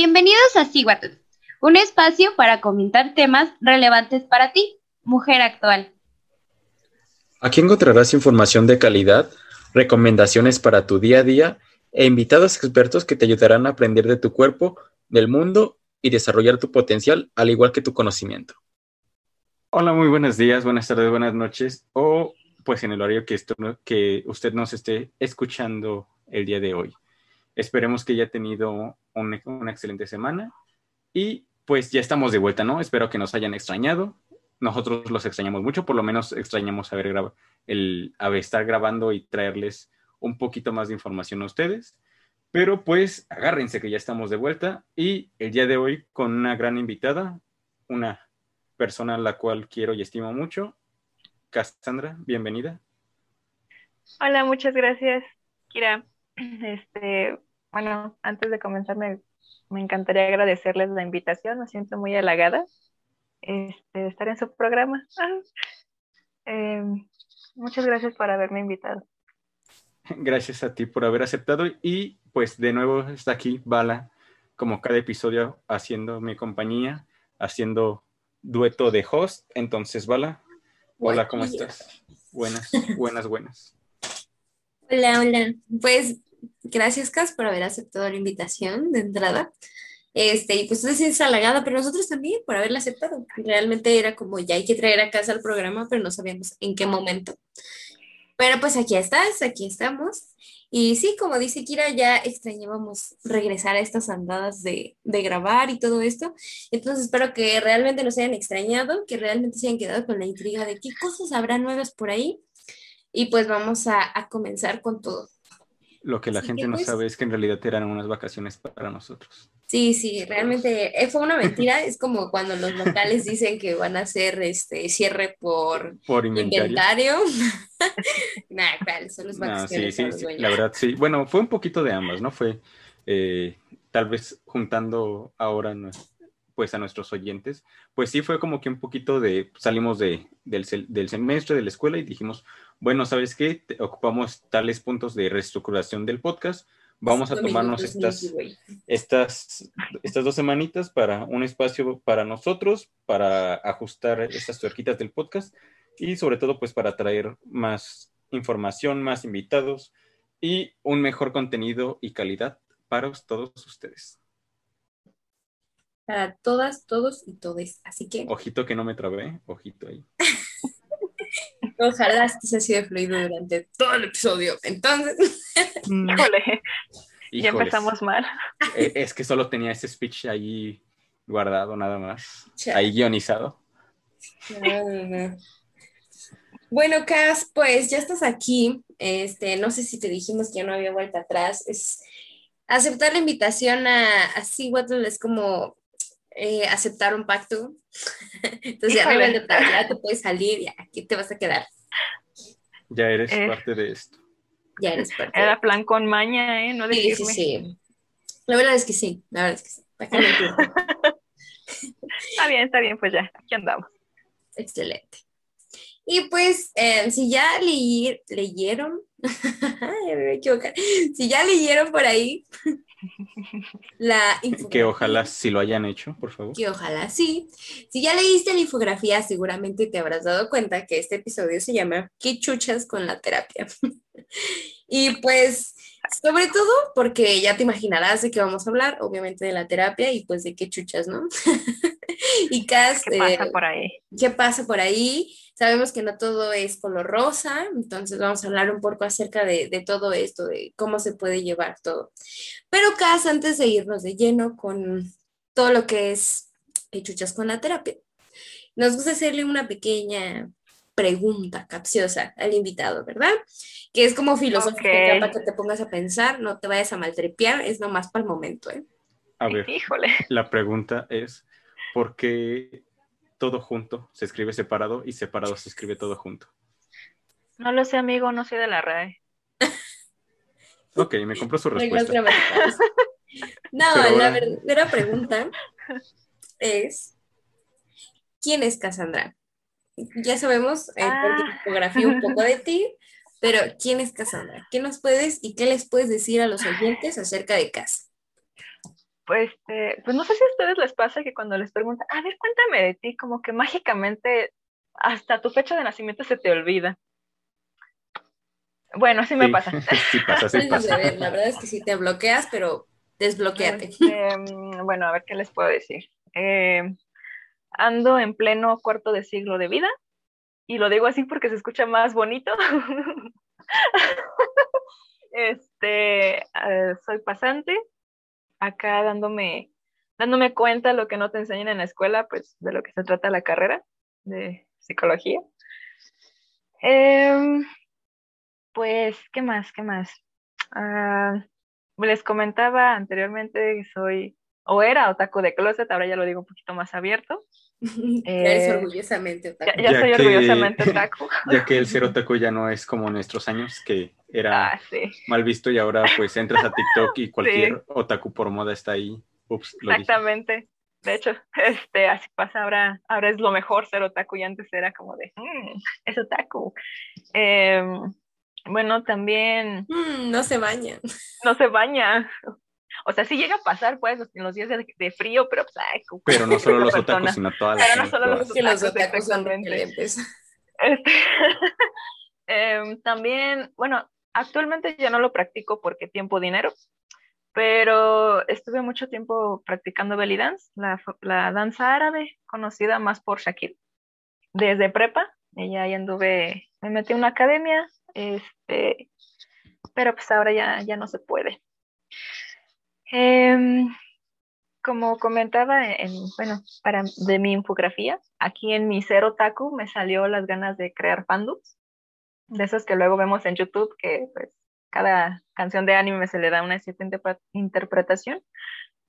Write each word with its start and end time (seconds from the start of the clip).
Bienvenidos 0.00 0.54
a 0.54 0.64
Siguatl, 0.64 1.08
un 1.60 1.74
espacio 1.74 2.30
para 2.36 2.60
comentar 2.60 3.14
temas 3.14 3.50
relevantes 3.60 4.22
para 4.22 4.52
ti, 4.52 4.78
mujer 5.02 5.42
actual. 5.42 5.92
Aquí 7.40 7.60
encontrarás 7.60 8.14
información 8.14 8.68
de 8.68 8.78
calidad, 8.78 9.28
recomendaciones 9.74 10.60
para 10.60 10.86
tu 10.86 11.00
día 11.00 11.18
a 11.18 11.22
día 11.24 11.58
e 11.90 12.04
invitados 12.04 12.58
expertos 12.58 13.04
que 13.04 13.16
te 13.16 13.24
ayudarán 13.24 13.66
a 13.66 13.70
aprender 13.70 14.06
de 14.06 14.16
tu 14.16 14.32
cuerpo, 14.32 14.78
del 15.08 15.26
mundo 15.26 15.78
y 16.00 16.10
desarrollar 16.10 16.58
tu 16.58 16.70
potencial, 16.70 17.32
al 17.34 17.50
igual 17.50 17.72
que 17.72 17.82
tu 17.82 17.92
conocimiento. 17.92 18.54
Hola, 19.70 19.92
muy 19.94 20.06
buenos 20.06 20.36
días, 20.36 20.62
buenas 20.62 20.86
tardes, 20.86 21.10
buenas 21.10 21.34
noches, 21.34 21.84
o 21.92 22.34
pues 22.64 22.84
en 22.84 22.92
el 22.92 23.02
horario 23.02 23.26
que, 23.26 23.34
esto, 23.34 23.56
que 23.82 24.22
usted 24.26 24.52
nos 24.52 24.72
esté 24.74 25.10
escuchando 25.18 26.06
el 26.28 26.46
día 26.46 26.60
de 26.60 26.74
hoy. 26.74 26.94
Esperemos 27.58 28.04
que 28.04 28.12
haya 28.12 28.30
tenido 28.30 28.96
una 29.14 29.70
excelente 29.72 30.06
semana 30.06 30.52
y 31.12 31.48
pues 31.64 31.90
ya 31.90 32.00
estamos 32.00 32.30
de 32.30 32.38
vuelta, 32.38 32.62
¿no? 32.62 32.80
Espero 32.80 33.10
que 33.10 33.18
nos 33.18 33.34
hayan 33.34 33.52
extrañado. 33.52 34.14
Nosotros 34.60 35.10
los 35.10 35.26
extrañamos 35.26 35.64
mucho, 35.64 35.84
por 35.84 35.96
lo 35.96 36.04
menos 36.04 36.30
extrañamos 36.32 36.92
haber 36.92 37.12
el, 37.66 38.14
estar 38.36 38.64
grabando 38.64 39.10
y 39.10 39.24
traerles 39.24 39.90
un 40.20 40.38
poquito 40.38 40.72
más 40.72 40.86
de 40.86 40.94
información 40.94 41.42
a 41.42 41.46
ustedes. 41.46 41.98
Pero 42.52 42.84
pues 42.84 43.26
agárrense 43.28 43.80
que 43.80 43.90
ya 43.90 43.96
estamos 43.96 44.30
de 44.30 44.36
vuelta 44.36 44.84
y 44.94 45.32
el 45.40 45.50
día 45.50 45.66
de 45.66 45.78
hoy 45.78 46.06
con 46.12 46.32
una 46.32 46.54
gran 46.54 46.78
invitada, 46.78 47.40
una 47.88 48.20
persona 48.76 49.16
a 49.16 49.18
la 49.18 49.36
cual 49.36 49.68
quiero 49.68 49.94
y 49.94 50.02
estimo 50.02 50.32
mucho, 50.32 50.76
Cassandra, 51.50 52.14
bienvenida. 52.20 52.78
Hola, 54.20 54.44
muchas 54.44 54.74
gracias, 54.74 55.24
Kira. 55.66 56.04
Este, 56.36 57.36
bueno, 57.70 58.16
antes 58.22 58.50
de 58.50 58.58
comenzar 58.58 58.96
me, 58.96 59.20
encantaría 59.70 60.26
agradecerles 60.26 60.90
la 60.90 61.02
invitación, 61.02 61.58
me 61.58 61.66
siento 61.66 61.98
muy 61.98 62.14
halagada 62.14 62.64
este, 63.42 63.98
de 63.98 64.08
estar 64.08 64.28
en 64.28 64.36
su 64.36 64.54
programa. 64.54 65.06
Ah, 66.50 66.52
em, 66.54 67.06
muchas 67.56 67.84
gracias 67.84 68.14
por 68.14 68.30
haberme 68.30 68.60
invitado. 68.60 69.06
Gracias 70.08 70.62
a 70.62 70.74
ti 70.74 70.86
por 70.86 71.04
haber 71.04 71.22
aceptado 71.22 71.66
y 71.82 72.18
pues 72.32 72.56
de 72.56 72.72
nuevo 72.72 73.02
está 73.02 73.32
aquí 73.32 73.60
Bala, 73.66 74.10
como 74.56 74.80
cada 74.80 74.96
episodio 74.96 75.58
haciendo 75.68 76.22
mi 76.22 76.36
compañía, 76.36 77.06
haciendo 77.38 78.02
dueto 78.40 78.90
de 78.90 79.04
host. 79.10 79.50
Entonces, 79.54 80.06
Bala, 80.06 80.42
hola, 80.98 81.28
¿cómo 81.28 81.44
estás? 81.44 82.02
Buenas, 82.32 82.70
buenas, 82.96 83.26
buenas. 83.26 83.76
Hola, 84.88 85.20
hola. 85.20 85.54
Pues 85.82 86.18
gracias, 86.62 87.10
Cas, 87.10 87.32
por 87.32 87.46
haber 87.46 87.62
aceptado 87.62 88.08
la 88.08 88.16
invitación 88.16 88.92
de 88.92 89.00
entrada. 89.00 89.52
Este, 90.14 90.56
y 90.56 90.66
pues 90.66 90.82
decís 90.82 91.20
halagada, 91.20 91.62
pero 91.62 91.76
nosotros 91.76 92.08
también 92.08 92.40
por 92.46 92.56
haberla 92.56 92.78
aceptado. 92.78 93.24
Realmente 93.36 93.98
era 93.98 94.16
como 94.16 94.38
ya 94.38 94.56
hay 94.56 94.64
que 94.64 94.74
traer 94.74 95.00
a 95.00 95.10
casa 95.10 95.32
el 95.32 95.40
programa, 95.40 95.86
pero 95.88 96.02
no 96.02 96.10
sabíamos 96.10 96.56
en 96.60 96.74
qué 96.74 96.86
momento. 96.86 97.34
Pero 98.36 98.60
pues 98.60 98.76
aquí 98.76 98.96
estás, 98.96 99.42
aquí 99.42 99.66
estamos. 99.66 100.34
Y 100.70 100.96
sí, 100.96 101.16
como 101.18 101.38
dice 101.38 101.64
Kira, 101.64 101.90
ya 101.90 102.16
extrañábamos 102.18 103.16
regresar 103.24 103.76
a 103.76 103.80
estas 103.80 104.08
andadas 104.10 104.62
de, 104.62 104.96
de, 105.04 105.22
grabar 105.22 105.70
y 105.70 105.78
todo 105.78 106.02
esto. 106.02 106.34
Entonces 106.70 107.04
espero 107.06 107.32
que 107.32 107.60
realmente 107.60 108.04
nos 108.04 108.18
hayan 108.18 108.34
extrañado, 108.34 109.04
que 109.06 109.16
realmente 109.16 109.58
se 109.58 109.68
hayan 109.68 109.78
quedado 109.78 110.06
con 110.06 110.18
la 110.18 110.26
intriga 110.26 110.66
de 110.66 110.78
qué 110.80 110.90
cosas 111.00 111.32
habrá 111.32 111.58
nuevas 111.58 111.92
por 111.92 112.10
ahí. 112.10 112.40
Y 113.12 113.26
pues 113.26 113.48
vamos 113.48 113.86
a 113.86 114.28
comenzar 114.30 114.82
con 114.82 115.00
todo. 115.00 115.28
Lo 116.02 116.20
que 116.20 116.30
la 116.30 116.42
gente 116.42 116.66
no 116.68 116.76
pues 116.76 116.86
sabe 116.86 117.06
es 117.06 117.16
que 117.16 117.24
en 117.24 117.30
realidad 117.30 117.58
eran 117.66 117.84
unas 117.84 118.06
vacaciones 118.06 118.56
para 118.56 118.90
nosotros. 118.90 119.50
Sí, 119.66 119.94
sí, 119.94 120.24
realmente 120.24 121.02
eh, 121.02 121.08
fue 121.08 121.22
una 121.22 121.36
mentira. 121.36 121.82
es 121.82 121.98
como 121.98 122.30
cuando 122.30 122.56
los 122.56 122.72
locales 122.74 123.24
dicen 123.24 123.58
que 123.58 123.74
van 123.74 123.96
a 123.96 124.00
hacer 124.00 124.40
este 124.42 124.88
cierre 124.88 125.36
por, 125.40 125.98
por 126.06 126.24
inventario. 126.24 127.16
Nada, 128.48 128.78
claro, 128.84 129.08
son 129.10 129.26
las 129.26 129.38
vacaciones. 129.38 129.96
sí, 129.96 130.12
sí, 130.12 130.26
la 130.38 130.50
verdad 130.50 130.72
sí. 130.74 130.94
Bueno, 130.94 131.26
fue 131.26 131.40
un 131.40 131.48
poquito 131.48 131.82
de 131.82 131.92
ambas, 131.92 132.22
¿no? 132.22 132.30
Fue 132.30 132.60
eh, 133.06 133.58
tal 133.90 134.08
vez 134.08 134.40
juntando 134.44 135.32
ahora 135.36 135.74
pues 136.54 136.74
a 136.74 136.78
nuestros 136.78 137.12
oyentes, 137.12 137.64
pues 137.94 138.10
sí 138.10 138.20
fue 138.20 138.40
como 138.40 138.60
que 138.60 138.68
un 138.68 138.80
poquito 138.80 139.20
de, 139.20 139.52
salimos 139.56 139.98
de, 139.98 140.26
del, 140.44 140.66
del 140.88 141.08
semestre, 141.08 141.54
de 141.54 141.62
la 141.62 141.68
escuela 141.68 141.98
y 141.98 142.02
dijimos, 142.02 142.44
bueno, 142.80 143.06
¿sabes 143.06 143.34
qué? 143.34 143.64
ocupamos 143.80 144.42
tales 144.50 144.80
puntos 144.80 145.14
de 145.14 145.28
reestructuración 145.28 146.06
del 146.06 146.20
podcast. 146.20 146.68
Vamos 147.00 147.30
a 147.30 147.40
tomarnos 147.40 147.84
estas, 147.84 148.34
estas, 148.86 149.70
estas 150.02 150.24
dos 150.24 150.34
semanitas 150.34 150.90
para 150.90 151.24
un 151.24 151.44
espacio 151.44 152.00
para 152.00 152.24
nosotros, 152.24 152.90
para 153.06 153.54
ajustar 153.54 154.20
estas 154.20 154.58
tuerquitas 154.58 154.98
del 154.98 155.12
podcast 155.12 155.54
y 155.96 156.16
sobre 156.16 156.38
todo 156.38 156.58
pues 156.58 156.72
para 156.72 156.96
traer 156.96 157.36
más 157.44 158.12
información, 158.30 159.02
más 159.02 159.24
invitados 159.24 159.92
y 160.40 160.72
un 160.82 161.00
mejor 161.00 161.32
contenido 161.32 161.98
y 162.00 162.12
calidad 162.12 162.58
para 162.88 163.12
todos 163.26 163.66
ustedes. 163.66 164.20
Para 166.04 166.36
todas, 166.36 166.86
todos 166.86 167.22
y 167.26 167.34
todes. 167.34 167.80
Así 167.84 168.08
que... 168.08 168.24
Ojito 168.28 168.64
que 168.64 168.74
no 168.74 168.82
me 168.82 168.94
trabé, 168.94 169.40
ojito 169.46 169.88
ahí. 169.88 170.04
Ojalá 171.78 172.24
esto 172.24 172.46
se 172.46 172.60
sido 172.60 172.84
fluido 172.84 173.20
durante 173.20 173.68
todo 173.76 173.94
el 173.94 174.04
episodio. 174.04 174.58
Entonces. 174.62 175.16
Híjole. 175.86 176.62
Ya 177.32 177.50
empezamos 177.50 178.02
mal. 178.02 178.26
Eh, 178.74 178.92
es 178.94 179.14
que 179.14 179.24
solo 179.24 179.48
tenía 179.48 179.72
ese 179.72 179.86
speech 179.86 180.26
ahí 180.26 180.82
guardado, 181.26 181.76
nada 181.76 181.98
más. 181.98 182.50
Ahí 182.74 182.92
guionizado. 182.92 183.60
Bueno, 186.70 187.04
Cas, 187.06 187.50
pues 187.54 187.90
ya 187.90 187.98
estás 187.98 188.22
aquí. 188.22 188.82
Este, 188.98 189.56
no 189.56 189.70
sé 189.70 189.84
si 189.84 190.00
te 190.00 190.08
dijimos 190.08 190.48
que 190.48 190.58
ya 190.58 190.64
no 190.64 190.74
había 190.74 190.90
vuelta 190.90 191.20
atrás. 191.20 191.66
Es 191.68 192.02
aceptar 192.66 193.12
la 193.12 193.18
invitación 193.18 193.86
a, 193.86 194.24
a 194.24 194.44
Seawater 194.44 195.04
es 195.04 195.18
como 195.18 195.77
eh, 196.38 196.66
aceptar 196.66 197.14
un 197.14 197.26
pacto. 197.26 197.74
Entonces 198.62 199.02
ya 199.02 199.12
ya 199.12 199.88
te 199.88 199.96
puedes 199.96 200.20
salir, 200.20 200.60
ya 200.60 200.74
aquí 200.78 201.04
te 201.04 201.16
vas 201.16 201.32
a 201.32 201.38
quedar. 201.38 201.66
Ya 202.88 203.10
eres 203.10 203.32
eh, 203.32 203.48
parte 203.48 203.74
de 203.74 203.90
esto. 203.92 204.18
Ya 204.80 204.90
eres 204.90 205.10
parte. 205.16 205.36
Era 205.38 205.60
plan 205.60 205.84
con 205.84 206.06
maña, 206.06 206.66
¿eh? 206.66 206.74
No 206.74 206.88
sí, 206.88 207.14
sí, 207.14 207.24
sí. 207.24 207.78
La 208.46 208.56
verdad 208.56 208.74
es 208.74 208.84
que 208.84 208.92
sí, 208.92 209.22
la 209.30 209.42
verdad 209.42 209.56
es 209.56 209.62
que 209.62 209.68
sí. 209.68 209.82
está 212.30 212.48
bien, 212.48 212.62
está 212.62 212.80
bien, 212.80 212.98
pues 212.98 213.12
ya, 213.12 213.30
aquí 213.34 213.54
andamos. 213.54 213.86
Excelente. 214.56 215.18
Y 216.06 216.30
pues, 216.30 216.72
eh, 216.74 217.10
si 217.10 217.30
ya 217.30 217.60
leyeron, 217.60 219.02
me 219.18 220.40
si 221.14 221.28
ya 221.28 221.44
leyeron 221.44 221.92
por 221.92 222.06
ahí 222.06 222.46
la 223.98 224.40
Que 224.70 224.84
ojalá 224.84 225.24
si 225.26 225.50
lo 225.50 225.60
hayan 225.60 225.84
hecho, 225.84 226.16
por 226.18 226.32
favor. 226.32 226.54
Que 226.54 226.68
ojalá 226.68 227.08
sí. 227.08 227.48
Si 227.90 228.02
ya 228.02 228.14
leíste 228.14 228.52
la 228.52 228.60
infografía, 228.60 229.22
seguramente 229.22 229.86
te 229.86 229.98
habrás 229.98 230.24
dado 230.24 230.48
cuenta 230.48 230.86
que 230.86 230.98
este 230.98 231.16
episodio 231.16 231.60
se 231.60 231.72
llama 231.72 232.10
¿Qué 232.18 232.38
chuchas 232.38 232.86
con 232.86 233.06
la 233.06 233.20
terapia? 233.20 233.66
y 234.88 235.20
pues, 235.20 235.74
sobre 236.22 236.46
todo 236.48 236.70
porque 236.94 237.40
ya 237.40 237.56
te 237.56 237.62
imaginarás 237.62 238.22
de 238.22 238.30
qué 238.30 238.40
vamos 238.40 238.66
a 238.66 238.70
hablar, 238.70 238.98
obviamente 239.00 239.44
de 239.44 239.52
la 239.52 239.66
terapia 239.66 240.12
y 240.12 240.24
pues 240.24 240.42
de 240.42 240.54
qué 240.54 240.68
chuchas, 240.68 241.06
¿no? 241.08 241.28
y 242.50 242.66
Cas, 242.66 243.02
¿Qué 243.02 243.18
pasa 243.18 243.44
eh, 243.44 243.50
por 243.50 243.64
ahí? 243.64 243.92
¿Qué 244.18 244.30
pasa 244.30 244.66
por 244.66 244.80
ahí? 244.80 245.36
Sabemos 245.54 245.92
que 245.92 246.02
no 246.02 246.16
todo 246.18 246.52
es 246.52 246.80
color 246.80 247.06
rosa, 247.06 247.66
entonces 247.74 248.18
vamos 248.18 248.44
a 248.44 248.46
hablar 248.46 248.70
un 248.70 248.80
poco 248.80 249.04
acerca 249.04 249.44
de, 249.44 249.82
todo 249.84 250.12
esto, 250.12 250.46
de 250.46 250.72
cómo 250.76 250.98
se 251.00 251.14
puede 251.14 251.42
llevar 251.42 251.76
todo. 251.82 252.12
Pero 252.70 252.88
Cas, 252.96 253.26
antes 253.26 253.58
de 253.58 253.66
irnos 253.66 254.02
de 254.02 254.14
lleno 254.14 254.56
con 254.56 255.12
todo 255.54 255.72
lo 255.72 255.86
que 255.86 256.12
es 256.12 256.50
chuchas 256.90 257.32
con 257.32 257.48
la 257.48 257.60
terapia, 257.60 257.96
nos 258.76 258.94
gusta 258.94 259.10
hacerle 259.10 259.44
una 259.44 259.66
pequeña 259.66 260.50
pregunta 260.98 261.66
capciosa 261.68 262.34
al 262.36 262.52
invitado, 262.52 263.04
¿verdad? 263.04 263.30
Que 263.92 264.04
es 264.04 264.14
como 264.14 264.36
filosófica 264.36 264.90
para 265.20 265.30
que 265.30 265.40
te 265.40 265.52
pongas 265.52 265.80
a 265.80 265.88
pensar, 265.88 266.40
no 266.40 266.58
te 266.58 266.66
vayas 266.66 266.92
a 266.92 266.96
maltrepear, 266.96 267.60
es 267.60 267.78
nomás 267.78 268.10
para 268.10 268.24
el 268.24 268.28
momento, 268.28 268.70
¿eh? 268.70 268.82
A 269.38 269.46
ver, 269.46 269.68
Híjole. 269.70 270.08
la 270.28 270.50
pregunta 270.50 271.06
es, 271.08 271.46
¿por 271.94 272.16
qué 272.16 272.82
todo 273.38 273.60
junto 273.60 274.10
se 274.12 274.24
escribe 274.24 274.52
separado 274.52 275.02
y 275.04 275.12
separado 275.12 275.56
se 275.56 275.68
escribe 275.68 275.96
todo 275.96 276.16
junto. 276.16 276.48
No 277.56 277.72
lo 277.72 277.84
sé, 277.84 277.96
amigo, 277.96 278.30
no 278.32 278.44
soy 278.44 278.58
de 278.58 278.66
la 278.66 278.82
RAE. 278.82 279.22
ok, 280.96 281.14
me 281.24 281.36
compro 281.36 281.58
su 281.58 281.70
respuesta. 281.70 282.12
no, 283.72 284.16
la 284.16 284.30
verdadera 284.30 284.90
pregunta 284.90 285.50
es, 286.58 287.16
¿quién 288.40 288.62
es 288.62 288.78
Cassandra? 288.78 289.34
Ya 290.16 290.36
sabemos 290.38 290.90
eh, 290.96 291.04
por 291.04 291.36
tu 291.64 292.08
un 292.08 292.20
poco 292.20 292.42
de 292.42 292.58
ti, 292.58 292.94
pero 293.40 293.60
¿quién 293.80 294.00
es 294.00 294.12
Cassandra? 294.12 294.66
¿Qué 294.70 294.80
nos 294.80 295.00
puedes 295.00 295.38
y 295.42 295.54
qué 295.54 295.66
les 295.66 295.88
puedes 295.88 296.08
decir 296.08 296.40
a 296.40 296.46
los 296.46 296.64
oyentes 296.64 297.18
acerca 297.18 297.54
de 297.54 297.70
Cas? 297.70 298.08
pues, 299.28 299.50
este, 299.50 300.02
pues 300.04 300.16
no 300.16 300.24
sé 300.24 300.34
si 300.34 300.42
a 300.42 300.46
ustedes 300.46 300.78
les 300.78 300.94
pasa 300.94 301.22
que 301.22 301.34
cuando 301.34 301.58
les 301.58 301.70
preguntan, 301.70 302.06
a 302.10 302.22
ver, 302.22 302.38
cuéntame 302.38 302.82
de 302.82 302.94
ti, 302.94 303.14
como 303.14 303.42
que 303.42 303.52
mágicamente 303.52 304.54
hasta 304.94 305.42
tu 305.42 305.50
fecha 305.50 305.76
de 305.76 305.84
nacimiento 305.84 306.24
se 306.24 306.38
te 306.38 306.50
olvida. 306.50 306.98
Bueno, 308.94 309.20
así 309.20 309.36
me 309.36 309.50
pasa. 309.50 309.70
sí 310.10 310.18
pasa, 310.26 310.48
sí 310.48 310.66
pasa. 310.66 310.96
La 310.96 311.28
verdad 311.28 311.48
es 311.48 311.58
que 311.58 311.66
sí 311.66 311.84
te 311.84 311.94
bloqueas, 311.96 312.48
pero 312.50 312.86
desbloqueate. 313.18 313.84
Este, 313.84 314.38
mm, 314.38 314.86
bueno, 314.86 315.06
a 315.06 315.12
ver 315.12 315.24
qué 315.26 315.34
les 315.34 315.50
puedo 315.50 315.68
decir. 315.68 316.10
Eh, 316.34 316.96
ando 317.78 318.18
en 318.18 318.34
pleno 318.34 318.78
cuarto 318.78 319.12
de 319.12 319.24
siglo 319.24 319.56
de 319.56 319.68
vida 319.68 319.88
y 320.66 320.76
lo 320.76 320.90
digo 320.90 321.06
así 321.06 321.24
porque 321.24 321.48
se 321.48 321.54
escucha 321.54 321.86
más 321.86 322.12
bonito. 322.12 322.52
este, 325.32 326.38
eh, 326.40 326.94
soy 327.06 327.20
pasante, 327.20 327.74
acá 328.60 329.02
dándome, 329.02 329.70
dándome 330.18 330.52
cuenta 330.52 330.92
lo 330.92 331.08
que 331.08 331.16
no 331.16 331.30
te 331.30 331.38
enseñan 331.38 331.68
en 331.68 331.78
la 331.78 331.84
escuela, 331.84 332.28
pues 332.28 332.56
de 332.60 332.72
lo 332.72 332.82
que 332.82 332.92
se 332.92 333.02
trata 333.02 333.30
la 333.30 333.40
carrera 333.40 333.82
de 334.24 334.68
psicología. 334.78 335.40
Em, 336.82 337.64
pues, 338.72 339.18
¿qué 339.32 339.40
más? 339.40 339.72
¿Qué 339.72 339.82
más? 339.82 340.10
Ah, 340.70 341.44
les 341.96 342.22
comentaba 342.22 342.94
anteriormente 342.94 343.58
que 343.58 343.84
soy, 343.92 344.36
o 344.68 344.82
era 344.82 345.10
otaku 345.10 345.40
de 345.40 345.54
closet, 345.54 345.90
ahora 345.90 346.06
ya 346.06 346.16
lo 346.16 346.24
digo 346.24 346.40
un 346.40 346.46
poquito 346.46 346.74
más 346.74 346.94
abierto. 346.94 347.44
ya 347.80 348.32
eres 348.32 348.76
orgullosamente 348.76 349.50
otaku. 349.50 349.80
Ya, 349.80 350.00
soy 350.00 350.12
orgullosamente 350.12 350.82
otaku. 350.90 351.28
Ya 351.50 351.64
que 351.64 351.78
el 351.78 351.86
ser 351.86 352.04
otaku 352.04 352.36
ya 352.36 352.50
no 352.50 352.68
es 352.68 352.84
como 352.84 353.08
nuestros 353.10 353.48
años, 353.48 353.82
que 353.84 354.14
era 354.28 354.74
ah, 354.74 354.80
mal 355.26 355.42
visto 355.42 355.70
y 355.70 355.78
ahora 355.78 356.04
pues 356.16 356.36
entras 356.36 356.64
a 356.64 356.70
TikTok 356.70 357.18
y 357.18 357.30
cualquier 357.32 357.82
otaku 357.88 358.32
por 358.32 358.50
moda 358.50 358.72
está 358.72 358.92
ahí. 358.92 359.16
Ups, 359.48 359.76
Exactamente. 359.80 360.68
De 361.02 361.14
hecho, 361.14 361.30
este, 361.54 362.08
así 362.08 362.28
pasa 362.34 362.64
ahora, 362.64 363.00
ahora 363.08 363.30
es 363.30 363.38
lo 363.38 363.50
mejor 363.50 363.86
ser 363.86 364.02
otaku 364.02 364.36
y 364.36 364.42
antes 364.42 364.68
era 364.72 364.92
como 364.92 365.16
de, 365.16 365.32
mm, 365.36 365.80
es 366.04 366.18
otaku. 366.18 366.74
Em, 367.32 368.12
bueno, 368.66 369.02
también... 369.04 369.86
Mm, 369.88 370.30
no 370.30 370.42
se 370.42 370.58
baña. 370.58 370.98
No 371.44 371.54
se 371.54 371.68
baña. 371.68 372.28
O 373.04 373.12
sea, 373.12 373.24
sí 373.24 373.36
llega 373.36 373.56
a 373.56 373.62
pasar, 373.62 373.98
pues, 373.98 374.20
en 374.34 374.44
los 374.44 374.54
días 374.54 374.68
de, 374.68 375.10
frío, 375.10 375.48
pero 375.48 375.64
pues, 375.64 375.76
ay, 375.76 376.02
Pero 376.24 376.46
no 376.46 376.58
solo 376.58 376.78
los 376.80 376.94
otakus, 376.94 377.32
sino 377.32 377.50
todas 377.58 377.78
las 377.78 377.88
Pero 377.88 378.02
no 378.02 378.10
solo 378.10 378.26
los 378.26 378.50
otakus, 378.50 378.62
los 378.62 378.82
otakus 378.82 379.26
son 379.26 379.46
este, 379.50 380.22
em, 382.46 383.00
También, 383.02 383.72
bueno, 383.76 384.08
actualmente 384.32 384.96
ya 384.98 385.10
no 385.10 385.18
lo 385.18 385.32
practico 385.32 385.80
porque 385.80 386.08
tiempo, 386.08 386.40
dinero, 386.40 386.72
pero 387.52 388.46
estuve 388.48 388.82
mucho 388.82 389.08
tiempo 389.08 389.62
practicando 389.66 390.16
belly 390.16 390.36
dance, 390.36 390.70
la, 390.76 391.02
la 391.22 391.52
danza 391.52 391.94
árabe, 391.94 392.38
conocida 392.46 392.98
más 392.98 393.20
por 393.20 393.40
Shakir. 393.40 393.76
Desde 394.52 394.90
prepa, 394.90 395.28
ella 395.56 395.82
ahí 395.82 395.94
anduve, 395.94 396.68
me 396.80 396.90
metí 396.90 397.12
en 397.12 397.18
una 397.18 397.28
academia, 397.28 397.88
este, 398.14 399.10
pero 399.94 400.14
pues 400.14 400.30
ahora 400.30 400.52
ya, 400.52 400.82
ya 400.82 400.96
no 400.96 401.06
se 401.06 401.18
puede. 401.18 401.60
Como 404.88 405.18
comentaba, 405.18 405.84
en, 405.84 406.12
bueno, 406.38 406.62
para, 406.82 407.02
de 407.26 407.38
mi 407.38 407.52
infografía, 407.52 408.22
aquí 408.38 408.72
en 408.72 408.88
mi 408.88 409.02
Cero 409.02 409.34
Taku 409.34 409.76
me 409.76 409.86
salió 409.86 410.26
las 410.28 410.46
ganas 410.46 410.78
de 410.78 410.94
crear 410.94 411.26
fandoms, 411.26 411.78
de 412.46 412.64
esos 412.64 412.86
que 412.86 412.96
luego 412.96 413.18
vemos 413.18 413.44
en 413.44 413.54
YouTube, 413.54 413.94
que 413.98 414.30
pues 414.32 414.48
cada 414.88 415.42
canción 415.52 415.84
de 415.84 415.94
anime 415.94 416.26
se 416.26 416.38
le 416.38 416.48
da 416.48 416.62
una 416.62 416.80
cierta 416.80 417.04
interpretación, 417.52 418.42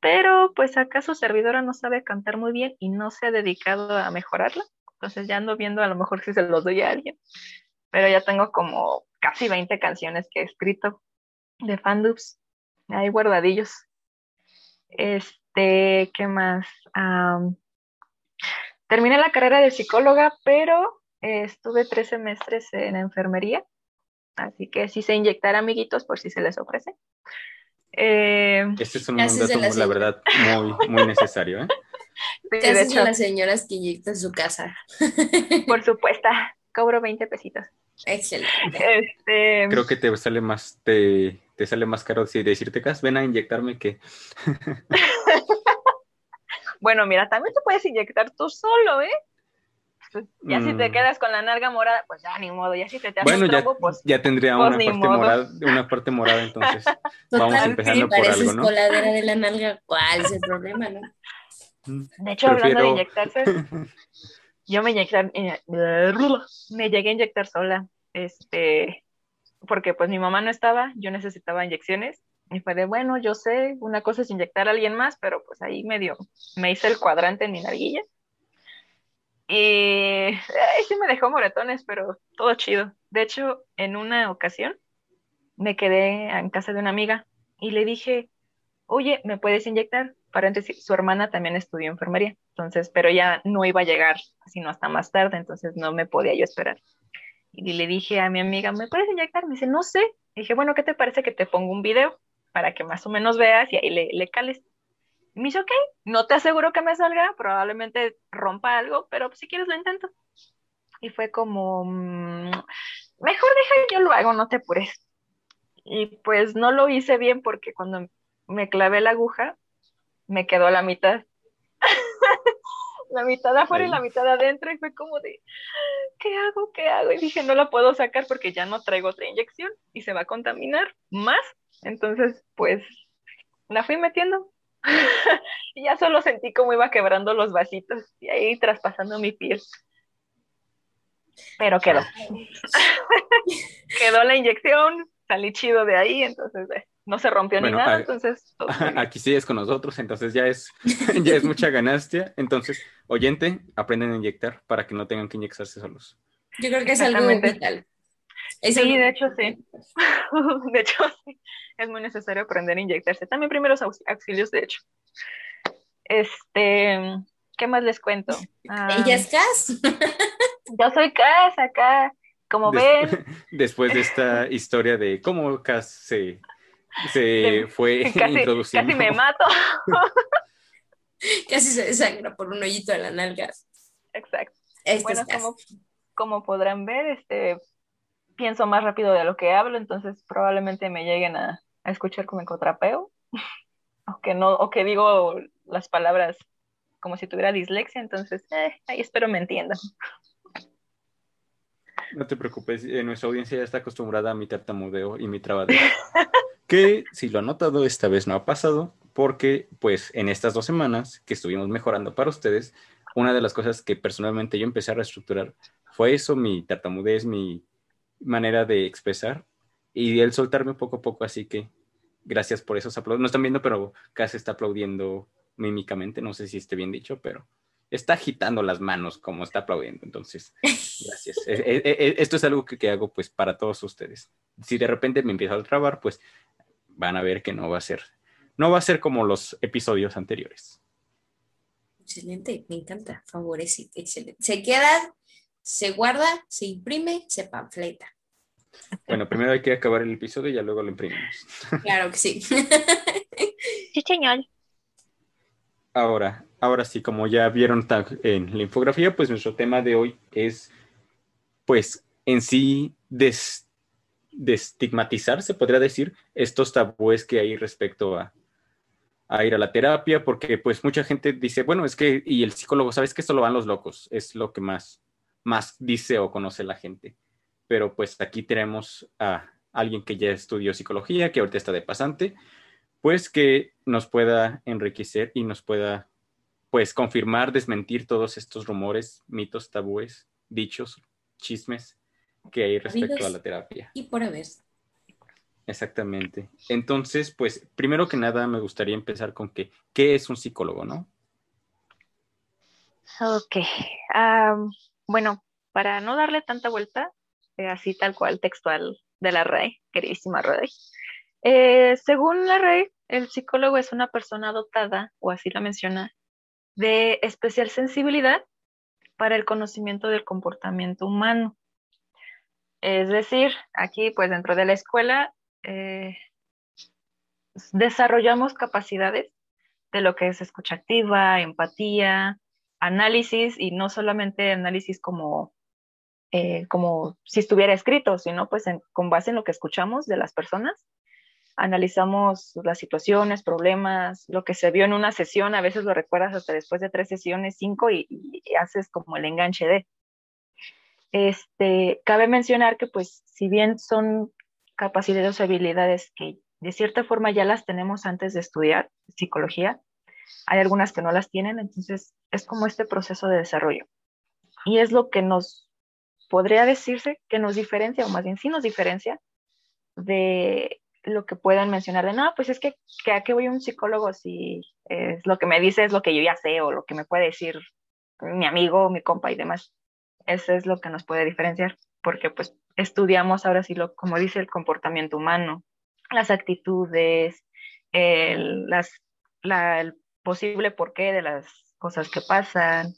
pero 0.01 0.51
pues 0.53 0.75
acaso 0.75 1.15
servidora 1.15 1.61
no 1.61 1.73
sabe 1.73 2.03
cantar 2.03 2.35
muy 2.35 2.51
bien 2.51 2.75
y 2.79 2.89
no 2.89 3.09
se 3.09 3.27
ha 3.27 3.31
dedicado 3.31 3.97
a 3.97 4.11
mejorarla, 4.11 4.65
entonces 4.95 5.29
ya 5.29 5.37
ando 5.37 5.55
viendo 5.55 5.81
a 5.81 5.87
lo 5.87 5.95
mejor 5.95 6.21
si 6.25 6.33
se 6.33 6.41
los 6.41 6.65
doy 6.65 6.81
a 6.81 6.89
alguien, 6.89 7.17
pero 7.89 8.09
ya 8.09 8.19
tengo 8.19 8.51
como 8.51 9.05
casi 9.21 9.47
20 9.47 9.79
canciones 9.79 10.27
que 10.29 10.41
he 10.41 10.43
escrito 10.43 11.01
de 11.59 11.77
fandubs, 11.77 12.37
ahí 12.89 13.07
guardadillos. 13.07 13.88
Este, 14.89 16.11
¿qué 16.13 16.27
más? 16.27 16.67
terminé 18.87 19.17
la 19.17 19.31
carrera 19.31 19.59
de 19.59 19.71
psicóloga, 19.71 20.33
pero 20.43 21.01
eh, 21.21 21.43
estuve 21.43 21.85
tres 21.85 22.09
semestres 22.09 22.67
en 22.73 22.95
enfermería, 22.95 23.63
así 24.35 24.67
que 24.67 24.87
si 24.87 25.01
se 25.01 25.15
inyectar 25.15 25.55
amiguitos 25.55 26.05
por 26.05 26.19
si 26.19 26.29
se 26.29 26.41
les 26.41 26.57
ofrece. 26.57 26.95
Eh, 27.91 28.65
este 28.79 28.99
es 28.99 29.09
un 29.09 29.17
dato, 29.17 29.77
la, 29.77 29.85
verdad, 29.85 30.21
muy, 30.55 30.87
muy 30.87 31.07
necesario. 31.07 31.63
¿eh? 31.63 31.67
Sí, 32.51 32.95
las 32.95 33.17
señoras 33.17 33.65
que 33.67 33.75
inyectan 33.75 34.15
su 34.15 34.31
casa. 34.31 34.75
Por 35.67 35.83
supuesto, 35.83 36.27
cobro 36.73 36.99
20 36.99 37.27
pesitos. 37.27 37.65
Excelente. 38.05 38.77
Este... 38.99 39.67
Creo 39.69 39.85
que 39.85 39.95
te 39.95 40.15
sale 40.17 40.41
más, 40.41 40.79
te, 40.83 41.39
te 41.59 41.67
sale 41.67 41.85
más 41.85 42.05
caro 42.05 42.25
si 42.25 42.41
decirte, 42.41 42.81
Cas, 42.81 43.01
ven 43.01 43.17
a 43.17 43.23
inyectarme 43.25 43.77
que. 43.77 43.99
bueno, 46.79 47.05
mira, 47.05 47.27
también 47.27 47.53
te 47.53 47.59
puedes 47.65 47.83
inyectar 47.83 48.31
tú 48.31 48.49
solo, 48.49 49.01
¿eh? 49.01 49.11
Pues, 50.13 50.23
ya 50.41 50.61
si 50.61 50.73
te 50.73 50.87
mm. 50.87 50.91
quedas 50.93 51.19
con 51.19 51.33
la 51.33 51.41
narga 51.41 51.69
morada, 51.69 52.05
pues 52.07 52.21
ya 52.21 52.39
ni 52.39 52.49
modo, 52.49 52.75
ya 52.75 52.87
si 52.87 52.97
te 52.97 53.11
te 53.11 53.23
bueno, 53.23 53.45
ya, 53.45 53.61
pues 53.77 54.01
ya 54.05 54.21
tendría 54.21 54.55
pues 54.55 54.69
una, 54.69 54.77
parte 54.77 55.09
morada, 55.09 55.49
una 55.61 55.87
parte 55.89 56.11
morada, 56.11 56.43
entonces 56.43 56.85
vamos 57.31 57.65
empezando 57.65 58.07
por 58.07 58.25
algo, 58.25 58.53
¿no? 58.53 58.63
coladera 58.63 59.11
de 59.11 59.23
la 59.23 59.35
nalga, 59.35 59.81
¿cuál 59.85 60.21
es 60.21 60.31
el 60.31 60.39
problema, 60.39 60.87
no? 60.87 61.01
Mm, 61.87 62.03
de 62.19 62.31
hecho, 62.31 62.47
hablando 62.47 62.79
de 62.79 62.87
inyectarse, 62.87 63.43
yo 64.65 64.81
me 64.81 64.91
inyecté, 64.91 65.29
eh, 65.33 65.61
me 65.67 66.89
llegué 66.89 67.09
a 67.09 67.13
inyectar 67.13 67.47
sola, 67.47 67.85
este, 68.13 69.03
porque 69.67 69.93
pues 69.93 70.09
mi 70.09 70.19
mamá 70.19 70.41
no 70.41 70.49
estaba, 70.49 70.93
yo 70.95 71.11
necesitaba 71.11 71.65
inyecciones, 71.65 72.21
y 72.51 72.61
fue 72.61 72.73
de, 72.73 72.85
bueno, 72.85 73.17
yo 73.17 73.35
sé, 73.35 73.77
una 73.79 74.01
cosa 74.01 74.23
es 74.23 74.31
inyectar 74.31 74.67
a 74.67 74.71
alguien 74.71 74.95
más, 74.95 75.17
pero 75.19 75.43
pues 75.45 75.61
ahí 75.61 75.83
medio, 75.83 76.17
me 76.55 76.71
hice 76.71 76.87
el 76.87 76.99
cuadrante 76.99 77.45
en 77.45 77.51
mi 77.51 77.61
narguilla, 77.61 78.01
y 79.51 80.37
sí 80.87 80.95
me 80.99 81.07
dejó 81.07 81.31
moretones, 81.31 81.83
pero 81.83 82.19
todo 82.37 82.53
chido. 82.53 82.93
De 83.09 83.23
hecho, 83.23 83.63
en 83.77 83.95
una 83.95 84.29
ocasión 84.29 84.77
me 85.57 85.75
quedé 85.75 86.29
en 86.29 86.51
casa 86.51 86.71
de 86.71 86.79
una 86.79 86.91
amiga 86.91 87.25
y 87.59 87.71
le 87.71 87.83
dije, 87.83 88.29
oye, 88.85 89.21
¿me 89.23 89.39
puedes 89.39 89.65
inyectar? 89.65 90.13
Paréntesis, 90.31 90.85
su 90.85 90.93
hermana 90.93 91.31
también 91.31 91.55
estudió 91.55 91.89
enfermería, 91.89 92.35
entonces, 92.49 92.91
pero 92.91 93.09
ya 93.09 93.41
no 93.43 93.65
iba 93.65 93.81
a 93.81 93.85
llegar 93.85 94.17
sino 94.45 94.69
hasta 94.69 94.87
más 94.87 95.11
tarde, 95.11 95.37
entonces 95.37 95.75
no 95.75 95.91
me 95.93 96.05
podía 96.05 96.35
yo 96.35 96.43
esperar. 96.43 96.79
Y 97.51 97.73
le 97.73 97.87
dije 97.87 98.19
a 98.19 98.29
mi 98.29 98.39
amiga, 98.39 98.71
¿me 98.71 98.87
puedes 98.87 99.09
inyectar? 99.09 99.45
Me 99.45 99.55
dice, 99.55 99.67
no 99.67 99.83
sé. 99.83 100.03
dije, 100.35 100.53
bueno, 100.53 100.75
¿qué 100.75 100.83
te 100.83 100.93
parece 100.93 101.23
que 101.23 101.31
te 101.31 101.45
pongo 101.45 101.71
un 101.71 101.81
video 101.81 102.19
para 102.51 102.73
que 102.73 102.83
más 102.83 103.05
o 103.05 103.09
menos 103.09 103.37
veas 103.37 103.71
y 103.71 103.77
ahí 103.77 103.89
le, 103.89 104.09
le 104.11 104.29
cales? 104.29 104.61
me 105.39 105.45
dice, 105.45 105.59
ok, 105.59 105.71
no 106.05 106.27
te 106.27 106.35
aseguro 106.35 106.73
que 106.73 106.81
me 106.81 106.95
salga, 106.95 107.33
probablemente 107.37 108.17
rompa 108.31 108.77
algo, 108.77 109.07
pero 109.09 109.33
si 109.35 109.47
quieres 109.47 109.67
lo 109.67 109.75
intento. 109.75 110.09
Y 111.01 111.09
fue 111.09 111.31
como, 111.31 111.85
mm, 111.85 112.51
mejor 113.19 113.49
deja 113.55 113.75
que 113.87 113.95
yo 113.95 113.99
lo 114.01 114.11
hago, 114.11 114.33
no 114.33 114.47
te 114.47 114.57
apures. 114.57 114.91
Y 115.85 116.07
pues 116.23 116.55
no 116.55 116.71
lo 116.71 116.89
hice 116.89 117.17
bien 117.17 117.41
porque 117.41 117.73
cuando 117.73 118.07
me 118.47 118.69
clavé 118.69 119.01
la 119.01 119.11
aguja, 119.11 119.57
me 120.27 120.45
quedó 120.45 120.69
la 120.69 120.81
mitad. 120.81 121.25
La 123.09 123.23
mitad 123.23 123.55
afuera 123.57 123.85
y 123.85 123.89
la 123.89 124.01
mitad 124.01 124.23
de 124.23 124.31
adentro 124.31 124.71
y 124.71 124.77
fue 124.77 124.93
como 124.93 125.19
de, 125.19 125.41
¿qué 126.19 126.35
hago? 126.35 126.71
¿Qué 126.71 126.87
hago? 126.87 127.11
Y 127.11 127.17
dije, 127.17 127.43
no 127.43 127.55
la 127.55 127.69
puedo 127.69 127.93
sacar 127.93 128.25
porque 128.27 128.53
ya 128.53 128.65
no 128.65 128.81
traigo 128.81 129.09
otra 129.09 129.27
inyección 129.27 129.71
y 129.93 130.01
se 130.01 130.13
va 130.13 130.21
a 130.21 130.25
contaminar 130.25 130.95
más. 131.09 131.39
Entonces, 131.81 132.43
pues, 132.55 132.83
la 133.67 133.83
fui 133.83 133.97
metiendo 133.97 134.51
y 135.75 135.85
ya 135.85 135.97
solo 135.97 136.21
sentí 136.21 136.53
como 136.53 136.73
iba 136.73 136.91
quebrando 136.91 137.33
los 137.33 137.51
vasitos 137.51 138.03
y 138.19 138.29
ahí 138.29 138.59
traspasando 138.59 139.19
mi 139.19 139.31
piel. 139.31 139.61
Pero 141.57 141.79
quedó. 141.79 142.01
quedó 143.99 144.23
la 144.23 144.35
inyección, 144.35 145.09
salí 145.27 145.53
chido 145.53 145.85
de 145.85 145.95
ahí, 145.95 146.23
entonces 146.23 146.69
eh, 146.71 146.87
no 147.09 147.17
se 147.17 147.31
rompió 147.31 147.59
ni 147.59 147.71
nada, 147.71 147.97
entonces... 147.97 148.55
Aquí 148.95 149.17
sigues 149.17 149.43
con 149.43 149.55
nosotros, 149.55 149.97
entonces 149.97 150.31
ya 150.31 150.45
es, 150.45 150.71
ya 151.23 151.35
es 151.35 151.43
mucha 151.43 151.71
ganancia. 151.71 152.33
Entonces, 152.37 152.85
oyente, 153.07 153.59
aprenden 153.75 154.11
a 154.11 154.15
inyectar 154.15 154.61
para 154.67 154.85
que 154.85 154.93
no 154.93 155.07
tengan 155.07 155.27
que 155.27 155.37
inyectarse 155.37 155.79
solos. 155.79 156.19
Yo 156.59 156.69
creo 156.69 156.85
que 156.85 156.91
es 156.91 157.01
algo 157.01 157.27
vital. 157.27 157.87
sí, 158.61 158.97
de 158.97 159.09
hecho 159.09 159.25
sí. 159.35 159.57
de 160.73 160.79
hecho 160.79 161.03
sí. 161.25 161.39
Es 161.77 161.89
muy 161.89 162.01
necesario 162.01 162.43
aprender 162.43 162.77
a 162.77 162.81
inyectarse. 162.81 163.25
También 163.25 163.49
primeros 163.49 163.81
auxilios, 163.81 164.51
de 164.51 164.59
hecho. 164.59 164.81
Este, 166.03 166.99
¿qué 167.57 167.67
más 167.67 167.81
les 167.81 167.99
cuento? 167.99 168.37
¿Ella 168.63 169.15
es 169.15 169.31
Cas? 169.31 169.81
yo 169.81 170.91
soy 170.91 171.11
Cas 171.11 171.57
acá. 171.57 172.13
Como 172.47 172.71
ven. 172.71 173.25
Después 173.51 173.93
de 173.93 174.01
esta 174.01 174.47
historia 174.47 174.97
de 174.97 175.21
cómo 175.21 175.63
Cas 175.63 175.89
se 175.89 176.39
se 177.11 177.67
fue 177.67 178.03
casi, 178.17 178.39
introduciendo. 178.39 178.91
Casi 178.91 178.97
me 178.97 179.11
mato. 179.11 179.45
casi 181.49 181.67
se 181.67 181.85
desangra 181.85 182.35
por 182.35 182.47
un 182.47 182.61
hoyito 182.61 182.91
de 182.91 182.99
la 182.99 183.11
nalga. 183.11 183.49
Exacto. 184.13 184.59
Este 184.83 185.03
bueno, 185.03 185.21
como, 185.31 185.55
como 186.15 186.43
podrán 186.43 186.85
ver, 186.85 187.07
este 187.07 187.57
pienso 188.35 188.65
más 188.65 188.83
rápido 188.83 189.11
de 189.13 189.25
lo 189.25 189.35
que 189.35 189.51
hablo, 189.53 189.77
entonces 189.77 190.23
probablemente 190.27 190.89
me 190.89 191.03
lleguen 191.03 191.35
a, 191.35 191.61
a 191.83 191.91
escuchar 191.91 192.25
como 192.25 192.41
ecotrapeo, 192.41 193.11
o 194.07 194.19
que 194.21 194.33
no, 194.33 194.53
o 194.55 194.69
que 194.69 194.83
digo 194.83 195.35
las 195.65 195.89
palabras 195.89 196.37
como 196.99 197.17
si 197.17 197.27
tuviera 197.27 197.51
dislexia, 197.51 198.01
entonces 198.01 198.45
eh, 198.51 198.81
ahí 198.87 198.99
espero 198.99 199.27
me 199.27 199.37
entiendan. 199.37 199.77
No 202.13 202.25
te 202.25 202.35
preocupes, 202.35 202.83
eh, 202.83 203.03
nuestra 203.03 203.27
audiencia 203.27 203.57
ya 203.57 203.63
está 203.63 203.79
acostumbrada 203.79 204.31
a 204.31 204.33
mi 204.33 204.47
tartamudeo 204.47 205.17
y 205.17 205.27
mi 205.27 205.39
trabadeo. 205.39 205.79
Que 206.69 207.03
si 207.11 207.27
lo 207.27 207.39
han 207.39 207.47
notado, 207.47 207.83
esta 207.83 208.07
vez 208.07 208.27
no 208.27 208.35
ha 208.35 208.45
pasado, 208.45 208.93
porque 209.13 209.67
pues 209.79 210.11
en 210.13 210.29
estas 210.29 210.53
dos 210.53 210.65
semanas 210.65 211.21
que 211.25 211.33
estuvimos 211.33 211.67
mejorando 211.67 212.15
para 212.15 212.29
ustedes, 212.29 212.73
una 213.15 213.33
de 213.33 213.41
las 213.41 213.53
cosas 213.53 213.81
que 213.81 213.95
personalmente 213.95 214.57
yo 214.57 214.65
empecé 214.65 214.91
a 214.91 214.93
reestructurar 214.93 215.55
fue 215.91 216.13
eso, 216.13 216.35
mi 216.35 216.61
tartamudez, 216.63 217.25
mi 217.25 217.65
manera 218.19 218.65
de 218.65 218.85
expresar 218.85 219.45
y 219.93 220.19
el 220.19 220.31
soltarme 220.31 220.75
poco 220.75 220.97
a 220.97 221.01
poco, 221.01 221.25
así 221.25 221.45
que 221.45 221.69
gracias 222.23 222.61
por 222.61 222.77
esos 222.77 222.97
aplausos. 222.97 223.19
No 223.19 223.25
están 223.25 223.41
viendo, 223.41 223.61
pero 223.61 223.93
casi 224.13 224.37
está 224.37 224.53
aplaudiendo 224.53 225.27
mímicamente, 225.57 226.21
no 226.21 226.33
sé 226.33 226.47
si 226.47 226.57
esté 226.57 226.75
bien 226.75 226.91
dicho, 226.91 227.19
pero 227.19 227.47
está 227.89 228.13
agitando 228.13 228.61
las 228.61 228.79
manos 228.79 229.17
como 229.17 229.43
está 229.43 229.59
aplaudiendo. 229.59 230.01
Entonces, 230.03 230.53
gracias. 230.61 231.37
E, 231.47 231.53
e, 231.53 231.81
e, 231.83 232.15
esto 232.19 232.35
es 232.35 232.43
algo 232.43 232.63
que, 232.63 232.77
que, 232.77 232.89
hago 232.89 233.11
pues 233.11 233.29
para 233.29 233.57
todos 233.57 233.81
ustedes. 233.83 234.29
Si 234.63 234.77
de 234.77 234.87
repente 234.87 235.23
me 235.23 235.31
empiezo 235.31 235.55
a 235.55 235.63
trabar, 235.63 235.99
pues 235.99 236.21
van 236.99 237.15
a 237.15 237.21
ver 237.21 237.41
que 237.41 237.53
no 237.53 237.69
va 237.69 237.77
a 237.77 237.81
ser, 237.81 238.03
no 238.57 238.69
va 238.69 238.77
a 238.77 238.81
ser 238.81 238.99
como 238.99 239.23
los 239.23 239.57
episodios 239.61 240.17
anteriores. 240.17 240.81
Excelente, 242.01 242.65
me 242.67 242.75
encanta, 242.75 243.23
favorece, 243.25 243.89
excelente. 243.95 244.43
Se 244.43 244.61
queda, 244.61 245.15
se 245.61 245.91
guarda, 245.91 246.27
se 246.49 246.65
imprime, 246.65 247.25
se 247.29 247.45
panfleta. 247.45 248.07
Bueno, 249.07 249.27
primero 249.29 249.51
hay 249.51 249.61
que 249.61 249.71
acabar 249.71 250.01
el 250.01 250.11
episodio 250.11 250.51
y 250.51 250.55
ya 250.55 250.61
luego 250.61 250.83
lo 250.83 250.89
imprimimos. 250.89 251.47
Claro 251.81 252.11
que 252.11 252.17
sí. 252.17 252.41
Sí, 253.93 254.03
señor. 254.05 254.45
Ahora, 255.93 256.45
ahora 256.59 256.85
sí, 256.85 257.01
como 257.01 257.27
ya 257.27 257.49
vieron 257.49 257.87
en 258.23 258.55
la 258.55 258.63
infografía, 258.63 259.15
pues 259.15 259.29
nuestro 259.29 259.55
tema 259.55 259.81
de 259.81 259.95
hoy 259.95 260.17
es, 260.31 260.71
pues, 261.65 262.05
en 262.25 262.41
sí, 262.41 262.93
des, 263.09 263.68
destigmatizar, 264.39 265.43
se 265.43 265.53
podría 265.53 265.79
decir, 265.79 266.15
estos 266.33 266.71
tabúes 266.71 267.25
que 267.25 267.41
hay 267.41 267.57
respecto 267.57 268.17
a, 268.17 268.33
a, 269.27 269.43
ir 269.43 269.53
a 269.53 269.57
la 269.57 269.73
terapia, 269.73 270.23
porque 270.23 270.57
pues 270.57 270.81
mucha 270.81 271.03
gente 271.03 271.33
dice, 271.33 271.63
bueno, 271.63 271.83
es 271.83 271.97
que, 271.97 272.23
y 272.25 272.43
el 272.43 272.53
psicólogo, 272.53 272.93
¿sabes 272.93 273.13
que 273.13 273.19
esto 273.19 273.33
lo 273.33 273.41
van 273.41 273.53
los 273.53 273.65
locos? 273.65 274.07
Es 274.11 274.35
lo 274.35 274.53
que 274.53 274.61
más, 274.61 275.03
más 275.43 275.75
dice 275.77 276.19
o 276.19 276.31
conoce 276.31 276.63
la 276.63 276.75
gente. 276.75 277.17
Pero 277.67 277.95
pues 277.95 278.15
aquí 278.21 278.41
tenemos 278.41 279.11
a 279.19 279.45
alguien 279.73 280.03
que 280.03 280.15
ya 280.15 280.31
estudió 280.31 280.73
psicología, 280.73 281.33
que 281.33 281.41
ahorita 281.41 281.57
está 281.57 281.73
de 281.73 281.81
pasante, 281.81 282.33
pues 283.01 283.29
que 283.29 283.73
nos 283.85 284.07
pueda 284.07 284.61
enriquecer 284.63 285.33
y 285.35 285.43
nos 285.43 285.61
pueda 285.61 286.07
pues 286.69 286.93
confirmar, 286.93 287.51
desmentir 287.51 288.07
todos 288.07 288.37
estos 288.37 288.67
rumores, 288.67 289.21
mitos, 289.27 289.69
tabúes, 289.69 290.29
dichos, 290.47 291.01
chismes 291.37 291.98
que 292.51 292.63
hay 292.63 292.79
respecto 292.79 293.25
a 293.25 293.29
la 293.29 293.41
terapia. 293.41 293.91
Y 293.93 294.03
por 294.03 294.23
haber. 294.23 294.45
Exactamente. 295.67 296.49
Entonces, 296.67 297.33
pues 297.35 297.67
primero 297.75 298.07
que 298.07 298.17
nada 298.17 298.47
me 298.47 298.59
gustaría 298.59 298.95
empezar 298.95 299.33
con 299.33 299.49
que, 299.49 299.71
¿qué 299.93 300.15
es 300.15 300.29
un 300.29 300.37
psicólogo, 300.37 300.83
no? 300.83 301.07
Ok. 303.21 303.57
Um, 304.15 304.71
bueno, 305.07 305.43
para 305.71 306.01
no 306.01 306.15
darle 306.15 306.41
tanta 306.41 306.69
vuelta, 306.69 307.11
eh, 307.57 307.67
así 307.67 307.95
tal 307.95 308.15
cual 308.15 308.39
textual 308.39 308.97
de 309.19 309.31
la 309.31 309.43
RAE, 309.43 309.79
queridísima 309.91 310.41
RAE, 310.41 310.69
eh, 311.43 311.97
según 311.97 312.47
la 312.47 312.57
RAE, 312.57 312.91
el 313.07 313.27
psicólogo 313.27 313.77
es 313.77 313.91
una 313.91 314.07
persona 314.07 314.51
dotada, 314.51 315.13
o 315.19 315.31
así 315.31 315.49
la 315.49 315.59
menciona, 315.59 316.15
de 316.75 317.19
especial 317.21 317.69
sensibilidad 317.69 318.43
para 319.17 319.35
el 319.35 319.45
conocimiento 319.45 320.07
del 320.07 320.23
comportamiento 320.23 321.05
humano. 321.05 321.57
Es 322.81 323.09
decir, 323.09 323.51
aquí 323.73 324.11
pues 324.11 324.29
dentro 324.29 324.55
de 324.55 324.65
la 324.65 324.73
escuela 324.73 325.33
eh, 325.63 326.17
desarrollamos 327.73 328.53
capacidades 328.53 329.31
de 329.91 330.01
lo 330.01 330.15
que 330.15 330.27
es 330.27 330.41
escucha 330.41 330.75
activa, 330.75 331.41
empatía, 331.41 332.39
análisis 332.79 333.55
y 333.59 333.71
no 333.71 333.89
solamente 333.89 334.51
análisis 334.51 335.01
como, 335.01 335.53
eh, 336.31 336.67
como 336.67 337.17
si 337.23 337.41
estuviera 337.41 337.73
escrito, 337.73 338.17
sino 338.17 338.47
pues 338.47 338.65
con 338.93 339.09
base 339.09 339.31
en 339.31 339.35
lo 339.35 339.43
que 339.43 339.51
escuchamos 339.51 340.05
de 340.05 340.17
las 340.17 340.33
personas 340.33 340.85
analizamos 341.59 342.53
las 342.63 342.79
situaciones, 342.79 343.43
problemas, 343.43 344.23
lo 344.27 344.43
que 344.43 344.53
se 344.53 344.71
vio 344.71 344.85
en 344.85 344.93
una 344.93 345.11
sesión, 345.11 345.55
a 345.55 345.61
veces 345.61 345.83
lo 345.83 345.93
recuerdas 345.93 346.33
hasta 346.33 346.53
después 346.53 346.79
de 346.81 346.89
tres 346.89 347.09
sesiones, 347.09 347.57
cinco, 347.57 347.89
y, 347.89 348.07
y 348.09 348.55
haces 348.55 348.89
como 348.89 349.17
el 349.17 349.25
enganche 349.25 349.67
de. 349.67 349.87
Este, 351.11 352.01
cabe 352.05 352.27
mencionar 352.27 352.77
que 352.77 352.87
pues 352.87 353.23
si 353.25 353.49
bien 353.49 353.79
son 353.79 354.31
capacidades 354.75 355.39
o 355.39 355.43
habilidades 355.43 356.11
que 356.15 356.37
de 356.61 356.71
cierta 356.71 357.03
forma 357.03 357.31
ya 357.31 357.45
las 357.45 357.65
tenemos 357.65 358.05
antes 358.05 358.33
de 358.33 358.41
estudiar 358.41 358.89
psicología, 359.15 359.79
hay 360.45 360.59
algunas 360.59 360.91
que 360.93 361.01
no 361.01 361.11
las 361.11 361.29
tienen, 361.29 361.59
entonces 361.59 362.13
es 362.31 362.45
como 362.45 362.67
este 362.67 362.85
proceso 362.85 363.27
de 363.27 363.37
desarrollo. 363.37 363.85
Y 364.65 364.79
es 364.79 364.91
lo 364.91 365.09
que 365.09 365.21
nos 365.21 365.69
podría 366.29 366.65
decirse 366.65 367.19
que 367.27 367.39
nos 367.39 367.55
diferencia, 367.55 368.05
o 368.05 368.09
más 368.09 368.23
bien 368.23 368.37
sí 368.37 368.49
nos 368.49 368.63
diferencia 368.63 369.19
de 369.95 370.81
lo 371.03 371.25
que 371.25 371.35
puedan 371.35 371.69
mencionar 371.69 372.05
de, 372.05 372.13
no, 372.13 372.33
pues 372.35 372.49
es 372.49 372.59
que, 372.59 372.75
que 373.25 373.33
voy 373.33 373.47
a 373.47 373.51
un 373.51 373.61
psicólogo 373.61 374.13
si 374.13 374.61
es 374.85 375.25
lo 375.25 375.37
que 375.37 375.45
me 375.45 375.59
dice 375.59 375.85
es 375.85 375.93
lo 375.93 376.01
que 376.01 376.15
yo 376.15 376.21
ya 376.21 376.35
sé 376.35 376.61
o 376.61 376.71
lo 376.71 376.83
que 376.83 376.93
me 376.93 377.05
puede 377.05 377.25
decir 377.25 377.59
mi 378.21 378.45
amigo, 378.45 378.89
mi 378.89 379.01
compa 379.01 379.31
y 379.31 379.35
demás. 379.35 379.73
Eso 380.29 380.53
es 380.53 380.67
lo 380.67 380.79
que 380.79 380.91
nos 380.91 381.03
puede 381.03 381.25
diferenciar, 381.25 381.79
porque 382.03 382.29
pues 382.29 382.55
estudiamos 382.75 383.47
ahora 383.47 383.63
sí 383.63 383.73
lo, 383.73 383.95
como 383.95 384.19
dice, 384.19 384.37
el 384.37 384.47
comportamiento 384.47 385.17
humano, 385.17 385.63
las 386.11 386.29
actitudes, 386.29 387.43
el, 387.91 388.67
las, 388.67 388.91
la, 389.41 389.81
el 389.81 389.95
posible 390.21 390.69
porqué 390.69 391.13
de 391.13 391.23
las 391.23 391.47
cosas 391.79 392.11
que 392.11 392.21
pasan. 392.21 392.93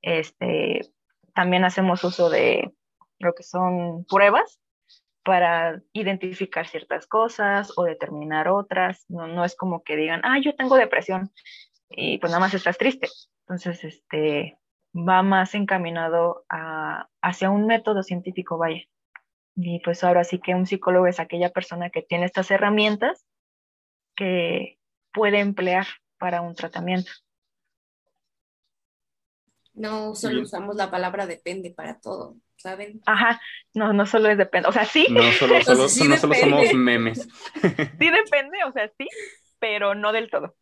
Este, 0.00 0.82
también 1.34 1.64
hacemos 1.64 2.04
uso 2.04 2.30
de 2.30 2.72
lo 3.18 3.34
que 3.34 3.42
son 3.42 4.04
pruebas 4.04 4.60
para 5.24 5.82
identificar 5.92 6.68
ciertas 6.68 7.08
cosas 7.08 7.72
o 7.76 7.82
determinar 7.82 8.46
otras. 8.46 9.06
No, 9.08 9.26
no 9.26 9.44
es 9.44 9.56
como 9.56 9.82
que 9.82 9.96
digan, 9.96 10.20
ah, 10.22 10.38
yo 10.40 10.54
tengo 10.54 10.76
depresión 10.76 11.32
y 11.90 12.18
pues 12.18 12.30
nada 12.30 12.42
más 12.42 12.54
estás 12.54 12.78
triste. 12.78 13.08
Entonces, 13.40 13.82
este, 13.82 14.56
va 14.96 15.22
más 15.22 15.54
encaminado 15.54 16.44
a, 16.48 17.08
hacia 17.20 17.50
un 17.50 17.66
método 17.66 18.02
científico, 18.02 18.58
vaya. 18.58 18.82
Y 19.56 19.80
pues 19.80 20.04
ahora 20.04 20.24
sí 20.24 20.38
que 20.38 20.54
un 20.54 20.66
psicólogo 20.66 21.06
es 21.06 21.20
aquella 21.20 21.50
persona 21.50 21.90
que 21.90 22.02
tiene 22.02 22.26
estas 22.26 22.50
herramientas 22.50 23.26
que 24.14 24.78
puede 25.12 25.40
emplear 25.40 25.86
para 26.18 26.40
un 26.40 26.54
tratamiento. 26.54 27.10
No 29.74 30.14
solo 30.14 30.42
usamos 30.42 30.76
la 30.76 30.90
palabra 30.90 31.26
depende 31.26 31.70
para 31.70 32.00
todo. 32.00 32.36
¿saben? 32.56 33.00
Ajá, 33.06 33.40
no, 33.74 33.92
no 33.92 34.06
solo 34.06 34.28
es 34.28 34.38
depende, 34.38 34.68
o 34.68 34.72
sea, 34.72 34.84
sí. 34.84 35.06
No 35.10 35.22
solo, 35.32 35.60
solo, 35.62 35.88
sí 35.88 36.08
no 36.08 36.16
solo 36.16 36.34
depende. 36.34 36.56
somos 36.56 36.74
memes. 36.74 37.28
Sí 37.98 38.10
depende, 38.10 38.64
o 38.66 38.72
sea, 38.72 38.90
sí, 38.98 39.06
pero 39.58 39.94
no 39.94 40.12
del 40.12 40.30
todo. 40.30 40.56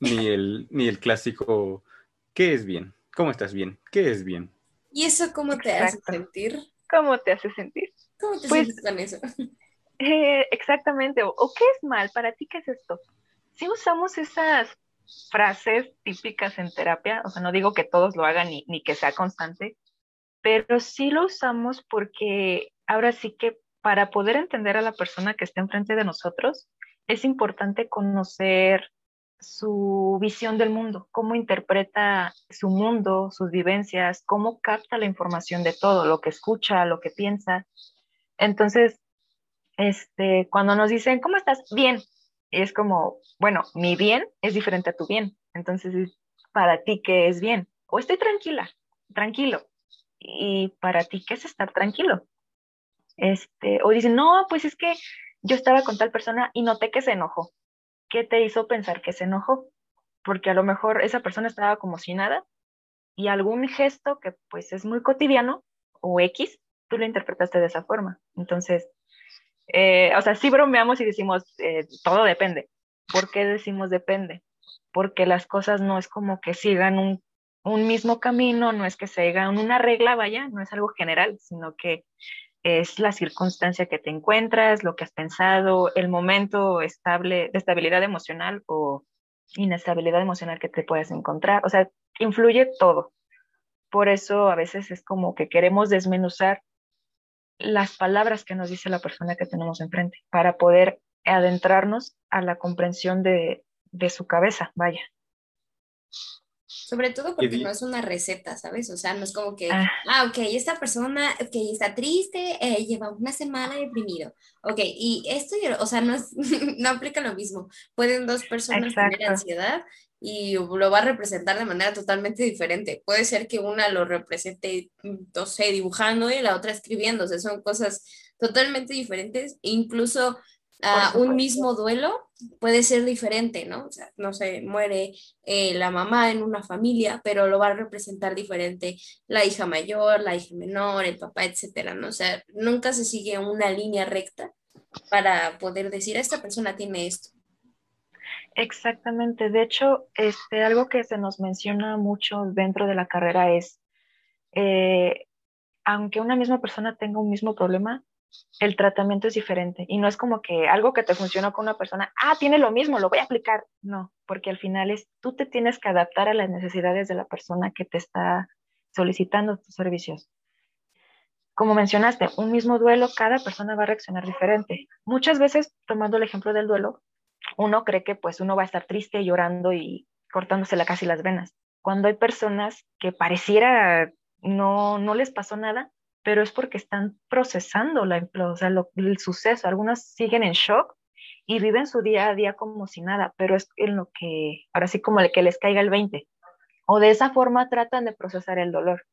ni, 0.00 0.28
el, 0.28 0.66
ni 0.70 0.88
el 0.88 0.98
clásico, 0.98 1.84
¿qué 2.34 2.54
es 2.54 2.64
bien? 2.64 2.94
¿Cómo 3.14 3.30
estás 3.30 3.52
bien? 3.52 3.78
¿Qué 3.90 4.10
es 4.10 4.24
bien? 4.24 4.50
¿Y 4.92 5.04
eso 5.04 5.32
cómo 5.32 5.56
te 5.58 5.72
hace 5.72 5.96
Exacto. 5.96 6.12
sentir? 6.12 6.58
¿Cómo 6.90 7.18
te 7.18 7.32
hace 7.32 7.50
sentir? 7.52 7.92
¿Cómo 8.20 8.40
te 8.40 8.48
Pues- 8.48 8.66
sientes 8.66 8.84
con 8.84 8.98
eso? 8.98 9.18
Eh, 10.04 10.48
exactamente, 10.50 11.22
o, 11.22 11.28
o 11.28 11.52
qué 11.56 11.64
es 11.76 11.84
mal, 11.84 12.10
para 12.12 12.32
ti 12.32 12.48
qué 12.48 12.58
es 12.58 12.66
esto. 12.66 12.98
Si 13.54 13.68
usamos 13.68 14.18
esas 14.18 14.76
frases 15.30 15.92
típicas 16.02 16.58
en 16.58 16.72
terapia, 16.72 17.22
o 17.24 17.30
sea, 17.30 17.40
no 17.40 17.52
digo 17.52 17.72
que 17.72 17.84
todos 17.84 18.16
lo 18.16 18.24
hagan 18.24 18.48
ni, 18.48 18.64
ni 18.66 18.82
que 18.82 18.96
sea 18.96 19.12
constante, 19.12 19.76
pero 20.40 20.80
sí 20.80 21.10
lo 21.10 21.26
usamos 21.26 21.84
porque 21.88 22.72
ahora 22.88 23.12
sí 23.12 23.36
que 23.38 23.58
para 23.80 24.10
poder 24.10 24.36
entender 24.36 24.76
a 24.76 24.82
la 24.82 24.92
persona 24.92 25.34
que 25.34 25.44
está 25.44 25.60
enfrente 25.60 25.94
de 25.94 26.04
nosotros, 26.04 26.68
es 27.06 27.24
importante 27.24 27.88
conocer 27.88 28.90
su 29.42 30.18
visión 30.20 30.58
del 30.58 30.70
mundo, 30.70 31.08
cómo 31.10 31.34
interpreta 31.34 32.34
su 32.50 32.68
mundo, 32.68 33.30
sus 33.30 33.50
vivencias, 33.50 34.22
cómo 34.24 34.60
capta 34.60 34.98
la 34.98 35.06
información 35.06 35.62
de 35.62 35.72
todo, 35.72 36.06
lo 36.06 36.20
que 36.20 36.30
escucha, 36.30 36.84
lo 36.84 37.00
que 37.00 37.10
piensa. 37.10 37.66
Entonces, 38.38 39.00
este, 39.76 40.48
cuando 40.50 40.76
nos 40.76 40.90
dicen, 40.90 41.20
¿cómo 41.20 41.36
estás? 41.36 41.64
Bien. 41.74 42.00
es 42.50 42.72
como, 42.72 43.16
bueno, 43.38 43.62
mi 43.74 43.96
bien 43.96 44.28
es 44.42 44.54
diferente 44.54 44.90
a 44.90 44.96
tu 44.96 45.06
bien. 45.06 45.36
Entonces, 45.54 46.18
para 46.52 46.82
ti, 46.82 47.00
¿qué 47.02 47.28
es 47.28 47.40
bien? 47.40 47.68
O 47.86 47.98
estoy 47.98 48.18
tranquila, 48.18 48.70
tranquilo. 49.14 49.66
Y 50.18 50.68
para 50.80 51.04
ti, 51.04 51.24
¿qué 51.26 51.34
es 51.34 51.44
estar 51.44 51.72
tranquilo? 51.72 52.26
Este, 53.16 53.80
o 53.82 53.90
dicen, 53.90 54.14
no, 54.14 54.46
pues 54.48 54.64
es 54.64 54.76
que 54.76 54.94
yo 55.42 55.56
estaba 55.56 55.82
con 55.82 55.98
tal 55.98 56.10
persona 56.10 56.50
y 56.54 56.62
noté 56.62 56.90
que 56.90 57.02
se 57.02 57.12
enojó. 57.12 57.52
¿Qué 58.12 58.24
te 58.24 58.42
hizo 58.42 58.66
pensar 58.66 59.00
que 59.00 59.14
se 59.14 59.24
enojó? 59.24 59.64
Porque 60.22 60.50
a 60.50 60.54
lo 60.54 60.62
mejor 60.62 61.02
esa 61.02 61.20
persona 61.20 61.48
estaba 61.48 61.76
como 61.76 61.96
si 61.96 62.12
nada 62.12 62.44
y 63.16 63.28
algún 63.28 63.66
gesto 63.68 64.20
que 64.20 64.34
pues 64.50 64.70
es 64.74 64.84
muy 64.84 65.02
cotidiano 65.02 65.64
o 66.02 66.20
X, 66.20 66.60
tú 66.88 66.98
lo 66.98 67.06
interpretaste 67.06 67.58
de 67.58 67.66
esa 67.66 67.84
forma. 67.84 68.20
Entonces, 68.36 68.86
eh, 69.68 70.12
o 70.14 70.20
sea, 70.20 70.34
sí 70.34 70.50
bromeamos 70.50 71.00
y 71.00 71.06
decimos, 71.06 71.54
eh, 71.58 71.86
todo 72.04 72.24
depende. 72.24 72.68
¿Por 73.10 73.30
qué 73.30 73.46
decimos 73.46 73.88
depende? 73.88 74.42
Porque 74.92 75.24
las 75.24 75.46
cosas 75.46 75.80
no 75.80 75.96
es 75.96 76.06
como 76.06 76.38
que 76.42 76.52
sigan 76.52 76.98
un, 76.98 77.22
un 77.64 77.86
mismo 77.86 78.20
camino, 78.20 78.74
no 78.74 78.84
es 78.84 78.98
que 78.98 79.06
sigan 79.06 79.56
una 79.56 79.78
regla, 79.78 80.16
vaya, 80.16 80.48
no 80.48 80.60
es 80.60 80.70
algo 80.74 80.88
general, 80.88 81.38
sino 81.40 81.76
que 81.76 82.04
es 82.62 82.98
la 82.98 83.12
circunstancia 83.12 83.86
que 83.86 83.98
te 83.98 84.10
encuentras, 84.10 84.84
lo 84.84 84.94
que 84.94 85.04
has 85.04 85.12
pensado, 85.12 85.92
el 85.94 86.08
momento 86.08 86.80
estable, 86.80 87.50
de 87.52 87.58
estabilidad 87.58 88.02
emocional 88.02 88.62
o 88.66 89.04
inestabilidad 89.56 90.22
emocional 90.22 90.58
que 90.58 90.68
te 90.68 90.84
puedas 90.84 91.10
encontrar. 91.10 91.62
O 91.64 91.68
sea, 91.68 91.90
influye 92.18 92.70
todo. 92.78 93.12
Por 93.90 94.08
eso 94.08 94.48
a 94.48 94.54
veces 94.54 94.90
es 94.90 95.04
como 95.04 95.34
que 95.34 95.48
queremos 95.48 95.90
desmenuzar 95.90 96.62
las 97.58 97.96
palabras 97.96 98.44
que 98.44 98.54
nos 98.54 98.70
dice 98.70 98.90
la 98.90 99.00
persona 99.00 99.36
que 99.36 99.46
tenemos 99.46 99.80
enfrente 99.80 100.18
para 100.30 100.56
poder 100.56 101.00
adentrarnos 101.24 102.16
a 102.30 102.40
la 102.42 102.56
comprensión 102.56 103.22
de, 103.22 103.64
de 103.90 104.10
su 104.10 104.26
cabeza, 104.26 104.72
vaya. 104.74 105.00
Sobre 106.72 107.10
todo 107.10 107.36
porque 107.36 107.58
no 107.58 107.70
es 107.70 107.82
una 107.82 108.00
receta, 108.00 108.56
¿sabes? 108.56 108.90
O 108.90 108.96
sea, 108.96 109.14
no 109.14 109.24
es 109.24 109.32
como 109.32 109.54
que, 109.56 109.70
ah, 109.70 109.90
ah 110.08 110.24
ok, 110.24 110.38
esta 110.38 110.78
persona, 110.80 111.30
ok, 111.40 111.54
está 111.72 111.94
triste, 111.94 112.56
eh, 112.60 112.84
lleva 112.86 113.10
una 113.10 113.32
semana 113.32 113.76
deprimido. 113.76 114.34
Ok, 114.62 114.78
y 114.78 115.24
esto, 115.28 115.56
o 115.78 115.86
sea, 115.86 116.00
no, 116.00 116.16
no 116.78 116.88
aplica 116.88 117.20
lo 117.20 117.34
mismo. 117.34 117.68
Pueden 117.94 118.26
dos 118.26 118.44
personas 118.44 118.94
tener 118.94 119.24
ansiedad 119.24 119.84
y 120.18 120.54
lo 120.54 120.90
va 120.90 120.98
a 120.98 121.04
representar 121.04 121.58
de 121.58 121.64
manera 121.64 121.92
totalmente 121.92 122.44
diferente. 122.44 123.02
Puede 123.04 123.24
ser 123.24 123.48
que 123.48 123.58
una 123.58 123.88
lo 123.88 124.04
represente, 124.04 124.90
no 125.02 125.46
sé, 125.46 125.72
dibujando 125.72 126.30
y 126.30 126.40
la 126.40 126.56
otra 126.56 126.70
escribiendo. 126.70 127.24
O 127.24 127.28
sea, 127.28 127.40
son 127.40 127.60
cosas 127.60 128.06
totalmente 128.38 128.94
diferentes. 128.94 129.58
Incluso 129.62 130.38
un 131.14 131.36
mismo 131.36 131.74
duelo 131.74 132.28
puede 132.58 132.82
ser 132.82 133.04
diferente, 133.04 133.66
¿no? 133.66 133.86
O 133.86 133.92
sea, 133.92 134.10
no 134.16 134.32
sé, 134.32 134.62
muere 134.62 135.12
eh, 135.44 135.74
la 135.74 135.90
mamá 135.90 136.30
en 136.30 136.42
una 136.42 136.62
familia, 136.62 137.20
pero 137.22 137.46
lo 137.46 137.58
va 137.58 137.68
a 137.68 137.74
representar 137.74 138.34
diferente 138.34 138.96
la 139.26 139.44
hija 139.44 139.66
mayor, 139.66 140.20
la 140.20 140.34
hija 140.34 140.54
menor, 140.56 141.04
el 141.04 141.18
papá, 141.18 141.44
etcétera, 141.44 141.94
¿no? 141.94 142.08
O 142.08 142.12
sea, 142.12 142.42
nunca 142.54 142.92
se 142.92 143.04
sigue 143.04 143.38
una 143.38 143.70
línea 143.70 144.04
recta 144.04 144.52
para 145.10 145.58
poder 145.58 145.90
decir, 145.90 146.16
esta 146.16 146.42
persona 146.42 146.76
tiene 146.76 147.06
esto. 147.06 147.30
Exactamente. 148.54 149.50
De 149.50 149.62
hecho, 149.62 150.08
este, 150.14 150.62
algo 150.62 150.88
que 150.88 151.04
se 151.04 151.18
nos 151.18 151.40
menciona 151.40 151.96
mucho 151.96 152.44
dentro 152.52 152.86
de 152.86 152.94
la 152.94 153.06
carrera 153.06 153.54
es, 153.54 153.80
eh, 154.52 155.26
aunque 155.84 156.20
una 156.20 156.36
misma 156.36 156.60
persona 156.60 156.96
tenga 156.96 157.20
un 157.20 157.30
mismo 157.30 157.54
problema, 157.54 158.04
el 158.60 158.76
tratamiento 158.76 159.28
es 159.28 159.34
diferente 159.34 159.84
y 159.88 159.98
no 159.98 160.08
es 160.08 160.16
como 160.16 160.40
que 160.40 160.68
algo 160.68 160.92
que 160.92 161.02
te 161.02 161.14
funcionó 161.14 161.52
con 161.52 161.64
una 161.64 161.76
persona, 161.76 162.12
ah, 162.22 162.34
tiene 162.38 162.58
lo 162.58 162.70
mismo, 162.70 162.98
lo 162.98 163.08
voy 163.08 163.18
a 163.18 163.24
aplicar. 163.24 163.64
No, 163.80 164.12
porque 164.26 164.50
al 164.50 164.58
final 164.58 164.90
es 164.90 165.08
tú 165.20 165.34
te 165.34 165.46
tienes 165.46 165.78
que 165.78 165.88
adaptar 165.88 166.28
a 166.28 166.34
las 166.34 166.48
necesidades 166.48 167.08
de 167.08 167.14
la 167.14 167.24
persona 167.24 167.72
que 167.74 167.84
te 167.84 167.98
está 167.98 168.48
solicitando 168.90 169.58
tus 169.58 169.74
servicios. 169.74 170.30
Como 171.54 171.74
mencionaste, 171.74 172.28
un 172.36 172.50
mismo 172.50 172.78
duelo, 172.78 173.08
cada 173.14 173.38
persona 173.38 173.74
va 173.74 173.82
a 173.82 173.86
reaccionar 173.86 174.24
diferente. 174.24 174.88
Muchas 175.04 175.38
veces, 175.38 175.74
tomando 175.86 176.16
el 176.16 176.22
ejemplo 176.22 176.52
del 176.52 176.66
duelo, 176.66 177.02
uno 177.56 177.84
cree 177.84 178.04
que 178.04 178.14
pues 178.14 178.40
uno 178.40 178.56
va 178.56 178.62
a 178.62 178.66
estar 178.66 178.84
triste, 178.84 179.24
llorando 179.24 179.72
y 179.72 180.08
cortándose 180.32 180.76
la 180.76 180.86
casi 180.86 181.04
las 181.04 181.22
venas. 181.22 181.54
Cuando 181.82 182.08
hay 182.08 182.14
personas 182.14 182.86
que 182.98 183.12
pareciera 183.12 184.12
no, 184.40 184.98
no 184.98 185.14
les 185.14 185.30
pasó 185.30 185.56
nada, 185.56 185.90
pero 186.22 186.42
es 186.42 186.52
porque 186.52 186.78
están 186.78 187.18
procesando 187.28 188.04
la, 188.04 188.28
o 188.44 188.56
sea, 188.56 188.70
el 188.96 189.18
suceso. 189.18 189.68
Algunos 189.68 190.02
siguen 190.02 190.42
en 190.42 190.52
shock 190.52 190.94
y 191.46 191.58
viven 191.58 191.86
su 191.86 192.02
día 192.02 192.28
a 192.28 192.34
día 192.34 192.54
como 192.54 192.86
si 192.86 193.00
nada, 193.02 193.34
pero 193.36 193.56
es 193.56 193.68
en 193.76 193.96
lo 193.96 194.10
que, 194.14 194.64
ahora 194.72 194.86
sí 194.86 195.00
como 195.00 195.20
el 195.20 195.32
que 195.32 195.42
les 195.42 195.58
caiga 195.58 195.80
el 195.80 195.90
20. 195.90 196.28
O 196.86 197.00
de 197.00 197.10
esa 197.10 197.30
forma 197.30 197.68
tratan 197.68 198.04
de 198.04 198.12
procesar 198.12 198.58
el 198.58 198.72
dolor. 198.72 199.04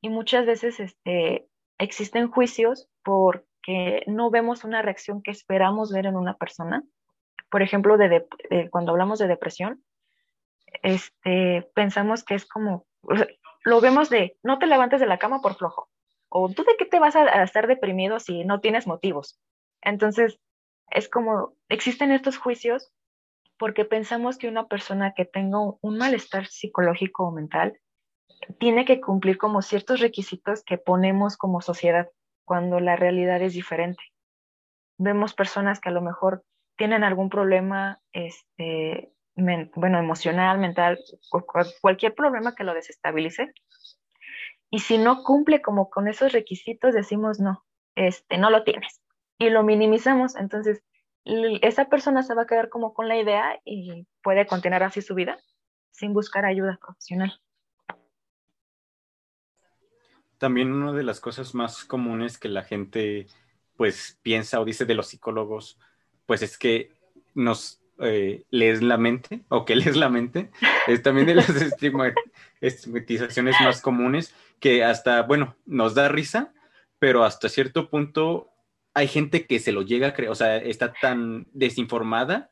Y 0.00 0.08
muchas 0.08 0.46
veces 0.46 0.80
este, 0.80 1.48
existen 1.78 2.30
juicios 2.30 2.88
porque 3.02 4.02
no 4.06 4.30
vemos 4.30 4.64
una 4.64 4.82
reacción 4.82 5.22
que 5.22 5.30
esperamos 5.30 5.92
ver 5.92 6.06
en 6.06 6.16
una 6.16 6.36
persona. 6.36 6.82
Por 7.50 7.62
ejemplo, 7.62 7.96
de, 7.96 8.26
cuando 8.70 8.92
hablamos 8.92 9.18
de 9.18 9.28
depresión, 9.28 9.84
este, 10.82 11.70
pensamos 11.74 12.24
que 12.24 12.34
es 12.34 12.46
como, 12.46 12.86
lo 13.64 13.80
vemos 13.80 14.10
de, 14.10 14.36
no 14.42 14.58
te 14.58 14.66
levantes 14.66 15.00
de 15.00 15.06
la 15.06 15.18
cama 15.18 15.40
por 15.40 15.54
flojo 15.54 15.88
o 16.36 16.48
tú 16.48 16.64
de 16.64 16.74
qué 16.76 16.84
te 16.84 16.98
vas 16.98 17.14
a, 17.14 17.44
estar 17.44 17.68
deprimido 17.68 18.18
si 18.18 18.44
no 18.44 18.60
tienes 18.60 18.88
motivos. 18.88 19.38
Entonces, 19.80 20.40
es 20.90 21.08
como, 21.08 21.54
existen 21.68 22.10
estos 22.10 22.38
juicios 22.38 22.92
porque 23.56 23.84
pensamos 23.84 24.36
que 24.36 24.48
una 24.48 24.66
persona 24.66 25.14
que 25.14 25.24
tenga 25.24 25.58
un 25.60 25.96
malestar 25.96 26.48
psicológico 26.48 27.28
o 27.28 27.30
mental 27.30 27.78
tiene 28.58 28.84
que 28.84 29.00
cumplir 29.00 29.38
como 29.38 29.62
ciertos 29.62 30.00
requisitos 30.00 30.64
que 30.64 30.76
ponemos 30.76 31.36
como 31.36 31.60
sociedad 31.60 32.10
cuando 32.44 32.80
la 32.80 32.96
realidad 32.96 33.40
es 33.40 33.52
diferente. 33.52 34.02
Vemos 34.98 35.34
personas 35.34 35.80
que 35.80 35.90
a 35.90 35.92
lo 35.92 36.02
mejor 36.02 36.44
tienen 36.76 37.04
algún 37.04 37.30
problema, 37.30 38.00
este, 38.12 39.12
bueno, 39.36 39.98
emocional, 40.00 40.58
mental, 40.58 40.98
cualquier 41.80 42.12
problema 42.16 42.56
que 42.56 42.64
lo 42.64 42.74
desestabilice, 42.74 43.52
y 44.70 44.80
si 44.80 44.98
no 44.98 45.22
cumple 45.22 45.62
como 45.62 45.90
con 45.90 46.08
esos 46.08 46.32
requisitos, 46.32 46.94
decimos 46.94 47.40
no, 47.40 47.64
este, 47.94 48.38
no 48.38 48.50
lo 48.50 48.64
tienes. 48.64 49.00
Y 49.38 49.50
lo 49.50 49.62
minimizamos. 49.62 50.36
Entonces, 50.36 50.82
esa 51.24 51.86
persona 51.86 52.22
se 52.22 52.34
va 52.34 52.42
a 52.42 52.46
quedar 52.46 52.68
como 52.68 52.94
con 52.94 53.08
la 53.08 53.18
idea 53.18 53.60
y 53.64 54.06
puede 54.22 54.46
continuar 54.46 54.82
así 54.82 55.02
su 55.02 55.14
vida 55.14 55.38
sin 55.90 56.12
buscar 56.12 56.44
ayuda 56.44 56.78
profesional. 56.80 57.40
También 60.38 60.72
una 60.72 60.92
de 60.92 61.04
las 61.04 61.20
cosas 61.20 61.54
más 61.54 61.84
comunes 61.84 62.38
que 62.38 62.48
la 62.48 62.64
gente 62.64 63.26
pues 63.76 64.18
piensa 64.22 64.60
o 64.60 64.64
dice 64.64 64.84
de 64.84 64.94
los 64.94 65.08
psicólogos, 65.08 65.78
pues 66.26 66.42
es 66.42 66.58
que 66.58 66.92
nos 67.34 67.83
eh, 68.00 68.44
lees 68.50 68.82
la 68.82 68.96
mente 68.96 69.44
o 69.48 69.64
que 69.64 69.76
lees 69.76 69.96
la 69.96 70.08
mente, 70.08 70.50
es 70.86 71.02
también 71.02 71.26
de 71.26 71.34
las 71.34 71.48
estigmatizaciones 72.60 73.56
más 73.62 73.80
comunes 73.80 74.34
que 74.60 74.84
hasta, 74.84 75.22
bueno, 75.22 75.56
nos 75.66 75.94
da 75.94 76.08
risa, 76.08 76.52
pero 76.98 77.24
hasta 77.24 77.48
cierto 77.48 77.90
punto 77.90 78.50
hay 78.94 79.08
gente 79.08 79.46
que 79.46 79.58
se 79.58 79.72
lo 79.72 79.82
llega 79.82 80.08
a 80.08 80.14
creer, 80.14 80.30
o 80.30 80.34
sea, 80.34 80.56
está 80.56 80.92
tan 80.92 81.46
desinformada 81.52 82.50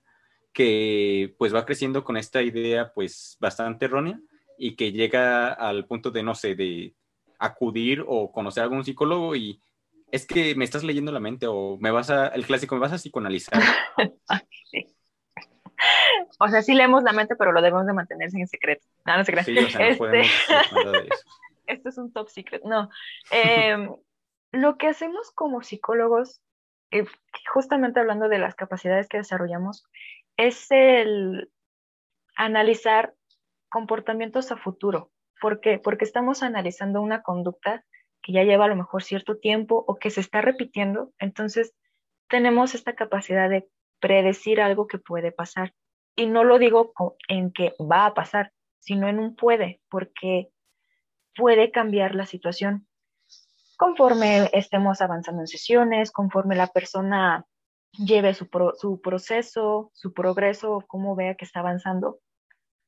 que 0.53 1.35
pues 1.39 1.55
va 1.55 1.65
creciendo 1.65 2.05
con 2.05 2.17
esta 2.17 2.43
idea 2.43 2.93
pues 2.93 3.37
bastante 3.41 3.87
errónea 3.87 4.21
y 4.59 4.77
que 4.77 4.93
llega 4.93 5.53
al 5.53 5.87
punto 5.87 6.11
de, 6.11 6.23
no 6.23 6.35
sé, 6.35 6.55
de 6.55 6.95
acudir 7.39 8.05
o 8.07 8.31
conocer 8.31 8.63
a 8.63 8.65
algún 8.65 8.85
psicólogo 8.85 9.35
y 9.35 9.61
es 10.11 10.27
que 10.27 10.55
me 10.55 10.65
estás 10.65 10.85
leyendo 10.85 11.11
la 11.11 11.21
mente 11.21 11.47
o 11.49 11.79
me 11.81 11.91
vas 11.91 12.11
a, 12.11 12.29
el 12.29 12.45
clásico, 12.45 12.75
me 12.75 12.83
vas 12.83 12.93
a 12.93 12.99
psicoanalizar. 12.99 13.63
O 16.39 16.49
sea, 16.49 16.63
sí 16.63 16.75
leemos 16.75 17.03
la 17.03 17.13
mente, 17.13 17.37
pero 17.37 17.53
lo 17.53 17.63
debemos 17.63 17.87
de 17.87 17.93
mantenerse 17.93 18.39
en 18.39 18.47
secreto. 18.49 18.87
No, 19.05 19.17
no 19.17 19.25
Sí, 19.25 19.59
o 19.59 19.69
sea, 19.69 19.91
no 19.91 19.97
podemos 19.97 20.27
este, 20.27 21.09
Esto 21.67 21.89
es 21.89 21.99
un 21.99 22.13
top 22.13 22.29
secret. 22.29 22.63
No. 22.65 22.89
Em, 23.31 23.91
lo 24.53 24.77
que 24.77 24.89
hacemos 24.89 25.31
como 25.33 25.63
psicólogos, 25.63 26.41
eh, 26.91 27.05
justamente 27.53 28.01
hablando 28.01 28.29
de 28.29 28.39
las 28.39 28.55
capacidades 28.55 29.09
que 29.09 29.19
desarrollamos, 29.19 29.85
es 30.37 30.67
el 30.71 31.51
analizar 32.37 33.15
comportamientos 33.69 34.53
a 34.53 34.57
futuro. 34.57 35.11
¿Por 35.41 35.61
qué? 35.61 35.79
Porque 35.79 36.05
estamos 36.05 36.43
analizando 36.43 37.01
una 37.01 37.23
conducta 37.23 37.85
que 38.23 38.33
ya 38.33 38.45
lleva 38.45 38.67
a 38.67 38.69
lo 38.69 38.77
mejor 38.77 39.03
cierto 39.03 39.39
tiempo 39.39 39.85
o 39.87 39.97
que 39.97 40.11
se 40.11 40.21
está 40.21 40.41
repitiendo. 40.41 41.13
Entonces, 41.19 41.75
tenemos 42.29 42.75
esta 42.75 42.95
capacidad 42.95 43.51
de 43.51 43.69
predecir 44.03 44.61
algo 44.61 44.87
que 44.87 44.99
puede 44.99 45.33
pasar. 45.33 45.73
Y 46.15 46.27
no 46.27 46.45
lo 46.45 46.59
digo 46.59 46.93
en 47.29 47.53
que 47.53 47.73
va 47.81 48.05
a 48.05 48.15
pasar, 48.15 48.53
sino 48.81 49.09
en 49.09 49.19
un 49.19 49.35
puede, 49.35 49.81
porque 49.89 50.51
puede 51.35 51.71
cambiar 51.71 52.15
la 52.15 52.27
situación. 52.27 52.87
conforme 53.79 54.49
estemos 54.53 55.01
avanzando 55.01 55.41
en 55.43 55.49
sesiones, 55.49 56.13
conforme 56.13 56.55
la 56.55 56.69
persona 56.69 57.47
lleve 57.93 58.33
su, 58.33 58.49
su 58.79 59.01
proceso, 59.01 59.91
su 59.93 60.13
progreso, 60.13 60.85
cómo 60.87 61.17
vea 61.17 61.35
que 61.35 61.45
está 61.45 61.61
avanzando, 61.61 62.21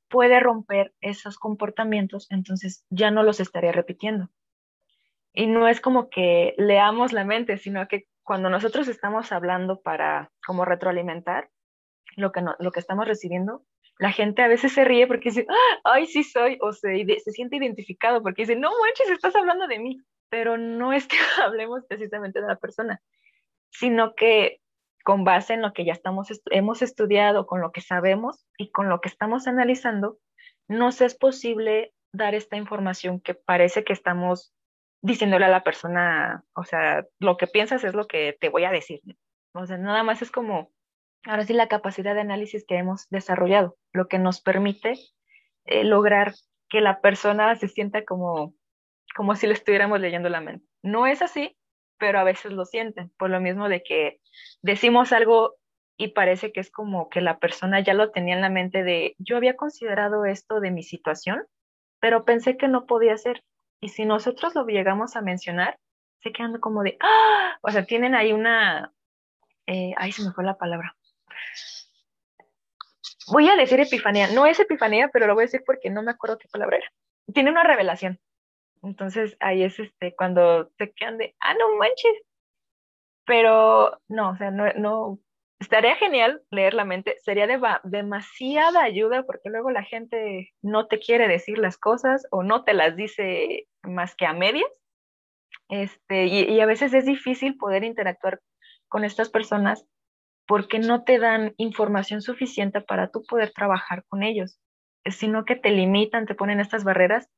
puede 0.09 0.39
romper 0.39 0.95
esos 1.01 1.37
comportamientos, 1.37 2.31
entonces 2.31 2.85
ya 2.91 3.11
no 3.11 3.25
los 3.25 3.41
estaría 3.41 3.73
repitiendo. 3.73 4.29
Y 5.33 5.49
no 5.49 5.67
es 5.67 5.81
como 5.81 6.11
que 6.11 6.55
leamos 6.59 7.13
la 7.13 7.25
mente, 7.25 7.59
sino 7.59 7.89
que 7.89 8.07
cuando 8.25 8.51
nosotros 8.51 8.89
estamos 8.89 9.31
hablando 9.33 9.81
para 9.81 10.31
como 10.47 10.65
retroalimentar 10.65 11.51
lo 12.17 12.33
que, 12.33 12.43
lo 12.59 12.73
que 12.73 12.81
estamos 12.81 13.07
recibiendo, 13.07 13.65
la 13.99 14.11
gente 14.11 14.43
a 14.43 14.49
veces 14.49 14.73
se 14.73 14.85
ríe 14.85 15.07
porque 15.07 15.29
dice, 15.29 15.47
ay, 15.85 16.07
sí 16.07 16.25
soy, 16.25 16.59
o 16.61 16.73
se, 16.73 17.05
se 17.23 17.31
siente 17.31 17.57
identificado 17.57 18.23
porque 18.23 18.43
dice, 18.43 18.57
no 18.57 18.71
manches, 18.81 19.11
estás 19.11 19.37
hablando 19.37 19.67
de 19.67 19.79
mí, 19.79 19.99
pero 20.29 20.57
no 20.57 20.93
es 20.93 21.07
que 21.07 21.17
hablemos 21.43 21.85
precisamente 21.87 22.41
de 22.41 22.49
la 22.49 22.57
persona, 22.57 23.01
sino 23.71 24.15
que 24.15 24.61
con 25.05 25.25
base 25.25 25.53
en 25.53 25.63
lo 25.63 25.75
que 25.75 25.85
ya 25.85 25.93
estamos, 25.93 26.29
hemos 26.51 26.81
estudiado, 26.81 27.47
con 27.47 27.61
lo 27.61 27.73
que 27.73 27.83
sabemos 27.83 28.47
y 28.57 28.71
con 28.71 28.89
lo 28.89 29.01
que 29.01 29.11
estamos 29.11 29.47
analizando, 29.47 30.19
nos 30.67 31.03
es 31.03 31.15
posible 31.15 31.93
dar 32.13 32.35
esta 32.35 32.57
información 32.57 33.21
que 33.21 33.35
parece 33.35 33.85
que 33.85 33.93
estamos 33.93 34.55
diciéndole 35.05 35.45
a 35.45 35.51
la 35.51 35.63
persona, 35.63 36.45
o 36.55 36.65
sea, 36.65 37.05
lo 37.19 37.37
que 37.37 37.47
piensas 37.47 37.85
es 37.85 37.93
lo 37.93 38.07
que 38.07 38.39
te 38.41 38.49
voy 38.49 38.65
a 38.65 38.71
decir. 38.71 39.03
O 39.53 39.67
sea, 39.67 39.77
nada 39.77 40.03
más 40.03 40.23
es 40.23 40.31
como, 40.31 40.73
ahora 41.27 41.45
sí, 41.45 41.53
la 41.53 41.69
capacidad 41.69 42.15
de 42.15 42.23
análisis 42.23 42.65
que 42.67 42.77
hemos 42.77 43.07
desarrollado, 43.11 43.77
lo 43.93 44.09
que 44.09 44.19
nos 44.19 44.41
permite 44.41 44.95
eh, 45.67 45.85
lograr 45.85 46.33
que 46.71 46.81
la 46.81 47.03
persona 47.03 47.55
se 47.57 47.69
sienta 47.69 48.07
como, 48.07 48.55
como 49.15 49.37
si 49.37 49.47
le 49.47 49.53
estuviéramos 49.53 50.01
leyendo 50.01 50.31
la 50.31 50.41
mente. 50.41 50.67
No 50.83 51.07
es 51.07 51.21
así, 51.21 51.55
pero 51.99 52.19
a 52.19 52.25
veces 52.25 52.53
lo 52.53 52.65
sienten, 52.65 53.13
por 53.19 53.29
lo 53.29 53.41
mismo 53.43 53.69
de 53.69 53.83
que 53.83 54.23
decimos 54.63 55.13
algo 55.13 55.57
y 55.99 56.09
parece 56.09 56.51
que 56.51 56.61
es 56.61 56.71
como 56.71 57.11
que 57.11 57.21
la 57.21 57.39
persona 57.39 57.79
ya 57.81 57.93
lo 57.93 58.11
tenía 58.11 58.37
en 58.37 58.41
la 58.41 58.49
mente 58.49 58.83
de, 58.83 59.17
yo 59.19 59.37
había 59.37 59.55
considerado 59.55 60.25
esto 60.25 60.61
de 60.61 60.71
mi 60.71 60.83
situación, 60.83 61.45
pero 62.01 62.25
pensé 62.25 62.57
que 62.57 62.69
no 62.69 62.87
podía 62.87 63.19
ser. 63.19 63.45
Y 63.85 63.91
si 63.91 64.07
nosotros 64.07 64.55
lo 64.55 64.65
llegamos 64.65 65.15
a 65.15 65.21
mencionar, 65.21 65.79
se 66.23 66.33
quedan 66.33 66.59
como 66.59 66.83
de, 66.83 66.97
¡ah! 67.01 67.59
O 67.61 67.71
sea, 67.71 67.85
tienen 67.85 68.15
ahí 68.15 68.33
una, 68.33 68.95
eh, 69.67 69.93
ay, 69.99 70.11
se 70.11 70.25
me 70.25 70.33
fue 70.33 70.43
la 70.43 70.57
palabra. 70.57 70.97
Voy 73.27 73.47
a 73.47 73.57
decir 73.57 73.79
epifanía. 73.81 74.29
No 74.29 74.47
es 74.47 74.59
epifanía, 74.59 75.11
pero 75.13 75.27
lo 75.27 75.35
voy 75.35 75.43
a 75.43 75.49
decir 75.49 75.63
porque 75.67 75.91
no 75.91 76.03
me 76.03 76.13
acuerdo 76.13 76.39
qué 76.39 76.49
palabra 76.49 76.79
era. 76.79 76.91
Tiene 77.35 77.51
una 77.51 77.63
revelación. 77.63 78.19
Entonces 78.83 79.37
ahí 79.39 79.63
es 79.63 79.79
este 79.79 80.15
cuando 80.17 80.71
se 80.79 80.91
quedan 80.93 81.19
de, 81.19 81.37
ah, 81.41 81.53
no 81.53 81.77
manches. 81.77 82.23
Pero 83.27 84.01
no, 84.09 84.31
o 84.31 84.37
sea, 84.39 84.51
no, 84.51 84.65
no, 84.77 85.19
estaría 85.59 85.97
genial 85.97 86.43
leer 86.51 86.75
la 86.75 86.85
mente, 86.85 87.17
sería 87.19 87.47
de 87.47 87.61
demasiada 87.85 88.83
ayuda 88.83 89.25
porque 89.25 89.51
luego 89.51 89.71
la 89.71 89.83
gente 89.83 90.53
no 90.63 90.87
te 90.87 90.99
quiere 90.99 91.29
decir 91.29 91.59
las 91.59 91.79
cosas 91.79 92.27
o 92.31 92.43
no 92.43 92.65
te 92.65 92.75
las 92.75 92.97
dice 92.97 93.67
más 93.83 94.15
que 94.15 94.27
a 94.27 94.33
medias. 94.33 94.71
Este, 95.69 96.27
y, 96.27 96.43
y 96.45 96.61
a 96.61 96.67
veces 96.67 96.93
es 96.93 97.07
difícil 97.07 97.57
poder 97.57 97.85
interactuar 97.85 98.41
con 98.89 99.05
estas 99.05 99.31
personas 99.31 99.87
porque 100.47 100.79
no 100.79 101.05
te 101.05 101.19
dan 101.19 101.55
información 101.57 102.21
suficiente 102.21 102.81
para 102.81 103.11
tú 103.11 103.25
poder 103.25 103.53
trabajar 103.53 104.05
con 104.09 104.23
ellos, 104.23 104.61
sino 105.07 105.45
que 105.45 105.57
te 105.57 105.71
limitan, 105.71 106.27
te 106.27 106.35
ponen 106.35 106.61
estas 106.61 106.85
barreras 106.85 107.29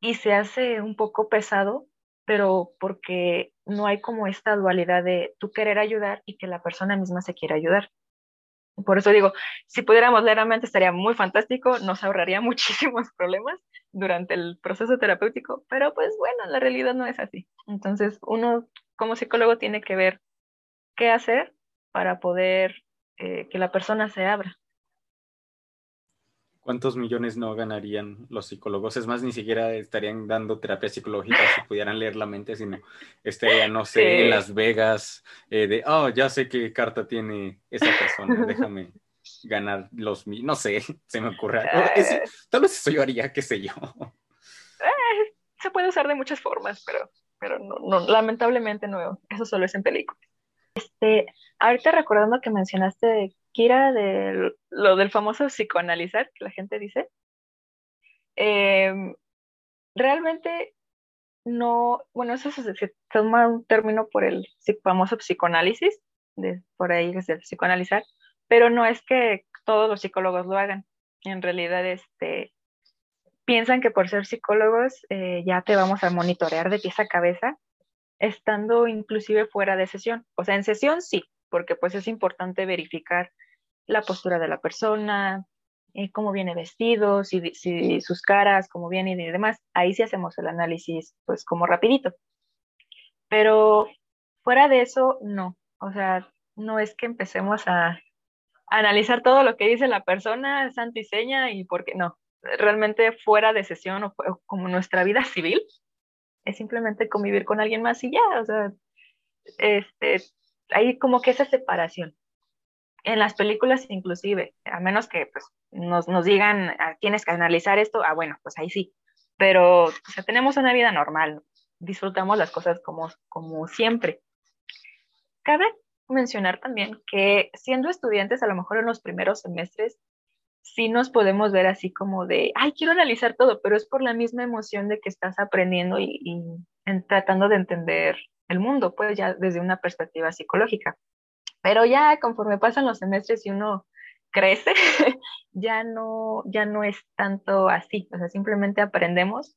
y 0.00 0.14
se 0.14 0.34
hace 0.34 0.82
un 0.82 0.96
poco 0.96 1.28
pesado, 1.28 1.86
pero 2.24 2.72
porque 2.80 3.52
no 3.66 3.86
hay 3.86 4.00
como 4.00 4.26
esta 4.26 4.56
dualidad 4.56 5.04
de 5.04 5.34
tú 5.38 5.50
querer 5.50 5.78
ayudar 5.78 6.22
y 6.26 6.36
que 6.36 6.46
la 6.46 6.62
persona 6.62 6.96
misma 6.96 7.22
se 7.22 7.34
quiera 7.34 7.56
ayudar. 7.56 7.90
Por 8.84 8.98
eso 8.98 9.10
digo, 9.10 9.32
si 9.66 9.82
pudiéramos 9.82 10.24
leer 10.24 10.38
estaría 10.62 10.90
muy 10.90 11.14
fantástico, 11.14 11.78
nos 11.78 12.02
ahorraría 12.02 12.40
muchísimos 12.40 13.08
problemas 13.16 13.58
durante 13.92 14.34
el 14.34 14.58
proceso 14.62 14.98
terapéutico, 14.98 15.64
pero 15.68 15.94
pues 15.94 16.14
bueno, 16.18 16.50
la 16.50 16.60
realidad 16.60 16.94
no 16.94 17.06
es 17.06 17.18
así. 17.18 17.48
Entonces 17.66 18.18
uno 18.22 18.66
como 18.96 19.16
psicólogo 19.16 19.58
tiene 19.58 19.80
que 19.80 19.96
ver 19.96 20.20
qué 20.96 21.10
hacer 21.10 21.54
para 21.92 22.20
poder 22.20 22.82
eh, 23.18 23.48
que 23.48 23.58
la 23.58 23.70
persona 23.70 24.08
se 24.08 24.26
abra. 24.26 24.56
¿Cuántos 26.64 26.96
millones 26.96 27.36
no 27.36 27.54
ganarían 27.54 28.26
los 28.30 28.46
psicólogos? 28.46 28.96
Es 28.96 29.06
más, 29.06 29.22
ni 29.22 29.32
siquiera 29.32 29.74
estarían 29.74 30.26
dando 30.26 30.58
terapia 30.58 30.88
psicológica 30.88 31.36
si 31.54 31.60
pudieran 31.68 31.98
leer 31.98 32.16
la 32.16 32.24
mente, 32.24 32.56
sino 32.56 32.78
estarían, 33.22 33.70
no 33.70 33.84
sé, 33.84 34.22
en 34.22 34.30
Las 34.30 34.54
Vegas, 34.54 35.22
eh, 35.50 35.66
de, 35.66 35.84
oh, 35.86 36.08
ya 36.08 36.30
sé 36.30 36.48
qué 36.48 36.72
carta 36.72 37.06
tiene 37.06 37.60
esa 37.70 37.90
persona, 37.98 38.46
déjame 38.46 38.92
ganar 39.42 39.90
los 39.92 40.26
mil, 40.26 40.46
no 40.46 40.54
sé, 40.54 40.80
se 41.06 41.20
me 41.20 41.28
ocurre. 41.28 41.66
Eh. 41.96 42.22
tal 42.48 42.62
vez 42.62 42.78
eso 42.78 42.90
yo 42.90 43.02
haría, 43.02 43.30
qué 43.30 43.42
sé 43.42 43.60
yo. 43.60 43.74
Eh, 44.80 45.34
se 45.60 45.70
puede 45.70 45.90
usar 45.90 46.08
de 46.08 46.14
muchas 46.14 46.40
formas, 46.40 46.82
pero, 46.86 47.10
pero 47.38 47.58
no, 47.58 47.74
no, 47.78 48.08
lamentablemente 48.08 48.88
no, 48.88 49.20
eso 49.28 49.44
solo 49.44 49.66
es 49.66 49.74
en 49.74 49.82
películas. 49.82 50.30
Este, 50.74 51.26
ahorita 51.58 51.92
recordando 51.92 52.40
que 52.40 52.48
mencionaste 52.48 53.36
Kira, 53.54 53.92
de 53.92 54.52
lo 54.70 54.96
del 54.96 55.10
famoso 55.10 55.46
psicoanalizar, 55.46 56.30
que 56.34 56.44
la 56.44 56.50
gente 56.50 56.78
dice, 56.78 57.08
em, 58.36 59.14
realmente 59.94 60.74
no, 61.44 62.02
bueno, 62.12 62.34
eso 62.34 62.50
se, 62.50 62.94
toma 63.12 63.46
un 63.46 63.64
término 63.64 64.08
por 64.08 64.24
el 64.24 64.46
famoso 64.82 65.16
psicoanálisis, 65.18 66.00
de, 66.36 66.62
por 66.76 66.92
ahí 66.92 67.12
es 67.14 67.28
el 67.28 67.38
psicoanalizar, 67.38 68.02
pero 68.48 68.70
no 68.70 68.84
es 68.84 69.02
que 69.02 69.44
todos 69.64 69.88
los 69.88 70.00
psicólogos 70.00 70.46
lo 70.46 70.58
hagan. 70.58 70.84
En 71.22 71.40
realidad, 71.40 71.86
este, 71.86 72.52
piensan 73.44 73.80
que 73.80 73.92
por 73.92 74.08
ser 74.08 74.26
psicólogos 74.26 75.06
eh, 75.10 75.44
ya 75.46 75.62
te 75.62 75.76
vamos 75.76 76.02
a 76.02 76.10
monitorear 76.10 76.70
de 76.70 76.80
pieza 76.80 77.02
a 77.02 77.08
cabeza, 77.08 77.56
estando 78.18 78.88
inclusive 78.88 79.46
fuera 79.46 79.76
de 79.76 79.86
sesión. 79.86 80.26
O 80.34 80.44
sea, 80.44 80.56
en 80.56 80.64
sesión 80.64 81.02
sí, 81.02 81.24
porque 81.50 81.76
pues 81.76 81.94
es 81.94 82.08
importante 82.08 82.66
verificar 82.66 83.30
la 83.86 84.02
postura 84.02 84.38
de 84.38 84.48
la 84.48 84.60
persona, 84.60 85.44
eh, 85.94 86.10
cómo 86.10 86.32
viene 86.32 86.54
vestido, 86.54 87.24
si, 87.24 88.00
sus 88.00 88.22
caras, 88.22 88.68
cómo 88.68 88.88
viene 88.88 89.12
y 89.12 89.30
demás. 89.30 89.58
Ahí 89.74 89.94
sí 89.94 90.02
hacemos 90.02 90.36
el 90.38 90.48
análisis, 90.48 91.14
pues 91.24 91.44
como 91.44 91.66
rapidito. 91.66 92.12
Pero 93.28 93.88
fuera 94.42 94.68
de 94.68 94.82
eso, 94.82 95.18
no. 95.22 95.56
O 95.80 95.92
sea, 95.92 96.28
no 96.56 96.78
es 96.78 96.94
que 96.96 97.06
empecemos 97.06 97.66
a, 97.66 98.00
analizar 98.66 99.22
todo 99.22 99.42
lo 99.44 99.56
que 99.56 99.68
dice 99.68 99.88
la 99.88 100.04
persona, 100.04 100.70
santo 100.72 100.98
y 101.00 101.04
seña, 101.04 101.50
y 101.52 101.64
porque 101.64 101.94
no. 101.94 102.18
Realmente 102.42 103.12
fuera 103.12 103.52
de 103.52 103.64
sesión 103.64 104.04
o, 104.04 104.14
como 104.46 104.68
nuestra 104.68 105.04
vida 105.04 105.24
civil, 105.24 105.62
es 106.44 106.56
simplemente 106.56 107.08
convivir 107.08 107.44
con 107.44 107.60
alguien 107.60 107.82
más 107.82 108.02
y 108.04 108.12
ya, 108.12 108.40
o 108.40 108.44
sea, 108.44 108.72
este, 109.58 110.22
hay 110.70 110.98
como 110.98 111.22
que 111.22 111.30
esa 111.30 111.44
separación 111.44 112.14
en 113.04 113.18
las 113.18 113.34
películas 113.34 113.86
inclusive, 113.88 114.54
a 114.64 114.80
menos 114.80 115.08
que 115.08 115.26
pues, 115.26 115.44
nos, 115.70 116.08
nos 116.08 116.24
digan, 116.24 116.70
ah, 116.78 116.96
tienes 117.00 117.24
que 117.24 117.30
analizar 117.30 117.78
esto, 117.78 118.02
ah, 118.04 118.14
bueno, 118.14 118.36
pues 118.42 118.58
ahí 118.58 118.70
sí, 118.70 118.94
pero 119.36 119.84
o 119.84 120.10
sea, 120.12 120.24
tenemos 120.24 120.56
una 120.56 120.72
vida 120.72 120.90
normal, 120.92 121.42
disfrutamos 121.78 122.38
las 122.38 122.50
cosas 122.50 122.80
como, 122.82 123.08
como 123.28 123.66
siempre. 123.68 124.20
Cabe 125.42 125.64
mencionar 126.08 126.60
también 126.60 127.00
que 127.06 127.50
siendo 127.54 127.88
estudiantes, 127.88 128.42
a 128.42 128.46
lo 128.46 128.54
mejor 128.54 128.78
en 128.78 128.86
los 128.86 129.00
primeros 129.00 129.40
semestres, 129.40 129.98
sí 130.62 130.88
nos 130.88 131.10
podemos 131.10 131.52
ver 131.52 131.66
así 131.66 131.92
como 131.92 132.26
de, 132.26 132.52
ay, 132.54 132.72
quiero 132.72 132.92
analizar 132.92 133.34
todo, 133.34 133.60
pero 133.62 133.76
es 133.76 133.86
por 133.86 134.02
la 134.02 134.14
misma 134.14 134.42
emoción 134.42 134.88
de 134.88 134.98
que 134.98 135.10
estás 135.10 135.38
aprendiendo 135.38 135.98
y, 135.98 136.20
y 136.22 136.42
en, 136.86 137.06
tratando 137.06 137.48
de 137.48 137.56
entender 137.56 138.16
el 138.48 138.60
mundo, 138.60 138.94
pues 138.94 139.16
ya 139.16 139.34
desde 139.34 139.60
una 139.60 139.78
perspectiva 139.78 140.32
psicológica. 140.32 140.96
Pero 141.64 141.86
ya 141.86 142.20
conforme 142.20 142.58
pasan 142.58 142.84
los 142.84 142.98
semestres 142.98 143.46
y 143.46 143.50
uno 143.50 143.86
crece, 144.30 144.74
ya 145.52 145.82
no, 145.82 146.42
ya 146.44 146.66
no 146.66 146.84
es 146.84 146.98
tanto 147.16 147.70
así. 147.70 148.06
O 148.12 148.18
sea, 148.18 148.28
simplemente 148.28 148.82
aprendemos 148.82 149.56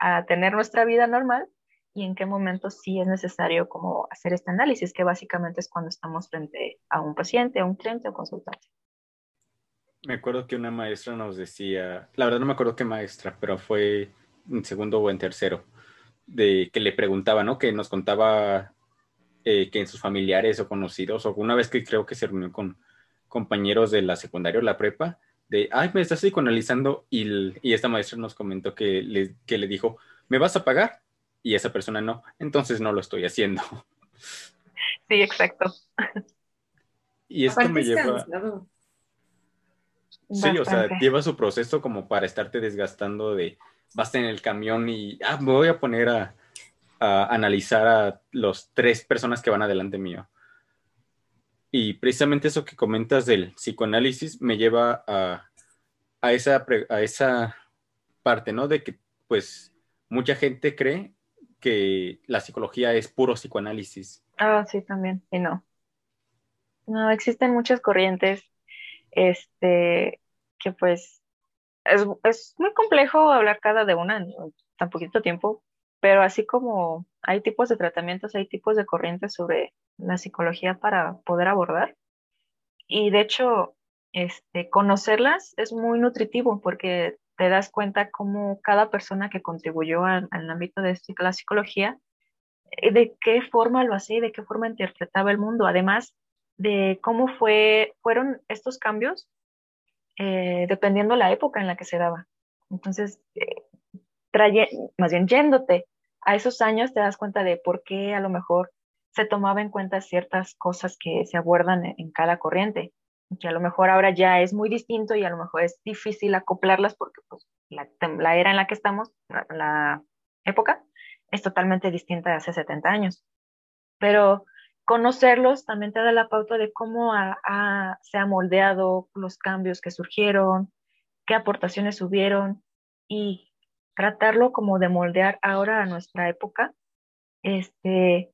a 0.00 0.24
tener 0.26 0.52
nuestra 0.52 0.84
vida 0.84 1.06
normal 1.06 1.46
y 1.94 2.04
en 2.04 2.16
qué 2.16 2.26
momento 2.26 2.70
sí 2.70 3.00
es 3.00 3.06
necesario 3.06 3.68
como 3.68 4.08
hacer 4.10 4.32
este 4.32 4.50
análisis, 4.50 4.92
que 4.92 5.04
básicamente 5.04 5.60
es 5.60 5.68
cuando 5.70 5.90
estamos 5.90 6.28
frente 6.28 6.80
a 6.90 7.00
un 7.00 7.14
paciente, 7.14 7.60
a 7.60 7.64
un 7.64 7.76
cliente 7.76 8.08
o 8.08 8.12
consultante. 8.12 8.66
Me 10.08 10.14
acuerdo 10.14 10.48
que 10.48 10.56
una 10.56 10.72
maestra 10.72 11.14
nos 11.14 11.36
decía, 11.36 12.08
la 12.16 12.24
verdad 12.24 12.40
no 12.40 12.46
me 12.46 12.54
acuerdo 12.54 12.74
qué 12.74 12.84
maestra, 12.84 13.36
pero 13.38 13.58
fue 13.58 14.10
en 14.50 14.64
segundo 14.64 14.98
o 14.98 15.08
en 15.08 15.18
tercero, 15.18 15.62
de 16.26 16.68
que 16.72 16.80
le 16.80 16.92
preguntaba, 16.92 17.44
¿no? 17.44 17.58
Que 17.58 17.70
nos 17.70 17.88
contaba 17.88 18.73
eh, 19.44 19.70
que 19.70 19.80
en 19.80 19.86
sus 19.86 20.00
familiares 20.00 20.60
o 20.60 20.68
conocidos, 20.68 21.26
o 21.26 21.34
una 21.34 21.54
vez 21.54 21.68
que 21.68 21.84
creo 21.84 22.06
que 22.06 22.14
se 22.14 22.26
reunió 22.26 22.52
con 22.52 22.76
compañeros 23.28 23.90
de 23.90 24.02
la 24.02 24.16
secundaria 24.16 24.60
o 24.60 24.62
la 24.62 24.76
prepa, 24.76 25.18
de, 25.48 25.68
ay, 25.72 25.90
me 25.94 26.00
estás 26.00 26.20
psicoanalizando, 26.20 27.06
y, 27.10 27.52
y 27.66 27.74
esta 27.74 27.88
maestra 27.88 28.18
nos 28.18 28.34
comentó 28.34 28.74
que 28.74 29.02
le, 29.02 29.34
que 29.46 29.58
le 29.58 29.66
dijo, 29.66 29.98
¿me 30.28 30.38
vas 30.38 30.56
a 30.56 30.64
pagar? 30.64 31.04
y 31.44 31.54
esa 31.54 31.72
persona 31.72 32.00
no, 32.00 32.24
entonces 32.40 32.80
no 32.80 32.90
lo 32.90 33.00
estoy 33.00 33.24
haciendo. 33.24 33.62
Sí, 35.08 35.20
exacto. 35.20 35.72
Y 37.28 37.44
esto 37.44 37.68
me 37.68 37.82
lleva... 37.82 38.24
Sí, 40.30 40.58
o 40.58 40.64
sea, 40.64 40.88
lleva 40.98 41.20
su 41.20 41.36
proceso 41.36 41.82
como 41.82 42.08
para 42.08 42.24
estarte 42.24 42.60
desgastando 42.60 43.34
de, 43.34 43.58
vas 43.94 44.14
en 44.14 44.24
el 44.24 44.40
camión 44.40 44.88
y, 44.88 45.18
ah, 45.22 45.38
me 45.38 45.52
voy 45.52 45.68
a 45.68 45.78
poner 45.78 46.08
a, 46.08 46.34
analizar 47.00 47.86
a 47.86 48.20
los 48.30 48.72
tres 48.72 49.04
personas 49.04 49.42
que 49.42 49.50
van 49.50 49.62
adelante 49.62 49.98
mío. 49.98 50.28
Y 51.70 51.94
precisamente 51.94 52.48
eso 52.48 52.64
que 52.64 52.76
comentas 52.76 53.26
del 53.26 53.52
psicoanálisis 53.54 54.40
me 54.40 54.56
lleva 54.56 55.04
a, 55.06 55.50
a, 56.20 56.32
esa, 56.32 56.64
a 56.88 57.00
esa 57.00 57.56
parte, 58.22 58.52
¿no? 58.52 58.68
De 58.68 58.82
que, 58.82 58.98
pues, 59.26 59.74
mucha 60.08 60.36
gente 60.36 60.76
cree 60.76 61.14
que 61.60 62.20
la 62.26 62.40
psicología 62.40 62.92
es 62.92 63.08
puro 63.08 63.34
psicoanálisis. 63.34 64.24
Ah, 64.38 64.64
sí, 64.66 64.82
también, 64.82 65.22
y 65.30 65.38
no. 65.38 65.64
No, 66.86 67.10
existen 67.10 67.52
muchas 67.52 67.80
corrientes, 67.80 68.44
este, 69.10 70.20
que 70.58 70.72
pues 70.72 71.22
es, 71.84 72.06
es 72.24 72.54
muy 72.58 72.72
complejo 72.74 73.32
hablar 73.32 73.60
cada 73.60 73.84
de 73.84 73.94
una 73.94 74.18
en 74.18 74.32
tan 74.76 74.90
poquito 74.90 75.22
tiempo, 75.22 75.62
pero 76.04 76.20
así 76.20 76.44
como 76.44 77.06
hay 77.22 77.40
tipos 77.40 77.70
de 77.70 77.78
tratamientos, 77.78 78.34
hay 78.34 78.46
tipos 78.46 78.76
de 78.76 78.84
corrientes 78.84 79.32
sobre 79.32 79.72
la 79.96 80.18
psicología 80.18 80.74
para 80.74 81.16
poder 81.24 81.48
abordar. 81.48 81.96
Y 82.86 83.08
de 83.08 83.20
hecho, 83.20 83.74
este, 84.12 84.68
conocerlas 84.68 85.54
es 85.56 85.72
muy 85.72 85.98
nutritivo 85.98 86.60
porque 86.60 87.16
te 87.38 87.48
das 87.48 87.70
cuenta 87.70 88.10
cómo 88.10 88.60
cada 88.60 88.90
persona 88.90 89.30
que 89.30 89.40
contribuyó 89.40 90.04
al, 90.04 90.28
ámbito 90.30 90.82
de 90.82 91.00
la 91.20 91.32
psicología, 91.32 91.98
eh, 92.72 92.92
de 92.92 93.16
qué 93.18 93.40
forma 93.40 93.82
lo 93.84 93.94
hacía 93.94 94.20
de 94.20 94.30
qué 94.30 94.42
forma 94.42 94.68
interpretaba 94.68 95.30
el 95.30 95.38
mundo, 95.38 95.66
además 95.66 96.14
de 96.58 96.98
cómo 97.02 97.28
fue, 97.28 97.94
fueron 98.02 98.42
estos 98.48 98.76
cambios 98.76 99.26
eh, 100.18 100.66
dependiendo 100.68 101.16
la 101.16 101.32
época 101.32 101.62
en 101.62 101.66
la 101.66 101.76
que 101.76 101.86
se 101.86 101.96
daba. 101.96 102.26
Entonces, 102.68 103.22
eh, 103.36 103.64
más 104.98 105.12
bien 105.12 105.26
yéndote 105.26 105.86
a 106.24 106.34
esos 106.34 106.60
años, 106.60 106.92
te 106.92 107.00
das 107.00 107.16
cuenta 107.16 107.44
de 107.44 107.60
por 107.62 107.82
qué 107.84 108.14
a 108.14 108.20
lo 108.20 108.28
mejor 108.28 108.70
se 109.14 109.24
tomaba 109.24 109.60
en 109.60 109.70
cuenta 109.70 110.00
ciertas 110.00 110.54
cosas 110.56 110.96
que 110.98 111.24
se 111.26 111.36
abordan 111.36 111.84
en, 111.96 112.10
cada 112.10 112.38
corriente, 112.38 112.92
que 113.38 113.48
a 113.48 113.52
lo 113.52 113.60
mejor 113.60 113.90
ahora 113.90 114.10
ya 114.10 114.40
es 114.40 114.52
muy 114.52 114.68
distinto 114.68 115.14
y 115.14 115.24
a 115.24 115.30
lo 115.30 115.36
mejor 115.36 115.62
es 115.62 115.80
difícil 115.84 116.34
acoplarlas 116.34 116.96
porque 116.96 117.20
pues, 117.28 117.46
la, 117.68 117.88
la 118.18 118.36
era 118.36 118.50
en 118.50 118.56
la 118.56 118.66
que 118.66 118.74
estamos, 118.74 119.12
la, 119.28 120.02
época, 120.44 120.84
es 121.30 121.42
totalmente 121.42 121.90
distinta 121.90 122.30
de 122.30 122.36
hace 122.36 122.52
70 122.52 122.88
años. 122.88 123.24
Pero 123.98 124.44
conocerlos 124.84 125.64
también 125.64 125.92
te 125.92 126.00
da 126.00 126.12
la 126.12 126.28
pauta 126.28 126.58
de 126.58 126.72
cómo 126.72 127.12
se 128.02 128.18
ha 128.18 128.26
moldeado 128.26 129.08
los 129.14 129.38
cambios 129.38 129.80
que 129.80 129.90
surgieron, 129.90 130.72
qué 131.26 131.34
aportaciones 131.34 132.02
hubieron 132.02 132.62
y 133.08 133.53
tratarlo 133.94 134.52
como 134.52 134.78
de 134.78 134.88
moldear 134.88 135.38
ahora 135.42 135.82
a 135.82 135.86
nuestra 135.86 136.28
época, 136.28 136.72
este, 137.42 138.32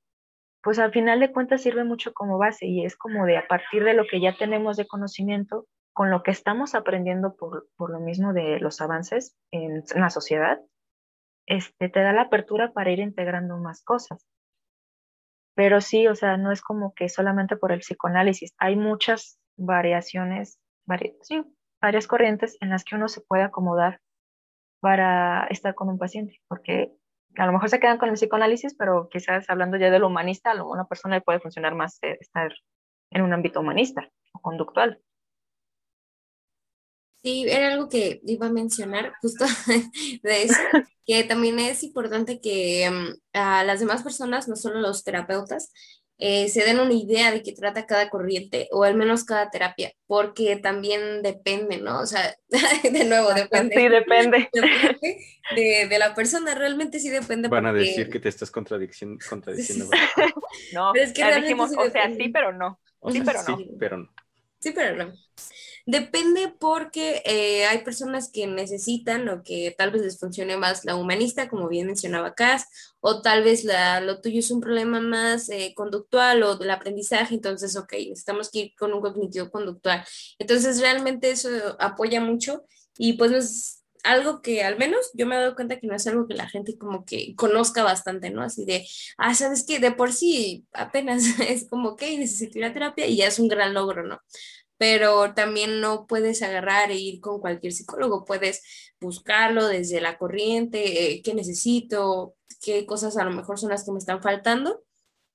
pues 0.62 0.78
al 0.78 0.92
final 0.92 1.20
de 1.20 1.32
cuentas 1.32 1.62
sirve 1.62 1.84
mucho 1.84 2.12
como 2.12 2.38
base 2.38 2.66
y 2.66 2.84
es 2.84 2.96
como 2.96 3.26
de 3.26 3.38
a 3.38 3.46
partir 3.46 3.84
de 3.84 3.94
lo 3.94 4.06
que 4.06 4.20
ya 4.20 4.36
tenemos 4.36 4.76
de 4.76 4.86
conocimiento, 4.86 5.66
con 5.92 6.10
lo 6.10 6.22
que 6.22 6.30
estamos 6.30 6.74
aprendiendo 6.74 7.34
por, 7.34 7.68
por 7.76 7.90
lo 7.90 8.00
mismo 8.00 8.32
de 8.32 8.60
los 8.60 8.80
avances 8.80 9.36
en, 9.50 9.82
la 9.94 10.10
sociedad, 10.10 10.60
este, 11.46 11.88
te 11.88 12.00
da 12.00 12.12
la 12.12 12.22
apertura 12.22 12.72
para 12.72 12.90
ir 12.90 13.00
integrando 13.00 13.58
más 13.58 13.82
cosas. 13.82 14.24
Pero 15.54 15.80
sí, 15.80 16.06
o 16.06 16.14
sea, 16.14 16.36
no 16.36 16.52
es 16.52 16.62
como 16.62 16.94
que 16.94 17.08
solamente 17.08 17.56
por 17.56 17.72
el 17.72 17.80
psicoanálisis, 17.80 18.54
hay 18.58 18.76
muchas 18.76 19.38
variaciones, 19.58 20.58
sí, 21.22 21.42
varias 21.82 22.06
corrientes 22.06 22.56
en 22.60 22.70
las 22.70 22.84
que 22.84 22.94
uno 22.94 23.08
se 23.08 23.20
puede 23.20 23.42
acomodar 23.42 24.00
para 24.80 25.46
estar 25.50 25.74
con 25.74 25.88
un 25.88 25.98
paciente, 25.98 26.40
porque 26.48 26.92
a 27.36 27.46
lo 27.46 27.52
mejor 27.52 27.70
se 27.70 27.78
quedan 27.78 27.98
con 27.98 28.08
el 28.08 28.14
psicoanálisis, 28.14 28.74
pero 28.74 29.08
quizás 29.08 29.48
hablando 29.48 29.76
ya 29.76 29.90
de 29.90 29.98
lo 29.98 30.08
humanista, 30.08 30.52
a 30.52 30.64
una 30.64 30.86
persona 30.86 31.16
le 31.16 31.22
puede 31.22 31.40
funcionar 31.40 31.74
más 31.74 31.98
estar 32.02 32.52
en 33.10 33.22
un 33.22 33.32
ámbito 33.32 33.60
humanista 33.60 34.10
o 34.32 34.40
conductual. 34.40 35.00
Sí, 37.22 37.44
era 37.46 37.74
algo 37.74 37.88
que 37.90 38.20
iba 38.24 38.46
a 38.46 38.50
mencionar 38.50 39.12
justo 39.20 39.44
de 40.22 40.42
eso, 40.42 40.54
que 41.04 41.22
también 41.24 41.58
es 41.58 41.82
importante 41.82 42.40
que 42.40 42.90
mm, 42.90 43.36
a 43.36 43.62
las 43.64 43.80
demás 43.80 44.02
personas, 44.02 44.48
no 44.48 44.56
solo 44.56 44.80
los 44.80 45.04
terapeutas, 45.04 45.70
eh, 46.20 46.48
se 46.48 46.64
den 46.64 46.78
una 46.80 46.92
idea 46.92 47.32
de 47.32 47.42
qué 47.42 47.52
trata 47.52 47.86
cada 47.86 48.10
corriente 48.10 48.68
o 48.72 48.84
al 48.84 48.94
menos 48.94 49.24
cada 49.24 49.50
terapia, 49.50 49.92
porque 50.06 50.56
también 50.56 51.22
depende, 51.22 51.78
¿no? 51.78 52.00
O 52.00 52.06
sea, 52.06 52.36
de 52.82 53.04
nuevo, 53.04 53.32
depende. 53.32 53.74
Sí, 53.74 53.88
depende. 53.88 54.50
De, 55.56 55.88
de, 55.88 55.98
la 55.98 56.14
persona, 56.14 56.54
realmente 56.54 57.00
sí 57.00 57.08
depende. 57.08 57.48
Van 57.48 57.66
a 57.66 57.72
decir 57.72 58.10
que 58.10 58.20
te 58.20 58.28
estás 58.28 58.50
contradiciendo. 58.50 59.18
contradiciendo 59.28 59.86
no, 60.74 60.90
pero 60.92 61.04
es 61.04 61.12
que 61.12 61.20
ya 61.20 61.40
dijimos, 61.40 61.70
o 61.76 61.90
sea, 61.90 62.12
sí, 62.14 62.28
pero 62.28 62.52
no. 62.52 62.78
sí, 63.10 63.22
pero 63.24 63.42
no. 63.42 63.56
Sí, 63.56 63.70
pero 63.78 63.96
no. 63.96 64.08
Sí, 64.58 64.72
pero 64.72 64.96
no. 64.96 65.12
Depende 65.90 66.54
porque 66.56 67.20
eh, 67.24 67.66
hay 67.66 67.78
personas 67.78 68.30
que 68.30 68.46
necesitan 68.46 69.28
o 69.28 69.42
que 69.42 69.74
tal 69.76 69.90
vez 69.90 70.02
les 70.02 70.20
funcione 70.20 70.56
más 70.56 70.84
la 70.84 70.94
humanista, 70.94 71.48
como 71.48 71.66
bien 71.66 71.88
mencionaba 71.88 72.36
Cass, 72.36 72.94
o 73.00 73.22
tal 73.22 73.42
vez 73.42 73.64
lo 73.64 74.20
tuyo 74.20 74.38
es 74.38 74.52
un 74.52 74.60
problema 74.60 75.00
más 75.00 75.48
eh, 75.48 75.72
conductual 75.74 76.44
o 76.44 76.54
del 76.54 76.70
aprendizaje, 76.70 77.34
entonces, 77.34 77.76
ok, 77.76 77.92
necesitamos 77.94 78.52
que 78.52 78.58
ir 78.60 78.74
con 78.76 78.92
un 78.92 79.00
cognitivo 79.00 79.50
conductual. 79.50 80.04
Entonces, 80.38 80.80
realmente 80.80 81.32
eso 81.32 81.48
apoya 81.80 82.20
mucho 82.20 82.62
y 82.96 83.14
pues 83.14 83.32
es 83.32 83.80
algo 84.04 84.42
que 84.42 84.62
al 84.62 84.78
menos 84.78 85.10
yo 85.14 85.26
me 85.26 85.34
he 85.34 85.38
dado 85.38 85.54
cuenta 85.54 85.78
que 85.78 85.86
no 85.86 85.94
es 85.94 86.06
algo 86.06 86.26
que 86.26 86.34
la 86.34 86.48
gente 86.48 86.78
como 86.78 87.04
que 87.04 87.34
conozca 87.36 87.82
bastante, 87.82 88.30
¿no? 88.30 88.42
Así 88.42 88.64
de, 88.64 88.86
ah, 89.18 89.34
sabes 89.34 89.64
que 89.64 89.78
de 89.78 89.92
por 89.92 90.12
sí 90.12 90.66
apenas 90.72 91.24
es 91.40 91.68
como, 91.68 91.90
ok, 91.90 92.02
necesito 92.18 92.58
ir 92.58 92.64
a 92.64 92.72
terapia 92.72 93.06
y 93.06 93.16
ya 93.16 93.26
es 93.26 93.38
un 93.38 93.48
gran 93.48 93.74
logro, 93.74 94.06
¿no? 94.06 94.20
Pero 94.80 95.34
también 95.34 95.82
no 95.82 96.06
puedes 96.06 96.40
agarrar 96.40 96.90
e 96.90 96.96
ir 96.96 97.20
con 97.20 97.38
cualquier 97.38 97.74
psicólogo, 97.74 98.24
puedes 98.24 98.62
buscarlo 98.98 99.66
desde 99.66 100.00
la 100.00 100.16
corriente, 100.16 101.12
eh, 101.12 101.22
qué 101.22 101.34
necesito, 101.34 102.34
qué 102.62 102.86
cosas 102.86 103.18
a 103.18 103.24
lo 103.24 103.30
mejor 103.30 103.58
son 103.58 103.68
las 103.68 103.84
que 103.84 103.92
me 103.92 103.98
están 103.98 104.22
faltando 104.22 104.82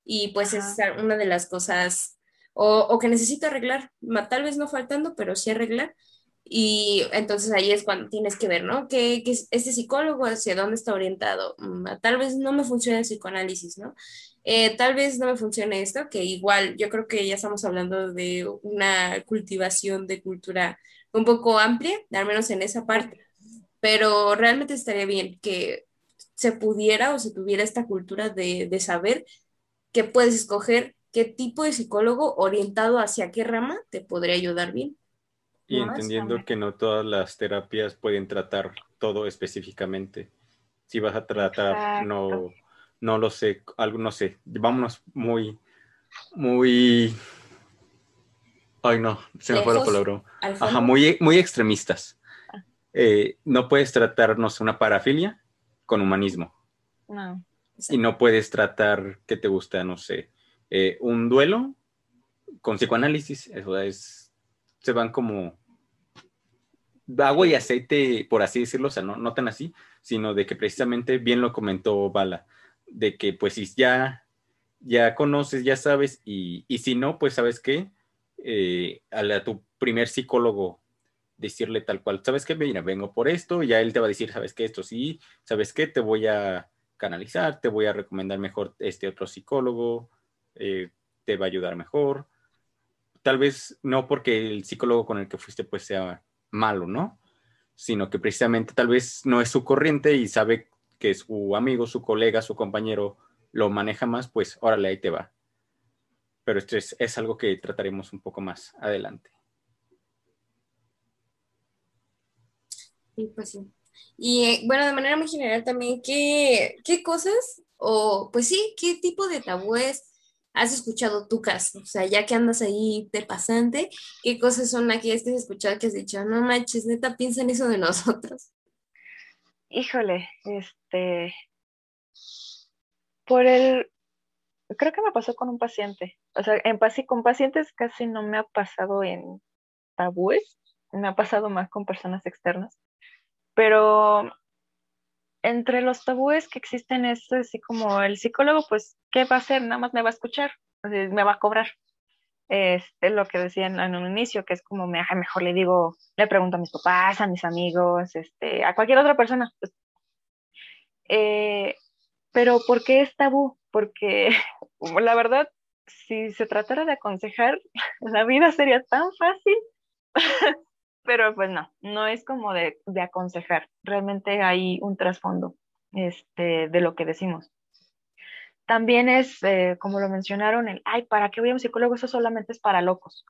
y 0.03 0.29
pues 0.29 0.55
es 0.55 0.63
una 0.97 1.15
de 1.15 1.27
las 1.27 1.45
cosas 1.45 2.17
o, 2.53 2.97
que 2.97 3.07
necesito 3.07 3.45
arreglar, 3.45 3.91
tal 4.31 4.41
vez 4.41 4.57
no 4.57 4.67
faltando, 4.67 5.15
pero 5.15 5.35
sí 5.35 5.51
arreglar. 5.51 5.95
Y 6.43 7.03
entonces 7.11 7.51
ahí 7.51 7.71
es 7.71 7.83
cuando 7.83 8.09
tienes 8.09 8.37
que 8.37 8.47
ver, 8.47 8.63
¿no? 8.63 8.87
Que, 8.87 9.23
que 9.23 9.31
este 9.31 9.73
psicólogo 9.73 10.25
hacia 10.25 10.55
dónde 10.55 10.75
está 10.75 10.93
orientado. 10.93 11.55
Mm, 11.59 11.85
tal 12.01 12.17
vez 12.17 12.35
no 12.37 12.51
me 12.51 12.63
funciona 12.63 12.97
el 12.97 13.03
psicoanálisis, 13.03 13.77
¿no? 13.77 13.93
Eh, 14.45 14.77
tal 14.77 14.95
vez 14.95 15.19
no 15.19 15.27
me 15.27 15.37
funcione 15.37 15.81
esto, 15.81 16.09
que 16.09 16.23
igual 16.23 16.77
yo 16.77 16.89
creo 16.89 17.07
que 17.07 17.27
ya 17.27 17.35
estamos 17.35 17.65
hablando 17.65 18.13
de 18.13 18.47
una 18.63 19.23
cultivación 19.25 20.07
de 20.07 20.21
cultura 20.23 20.79
un 21.13 21.25
poco 21.25 21.59
amplia, 21.59 21.97
al 22.13 22.27
menos 22.27 22.49
en 22.51 22.61
esa 22.63 22.85
parte, 22.85 23.21
pero 23.79 24.35
realmente 24.35 24.73
estaría 24.75 25.05
bien 25.05 25.39
que 25.41 25.85
se 26.35 26.51
pudiera 26.53 27.13
o 27.15 27.19
se 27.19 27.33
tuviera 27.33 27.63
esta 27.63 27.87
cultura 27.87 28.29
de, 28.29 28.67
de 28.69 28.79
saber 28.79 29.25
que 29.91 30.03
puedes 30.05 30.35
escoger 30.35 30.95
qué 31.11 31.25
tipo 31.25 31.63
de 31.63 31.73
psicólogo 31.73 32.35
orientado 32.37 32.99
hacia 32.99 33.31
qué 33.31 33.43
rama 33.43 33.79
te 33.89 34.01
podría 34.01 34.35
ayudar 34.35 34.73
bien. 34.73 34.97
Y 35.67 35.79
entendiendo 35.79 36.43
que 36.45 36.55
no 36.55 36.73
todas 36.75 37.05
las 37.05 37.37
terapias 37.37 37.95
pueden 37.95 38.27
tratar 38.27 38.73
todo 38.99 39.27
específicamente. 39.27 40.31
Si 40.87 40.99
vas 40.99 41.15
a 41.15 41.25
tratar, 41.27 41.89
no 41.97 42.51
no 43.01 43.17
lo 43.17 43.29
sé, 43.29 43.63
algo, 43.77 43.97
no 43.97 44.11
sé, 44.11 44.39
vámonos 44.45 45.01
muy, 45.13 45.57
muy, 46.35 47.15
ay 48.83 48.99
no, 48.99 49.19
se 49.39 49.53
me 49.53 49.61
fue 49.61 49.73
la 49.73 49.83
palabra, 49.83 50.23
ajá, 50.41 50.79
muy, 50.81 51.17
muy 51.19 51.37
extremistas. 51.37 52.19
Ah. 52.53 52.63
Eh, 52.93 53.37
no 53.45 53.67
puedes 53.67 53.91
tratarnos 53.91 54.61
una 54.61 54.79
parafilia 54.79 55.41
con 55.85 56.01
humanismo. 56.01 56.53
No. 57.07 57.43
Y 57.89 57.97
no 57.97 58.17
puedes 58.17 58.49
tratar, 58.49 59.19
¿qué 59.25 59.37
te 59.37 59.47
gusta? 59.47 59.83
No 59.83 59.97
sé, 59.97 60.31
eh, 60.69 60.97
un 61.01 61.29
duelo 61.29 61.75
con 62.61 62.77
psicoanálisis, 62.77 63.47
eso 63.47 63.79
es, 63.79 64.33
se 64.79 64.91
van 64.91 65.11
como 65.11 65.57
agua 67.17 67.47
y 67.47 67.53
aceite, 67.53 68.25
por 68.29 68.41
así 68.41 68.61
decirlo, 68.61 68.87
o 68.87 68.91
sea, 68.91 69.03
no, 69.03 69.15
no 69.15 69.33
tan 69.33 69.47
así, 69.47 69.73
sino 70.01 70.33
de 70.33 70.45
que 70.45 70.55
precisamente 70.55 71.17
bien 71.17 71.41
lo 71.41 71.53
comentó 71.53 72.09
Bala, 72.09 72.45
de 72.87 73.17
que 73.17 73.33
pues 73.33 73.53
si 73.53 73.65
ya, 73.75 74.25
ya 74.79 75.15
conoces, 75.15 75.63
ya 75.63 75.75
sabes, 75.75 76.21
y, 76.25 76.65
si 76.77 76.95
no, 76.95 77.19
pues 77.19 77.33
sabes 77.33 77.59
qué, 77.59 77.91
eh, 78.37 79.01
a, 79.11 79.43
tu 79.43 79.63
primer 79.77 80.07
psicólogo 80.07 80.81
decirle 81.37 81.81
tal 81.81 82.01
cual, 82.01 82.21
sabes 82.23 82.45
qué, 82.45 82.55
mira, 82.55 82.81
vengo 82.81 83.13
por 83.13 83.27
esto, 83.27 83.63
y 83.63 83.67
ya 83.67 83.81
él 83.81 83.93
te 83.93 83.99
va 83.99 84.05
a 84.05 84.09
decir, 84.09 84.31
sabes 84.31 84.53
qué, 84.53 84.65
esto 84.65 84.83
sí, 84.83 85.19
sabes 85.43 85.73
qué, 85.73 85.87
te 85.87 85.99
voy 85.99 86.27
a, 86.27 86.69
canalizar, 86.97 87.59
te 87.59 87.67
voy 87.67 87.85
a 87.85 87.93
recomendar 87.93 88.39
mejor 88.39 88.75
este 88.79 89.07
otro 89.07 89.27
psicólogo, 89.27 90.09
eh, 90.55 90.89
te 91.23 91.37
va 91.37 91.45
a 91.45 91.47
ayudar 91.47 91.75
mejor. 91.75 92.27
Tal 93.21 93.37
vez 93.37 93.79
no 93.83 94.07
porque 94.07 94.47
el 94.47 94.63
psicólogo 94.63 95.05
con 95.05 95.17
el 95.17 95.27
que 95.27 95.37
fuiste 95.37 95.63
pues 95.63 95.83
sea 95.83 96.23
malo, 96.51 96.87
¿no? 96.87 97.19
Sino 97.75 98.09
que 98.09 98.19
precisamente 98.19 98.73
tal 98.73 98.87
vez 98.87 99.25
no 99.25 99.41
es 99.41 99.49
su 99.49 99.63
corriente 99.63 100.13
y 100.13 100.27
sabe 100.27 100.69
que 100.99 101.13
su 101.13 101.55
amigo, 101.55 101.87
su 101.87 102.01
colega, 102.01 102.41
su 102.41 102.55
compañero 102.55 103.17
lo 103.51 103.69
maneja 103.69 104.05
más, 104.05 104.29
pues 104.29 104.57
órale, 104.61 104.89
ahí 104.89 104.99
te 104.99 105.09
va. 105.09 105.31
Pero 106.43 106.59
esto 106.59 106.77
es, 106.77 106.95
es 106.99 107.17
algo 107.17 107.37
que 107.37 107.55
trataremos 107.57 108.13
un 108.13 108.21
poco 108.21 108.41
más 108.41 108.75
adelante. 108.79 109.31
Sí, 113.15 113.31
pues 113.33 113.51
sí. 113.51 113.59
Y 114.17 114.43
eh, 114.45 114.61
bueno, 114.65 114.85
de 114.85 114.93
manera 114.93 115.17
muy 115.17 115.27
general 115.27 115.63
también, 115.63 116.01
¿qué, 116.01 116.75
qué 116.83 117.01
cosas 117.03 117.61
o 117.77 118.29
pues 118.31 118.47
sí, 118.47 118.73
qué 118.77 118.95
tipo 118.95 119.27
de 119.27 119.41
tabúes 119.41 120.03
has 120.53 120.73
escuchado 120.73 121.27
tú, 121.27 121.41
Cas? 121.41 121.75
O 121.75 121.85
sea, 121.85 122.05
ya 122.05 122.25
que 122.25 122.35
andas 122.35 122.61
ahí 122.61 123.09
de 123.11 123.25
pasante, 123.25 123.89
¿qué 124.23 124.39
cosas 124.39 124.69
son 124.69 124.91
aquellas 124.91 125.23
que 125.23 125.31
has 125.31 125.41
escuchado 125.43 125.79
que 125.79 125.87
has 125.87 125.93
dicho, 125.93 126.23
no 126.25 126.41
manches, 126.41 126.85
neta, 126.85 127.15
piensa 127.17 127.41
en 127.41 127.49
eso 127.51 127.67
de 127.67 127.77
nosotros? 127.77 128.51
Híjole, 129.69 130.29
este, 130.45 131.33
por 133.25 133.45
el, 133.45 133.91
creo 134.77 134.91
que 134.93 135.01
me 135.01 135.11
pasó 135.11 135.35
con 135.35 135.49
un 135.49 135.57
paciente. 135.57 136.17
O 136.35 136.43
sea, 136.43 136.59
en, 136.63 136.79
con 137.05 137.23
pacientes 137.23 137.73
casi 137.73 138.07
no 138.07 138.23
me 138.23 138.37
ha 138.37 138.43
pasado 138.43 139.03
en 139.03 139.41
tabúes, 139.95 140.59
me 140.91 141.07
ha 141.07 141.15
pasado 141.15 141.49
más 141.49 141.69
con 141.69 141.85
personas 141.85 142.25
externas. 142.25 142.77
Pero 143.53 144.31
entre 145.43 145.81
los 145.81 146.03
tabúes 146.03 146.47
que 146.47 146.59
existen 146.59 147.05
es 147.05 147.31
así 147.31 147.59
como 147.59 148.01
el 148.01 148.17
psicólogo, 148.17 148.65
pues, 148.67 148.97
¿qué 149.11 149.25
va 149.25 149.37
a 149.37 149.39
hacer? 149.39 149.61
Nada 149.61 149.77
más 149.77 149.93
me 149.93 150.01
va 150.01 150.09
a 150.09 150.13
escuchar, 150.13 150.51
me 150.83 151.23
va 151.23 151.33
a 151.33 151.39
cobrar. 151.39 151.67
Este, 152.47 153.09
lo 153.09 153.25
que 153.25 153.39
decían 153.39 153.79
en 153.79 153.95
un 153.95 154.07
inicio, 154.07 154.45
que 154.45 154.53
es 154.53 154.61
como, 154.61 154.87
me, 154.87 155.01
mejor 155.15 155.43
le 155.43 155.53
digo, 155.53 155.95
le 156.15 156.27
pregunto 156.27 156.57
a 156.57 156.59
mis 156.59 156.71
papás, 156.71 157.19
a 157.21 157.27
mis 157.27 157.43
amigos, 157.43 158.15
este, 158.15 158.63
a 158.63 158.75
cualquier 158.75 158.99
otra 158.99 159.17
persona. 159.17 159.51
Pues. 159.59 159.73
Eh, 161.09 161.75
pero 162.31 162.59
¿por 162.67 162.83
qué 162.83 163.01
es 163.01 163.15
tabú? 163.15 163.57
Porque 163.71 164.29
la 165.01 165.15
verdad, 165.15 165.47
si 165.87 166.31
se 166.31 166.45
tratara 166.45 166.85
de 166.85 166.93
aconsejar, 166.93 167.59
la 168.01 168.25
vida 168.25 168.51
sería 168.51 168.83
tan 168.83 169.11
fácil. 169.17 169.55
pero 171.05 171.33
pues 171.35 171.49
no, 171.49 171.71
no 171.81 172.07
es 172.07 172.25
como 172.25 172.51
de, 172.51 172.77
aconsejar, 173.01 173.69
realmente 173.83 174.41
hay 174.41 174.79
un 174.81 174.97
trasfondo 174.97 175.55
este, 175.93 176.67
de 176.67 176.81
lo 176.81 176.95
que 176.95 177.05
decimos. 177.05 177.51
También 178.65 179.09
es, 179.09 179.43
eh, 179.43 179.77
como 179.79 179.99
lo 179.99 180.09
mencionaron, 180.09 180.67
el, 180.67 180.81
ay, 180.85 181.03
¿para 181.03 181.29
qué 181.29 181.41
voy 181.41 181.51
a 181.51 181.53
un 181.53 181.59
psicólogo? 181.59 181.95
Eso 181.95 182.07
solamente 182.07 182.51
es 182.51 182.59
para 182.59 182.81
locos. 182.81 183.25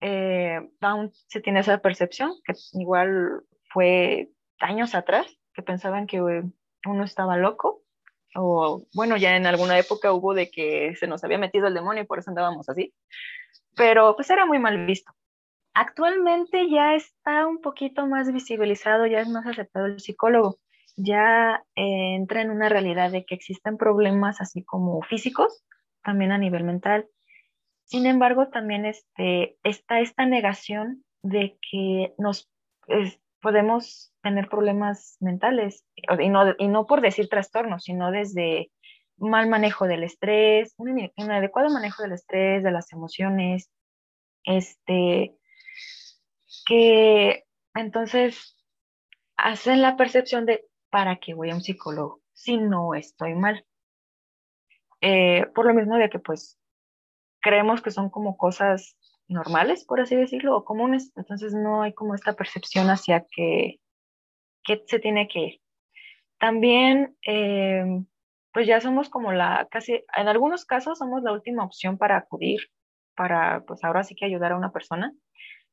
Eh, 0.00 0.60
aún 0.80 1.12
se 1.28 1.40
tiene 1.40 1.60
esa 1.60 1.78
percepción, 1.78 2.34
que 2.44 2.54
igual 2.72 3.42
fue 3.70 4.30
años 4.60 4.94
atrás, 4.94 5.38
que 5.54 5.62
pensaban 5.62 6.06
que 6.06 6.20
uno 6.20 7.04
estaba 7.04 7.36
loco, 7.36 7.82
o 8.36 8.84
bueno, 8.94 9.16
ya 9.16 9.36
en 9.36 9.46
alguna 9.46 9.78
época 9.78 10.12
hubo 10.12 10.34
de 10.34 10.50
que 10.50 10.94
se 10.96 11.06
nos 11.06 11.24
había 11.24 11.38
metido 11.38 11.68
el 11.68 11.74
demonio 11.74 12.02
y 12.02 12.06
por 12.06 12.18
eso 12.18 12.30
andábamos 12.30 12.68
así, 12.68 12.92
pero 13.76 14.14
pues 14.16 14.30
era 14.30 14.46
muy 14.46 14.58
mal 14.58 14.86
visto. 14.86 15.12
Actualmente 15.74 16.70
ya 16.70 16.94
está 16.94 17.46
un 17.46 17.60
poquito 17.60 18.06
más 18.06 18.32
visibilizado, 18.32 19.06
ya 19.06 19.20
es 19.20 19.28
más 19.28 19.46
aceptado 19.46 19.86
el 19.86 20.00
psicólogo, 20.00 20.58
ya 20.96 21.64
eh, 21.74 22.14
entra 22.14 22.42
en 22.42 22.50
una 22.50 22.68
realidad 22.68 23.10
de 23.10 23.24
que 23.24 23.34
existen 23.34 23.76
problemas 23.76 24.40
así 24.40 24.64
como 24.64 25.02
físicos, 25.02 25.64
también 26.02 26.32
a 26.32 26.38
nivel 26.38 26.64
mental. 26.64 27.08
Sin 27.84 28.06
embargo, 28.06 28.48
también 28.48 28.86
este, 28.86 29.58
está 29.62 30.00
esta 30.00 30.26
negación 30.26 31.04
de 31.22 31.58
que 31.70 32.14
nos 32.18 32.50
podemos 33.40 34.12
tener 34.22 34.48
problemas 34.48 35.16
mentales, 35.20 35.84
y 35.96 36.28
no, 36.28 36.54
y 36.58 36.68
no 36.68 36.86
por 36.86 37.00
decir 37.00 37.28
trastornos, 37.28 37.84
sino 37.84 38.10
desde 38.10 38.70
mal 39.16 39.48
manejo 39.48 39.86
del 39.86 40.02
estrés, 40.02 40.74
un, 40.78 41.10
un 41.16 41.30
adecuado 41.30 41.70
manejo 41.70 42.02
del 42.02 42.12
estrés, 42.12 42.62
de 42.62 42.70
las 42.70 42.92
emociones, 42.92 43.70
este, 44.44 45.36
que 46.66 47.44
entonces 47.74 48.56
hacen 49.36 49.82
la 49.82 49.96
percepción 49.96 50.46
de 50.46 50.64
para 50.94 51.16
qué 51.16 51.34
voy 51.34 51.50
a 51.50 51.56
un 51.56 51.60
psicólogo 51.60 52.20
si 52.34 52.56
no 52.56 52.94
estoy 52.94 53.34
mal. 53.34 53.66
Eh, 55.00 55.44
por 55.52 55.66
lo 55.66 55.74
mismo 55.74 55.96
de 55.96 56.08
que 56.08 56.20
pues 56.20 56.56
creemos 57.40 57.82
que 57.82 57.90
son 57.90 58.10
como 58.10 58.36
cosas 58.36 58.96
normales, 59.26 59.84
por 59.84 60.00
así 60.00 60.14
decirlo, 60.14 60.56
o 60.56 60.64
comunes, 60.64 61.12
entonces 61.16 61.52
no 61.52 61.82
hay 61.82 61.94
como 61.94 62.14
esta 62.14 62.34
percepción 62.34 62.90
hacia 62.90 63.26
que, 63.28 63.80
que 64.62 64.84
se 64.86 65.00
tiene 65.00 65.26
que 65.26 65.40
ir. 65.40 65.60
También, 66.38 67.16
eh, 67.26 67.84
pues 68.52 68.68
ya 68.68 68.80
somos 68.80 69.08
como 69.08 69.32
la, 69.32 69.66
casi, 69.72 70.04
en 70.16 70.28
algunos 70.28 70.64
casos 70.64 70.98
somos 71.00 71.24
la 71.24 71.32
última 71.32 71.64
opción 71.64 71.98
para 71.98 72.18
acudir, 72.18 72.60
para 73.16 73.64
pues 73.66 73.82
ahora 73.82 74.04
sí 74.04 74.14
que 74.14 74.26
ayudar 74.26 74.52
a 74.52 74.56
una 74.56 74.70
persona 74.70 75.12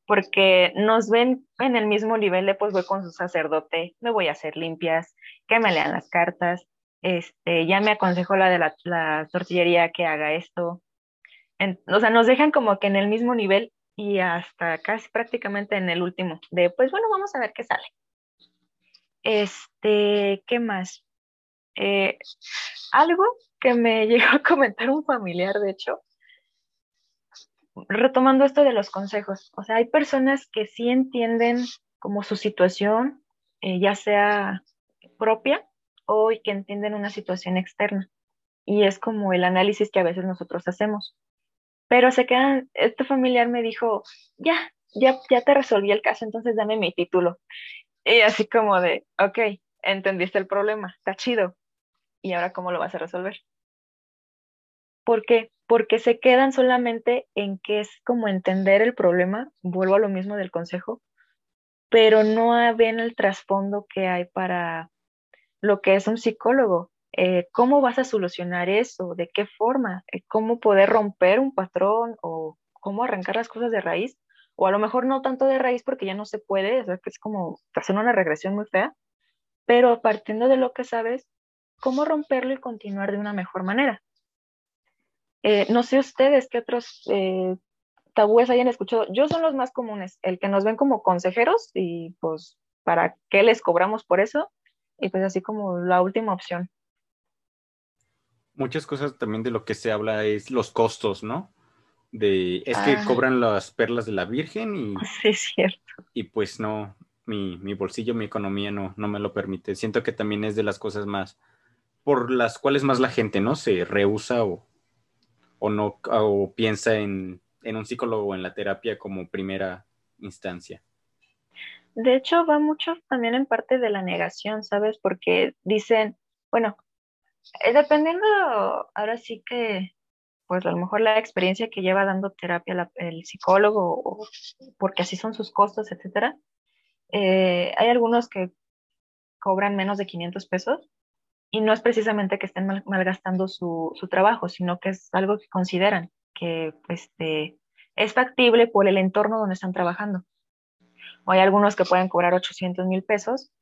porque 0.06 0.72
nos 0.76 1.08
ven 1.08 1.46
en 1.58 1.76
el 1.76 1.86
mismo 1.86 2.16
nivel 2.16 2.46
de 2.46 2.54
pues 2.54 2.72
voy 2.72 2.84
con 2.84 3.02
su 3.04 3.10
sacerdote, 3.10 3.94
me 4.00 4.10
voy 4.10 4.28
a 4.28 4.32
hacer 4.32 4.56
limpias, 4.56 5.14
que 5.46 5.60
me 5.60 5.72
lean 5.72 5.92
las 5.92 6.08
cartas, 6.08 6.66
este, 7.02 7.66
ya 7.66 7.80
me 7.80 7.92
aconsejó 7.92 8.36
la 8.36 8.48
de 8.48 8.58
la, 8.84 9.28
tortillería 9.30 9.90
que 9.90 10.06
haga 10.06 10.34
esto. 10.34 10.82
o 11.86 12.00
sea, 12.00 12.10
nos 12.10 12.26
dejan 12.26 12.50
como 12.50 12.78
que 12.78 12.86
en 12.86 12.96
el 12.96 13.08
mismo 13.08 13.34
nivel 13.34 13.72
y 13.96 14.18
hasta 14.18 14.78
casi 14.78 15.08
prácticamente 15.10 15.76
en 15.76 15.90
el 15.90 16.02
último, 16.02 16.40
de 16.50 16.70
pues 16.70 16.90
bueno, 16.90 17.08
vamos 17.10 17.34
a 17.34 17.40
ver 17.40 17.52
qué 17.54 17.64
sale. 17.64 17.84
Este, 19.22 20.42
¿qué 20.46 20.58
más? 20.58 21.04
Eh, 21.76 22.18
algo 22.92 23.24
que 23.60 23.74
me 23.74 24.06
llegó 24.08 24.36
a 24.36 24.42
comentar 24.42 24.90
un 24.90 25.04
familiar, 25.04 25.54
de 25.56 25.70
hecho, 25.70 26.02
retomando 27.88 28.44
esto 28.44 28.64
de 28.64 28.72
los 28.72 28.90
consejos, 28.90 29.50
o 29.56 29.62
sea, 29.62 29.76
hay 29.76 29.86
personas 29.86 30.46
que 30.46 30.66
sí 30.66 30.88
entienden 30.88 31.64
como 31.98 32.22
su 32.22 32.36
situación, 32.36 33.22
eh, 33.60 33.80
ya 33.80 33.94
sea 33.94 34.62
propia 35.18 35.66
o 36.06 36.30
que 36.42 36.50
entienden 36.50 36.94
una 36.94 37.10
situación 37.10 37.56
externa. 37.56 38.10
Y 38.64 38.84
es 38.84 38.98
como 38.98 39.32
el 39.32 39.44
análisis 39.44 39.90
que 39.90 40.00
a 40.00 40.04
veces 40.04 40.24
nosotros 40.24 40.66
hacemos. 40.66 41.16
Pero 41.88 42.10
se 42.10 42.26
quedan, 42.26 42.70
este 42.74 43.04
familiar 43.04 43.48
me 43.48 43.62
dijo, 43.62 44.02
ya, 44.36 44.72
ya, 44.94 45.18
ya 45.30 45.42
te 45.42 45.54
resolví 45.54 45.90
el 45.90 46.02
caso, 46.02 46.24
entonces 46.24 46.56
dame 46.56 46.76
mi 46.76 46.92
título. 46.92 47.38
Y 48.04 48.20
así 48.20 48.48
como 48.48 48.80
de, 48.80 49.06
ok, 49.18 49.60
entendiste 49.82 50.38
el 50.38 50.46
problema, 50.46 50.94
está 50.96 51.14
chido. 51.14 51.54
¿Y 52.22 52.32
ahora 52.32 52.52
cómo 52.52 52.72
lo 52.72 52.78
vas 52.78 52.94
a 52.94 52.98
resolver? 52.98 53.36
¿Por 55.04 55.24
qué? 55.24 55.50
Porque 55.72 55.98
se 55.98 56.20
quedan 56.20 56.52
solamente 56.52 57.26
en 57.34 57.58
que 57.58 57.80
es 57.80 57.88
como 58.04 58.28
entender 58.28 58.82
el 58.82 58.94
problema, 58.94 59.50
vuelvo 59.62 59.94
a 59.94 59.98
lo 59.98 60.10
mismo 60.10 60.36
del 60.36 60.50
consejo, 60.50 61.00
pero 61.88 62.24
no 62.24 62.52
ven 62.76 63.00
el 63.00 63.16
trasfondo 63.16 63.86
que 63.88 64.06
hay 64.06 64.26
para 64.26 64.90
lo 65.62 65.80
que 65.80 65.94
es 65.94 66.06
un 66.08 66.18
psicólogo. 66.18 66.90
Eh, 67.16 67.48
¿Cómo 67.52 67.80
vas 67.80 67.98
a 67.98 68.04
solucionar 68.04 68.68
eso? 68.68 69.14
¿De 69.14 69.30
qué 69.32 69.46
forma? 69.46 70.04
Eh, 70.12 70.20
¿Cómo 70.28 70.60
poder 70.60 70.90
romper 70.90 71.40
un 71.40 71.54
patrón 71.54 72.16
o 72.20 72.58
cómo 72.74 73.04
arrancar 73.04 73.36
las 73.36 73.48
cosas 73.48 73.70
de 73.70 73.80
raíz? 73.80 74.18
O 74.56 74.66
a 74.66 74.72
lo 74.72 74.78
mejor 74.78 75.06
no 75.06 75.22
tanto 75.22 75.46
de 75.46 75.58
raíz 75.58 75.82
porque 75.84 76.04
ya 76.04 76.14
no 76.14 76.26
se 76.26 76.38
puede, 76.38 76.80
es 76.80 76.86
es 77.06 77.18
como 77.18 77.58
hacer 77.74 77.96
una 77.96 78.12
regresión 78.12 78.54
muy 78.54 78.66
fea, 78.66 78.92
pero 79.64 80.02
partiendo 80.02 80.48
de 80.48 80.58
lo 80.58 80.74
que 80.74 80.84
sabes, 80.84 81.26
¿cómo 81.80 82.04
romperlo 82.04 82.52
y 82.52 82.60
continuar 82.60 83.10
de 83.10 83.16
una 83.16 83.32
mejor 83.32 83.62
manera? 83.62 84.02
Eh, 85.42 85.66
no 85.70 85.82
sé 85.82 85.98
ustedes 85.98 86.48
qué 86.48 86.58
otros 86.58 87.02
eh, 87.10 87.56
tabúes 88.14 88.50
hayan 88.50 88.68
escuchado. 88.68 89.06
Yo 89.12 89.28
son 89.28 89.42
los 89.42 89.54
más 89.54 89.72
comunes, 89.72 90.18
el 90.22 90.38
que 90.38 90.48
nos 90.48 90.64
ven 90.64 90.76
como 90.76 91.02
consejeros 91.02 91.70
y 91.74 92.10
pues 92.20 92.58
para 92.84 93.16
qué 93.28 93.42
les 93.42 93.60
cobramos 93.60 94.04
por 94.04 94.20
eso 94.20 94.50
y 94.98 95.08
pues 95.08 95.24
así 95.24 95.40
como 95.40 95.78
la 95.78 96.00
última 96.02 96.32
opción. 96.32 96.70
Muchas 98.54 98.86
cosas 98.86 99.18
también 99.18 99.42
de 99.42 99.50
lo 99.50 99.64
que 99.64 99.74
se 99.74 99.90
habla 99.90 100.24
es 100.24 100.50
los 100.50 100.70
costos, 100.70 101.22
¿no? 101.22 101.52
De, 102.12 102.58
es 102.66 102.76
que 102.78 102.92
ah. 102.92 103.04
cobran 103.06 103.40
las 103.40 103.70
perlas 103.70 104.04
de 104.04 104.12
la 104.12 104.26
Virgen 104.26 104.76
y... 104.76 104.94
Sí, 105.22 105.28
es 105.28 105.52
cierto. 105.54 105.80
Y 106.12 106.24
pues 106.24 106.60
no, 106.60 106.94
mi, 107.24 107.56
mi 107.56 107.74
bolsillo, 107.74 108.14
mi 108.14 108.26
economía 108.26 108.70
no, 108.70 108.92
no 108.96 109.08
me 109.08 109.18
lo 109.18 109.32
permite. 109.32 109.74
Siento 109.74 110.02
que 110.02 110.12
también 110.12 110.44
es 110.44 110.54
de 110.54 110.62
las 110.62 110.78
cosas 110.78 111.06
más, 111.06 111.38
por 112.04 112.30
las 112.30 112.58
cuales 112.58 112.84
más 112.84 113.00
la 113.00 113.08
gente, 113.08 113.40
¿no? 113.40 113.56
Se 113.56 113.86
rehúsa 113.86 114.44
o, 114.44 114.66
o 115.64 115.70
no 115.70 116.00
o 116.10 116.52
piensa 116.54 116.96
en, 116.96 117.40
un 117.64 117.86
psicólogo 117.86 118.24
o 118.26 118.34
en 118.34 118.42
la 118.42 118.52
terapia 118.52 118.98
como 118.98 119.28
primera 119.30 119.86
instancia. 120.18 120.82
De 121.94 122.16
hecho, 122.16 122.44
va 122.44 122.58
mucho 122.58 122.94
también 123.08 123.34
en 123.34 123.46
parte 123.46 123.78
de 123.78 123.88
la 123.88 124.02
negación, 124.02 124.64
¿sabes? 124.64 124.98
Porque 125.00 125.54
dicen, 125.62 126.16
bueno, 126.50 126.76
Eh, 127.64 127.72
dependiendo, 127.72 128.26
ahora 128.94 129.16
sí 129.18 129.42
que, 129.44 129.94
pues 130.46 130.64
a 130.66 130.70
lo 130.70 130.78
mejor 130.78 131.00
la 131.00 131.18
experiencia 131.18 131.68
que 131.70 131.82
lleva 131.82 132.04
dando 132.04 132.30
terapia 132.30 132.90
el 132.94 133.24
psicólogo, 133.24 134.00
o, 134.04 134.26
porque 134.78 135.02
así 135.02 135.16
son 135.16 135.34
sus 135.34 135.52
costos, 135.52 135.90
etcétera. 135.92 136.36
Eh, 137.12 137.74
hay 137.76 137.88
algunos 137.88 138.28
que 138.28 138.52
cobran 139.40 139.76
menos 139.76 139.98
de 139.98 140.06
500 140.06 140.46
pesos 140.46 140.88
y 141.52 141.60
no 141.60 141.72
es 141.72 141.82
precisamente 141.82 142.38
que 142.38 142.46
estén 142.46 142.66
malgastando 142.86 143.46
su, 143.46 143.92
su, 143.94 144.08
trabajo, 144.08 144.48
sino 144.48 144.80
que 144.80 144.88
es 144.88 145.10
algo 145.12 145.38
que 145.38 145.48
consideran 145.48 146.10
que 146.34 146.72
este, 146.88 147.58
es 147.94 148.14
factible 148.14 148.66
por 148.66 148.88
el 148.88 148.96
entorno 148.96 149.38
donde 149.38 149.52
están 149.52 149.74
trabajando. 149.74 150.24
Hay 151.26 151.40
algunos 151.40 151.76
que 151.76 151.84
pueden 151.84 152.08
cobrar 152.08 152.32
800 152.32 152.86
mil 152.86 153.04
pesos, 153.04 153.52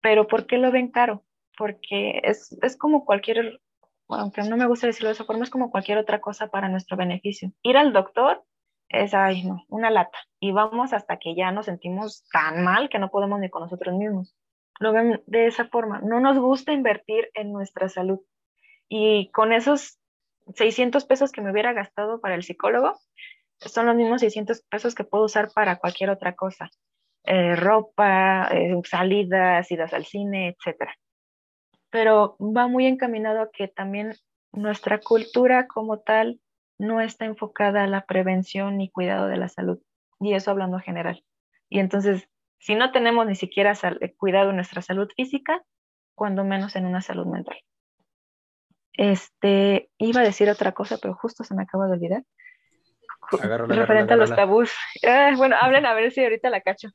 pero 0.00 0.28
¿por 0.28 0.46
qué 0.46 0.58
lo 0.58 0.70
ven 0.70 0.92
caro? 0.92 1.24
Porque 1.58 2.20
es, 2.22 2.56
es 2.62 2.76
como 2.76 3.04
cualquier, 3.04 3.60
aunque 4.08 4.42
no 4.42 4.56
me 4.56 4.66
gusta 4.66 4.86
decirlo 4.86 5.08
de 5.08 5.14
esa 5.14 5.24
forma, 5.24 5.42
es 5.42 5.50
como 5.50 5.72
cualquier 5.72 5.98
otra 5.98 6.20
cosa 6.20 6.46
para 6.46 6.68
nuestro 6.68 6.96
beneficio. 6.96 7.50
Ir 7.62 7.76
al 7.76 7.92
doctor 7.92 8.44
es, 8.88 9.12
ay, 9.12 9.42
no, 9.42 9.64
una 9.68 9.90
lata. 9.90 10.18
Y 10.38 10.52
vamos 10.52 10.92
hasta 10.92 11.18
que 11.18 11.34
ya 11.34 11.50
nos 11.50 11.66
sentimos 11.66 12.24
tan 12.30 12.62
mal 12.62 12.88
que 12.88 13.00
no 13.00 13.10
podemos 13.10 13.40
ni 13.40 13.50
con 13.50 13.62
nosotros 13.62 13.96
mismos. 13.96 14.37
Lo 14.78 14.92
ven 14.92 15.22
de 15.26 15.46
esa 15.46 15.66
forma. 15.68 16.00
No 16.00 16.20
nos 16.20 16.38
gusta 16.38 16.72
invertir 16.72 17.30
en 17.34 17.52
nuestra 17.52 17.88
salud. 17.88 18.20
Y 18.88 19.30
con 19.32 19.52
esos 19.52 19.98
600 20.54 21.04
pesos 21.04 21.32
que 21.32 21.40
me 21.40 21.50
hubiera 21.50 21.72
gastado 21.72 22.20
para 22.20 22.34
el 22.34 22.42
psicólogo, 22.42 22.98
son 23.58 23.86
los 23.86 23.96
mismos 23.96 24.20
600 24.20 24.62
pesos 24.62 24.94
que 24.94 25.04
puedo 25.04 25.24
usar 25.24 25.50
para 25.54 25.76
cualquier 25.76 26.10
otra 26.10 26.34
cosa. 26.34 26.70
Eh, 27.24 27.56
ropa, 27.56 28.48
eh, 28.52 28.74
salidas, 28.84 29.70
idas 29.70 29.92
al 29.92 30.06
cine, 30.06 30.56
etc. 30.56 30.90
Pero 31.90 32.36
va 32.38 32.68
muy 32.68 32.86
encaminado 32.86 33.42
a 33.42 33.50
que 33.50 33.68
también 33.68 34.14
nuestra 34.52 35.00
cultura 35.00 35.66
como 35.66 36.00
tal 36.00 36.40
no 36.78 37.00
está 37.00 37.24
enfocada 37.24 37.84
a 37.84 37.88
la 37.88 38.06
prevención 38.06 38.78
ni 38.78 38.90
cuidado 38.90 39.26
de 39.26 39.36
la 39.36 39.48
salud. 39.48 39.80
Y 40.20 40.34
eso 40.34 40.50
hablando 40.50 40.76
en 40.76 40.84
general. 40.84 41.24
Y 41.68 41.80
entonces, 41.80 42.28
si 42.58 42.74
no 42.74 42.92
tenemos 42.92 43.26
ni 43.26 43.34
siquiera 43.34 43.72
eh, 43.72 44.14
cuidado 44.16 44.48
de 44.48 44.54
nuestra 44.54 44.82
salud 44.82 45.08
física, 45.16 45.62
cuando 46.14 46.44
menos 46.44 46.76
en 46.76 46.86
una 46.86 47.00
salud 47.00 47.26
mental. 47.26 47.58
Este, 48.92 49.90
iba 49.98 50.20
a 50.20 50.24
decir 50.24 50.50
otra 50.50 50.72
cosa, 50.72 50.98
pero 51.00 51.14
justo 51.14 51.44
se 51.44 51.54
me 51.54 51.62
acaba 51.62 51.86
de 51.86 51.92
olvidar. 51.92 52.24
referente 53.68 54.14
a 54.14 54.16
los 54.16 54.34
tabús. 54.34 54.72
Ah, 55.06 55.32
bueno, 55.36 55.56
hablen 55.60 55.86
a 55.86 55.94
ver 55.94 56.10
si 56.10 56.22
ahorita 56.22 56.50
la 56.50 56.60
cacho. 56.60 56.88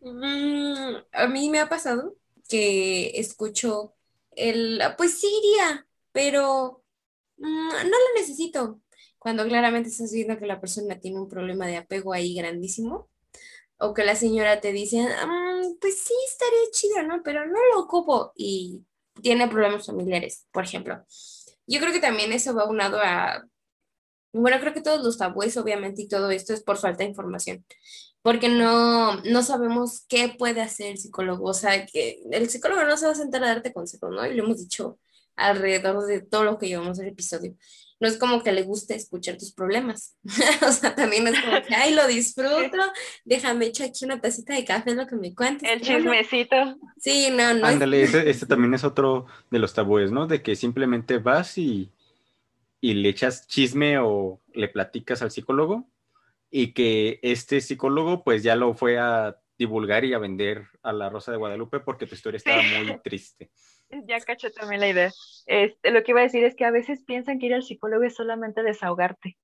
Mm, 0.00 0.96
a 1.12 1.26
mí 1.28 1.48
me 1.48 1.60
ha 1.60 1.68
pasado 1.70 2.14
que 2.46 3.18
escucho 3.18 3.94
el, 4.32 4.82
pues 4.98 5.18
sí 5.18 5.26
iría, 5.26 5.86
pero 6.12 6.84
mm, 7.38 7.68
no 7.68 7.84
lo 7.84 8.14
necesito. 8.14 8.80
Cuando 9.24 9.46
claramente 9.46 9.88
estás 9.88 10.12
viendo 10.12 10.36
que 10.38 10.44
la 10.44 10.60
persona 10.60 11.00
tiene 11.00 11.18
un 11.18 11.30
problema 11.30 11.66
de 11.66 11.78
apego 11.78 12.12
ahí 12.12 12.34
grandísimo, 12.34 13.08
o 13.78 13.94
que 13.94 14.04
la 14.04 14.16
señora 14.16 14.60
te 14.60 14.70
dice, 14.72 14.98
mm, 14.98 15.78
pues 15.80 15.98
sí, 15.98 16.12
estaría 16.28 16.70
chido, 16.72 17.02
¿no? 17.04 17.22
Pero 17.22 17.46
no 17.46 17.58
lo 17.72 17.80
ocupo 17.80 18.32
y 18.36 18.84
tiene 19.22 19.48
problemas 19.48 19.86
familiares, 19.86 20.46
por 20.52 20.64
ejemplo. 20.64 21.06
Yo 21.66 21.80
creo 21.80 21.92
que 21.92 22.00
también 22.00 22.32
eso 22.32 22.54
va 22.54 22.68
unado 22.68 22.98
a 23.02 23.44
bueno, 24.34 24.58
creo 24.60 24.74
que 24.74 24.82
todos 24.82 25.02
los 25.04 25.16
tabúes, 25.16 25.56
obviamente, 25.56 26.02
y 26.02 26.08
todo 26.08 26.30
esto 26.30 26.52
es 26.52 26.62
por 26.62 26.76
falta 26.76 27.04
de 27.04 27.10
información, 27.10 27.64
porque 28.22 28.48
no, 28.50 29.16
no 29.22 29.42
sabemos 29.42 30.04
qué 30.08 30.34
puede 30.38 30.60
hacer 30.60 30.88
el 30.92 30.98
psicólogo. 30.98 31.48
O 31.50 31.54
sea, 31.54 31.86
que 31.86 32.20
el 32.30 32.50
psicólogo 32.50 32.84
no 32.84 32.96
se 32.98 33.06
va 33.06 33.12
a 33.12 33.14
sentar 33.14 33.42
a 33.44 33.48
darte 33.48 33.72
consejos, 33.72 34.10
¿no? 34.12 34.26
Y 34.26 34.34
lo 34.34 34.44
hemos 34.44 34.58
dicho 34.58 34.98
alrededor 35.36 36.04
de 36.06 36.20
todo 36.22 36.44
lo 36.44 36.58
que 36.58 36.68
llevamos 36.68 36.98
el 36.98 37.08
episodio. 37.08 37.56
No 38.04 38.10
es 38.10 38.18
como 38.18 38.42
que 38.42 38.52
le 38.52 38.64
guste 38.64 38.94
escuchar 38.94 39.38
tus 39.38 39.54
problemas. 39.54 40.14
o 40.68 40.70
sea, 40.70 40.94
también 40.94 41.26
es 41.26 41.40
como 41.40 41.62
que, 41.62 41.74
ay, 41.74 41.94
lo 41.94 42.06
disfruto, 42.06 42.76
déjame 43.24 43.64
echar 43.64 43.88
aquí 43.88 44.04
una 44.04 44.20
tacita 44.20 44.54
de 44.54 44.66
café, 44.66 44.94
lo 44.94 45.06
que 45.06 45.16
me 45.16 45.34
cuentes. 45.34 45.66
El 45.70 45.80
chismecito. 45.80 46.76
Sí, 46.98 47.30
no, 47.32 47.54
no. 47.54 47.66
Ándale, 47.66 48.02
este, 48.02 48.28
este 48.28 48.44
también 48.44 48.74
es 48.74 48.84
otro 48.84 49.24
de 49.50 49.58
los 49.58 49.72
tabúes, 49.72 50.12
¿no? 50.12 50.26
De 50.26 50.42
que 50.42 50.54
simplemente 50.54 51.16
vas 51.16 51.56
y 51.56 51.90
y 52.84 52.92
le 52.92 53.08
echas 53.08 53.48
chisme 53.48 53.96
o 53.98 54.42
le 54.52 54.68
platicas 54.68 55.22
al 55.22 55.30
psicólogo 55.30 55.88
y 56.50 56.74
que 56.74 57.18
este 57.22 57.62
psicólogo 57.62 58.22
pues 58.22 58.42
ya 58.42 58.56
lo 58.56 58.74
fue 58.74 58.98
a 58.98 59.40
divulgar 59.56 60.04
y 60.04 60.12
a 60.12 60.18
vender 60.18 60.66
a 60.82 60.92
la 60.92 61.08
Rosa 61.08 61.32
de 61.32 61.38
Guadalupe 61.38 61.80
porque 61.80 62.04
tu 62.04 62.14
historia 62.14 62.36
estaba 62.36 62.60
muy 62.60 63.00
triste. 63.02 63.50
Ya 63.90 64.20
cacho 64.20 64.50
también 64.50 64.80
la 64.80 64.88
idea. 64.88 65.10
Este, 65.46 65.90
lo 65.90 66.02
que 66.02 66.12
iba 66.12 66.20
a 66.20 66.24
decir 66.24 66.44
es 66.44 66.54
que 66.54 66.64
a 66.64 66.70
veces 66.70 67.02
piensan 67.04 67.38
que 67.38 67.46
ir 67.46 67.54
al 67.54 67.62
psicólogo 67.62 68.04
es 68.04 68.14
solamente 68.14 68.62
desahogarte. 68.62 69.36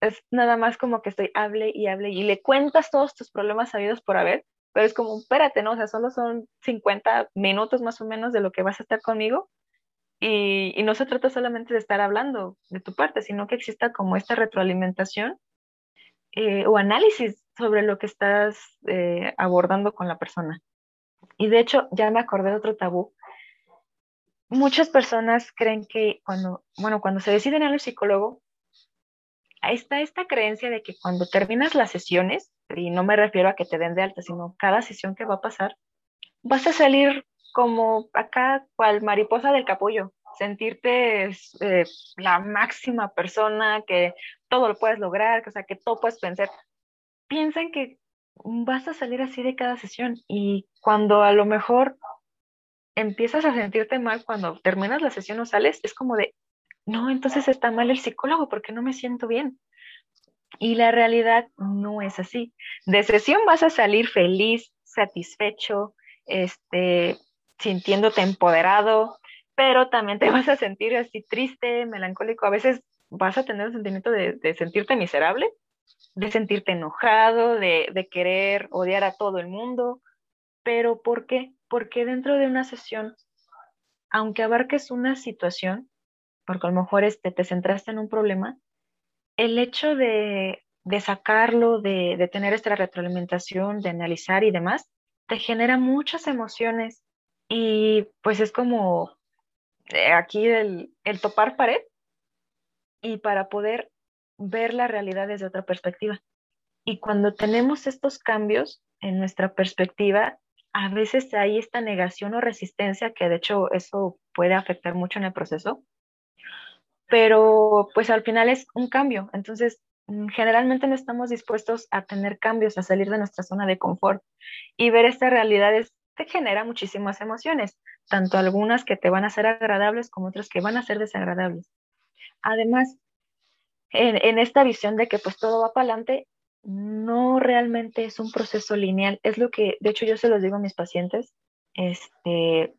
Es 0.00 0.22
nada 0.30 0.56
más 0.56 0.78
como 0.78 1.02
que 1.02 1.10
estoy 1.10 1.30
hable 1.34 1.70
y 1.74 1.86
hable 1.86 2.10
y 2.10 2.22
le 2.22 2.40
cuentas 2.40 2.90
todos 2.90 3.14
tus 3.14 3.30
problemas 3.30 3.70
sabidos 3.70 4.00
por 4.00 4.16
haber, 4.16 4.44
pero 4.72 4.86
es 4.86 4.94
como, 4.94 5.18
espérate, 5.18 5.62
¿no? 5.62 5.72
O 5.72 5.76
sea, 5.76 5.88
solo 5.88 6.10
son 6.10 6.48
50 6.62 7.30
minutos 7.34 7.82
más 7.82 8.00
o 8.00 8.06
menos 8.06 8.32
de 8.32 8.40
lo 8.40 8.52
que 8.52 8.62
vas 8.62 8.78
a 8.80 8.84
estar 8.84 9.00
conmigo 9.00 9.50
y, 10.20 10.82
no 10.82 10.94
se 10.94 11.06
trata 11.06 11.30
solamente 11.30 11.72
de 11.74 11.78
estar 11.78 12.00
hablando 12.00 12.56
de 12.70 12.80
tu 12.80 12.94
parte, 12.94 13.22
sino 13.22 13.46
que 13.46 13.54
exista 13.54 13.92
como 13.92 14.16
esta 14.16 14.34
retroalimentación 14.34 15.38
eh, 16.32 16.66
o 16.66 16.76
análisis 16.76 17.44
sobre 17.56 17.82
lo 17.82 17.98
que 17.98 18.06
estás 18.06 18.78
eh, 18.86 19.34
abordando 19.36 19.94
con 19.94 20.08
la 20.08 20.18
persona. 20.18 20.60
Y 21.36 21.48
de 21.48 21.60
hecho, 21.60 21.88
ya 21.92 22.10
me 22.10 22.20
acordé 22.20 22.50
de 22.50 22.56
otro 22.56 22.76
tabú. 22.76 23.14
Muchas 24.48 24.88
personas 24.88 25.52
creen 25.52 25.86
que 25.86 26.20
cuando, 26.24 26.64
bueno, 26.78 27.00
cuando 27.00 27.20
se 27.20 27.30
deciden 27.30 27.62
al 27.62 27.78
psicólogo, 27.80 28.40
está 29.62 30.00
esta 30.00 30.26
creencia 30.26 30.70
de 30.70 30.82
que 30.82 30.96
cuando 31.00 31.26
terminas 31.26 31.74
las 31.74 31.90
sesiones, 31.90 32.52
y 32.74 32.90
no 32.90 33.04
me 33.04 33.16
refiero 33.16 33.48
a 33.48 33.54
que 33.54 33.64
te 33.64 33.78
den 33.78 33.94
de 33.94 34.02
alta, 34.02 34.22
sino 34.22 34.54
cada 34.58 34.82
sesión 34.82 35.14
que 35.14 35.24
va 35.24 35.34
a 35.34 35.40
pasar, 35.40 35.76
vas 36.42 36.66
a 36.66 36.72
salir 36.72 37.26
como 37.52 38.08
acá, 38.12 38.66
cual 38.76 39.02
mariposa 39.02 39.52
del 39.52 39.64
capullo, 39.64 40.12
sentirte 40.38 41.30
eh, 41.60 41.84
la 42.16 42.38
máxima 42.38 43.12
persona, 43.12 43.82
que 43.86 44.14
todo 44.48 44.68
lo 44.68 44.76
puedes 44.76 44.98
lograr, 44.98 45.42
que, 45.42 45.50
o 45.50 45.52
sea, 45.52 45.64
que 45.64 45.76
todo 45.76 46.00
puedes 46.00 46.18
pensar. 46.18 46.50
Piensan 47.26 47.70
que 47.70 47.98
vas 48.44 48.88
a 48.88 48.94
salir 48.94 49.22
así 49.22 49.42
de 49.42 49.56
cada 49.56 49.76
sesión 49.76 50.16
y 50.28 50.66
cuando 50.80 51.22
a 51.22 51.32
lo 51.32 51.44
mejor 51.44 51.98
empiezas 52.94 53.44
a 53.44 53.54
sentirte 53.54 53.98
mal 53.98 54.24
cuando 54.24 54.58
terminas 54.60 55.02
la 55.02 55.10
sesión 55.10 55.38
o 55.40 55.46
sales, 55.46 55.80
es 55.82 55.94
como 55.94 56.16
de, 56.16 56.34
no, 56.86 57.10
entonces 57.10 57.48
está 57.48 57.70
mal 57.70 57.90
el 57.90 57.98
psicólogo 57.98 58.48
porque 58.48 58.72
no 58.72 58.82
me 58.82 58.92
siento 58.92 59.26
bien. 59.26 59.58
Y 60.58 60.74
la 60.74 60.90
realidad 60.90 61.46
no 61.56 62.02
es 62.02 62.18
así. 62.18 62.54
De 62.86 63.02
sesión 63.02 63.40
vas 63.46 63.62
a 63.62 63.70
salir 63.70 64.08
feliz, 64.08 64.72
satisfecho, 64.84 65.94
este, 66.26 67.18
sintiéndote 67.58 68.22
empoderado, 68.22 69.18
pero 69.54 69.88
también 69.88 70.18
te 70.18 70.30
vas 70.30 70.48
a 70.48 70.56
sentir 70.56 70.96
así 70.96 71.24
triste, 71.28 71.86
melancólico, 71.86 72.46
a 72.46 72.50
veces 72.50 72.82
vas 73.10 73.38
a 73.38 73.44
tener 73.44 73.66
el 73.66 73.72
sentimiento 73.72 74.10
de, 74.10 74.38
sentirte 74.56 74.96
miserable, 74.96 75.50
de 76.14 76.30
sentirte 76.30 76.72
enojado, 76.72 77.54
de, 77.54 77.88
de, 77.92 78.08
querer 78.08 78.68
odiar 78.70 79.04
a 79.04 79.14
todo 79.14 79.38
el 79.38 79.48
mundo, 79.48 80.02
pero 80.62 81.02
¿por 81.02 81.26
qué? 81.26 81.52
Porque 81.68 82.04
dentro 82.04 82.36
de 82.36 82.46
una 82.46 82.64
sesión, 82.64 83.14
aunque 84.10 84.42
abarques 84.42 84.90
una 84.90 85.16
situación, 85.16 85.90
porque 86.44 86.66
a 86.66 86.70
lo 86.70 86.80
mejor 86.80 87.04
este, 87.04 87.30
te 87.30 87.44
centraste 87.44 87.90
en 87.90 87.98
un 87.98 88.08
problema, 88.08 88.58
el 89.36 89.58
hecho 89.58 89.94
de, 89.94 90.64
de 90.84 91.00
sacarlo, 91.00 91.80
de, 91.80 92.16
de 92.18 92.28
tener 92.28 92.52
esta 92.52 92.74
retroalimentación, 92.74 93.80
de 93.80 93.90
analizar 93.90 94.44
y 94.44 94.50
demás, 94.50 94.90
te 95.26 95.38
genera 95.38 95.76
muchas 95.76 96.26
emociones. 96.26 97.02
Y 97.48 98.08
pues 98.22 98.40
es 98.40 98.50
como 98.50 99.16
eh, 99.90 100.12
aquí 100.12 100.46
el, 100.46 100.92
el 101.04 101.20
topar 101.20 101.56
pared. 101.56 101.80
Y 103.00 103.18
para 103.18 103.48
poder 103.48 103.90
ver 104.38 104.74
la 104.74 104.88
realidad 104.88 105.28
desde 105.28 105.46
otra 105.46 105.62
perspectiva. 105.62 106.20
Y 106.84 107.00
cuando 107.00 107.34
tenemos 107.34 107.86
estos 107.86 108.18
cambios 108.18 108.82
en 109.00 109.18
nuestra 109.18 109.52
perspectiva, 109.54 110.38
a 110.72 110.88
veces 110.88 111.32
hay 111.34 111.58
esta 111.58 111.80
negación 111.80 112.34
o 112.34 112.40
resistencia, 112.40 113.12
que 113.12 113.28
de 113.28 113.36
hecho 113.36 113.70
eso 113.72 114.18
puede 114.34 114.54
afectar 114.54 114.94
mucho 114.94 115.18
en 115.18 115.26
el 115.26 115.32
proceso, 115.32 115.82
pero 117.08 117.88
pues 117.94 118.10
al 118.10 118.22
final 118.22 118.48
es 118.48 118.66
un 118.74 118.88
cambio. 118.88 119.30
Entonces, 119.32 119.80
mm, 120.06 120.28
generalmente 120.28 120.86
no 120.86 120.94
estamos 120.94 121.30
dispuestos 121.30 121.88
a 121.90 122.04
tener 122.04 122.38
cambios, 122.38 122.78
a 122.78 122.82
salir 122.82 123.10
de 123.10 123.18
nuestra 123.18 123.44
zona 123.44 123.66
de 123.66 123.78
confort 123.78 124.22
y 124.76 124.90
ver 124.90 125.04
esta 125.04 125.30
realidad 125.30 125.74
es 125.74 125.92
te 126.16 126.26
genera 126.26 126.64
muchísimas 126.64 127.20
emociones, 127.20 127.78
tanto 128.08 128.38
algunas 128.38 128.84
que 128.84 128.96
te 128.96 129.08
van 129.08 129.24
a 129.24 129.30
ser 129.30 129.46
agradables 129.46 130.10
como 130.10 130.28
otras 130.28 130.48
que 130.48 130.60
van 130.60 130.76
a 130.76 130.82
ser 130.82 130.98
desagradables. 130.98 131.70
Además, 132.42 132.98
en, 133.90 134.38
esta 134.38 134.64
visión 134.64 134.96
de 134.96 135.08
que 135.08 135.18
pues 135.18 135.36
todo 135.36 135.62
va 135.62 135.72
para 135.72 135.84
adelante, 135.84 136.26
no 136.62 137.38
realmente 137.40 138.04
es 138.04 138.18
un 138.18 138.30
proceso 138.30 138.76
lineal, 138.76 139.20
es 139.22 139.38
lo 139.38 139.50
que, 139.50 139.76
de 139.80 139.90
hecho 139.90 140.04
yo 140.04 140.16
se 140.16 140.28
los 140.28 140.42
digo 140.42 140.56
a 140.56 140.60
mis 140.60 140.74
pacientes, 140.74 141.32
este, 141.74 142.74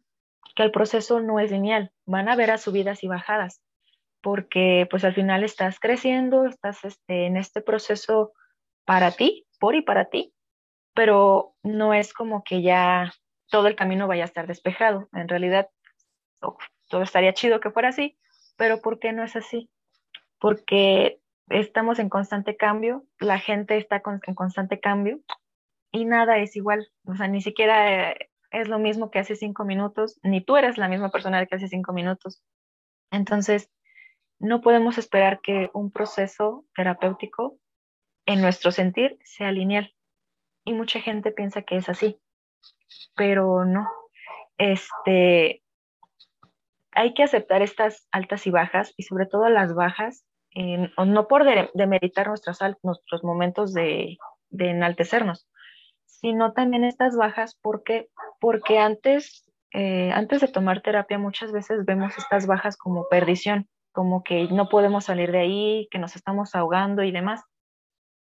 que 0.56 0.64
el 0.64 0.72
proceso 0.72 1.20
no 1.20 1.40
es 1.40 1.52
lineal, 1.52 1.92
van 2.06 2.30
a 2.30 2.34
haber 2.34 2.52
a 2.52 2.58
subidas 2.58 3.04
y 3.04 3.08
bajadas, 3.08 3.62
porque 4.22 4.88
pues 4.90 5.04
al 5.04 5.14
final 5.14 5.44
estás 5.44 5.80
creciendo, 5.80 6.46
estás 6.46 6.84
este, 6.84 7.26
en 7.26 7.38
este 7.38 7.62
proceso 7.62 8.34
para 8.86 9.12
ti, 9.12 9.46
por 9.60 9.76
y 9.76 9.82
para 9.82 10.06
ti, 10.06 10.34
pero 10.94 11.56
no 11.64 11.94
es 11.94 12.14
como 12.14 12.44
que 12.44 12.62
ya 12.62 13.12
todo 13.50 13.68
el 13.68 13.76
camino 13.76 14.08
vaya 14.08 14.24
a 14.24 14.26
estar 14.26 14.48
despejado. 14.48 15.10
En 15.14 15.28
realidad, 15.28 15.70
todo 16.90 17.04
estaría 17.04 17.34
chido 17.34 17.60
que 17.60 17.72
fuera 17.72 17.90
así, 17.90 18.18
pero 18.58 18.82
¿por 18.82 19.00
qué 19.00 19.14
no 19.14 19.24
es 19.24 19.36
así? 19.36 19.70
Porque 20.40 21.20
estamos 21.50 22.00
en 22.00 22.10
constante 22.10 22.56
cambio, 22.56 23.06
la 23.20 23.40
gente 23.40 23.78
está 23.78 24.02
en 24.26 24.36
constante 24.36 24.80
cambio 24.80 25.20
y 25.92 26.06
nada 26.06 26.38
es 26.38 26.56
igual. 26.56 26.90
O 27.06 27.16
sea, 27.16 27.28
ni 27.28 27.42
siquiera 27.42 28.12
eh, 28.12 28.30
es 28.52 28.68
lo 28.68 28.80
mismo 28.80 29.12
que 29.12 29.20
hace 29.20 29.36
cinco 29.36 29.66
minutos, 29.66 30.20
ni 30.24 30.42
tú 30.42 30.58
eres 30.58 30.78
la 30.78 30.88
misma 30.88 31.10
persona 31.10 31.46
que 31.46 31.56
hace 31.56 31.68
cinco 31.68 31.94
minutos. 31.94 32.42
Entonces, 33.12 33.70
no 34.40 34.62
podemos 34.62 34.98
esperar 34.98 35.42
que 35.42 35.70
un 35.74 35.92
proceso 35.92 36.66
terapéutico 36.76 37.60
en 38.26 38.42
nuestro 38.42 38.72
sentir 38.72 39.18
sea 39.24 39.52
lineal. 39.52 39.94
Y 40.64 40.74
mucha 40.74 41.02
gente 41.02 41.32
piensa 41.32 41.64
que 41.64 41.78
es 41.78 41.90
así, 41.90 42.20
pero 43.16 43.66
no. 43.66 43.88
Este, 44.58 45.64
hay 46.92 47.14
que 47.14 47.24
aceptar 47.24 47.62
estas 47.62 48.08
altas 48.12 48.46
y 48.46 48.52
bajas 48.52 48.94
y 48.98 49.04
sobre 49.04 49.26
todo 49.26 49.50
las 49.50 49.74
bajas, 49.74 50.26
no 50.56 51.28
por 51.28 51.46
demeritar 51.74 52.28
nuestros 52.28 53.24
momentos 53.24 53.74
de, 53.74 54.18
enaltecernos, 54.52 55.48
sino 56.06 56.54
también 56.54 56.84
estas 56.84 57.16
bajas 57.16 57.58
porque, 57.62 58.10
porque 58.40 58.80
antes, 58.80 59.50
eh, 59.74 60.12
antes 60.14 60.42
de 60.42 60.48
tomar 60.48 60.82
terapia 60.82 61.18
muchas 61.20 61.52
veces 61.52 61.86
vemos 61.86 62.18
estas 62.18 62.48
bajas 62.48 62.78
como 62.78 63.08
perdición, 63.10 63.70
como 63.92 64.24
que 64.24 64.48
no 64.48 64.70
podemos 64.70 65.06
salir 65.06 65.32
de 65.32 65.40
ahí, 65.40 65.88
que 65.92 66.00
nos 66.00 66.16
estamos 66.16 66.56
ahogando 66.56 67.04
y 67.04 67.12
demás. 67.12 67.44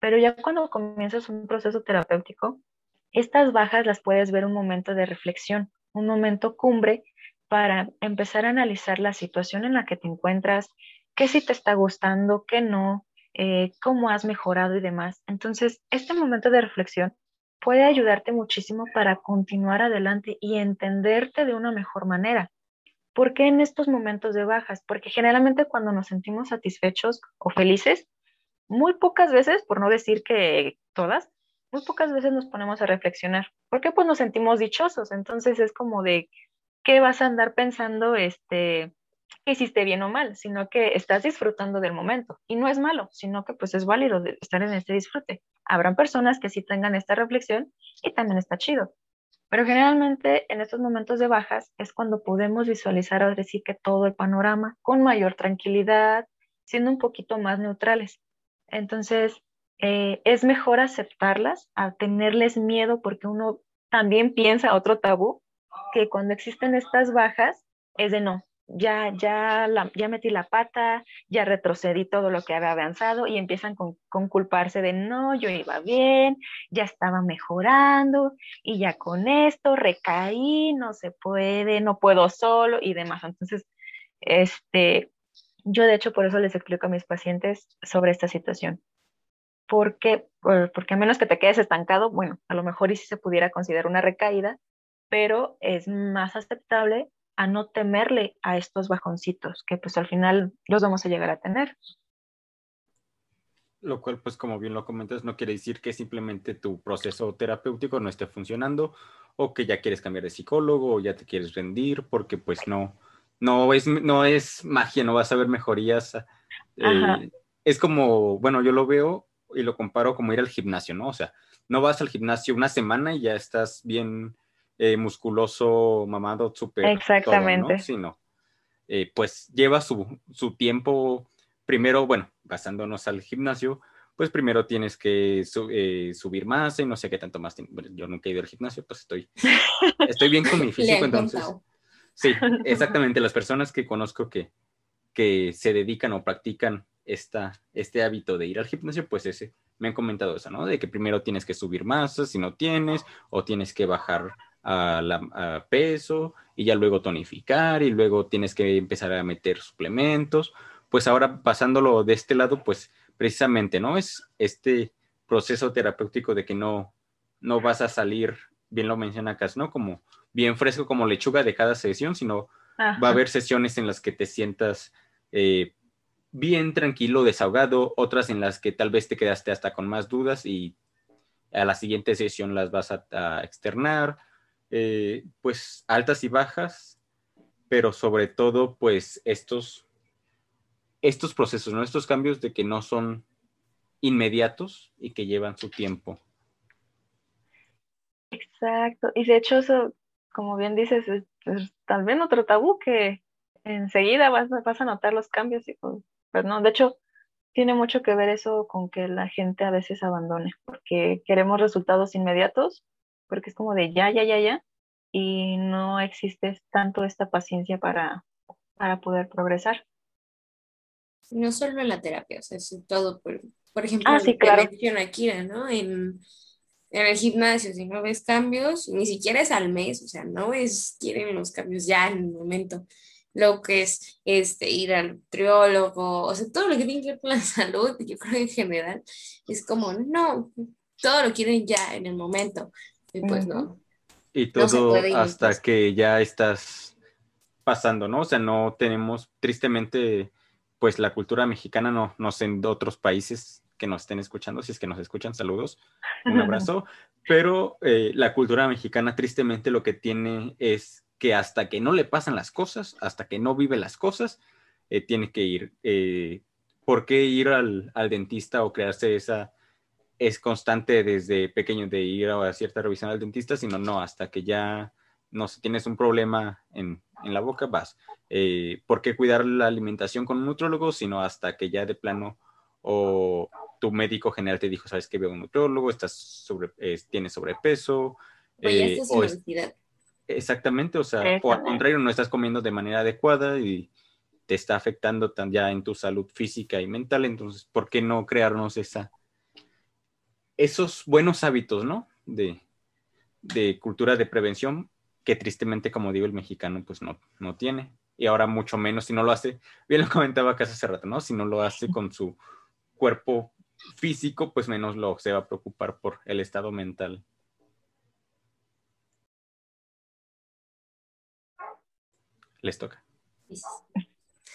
Pero 0.00 0.16
ya 0.18 0.36
cuando 0.36 0.70
comienzas 0.70 1.28
un 1.28 1.46
proceso 1.46 1.82
terapéutico, 1.82 2.60
estas 3.12 3.52
bajas 3.52 3.86
las 3.86 4.00
puedes 4.00 4.30
ver 4.30 4.44
un 4.44 4.52
momento 4.52 4.94
de 4.94 5.06
reflexión, 5.06 5.70
un 5.92 6.06
momento 6.06 6.56
cumbre 6.56 7.02
para 7.48 7.88
empezar 8.00 8.44
a 8.44 8.50
analizar 8.50 8.98
la 8.98 9.12
situación 9.12 9.64
en 9.64 9.74
la 9.74 9.86
que 9.86 9.96
te 9.96 10.06
encuentras, 10.06 10.68
qué 11.18 11.26
sí 11.26 11.44
te 11.44 11.52
está 11.52 11.74
gustando, 11.74 12.44
qué 12.46 12.60
no, 12.60 13.04
eh, 13.34 13.72
cómo 13.82 14.08
has 14.08 14.24
mejorado 14.24 14.76
y 14.76 14.80
demás. 14.80 15.20
Entonces, 15.26 15.82
este 15.90 16.14
momento 16.14 16.48
de 16.48 16.60
reflexión 16.60 17.12
puede 17.60 17.82
ayudarte 17.82 18.30
muchísimo 18.30 18.84
para 18.94 19.16
continuar 19.16 19.82
adelante 19.82 20.38
y 20.40 20.58
entenderte 20.58 21.44
de 21.44 21.56
una 21.56 21.72
mejor 21.72 22.06
manera. 22.06 22.52
¿Por 23.14 23.34
qué 23.34 23.48
en 23.48 23.60
estos 23.60 23.88
momentos 23.88 24.32
de 24.32 24.44
bajas? 24.44 24.84
Porque 24.86 25.10
generalmente 25.10 25.64
cuando 25.64 25.90
nos 25.90 26.06
sentimos 26.06 26.50
satisfechos 26.50 27.20
o 27.38 27.50
felices, 27.50 28.06
muy 28.68 28.94
pocas 28.94 29.32
veces, 29.32 29.64
por 29.66 29.80
no 29.80 29.88
decir 29.88 30.22
que 30.22 30.78
todas, 30.92 31.28
muy 31.72 31.84
pocas 31.84 32.12
veces 32.12 32.32
nos 32.32 32.46
ponemos 32.46 32.80
a 32.80 32.86
reflexionar. 32.86 33.48
¿Por 33.70 33.80
qué? 33.80 33.90
Pues 33.90 34.06
nos 34.06 34.18
sentimos 34.18 34.60
dichosos. 34.60 35.10
Entonces 35.10 35.58
es 35.58 35.72
como 35.72 36.04
de, 36.04 36.30
¿qué 36.84 37.00
vas 37.00 37.20
a 37.22 37.26
andar 37.26 37.54
pensando 37.54 38.14
este, 38.14 38.94
que 39.44 39.52
hiciste 39.52 39.84
bien 39.84 40.02
o 40.02 40.08
mal? 40.08 40.36
Sino 40.36 40.68
que 40.68 40.94
estás 40.94 41.22
disfrutando 41.22 41.80
del 41.80 41.92
momento. 41.92 42.38
Y 42.46 42.56
no 42.56 42.68
es 42.68 42.78
malo, 42.78 43.08
sino 43.12 43.44
que 43.44 43.54
pues 43.54 43.74
es 43.74 43.84
válido 43.84 44.22
estar 44.40 44.62
en 44.62 44.72
este 44.72 44.92
disfrute. 44.92 45.42
Habrán 45.64 45.96
personas 45.96 46.38
que 46.38 46.50
sí 46.50 46.62
tengan 46.62 46.94
esta 46.94 47.14
reflexión 47.14 47.72
y 48.02 48.14
también 48.14 48.38
está 48.38 48.56
chido. 48.58 48.94
Pero 49.50 49.64
generalmente 49.64 50.52
en 50.52 50.60
estos 50.60 50.80
momentos 50.80 51.18
de 51.18 51.26
bajas 51.26 51.72
es 51.78 51.92
cuando 51.92 52.22
podemos 52.22 52.68
visualizar 52.68 53.22
ahora 53.22 53.42
sí 53.44 53.62
que 53.64 53.74
todo 53.74 54.06
el 54.06 54.14
panorama 54.14 54.76
con 54.82 55.02
mayor 55.02 55.34
tranquilidad, 55.34 56.26
siendo 56.64 56.90
un 56.90 56.98
poquito 56.98 57.38
más 57.38 57.58
neutrales. 57.58 58.20
Entonces, 58.68 59.42
eh, 59.78 60.20
es 60.24 60.44
mejor 60.44 60.80
aceptarlas 60.80 61.70
a 61.74 61.92
tenerles 61.94 62.58
miedo 62.58 63.00
porque 63.00 63.26
uno 63.26 63.60
también 63.90 64.34
piensa 64.34 64.74
otro 64.74 64.98
tabú 64.98 65.40
que 65.92 66.08
cuando 66.08 66.34
existen 66.34 66.74
estas 66.74 67.12
bajas 67.12 67.64
es 67.96 68.12
de 68.12 68.20
no, 68.20 68.44
ya, 68.68 69.12
ya, 69.16 69.66
ya 69.94 70.08
metí 70.08 70.28
la 70.30 70.44
pata, 70.44 71.04
ya 71.28 71.44
retrocedí 71.44 72.04
todo 72.04 72.30
lo 72.30 72.42
que 72.42 72.54
había 72.54 72.72
avanzado 72.72 73.26
y 73.26 73.38
empiezan 73.38 73.74
con, 73.74 73.96
con, 74.08 74.28
culparse 74.28 74.82
de 74.82 74.92
no, 74.92 75.34
yo 75.34 75.48
iba 75.48 75.80
bien, 75.80 76.36
ya 76.70 76.84
estaba 76.84 77.22
mejorando 77.22 78.34
y 78.62 78.78
ya 78.78 78.94
con 78.94 79.26
esto 79.26 79.74
recaí, 79.74 80.74
no 80.74 80.92
se 80.92 81.10
puede, 81.10 81.80
no 81.80 81.98
puedo 81.98 82.28
solo 82.28 82.78
y 82.80 82.92
demás. 82.94 83.24
Entonces, 83.24 83.66
este, 84.20 85.10
yo 85.64 85.84
de 85.84 85.94
hecho 85.94 86.12
por 86.12 86.26
eso 86.26 86.38
les 86.38 86.54
explico 86.54 86.86
a 86.86 86.90
mis 86.90 87.04
pacientes 87.04 87.68
sobre 87.82 88.10
esta 88.10 88.28
situación. 88.28 88.82
Porque, 89.66 90.26
porque 90.40 90.94
a 90.94 90.96
menos 90.96 91.18
que 91.18 91.26
te 91.26 91.38
quedes 91.38 91.58
estancado, 91.58 92.10
bueno, 92.10 92.38
a 92.48 92.54
lo 92.54 92.62
mejor 92.62 92.90
y 92.90 92.96
si 92.96 93.06
se 93.06 93.18
pudiera 93.18 93.50
considerar 93.50 93.86
una 93.86 94.00
recaída, 94.00 94.58
pero 95.10 95.58
es 95.60 95.88
más 95.88 96.36
aceptable 96.36 97.10
a 97.38 97.46
no 97.46 97.66
temerle 97.66 98.36
a 98.42 98.56
estos 98.56 98.88
bajoncitos, 98.88 99.62
que 99.64 99.76
pues 99.76 99.96
al 99.96 100.08
final 100.08 100.52
los 100.66 100.82
vamos 100.82 101.06
a 101.06 101.08
llegar 101.08 101.30
a 101.30 101.38
tener. 101.38 101.78
Lo 103.80 104.00
cual, 104.00 104.20
pues 104.20 104.36
como 104.36 104.58
bien 104.58 104.74
lo 104.74 104.84
comentas, 104.84 105.22
no 105.22 105.36
quiere 105.36 105.52
decir 105.52 105.80
que 105.80 105.92
simplemente 105.92 106.54
tu 106.54 106.80
proceso 106.80 107.32
terapéutico 107.36 108.00
no 108.00 108.08
esté 108.08 108.26
funcionando 108.26 108.92
o 109.36 109.54
que 109.54 109.66
ya 109.66 109.80
quieres 109.80 110.00
cambiar 110.00 110.24
de 110.24 110.30
psicólogo 110.30 110.96
o 110.96 111.00
ya 111.00 111.14
te 111.14 111.24
quieres 111.24 111.54
rendir, 111.54 112.02
porque 112.10 112.38
pues 112.38 112.66
no, 112.66 112.98
no 113.38 113.72
es, 113.72 113.86
no 113.86 114.24
es 114.24 114.64
magia, 114.64 115.04
no 115.04 115.14
vas 115.14 115.30
a 115.30 115.36
ver 115.36 115.46
mejorías. 115.46 116.16
Eh, 116.76 117.30
es 117.64 117.78
como, 117.78 118.40
bueno, 118.40 118.62
yo 118.62 118.72
lo 118.72 118.84
veo 118.84 119.28
y 119.54 119.62
lo 119.62 119.76
comparo 119.76 120.16
como 120.16 120.32
ir 120.32 120.40
al 120.40 120.48
gimnasio, 120.48 120.96
¿no? 120.96 121.06
O 121.06 121.12
sea, 121.12 121.32
no 121.68 121.80
vas 121.80 122.00
al 122.00 122.08
gimnasio 122.08 122.52
una 122.56 122.68
semana 122.68 123.14
y 123.14 123.20
ya 123.20 123.36
estás 123.36 123.80
bien 123.84 124.34
eh, 124.78 124.96
musculoso, 124.96 126.06
mamado, 126.06 126.52
súper. 126.54 126.86
Exactamente. 126.86 127.74
¿no? 127.74 127.78
Sino, 127.78 128.18
eh, 128.86 129.10
pues 129.14 129.48
lleva 129.48 129.80
su, 129.80 130.18
su, 130.32 130.56
tiempo, 130.56 131.28
primero, 131.66 132.06
bueno, 132.06 132.30
basándonos 132.44 133.08
al 133.08 133.20
gimnasio, 133.20 133.80
pues 134.16 134.30
primero 134.30 134.66
tienes 134.66 134.96
que 134.96 135.44
eh, 135.70 136.12
subir 136.14 136.46
más 136.46 136.78
y 136.80 136.86
no 136.86 136.96
sé 136.96 137.10
qué 137.10 137.18
tanto 137.18 137.38
más. 137.38 137.56
Bueno, 137.68 137.90
yo 137.92 138.06
nunca 138.06 138.28
he 138.28 138.32
ido 138.32 138.40
al 138.40 138.48
gimnasio, 138.48 138.84
pues 138.86 139.00
estoy, 139.00 139.28
estoy 140.08 140.28
bien 140.28 140.44
con 140.44 140.60
mi 140.60 140.72
físico, 140.72 141.04
entonces. 141.04 141.44
Sí, 142.14 142.32
exactamente. 142.64 143.20
Las 143.20 143.32
personas 143.32 143.72
que 143.72 143.86
conozco 143.86 144.28
que, 144.30 144.50
que 145.12 145.52
se 145.52 145.72
dedican 145.72 146.12
o 146.12 146.24
practican 146.24 146.86
esta, 147.04 147.52
este 147.72 148.02
hábito 148.02 148.38
de 148.38 148.46
ir 148.46 148.58
al 148.58 148.66
gimnasio, 148.66 149.08
pues 149.08 149.26
ese, 149.26 149.54
me 149.78 149.88
han 149.88 149.94
comentado 149.94 150.36
eso, 150.36 150.50
¿no? 150.50 150.66
De 150.66 150.78
que 150.78 150.88
primero 150.88 151.22
tienes 151.22 151.44
que 151.44 151.54
subir 151.54 151.84
masa 151.84 152.26
si 152.26 152.38
no 152.38 152.54
tienes, 152.54 153.04
o 153.30 153.44
tienes 153.44 153.72
que 153.72 153.86
bajar 153.86 154.32
a, 154.62 155.00
la, 155.02 155.66
peso 155.68 156.34
y 156.56 156.64
ya 156.64 156.74
luego 156.74 157.00
tonificar 157.00 157.82
y 157.82 157.90
luego 157.90 158.26
tienes 158.26 158.54
que 158.54 158.76
empezar 158.76 159.12
a 159.12 159.22
meter 159.22 159.58
suplementos. 159.58 160.52
Pues 160.88 161.06
ahora 161.06 161.42
pasándolo 161.42 162.04
de 162.04 162.14
este 162.14 162.34
lado, 162.34 162.62
pues 162.64 162.90
precisamente, 163.16 163.80
¿no? 163.80 163.98
Es 163.98 164.28
este 164.38 164.92
proceso 165.26 165.72
terapéutico 165.72 166.34
de 166.34 166.44
que 166.44 166.54
no, 166.54 166.94
no 167.40 167.60
vas 167.60 167.80
a 167.80 167.88
salir, 167.88 168.36
bien 168.70 168.88
lo 168.88 168.96
menciona 168.96 169.32
acá, 169.32 169.46
¿no? 169.56 169.70
Como 169.70 170.02
bien 170.32 170.56
fresco 170.56 170.86
como 170.86 171.06
lechuga 171.06 171.42
de 171.42 171.54
cada 171.54 171.74
sesión, 171.74 172.14
sino 172.14 172.48
va 172.78 173.08
a 173.08 173.10
haber 173.10 173.28
sesiones 173.28 173.76
en 173.76 173.86
las 173.86 174.00
que 174.00 174.12
te 174.12 174.24
sientas 174.24 174.92
eh, 175.32 175.74
bien 176.30 176.74
tranquilo, 176.74 177.24
desahogado, 177.24 177.92
otras 177.96 178.30
en 178.30 178.40
las 178.40 178.60
que 178.60 178.72
tal 178.72 178.90
vez 178.90 179.08
te 179.08 179.16
quedaste 179.16 179.50
hasta 179.50 179.72
con 179.72 179.88
más 179.88 180.08
dudas 180.08 180.46
y 180.46 180.76
a 181.52 181.64
la 181.64 181.74
siguiente 181.74 182.14
sesión 182.14 182.54
las 182.54 182.70
vas 182.70 182.92
a 182.92 183.42
externar, 183.42 184.18
eh, 184.70 185.24
pues 185.40 185.84
altas 185.88 186.24
y 186.24 186.28
bajas, 186.28 187.00
pero 187.68 187.92
sobre 187.92 188.26
todo 188.26 188.76
pues 188.76 189.20
estos, 189.24 189.86
estos 191.02 191.34
procesos. 191.34 191.74
Estos 191.82 192.06
cambios 192.06 192.40
de 192.40 192.52
que 192.52 192.64
no 192.64 192.82
son 192.82 193.24
inmediatos 194.00 194.92
y 194.98 195.12
que 195.12 195.26
llevan 195.26 195.56
su 195.56 195.70
tiempo. 195.70 196.20
Exacto, 198.30 199.10
y 199.14 199.24
de 199.24 199.36
hecho 199.36 199.58
eso, 199.58 199.94
como 200.32 200.56
bien 200.56 200.74
dices, 200.74 201.08
es, 201.08 201.24
también 201.86 202.20
otro 202.20 202.44
tabú 202.44 202.78
que 202.78 203.22
enseguida 203.64 204.30
vas, 204.30 204.48
vas, 204.50 204.80
a 204.80 204.84
notar 204.84 205.12
los 205.12 205.28
cambios 205.28 205.66
y 205.68 205.74
pues, 205.74 205.96
pues 206.30 206.44
no, 206.44 206.60
de 206.60 206.70
hecho 206.70 206.98
tiene 207.52 207.74
mucho 207.74 208.02
que 208.02 208.14
ver 208.14 208.28
eso 208.28 208.66
con 208.68 208.90
que 208.90 209.08
la 209.08 209.28
gente 209.28 209.64
a 209.64 209.70
veces 209.70 210.02
abandone, 210.02 210.52
porque 210.64 211.22
queremos 211.24 211.60
resultados 211.60 212.14
inmediatos 212.14 212.84
porque 213.28 213.50
es 213.50 213.56
como 213.56 213.74
de 213.74 213.92
ya, 213.92 214.10
ya, 214.10 214.24
ya, 214.24 214.38
ya, 214.40 214.64
y 215.12 215.56
no 215.56 216.00
existe 216.00 216.60
tanto 216.70 217.04
esta 217.04 217.30
paciencia 217.30 217.78
para, 217.78 218.24
para 218.76 219.00
poder 219.00 219.28
progresar. 219.28 219.86
No 221.30 221.52
solo 221.52 221.80
en 221.80 221.88
la 221.88 222.00
terapia, 222.00 222.38
o 222.40 222.42
sea, 222.42 222.58
es 222.58 222.74
todo, 222.86 223.20
por, 223.20 223.40
por 223.72 223.84
ejemplo, 223.84 224.10
ah, 224.10 224.20
sí, 224.20 224.36
claro. 224.36 224.64
menciona 224.64 225.10
Kira, 225.10 225.44
¿no? 225.44 225.68
En, 225.68 226.20
en 226.90 227.06
el 227.06 227.16
gimnasio, 227.16 227.72
si 227.74 227.84
no 227.86 228.02
ves 228.02 228.24
cambios, 228.24 228.88
ni 228.88 229.04
siquiera 229.04 229.40
es 229.40 229.50
al 229.50 229.68
mes, 229.70 230.02
o 230.02 230.08
sea, 230.08 230.24
no 230.24 230.54
es, 230.54 230.96
quieren 230.98 231.34
los 231.34 231.52
cambios 231.52 231.86
ya 231.86 232.08
en 232.08 232.18
el 232.18 232.30
momento. 232.30 232.86
Lo 233.34 233.60
que 233.60 233.82
es 233.82 234.20
este, 234.24 234.70
ir 234.70 234.94
al 234.94 235.16
nutriólogo, 235.16 236.22
o 236.22 236.34
sea, 236.34 236.46
todo 236.50 236.68
lo 236.68 236.76
que 236.78 236.84
tiene 236.84 237.02
que 237.02 237.10
ver 237.12 237.20
con 237.20 237.30
la 237.30 237.40
salud, 237.40 237.96
yo 238.00 238.16
creo 238.16 238.40
en 238.40 238.48
general, 238.48 239.02
es 239.46 239.64
como, 239.66 239.92
no, 239.92 240.52
todo 241.00 241.24
lo 241.26 241.32
quieren 241.32 241.66
ya 241.66 241.94
en 241.94 242.06
el 242.06 242.16
momento. 242.16 242.72
Y 243.18 243.28
pues 243.28 243.46
no. 243.46 243.78
Y 244.32 244.52
todo 244.52 244.94
hasta 245.16 245.60
que 245.60 245.94
ya 245.94 246.20
estás 246.20 246.96
pasando, 247.64 248.08
¿no? 248.08 248.20
O 248.20 248.24
sea, 248.24 248.38
no 248.38 248.76
tenemos, 248.78 249.30
tristemente, 249.40 250.30
pues 250.78 250.98
la 250.98 251.12
cultura 251.12 251.46
mexicana 251.46 251.90
no, 251.90 252.14
no 252.18 252.32
sé 252.32 252.46
en 252.46 252.64
otros 252.64 252.96
países 252.96 253.62
que 253.76 253.86
nos 253.86 254.02
estén 254.02 254.18
escuchando, 254.18 254.62
si 254.62 254.72
es 254.72 254.78
que 254.78 254.86
nos 254.86 254.98
escuchan, 254.98 255.34
saludos, 255.34 255.78
un 256.24 256.40
abrazo, 256.40 256.84
pero 257.26 257.78
eh, 257.80 258.10
la 258.14 258.34
cultura 258.34 258.68
mexicana 258.68 259.14
tristemente 259.14 259.70
lo 259.70 259.82
que 259.82 259.92
tiene 259.92 260.56
es 260.58 261.04
que 261.18 261.34
hasta 261.34 261.68
que 261.68 261.80
no 261.80 261.92
le 261.92 262.04
pasan 262.04 262.36
las 262.36 262.50
cosas, 262.50 262.96
hasta 263.00 263.28
que 263.28 263.38
no 263.38 263.54
vive 263.54 263.76
las 263.76 263.96
cosas, 263.96 264.40
eh, 264.90 265.00
tiene 265.00 265.32
que 265.32 265.42
ir. 265.42 265.72
Eh, 265.82 266.42
¿Por 266.84 267.06
qué 267.06 267.24
ir 267.24 267.48
al, 267.48 267.90
al, 267.94 268.08
dentista 268.08 268.64
o 268.64 268.72
crearse 268.72 269.14
esa, 269.14 269.52
es 270.18 270.38
constante 270.38 271.04
desde 271.04 271.48
pequeño 271.48 271.86
de 271.86 272.00
ir 272.00 272.30
a 272.30 272.52
cierta 272.52 272.82
revisión 272.82 273.10
al 273.10 273.20
dentista, 273.20 273.56
sino 273.56 273.78
no, 273.78 274.00
hasta 274.00 274.30
que 274.30 274.42
ya 274.42 274.92
no 275.30 275.48
sé, 275.48 275.60
tienes 275.60 275.86
un 275.86 275.96
problema 275.96 276.62
en, 276.72 277.02
en 277.24 277.34
la 277.34 277.40
boca, 277.40 277.66
vas. 277.66 277.96
Eh, 278.30 278.82
¿Por 278.86 279.02
qué 279.02 279.16
cuidar 279.16 279.44
la 279.44 279.66
alimentación 279.66 280.24
con 280.24 280.38
un 280.38 280.46
nutrólogo? 280.46 280.92
Sino 280.92 281.20
hasta 281.20 281.56
que 281.56 281.70
ya 281.70 281.86
de 281.86 281.94
plano 281.94 282.38
o 282.82 283.50
tu 283.80 283.90
médico 283.92 284.30
general 284.30 284.58
te 284.58 284.68
dijo, 284.68 284.88
sabes 284.88 285.08
que 285.08 285.18
veo 285.18 285.30
un 285.30 285.40
nutrólogo, 285.40 285.90
estás 285.90 286.12
sobre, 286.12 286.70
tienes 287.10 287.32
sobrepeso. 287.32 288.16
Eh, 288.60 288.98
o 289.10 289.24
exactamente, 290.26 290.98
o 290.98 291.04
sea, 291.04 291.38
o 291.42 291.52
al 291.52 291.62
contrario, 291.62 291.98
no 291.98 292.10
estás 292.10 292.28
comiendo 292.28 292.60
de 292.60 292.70
manera 292.70 293.00
adecuada 293.00 293.58
y 293.58 293.90
te 294.46 294.54
está 294.54 294.76
afectando 294.76 295.32
tan 295.32 295.52
ya 295.52 295.70
en 295.70 295.84
tu 295.84 295.94
salud 295.94 296.26
física 296.34 296.80
y 296.80 296.86
mental, 296.86 297.24
entonces, 297.24 297.68
¿por 297.70 297.88
qué 297.88 298.02
no 298.02 298.26
crearnos 298.26 298.76
esa, 298.76 299.12
esos 300.58 301.04
buenos 301.06 301.44
hábitos, 301.44 301.84
¿no? 301.84 302.06
De, 302.26 302.60
de 303.40 303.78
cultura 303.78 304.16
de 304.16 304.26
prevención 304.26 304.90
que 305.24 305.36
tristemente, 305.36 305.90
como 305.90 306.12
digo, 306.12 306.26
el 306.26 306.32
mexicano 306.32 306.82
pues 306.84 307.00
no, 307.00 307.18
no 307.38 307.56
tiene. 307.56 307.92
Y 308.16 308.26
ahora 308.26 308.46
mucho 308.46 308.76
menos 308.76 309.06
si 309.06 309.12
no 309.12 309.22
lo 309.22 309.30
hace, 309.30 309.60
bien 309.88 310.02
lo 310.02 310.08
comentaba 310.08 310.56
casi 310.56 310.72
hace 310.72 310.86
rato, 310.86 311.06
¿no? 311.06 311.20
Si 311.20 311.32
no 311.32 311.46
lo 311.46 311.62
hace 311.62 311.88
con 311.88 312.12
su 312.12 312.36
cuerpo 312.96 313.52
físico, 313.96 314.52
pues 314.52 314.68
menos 314.68 314.96
lo 314.96 315.18
se 315.18 315.32
va 315.32 315.38
a 315.38 315.46
preocupar 315.46 316.00
por 316.00 316.20
el 316.24 316.40
estado 316.40 316.72
mental. 316.72 317.24
Les 322.60 322.78
toca. 322.78 323.02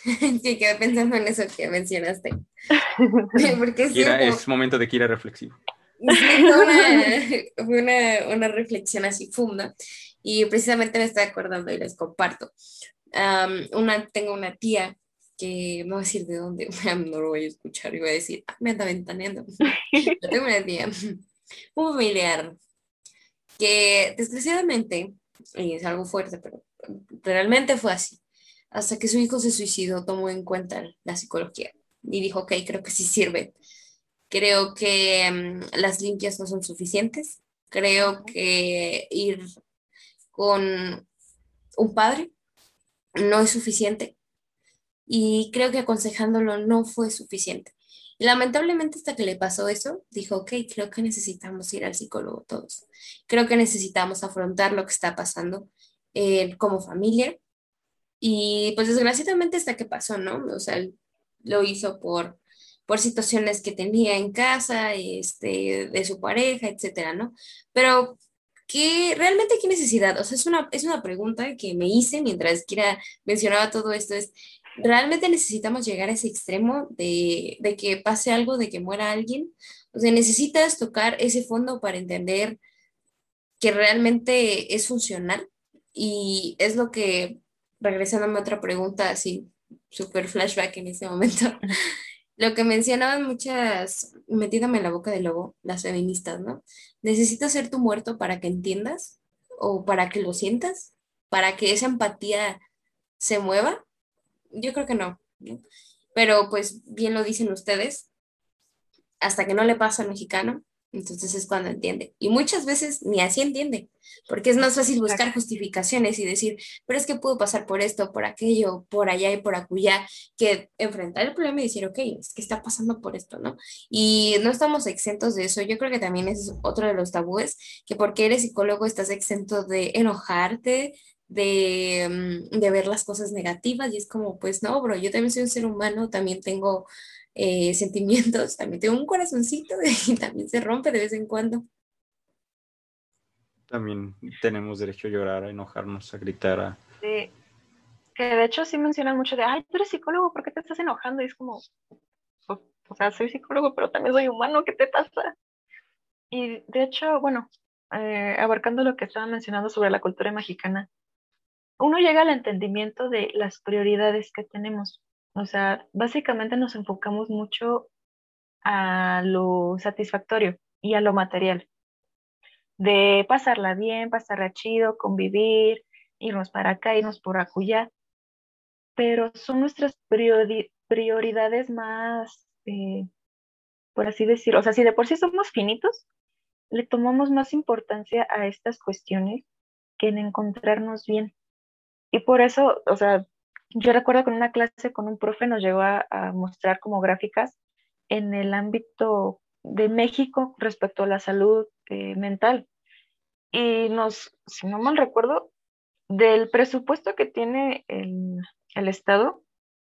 Sí, 0.06 0.58
quedé 0.58 0.76
pensando 0.76 1.16
en 1.16 1.26
eso 1.30 1.44
que 1.56 1.70
mencionaste. 1.70 2.32
Porque 3.58 3.84
es 3.84 4.48
momento 4.50 4.78
de 4.78 4.86
que 4.86 4.98
ir 4.98 5.04
Fue 6.00 7.82
una, 7.82 8.28
una, 8.36 8.48
reflexión 8.50 9.06
así 9.06 9.32
funda 9.32 9.74
y 10.22 10.46
precisamente 10.46 11.00
me 11.00 11.06
estoy 11.06 11.24
acordando 11.24 11.72
y 11.72 11.78
les 11.78 11.96
comparto. 11.96 12.52
una, 13.74 14.08
tengo 14.08 14.34
una 14.34 14.56
tía 14.56 14.98
que 15.38 15.84
no 15.86 15.96
voy 15.96 16.04
a 16.04 16.06
decir 16.06 16.26
de 16.26 16.38
dónde, 16.38 16.70
no 17.08 17.20
lo 17.20 17.30
voy 17.30 17.46
a 17.46 17.48
escuchar 17.48 17.94
y 17.96 18.00
voy 18.00 18.10
a 18.10 18.14
decir, 18.14 18.44
ah, 18.48 18.56
me 18.60 18.72
anda 18.72 18.86
ventaneando. 18.86 19.46
tengo 20.22 20.46
una 20.46 20.64
tía, 20.64 20.88
un 21.76 21.92
familiar, 21.94 22.56
que 23.58 24.16
desgraciadamente, 24.18 25.14
y 25.56 25.74
es 25.74 25.86
algo 25.86 26.06
fuerte, 26.06 26.40
pero 26.40 26.64
realmente 27.24 27.78
fue 27.78 27.94
así. 27.94 28.20
Hasta 28.70 28.98
que 28.98 29.08
su 29.08 29.20
hijo 29.20 29.40
se 29.40 29.52
suicidó, 29.52 30.04
tomó 30.04 30.30
en 30.30 30.44
cuenta 30.44 30.84
la 31.04 31.16
psicología 31.16 31.72
y 32.02 32.22
dijo, 32.22 32.40
ok, 32.40 32.54
creo 32.66 32.82
que 32.82 32.92
sí 32.92 33.04
sirve. 33.04 33.54
Creo 34.34 34.74
que 34.74 35.30
mm, 35.32 35.78
las 35.80 36.02
limpias 36.02 36.40
no 36.40 36.48
son 36.48 36.64
suficientes. 36.64 37.44
Creo 37.70 38.26
que 38.26 39.08
ir 39.12 39.46
con 40.32 41.08
un 41.78 41.94
padre 41.94 42.32
no 43.14 43.42
es 43.42 43.52
suficiente 43.52 44.18
y 45.06 45.52
creo 45.54 45.70
que 45.70 45.78
aconsejándolo 45.78 46.58
no 46.66 46.84
fue 46.84 47.12
suficiente. 47.12 47.76
Y 48.18 48.26
lamentablemente 48.26 48.98
hasta 48.98 49.16
que 49.16 49.24
le 49.24 49.36
pasó 49.36 49.68
eso, 49.68 50.04
dijo, 50.10 50.38
ok, 50.38 50.54
creo 50.74 50.90
que 50.90 51.04
necesitamos 51.04 51.72
ir 51.76 51.86
al 51.86 51.94
psicólogo 51.94 52.44
todos. 52.48 52.88
Creo 53.28 53.48
que 53.48 53.56
necesitamos 53.56 54.24
afrontar 54.24 54.74
lo 54.74 54.84
que 54.88 54.94
está 54.94 55.16
pasando 55.16 55.70
eh, 56.16 56.58
como 56.58 56.82
familia. 56.82 57.38
Y 58.20 58.74
pues 58.76 58.88
desgraciadamente 58.88 59.58
hasta 59.58 59.78
que 59.78 59.86
pasó, 59.86 60.18
¿no? 60.18 60.44
O 60.56 60.60
sea, 60.60 60.84
lo 61.44 61.62
hizo 61.62 62.00
por, 62.00 62.40
por 62.86 63.00
situaciones 63.00 63.62
que 63.62 63.72
tenía 63.72 64.18
en 64.18 64.32
casa, 64.32 64.94
este, 64.94 65.90
de 65.90 66.06
su 66.06 66.20
pareja, 66.20 66.68
etcétera, 66.68 67.14
¿no? 67.14 67.34
Pero 67.72 68.18
¿qué, 68.68 69.16
realmente 69.18 69.56
qué 69.62 69.68
necesidad? 69.68 70.20
O 70.20 70.24
sea, 70.24 70.36
es 70.36 70.46
una, 70.46 70.70
es 70.72 70.84
una 70.84 71.02
pregunta 71.02 71.56
que 71.56 71.74
me 71.76 71.88
hice 71.88 72.22
mientras 72.22 72.66
Kira 72.66 73.02
mencionaba 73.26 73.72
todo 73.72 73.94
esto, 73.94 74.16
es, 74.16 74.34
¿realmente 74.78 75.30
necesitamos 75.30 75.86
llegar 75.86 76.10
a 76.10 76.14
ese 76.14 76.28
extremo 76.28 76.88
de, 76.92 77.58
de 77.62 77.76
que 77.76 77.98
pase 77.98 78.32
algo, 78.32 78.58
de 78.58 78.70
que 78.70 78.80
muera 78.80 79.12
alguien? 79.12 79.54
O 79.94 80.00
sea, 80.00 80.12
necesitas 80.12 80.78
tocar 80.80 81.18
ese 81.20 81.44
fondo 81.44 81.80
para 81.80 81.98
entender 81.98 82.60
que 83.60 83.72
realmente 83.72 84.76
es 84.76 84.88
funcional 84.88 85.48
y 85.94 86.56
es 86.60 86.76
lo 86.76 86.92
que, 86.92 87.40
regresando 87.80 88.26
a 88.38 88.42
otra 88.42 88.60
pregunta, 88.60 89.10
así, 89.10 89.48
super 89.90 90.28
flashback 90.28 90.76
en 90.78 90.88
ese 90.88 91.08
momento, 91.08 91.46
lo 92.36 92.54
que 92.56 92.64
mencionaban 92.64 93.24
muchas, 93.24 94.16
metiéndome 94.28 94.78
en 94.78 94.84
la 94.84 94.92
boca 94.92 95.12
del 95.12 95.24
lobo, 95.24 95.56
las 95.62 95.84
feministas, 95.84 96.40
¿no? 96.40 96.64
¿Necesitas 97.02 97.52
ser 97.52 97.70
tu 97.70 97.80
muerto 97.80 98.18
para 98.18 98.40
que 98.40 98.48
entiendas 98.48 99.20
o 99.60 99.86
para 99.86 100.10
que 100.10 100.22
lo 100.22 100.34
sientas? 100.34 100.94
¿Para 101.30 101.56
que 101.58 101.74
esa 101.74 101.86
empatía 101.86 102.60
se 103.18 103.40
mueva? 103.40 103.86
Yo 104.52 104.74
creo 104.74 104.86
que 104.86 104.96
no. 104.96 105.20
Pero 106.16 106.50
pues 106.50 106.82
bien 106.86 107.14
lo 107.14 107.24
dicen 107.24 107.52
ustedes, 107.52 108.10
hasta 109.20 109.46
que 109.46 109.54
no 109.54 109.64
le 109.64 109.76
pasa 109.76 110.04
al 110.04 110.10
mexicano, 110.10 110.64
entonces 110.94 111.34
es 111.34 111.48
cuando 111.48 111.70
entiende. 111.70 112.14
Y 112.20 112.30
muchas 112.30 112.66
veces 112.66 113.04
ni 113.04 113.20
así 113.20 113.42
entiende, 113.42 113.90
porque 114.30 114.52
es 114.52 114.58
más 114.58 114.76
fácil 114.76 115.02
buscar 115.02 115.34
justificaciones 115.34 116.20
y 116.20 116.26
decir, 116.26 116.58
pero 116.86 117.00
es 117.00 117.06
que 117.06 117.16
puedo 117.16 117.38
pasar 117.38 117.66
por 117.66 117.82
esto, 117.82 118.12
por 118.12 118.26
aquello, 118.26 118.86
por 118.90 119.10
allá 119.10 119.32
y 119.32 119.42
por 119.42 119.56
acullá, 119.56 120.08
que 120.38 120.70
enfrentar 120.78 121.26
el 121.26 121.34
problema 121.34 121.62
y 121.62 121.64
decir, 121.64 121.86
ok, 121.86 121.98
es 122.20 122.34
que 122.34 122.42
está 122.42 122.62
pasando 122.62 123.02
por 123.02 123.16
esto, 123.16 123.40
¿no? 123.40 123.58
Y 123.90 124.38
no 124.44 124.52
estamos 124.52 124.86
exentos 124.86 125.36
de 125.36 125.46
eso. 125.46 125.62
Yo 125.64 125.78
creo 125.78 125.92
que 125.92 126.00
también 126.00 126.28
es 126.28 126.54
otro 126.62 126.88
de 126.88 126.94
los 126.94 127.12
tabúes, 127.12 127.58
que 127.86 127.96
porque 127.96 128.28
eres 128.28 128.44
psicólogo 128.44 128.86
estás 128.86 129.10
exento 129.10 129.64
de 129.64 129.92
enojarte, 129.96 130.94
de, 131.28 132.08
mm, 132.52 132.60
de 132.60 132.72
ver 132.72 132.86
las 132.88 133.04
cosas 133.04 133.32
negativas 133.32 133.92
y 133.92 133.98
es 133.98 134.08
como, 134.08 134.38
pues 134.38 134.62
no, 134.62 134.80
bro, 134.82 134.96
yo 134.96 135.10
también 135.10 135.32
soy 135.32 135.44
un 135.44 135.50
ser 135.50 135.66
humano, 135.66 136.10
también 136.10 136.42
tengo 136.42 136.86
eh, 137.36 137.74
sentimientos, 137.74 138.58
también 138.58 138.80
tengo 138.80 138.98
un 138.98 139.06
corazoncito 139.06 139.76
y 140.08 140.16
también 140.16 140.50
se 140.50 140.62
rompe 140.62 140.92
de 140.92 141.00
vez 141.00 141.14
en 141.14 141.28
cuando. 141.28 141.64
También 143.68 144.14
tenemos 144.42 144.80
derecho 144.80 145.08
a 145.08 145.12
llorar, 145.12 145.44
a 145.44 145.50
enojarnos, 145.50 146.14
a 146.14 146.18
gritar. 146.20 146.60
A... 146.60 146.78
Sí. 147.02 147.32
Que 148.14 148.24
de 148.24 148.46
hecho 148.46 148.66
sí 148.66 148.78
mencionan 148.78 149.18
mucho 149.18 149.36
de, 149.36 149.44
ay, 149.44 149.64
tú 149.64 149.78
eres 149.78 149.90
psicólogo, 149.90 150.32
¿por 150.32 150.44
qué 150.44 150.52
te 150.52 150.60
estás 150.60 150.78
enojando? 150.78 151.24
Y 151.24 151.26
es 151.26 151.34
como, 151.34 151.60
o, 152.48 152.96
sea, 152.96 153.10
soy 153.10 153.30
psicólogo, 153.30 153.74
pero 153.74 153.90
también 153.90 154.14
soy 154.14 154.28
humano, 154.28 154.64
¿qué 154.64 154.74
te 154.74 154.86
pasa? 154.86 155.36
Y 156.30 156.64
de 156.68 156.84
hecho, 156.84 157.20
bueno, 157.20 157.50
eh, 157.92 158.36
abarcando 158.40 158.84
lo 158.84 158.96
que 158.96 159.06
estaba 159.06 159.26
mencionando 159.26 159.70
sobre 159.70 159.90
la 159.90 160.02
cultura 160.02 160.32
mexicana, 160.32 160.90
uno 161.80 161.98
llega 161.98 162.22
al 162.22 162.30
entendimiento 162.30 163.10
de 163.10 163.32
las 163.34 163.60
prioridades 163.62 164.32
que 164.32 164.44
tenemos. 164.44 165.02
O 165.36 165.46
sea, 165.46 165.88
básicamente 165.94 166.58
nos 166.58 166.76
enfocamos 166.76 167.30
mucho 167.30 167.88
a 168.64 169.22
lo 169.26 169.78
satisfactorio 169.80 170.58
y 170.82 170.94
a 170.94 171.02
lo 171.02 171.14
material. 171.14 171.68
De 172.78 173.26
pasarla 173.28 173.74
bien, 173.76 174.10
pasarla 174.10 174.54
chido, 174.54 174.98
convivir, 174.98 175.84
irnos 176.20 176.52
para 176.52 176.72
acá, 176.72 176.96
irnos 176.96 177.20
por 177.20 177.40
acullá. 177.40 177.90
Pero 178.96 179.32
son 179.34 179.60
nuestras 179.60 179.98
prioridades 180.88 181.70
más, 181.70 182.48
eh, 182.66 183.08
por 183.94 184.08
así 184.08 184.26
decirlo, 184.26 184.60
o 184.60 184.64
sea, 184.64 184.74
si 184.74 184.84
de 184.84 184.94
por 184.94 185.08
sí 185.08 185.16
somos 185.18 185.50
finitos, 185.52 186.06
le 186.70 186.86
tomamos 186.86 187.32
más 187.32 187.54
importancia 187.54 188.28
a 188.30 188.48
estas 188.48 188.80
cuestiones 188.80 189.44
que 189.98 190.10
en 190.10 190.20
encontrarnos 190.20 191.06
bien. 191.06 191.34
Y 192.12 192.20
por 192.20 192.42
eso, 192.42 192.84
o 192.86 192.96
sea, 192.96 193.26
yo 193.76 193.94
recuerdo 193.94 194.24
que 194.24 194.30
en 194.32 194.38
una 194.38 194.52
clase 194.52 194.92
con 194.94 195.08
un 195.08 195.18
profe 195.18 195.48
nos 195.48 195.62
llegó 195.62 195.82
a, 195.82 196.06
mostrar 196.34 196.80
como 196.80 197.02
gráficas 197.02 197.58
en 198.10 198.34
el 198.34 198.54
ámbito 198.54 199.42
de 199.64 199.90
México 199.90 200.56
respecto 200.60 201.04
a 201.04 201.08
la 201.08 201.20
salud 201.20 201.66
este, 201.86 202.16
mental. 202.16 202.68
Y 203.52 203.90
nos, 203.90 204.36
si 204.48 204.68
no 204.68 204.80
mal 204.80 204.98
recuerdo, 204.98 205.52
del 206.10 206.50
presupuesto 206.50 207.16
que 207.16 207.26
tiene 207.26 207.86
el, 207.88 208.38
el 208.76 208.88
Estado 208.88 209.44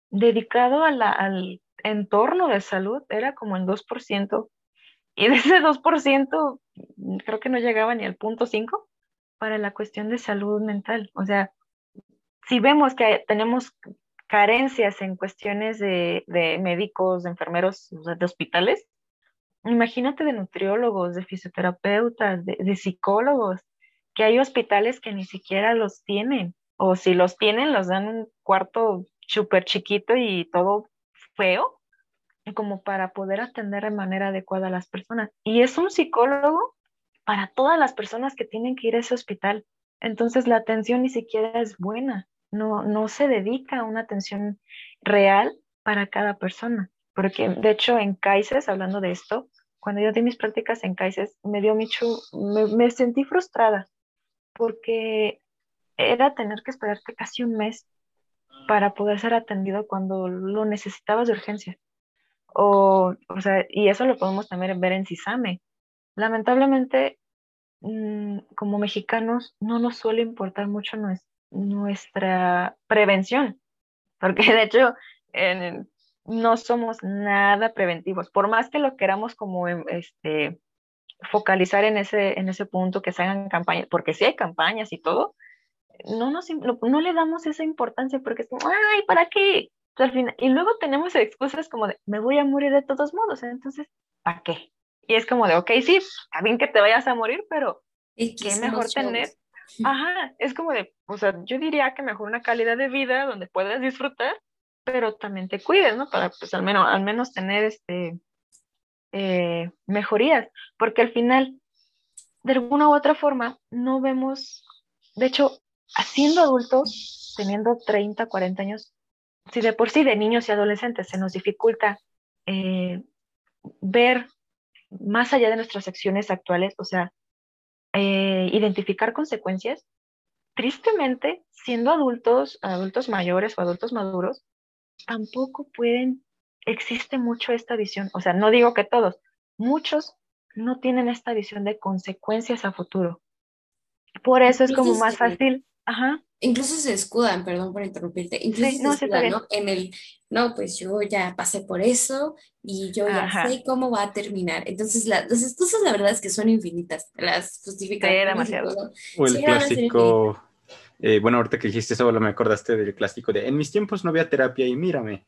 dedicado 0.09 0.83
a 0.83 0.91
la, 0.91 1.11
al 1.11 1.61
entorno 1.83 2.47
de 2.47 2.61
salud 2.61 3.03
era 3.09 3.33
como 3.33 3.57
el 3.57 3.65
2%. 3.65 4.49
Y 5.15 5.29
de 5.29 5.35
ese 5.35 5.61
2%, 5.61 6.59
creo 7.25 7.39
que 7.39 7.49
no 7.49 7.57
llegaba 7.57 7.95
ni 7.95 8.05
al 8.05 8.15
punto 8.15 8.45
5 8.45 8.89
para 9.37 9.57
la 9.57 9.71
cuestión 9.71 10.09
de 10.09 10.17
salud 10.17 10.61
mental. 10.61 11.09
O 11.13 11.23
sea, 11.25 11.51
si 12.47 12.59
vemos 12.59 12.95
que 12.95 13.23
tenemos 13.27 13.73
carencias 14.27 15.01
en 15.01 15.15
cuestiones 15.15 15.79
de, 15.79 16.23
de 16.27 16.57
médicos, 16.59 17.23
de 17.23 17.29
enfermeros, 17.31 17.89
de 17.89 18.25
hospitales, 18.25 18.85
imagínate 19.63 20.23
de 20.23 20.33
nutriólogos, 20.33 21.15
de 21.15 21.23
fisioterapeutas, 21.23 22.45
de, 22.45 22.57
de, 22.59 22.75
psicólogos, 22.75 23.61
que 24.13 24.23
hay 24.23 24.39
hospitales 24.39 24.99
que 24.99 25.13
ni 25.13 25.25
siquiera 25.25 25.73
los 25.73 26.03
tienen, 26.03 26.55
o 26.77 26.95
si 26.95 27.13
los 27.13 27.37
tienen, 27.37 27.73
los 27.73 27.87
dan 27.87 28.07
un 28.07 28.27
cuarto 28.43 29.05
súper 29.27 29.65
chiquito 29.65 30.15
y 30.15 30.49
todo 30.51 30.89
feo, 31.35 31.79
como 32.53 32.83
para 32.83 33.11
poder 33.11 33.41
atender 33.41 33.83
de 33.83 33.91
manera 33.91 34.27
adecuada 34.27 34.67
a 34.67 34.71
las 34.71 34.87
personas. 34.87 35.31
Y 35.43 35.61
es 35.61 35.77
un 35.77 35.89
psicólogo 35.89 36.75
para 37.23 37.51
todas 37.55 37.79
las 37.79 37.93
personas 37.93 38.35
que 38.35 38.45
tienen 38.45 38.75
que 38.75 38.87
ir 38.87 38.95
a 38.95 38.99
ese 38.99 39.15
hospital. 39.15 39.65
Entonces 39.99 40.47
la 40.47 40.57
atención 40.57 41.01
ni 41.01 41.09
siquiera 41.09 41.59
es 41.59 41.75
buena, 41.77 42.27
no, 42.55 42.83
no 42.83 43.07
se 43.07 43.27
dedica 43.27 43.79
a 43.79 43.83
una 43.83 44.01
atención 44.01 44.59
real 45.01 45.51
para 45.83 46.07
cada 46.07 46.37
persona. 46.37 46.91
Porque 47.13 47.49
de 47.49 47.71
hecho 47.71 47.97
en 47.97 48.15
CAICES, 48.15 48.67
hablando 48.69 49.01
de 49.01 49.11
esto, 49.11 49.49
cuando 49.79 50.01
yo 50.01 50.11
di 50.11 50.21
mis 50.21 50.37
prácticas 50.37 50.83
en 50.83 50.95
CAICES, 50.95 51.37
me 51.43 51.61
dio 51.61 51.75
mucho, 51.75 52.07
me, 52.33 52.65
me 52.67 52.89
sentí 52.91 53.23
frustrada 53.23 53.87
porque 54.53 55.41
era 55.97 56.33
tener 56.33 56.63
que 56.63 56.71
esperarte 56.71 57.13
casi 57.13 57.43
un 57.43 57.57
mes 57.57 57.87
para 58.67 58.93
poder 58.93 59.19
ser 59.19 59.33
atendido 59.33 59.85
cuando 59.85 60.27
lo 60.27 60.65
necesitabas 60.65 61.27
de 61.27 61.33
urgencia. 61.33 61.77
O, 62.53 63.15
o 63.27 63.41
sea, 63.41 63.65
y 63.69 63.89
eso 63.89 64.05
lo 64.05 64.17
podemos 64.17 64.47
también 64.47 64.79
ver 64.79 64.93
en 64.93 65.05
CISAME. 65.05 65.61
Lamentablemente, 66.15 67.19
mmm, 67.81 68.39
como 68.55 68.79
mexicanos, 68.79 69.55
no 69.59 69.79
nos 69.79 69.97
suele 69.97 70.21
importar 70.21 70.67
mucho 70.67 70.97
nuestra 71.55 72.75
prevención, 72.87 73.59
porque 74.19 74.53
de 74.53 74.63
hecho 74.63 74.93
no 76.25 76.57
somos 76.57 77.03
nada 77.03 77.73
preventivos. 77.73 78.29
Por 78.29 78.47
más 78.47 78.69
que 78.69 78.79
lo 78.79 78.95
queramos 78.97 79.35
como 79.35 79.67
este, 79.67 80.59
focalizar 81.31 81.83
en 81.83 81.97
ese, 81.97 82.39
en 82.39 82.49
ese 82.49 82.65
punto, 82.65 83.01
que 83.01 83.11
se 83.11 83.23
hagan 83.23 83.49
campañas, 83.49 83.87
porque 83.89 84.13
sí 84.13 84.25
hay 84.25 84.35
campañas 84.35 84.91
y 84.91 84.97
todo, 84.97 85.35
no, 86.03 86.31
nos, 86.31 86.49
no, 86.49 86.77
no 86.81 87.01
le 87.01 87.13
damos 87.13 87.45
esa 87.45 87.63
importancia 87.63 88.19
porque 88.19 88.43
es 88.43 88.49
como, 88.49 88.67
ay, 88.67 89.03
¿para 89.07 89.27
qué? 89.27 89.69
Al 89.95 90.11
final, 90.11 90.35
y 90.37 90.49
luego 90.49 90.77
tenemos 90.79 91.15
excusas 91.15 91.69
como 91.69 91.87
de, 91.87 91.97
me 92.05 92.19
voy 92.19 92.37
a 92.37 92.43
morir 92.43 92.73
de 92.73 92.81
todos 92.81 93.13
modos, 93.13 93.43
entonces, 93.43 93.87
¿para 94.23 94.41
qué? 94.41 94.73
Y 95.07 95.15
es 95.15 95.25
como 95.25 95.47
de, 95.47 95.55
ok, 95.55 95.71
sí, 95.83 95.97
está 95.97 96.41
bien 96.43 96.57
que 96.57 96.67
te 96.67 96.81
vayas 96.81 97.07
a 97.07 97.15
morir, 97.15 97.45
pero 97.49 97.81
¿qué 98.15 98.57
mejor 98.59 98.87
tener? 98.89 99.29
Ajá, 99.83 100.33
es 100.39 100.53
como 100.53 100.71
de, 100.71 100.93
o 101.05 101.17
sea, 101.17 101.35
yo 101.45 101.57
diría 101.59 101.93
que 101.93 102.03
mejor 102.03 102.27
una 102.27 102.41
calidad 102.41 102.77
de 102.77 102.89
vida 102.89 103.25
donde 103.25 103.47
puedas 103.47 103.81
disfrutar, 103.81 104.35
pero 104.83 105.15
también 105.15 105.47
te 105.47 105.61
cuides, 105.61 105.97
¿no? 105.97 106.09
Para, 106.09 106.29
pues, 106.29 106.53
al 106.53 106.63
menos, 106.63 106.87
al 106.87 107.01
menos 107.01 107.33
tener, 107.33 107.63
este, 107.63 108.19
eh, 109.11 109.71
mejorías, 109.87 110.47
porque 110.77 111.01
al 111.01 111.11
final, 111.11 111.59
de 112.43 112.53
alguna 112.53 112.89
u 112.89 112.95
otra 112.95 113.15
forma, 113.15 113.57
no 113.71 114.01
vemos, 114.01 114.65
de 115.15 115.27
hecho, 115.27 115.59
haciendo 115.95 116.41
adultos, 116.41 117.33
teniendo 117.37 117.77
30, 117.85 118.25
40 118.27 118.61
años, 118.61 118.93
si 119.51 119.61
de 119.61 119.73
por 119.73 119.89
sí 119.89 120.03
de 120.03 120.15
niños 120.15 120.49
y 120.49 120.51
adolescentes 120.51 121.07
se 121.07 121.17
nos 121.17 121.33
dificulta 121.33 121.99
eh, 122.45 123.03
ver 123.81 124.27
más 124.89 125.33
allá 125.33 125.49
de 125.49 125.55
nuestras 125.55 125.87
acciones 125.87 126.29
actuales, 126.31 126.73
o 126.77 126.83
sea, 126.83 127.11
eh, 127.95 128.49
identificar 128.51 129.13
consecuencias, 129.13 129.85
tristemente, 130.55 131.43
siendo 131.51 131.91
adultos, 131.91 132.59
adultos 132.61 133.09
mayores 133.09 133.57
o 133.57 133.61
adultos 133.61 133.93
maduros, 133.93 134.45
tampoco 135.07 135.67
pueden, 135.75 136.23
existe 136.65 137.17
mucho 137.17 137.51
esta 137.51 137.75
visión, 137.75 138.09
o 138.13 138.21
sea, 138.21 138.33
no 138.33 138.51
digo 138.51 138.73
que 138.73 138.83
todos, 138.83 139.19
muchos 139.57 140.15
no 140.55 140.79
tienen 140.79 141.09
esta 141.09 141.33
visión 141.33 141.63
de 141.63 141.79
consecuencias 141.79 142.63
a 142.63 142.71
futuro. 142.71 143.21
Por 144.23 144.41
eso 144.41 144.63
es 144.63 144.73
como 144.73 144.95
más 144.95 145.17
fácil 145.17 145.65
Ajá. 145.85 146.23
Incluso 146.41 146.75
se 146.75 146.93
escudan, 146.93 147.45
perdón 147.45 147.71
por 147.73 147.83
interrumpirte, 147.83 148.37
incluso 148.41 148.71
Sí, 148.71 148.79
no, 148.83 148.91
se 148.91 148.99
sí, 148.99 149.05
escudan. 149.05 149.33
En 149.49 149.69
el, 149.69 149.91
no, 150.29 150.53
pues 150.53 150.77
yo 150.77 151.01
ya 151.01 151.33
pasé 151.35 151.61
por 151.61 151.81
eso 151.81 152.35
y 152.61 152.91
yo 152.91 153.07
ya 153.07 153.23
Ajá. 153.25 153.49
sé 153.49 153.63
cómo 153.65 153.89
va 153.89 154.03
a 154.03 154.13
terminar. 154.13 154.63
Entonces, 154.67 155.05
la- 155.05 155.25
las 155.27 155.41
excusas, 155.43 155.81
la 155.83 155.91
verdad 155.93 156.11
es 156.11 156.21
que 156.21 156.29
son 156.29 156.49
infinitas, 156.49 157.09
las 157.15 157.61
justificaciones 157.63 158.25
y 158.25 158.27
demasiado. 158.29 158.75
todo. 158.75 158.91
O 159.17 159.25
el 159.25 159.33
Sí, 159.33 159.39
sí. 159.39 159.45
clásico, 159.45 160.43
eh, 160.99 161.19
bueno, 161.19 161.37
ahorita 161.37 161.57
que 161.57 161.67
dijiste 161.67 161.93
eso, 161.93 162.11
me 162.11 162.29
acordaste 162.29 162.75
del 162.75 162.93
clásico 162.95 163.31
de, 163.31 163.47
en 163.47 163.55
mis 163.57 163.71
tiempos 163.71 164.03
no 164.03 164.09
había 164.09 164.29
terapia 164.29 164.67
y 164.67 164.75
mírame. 164.75 165.25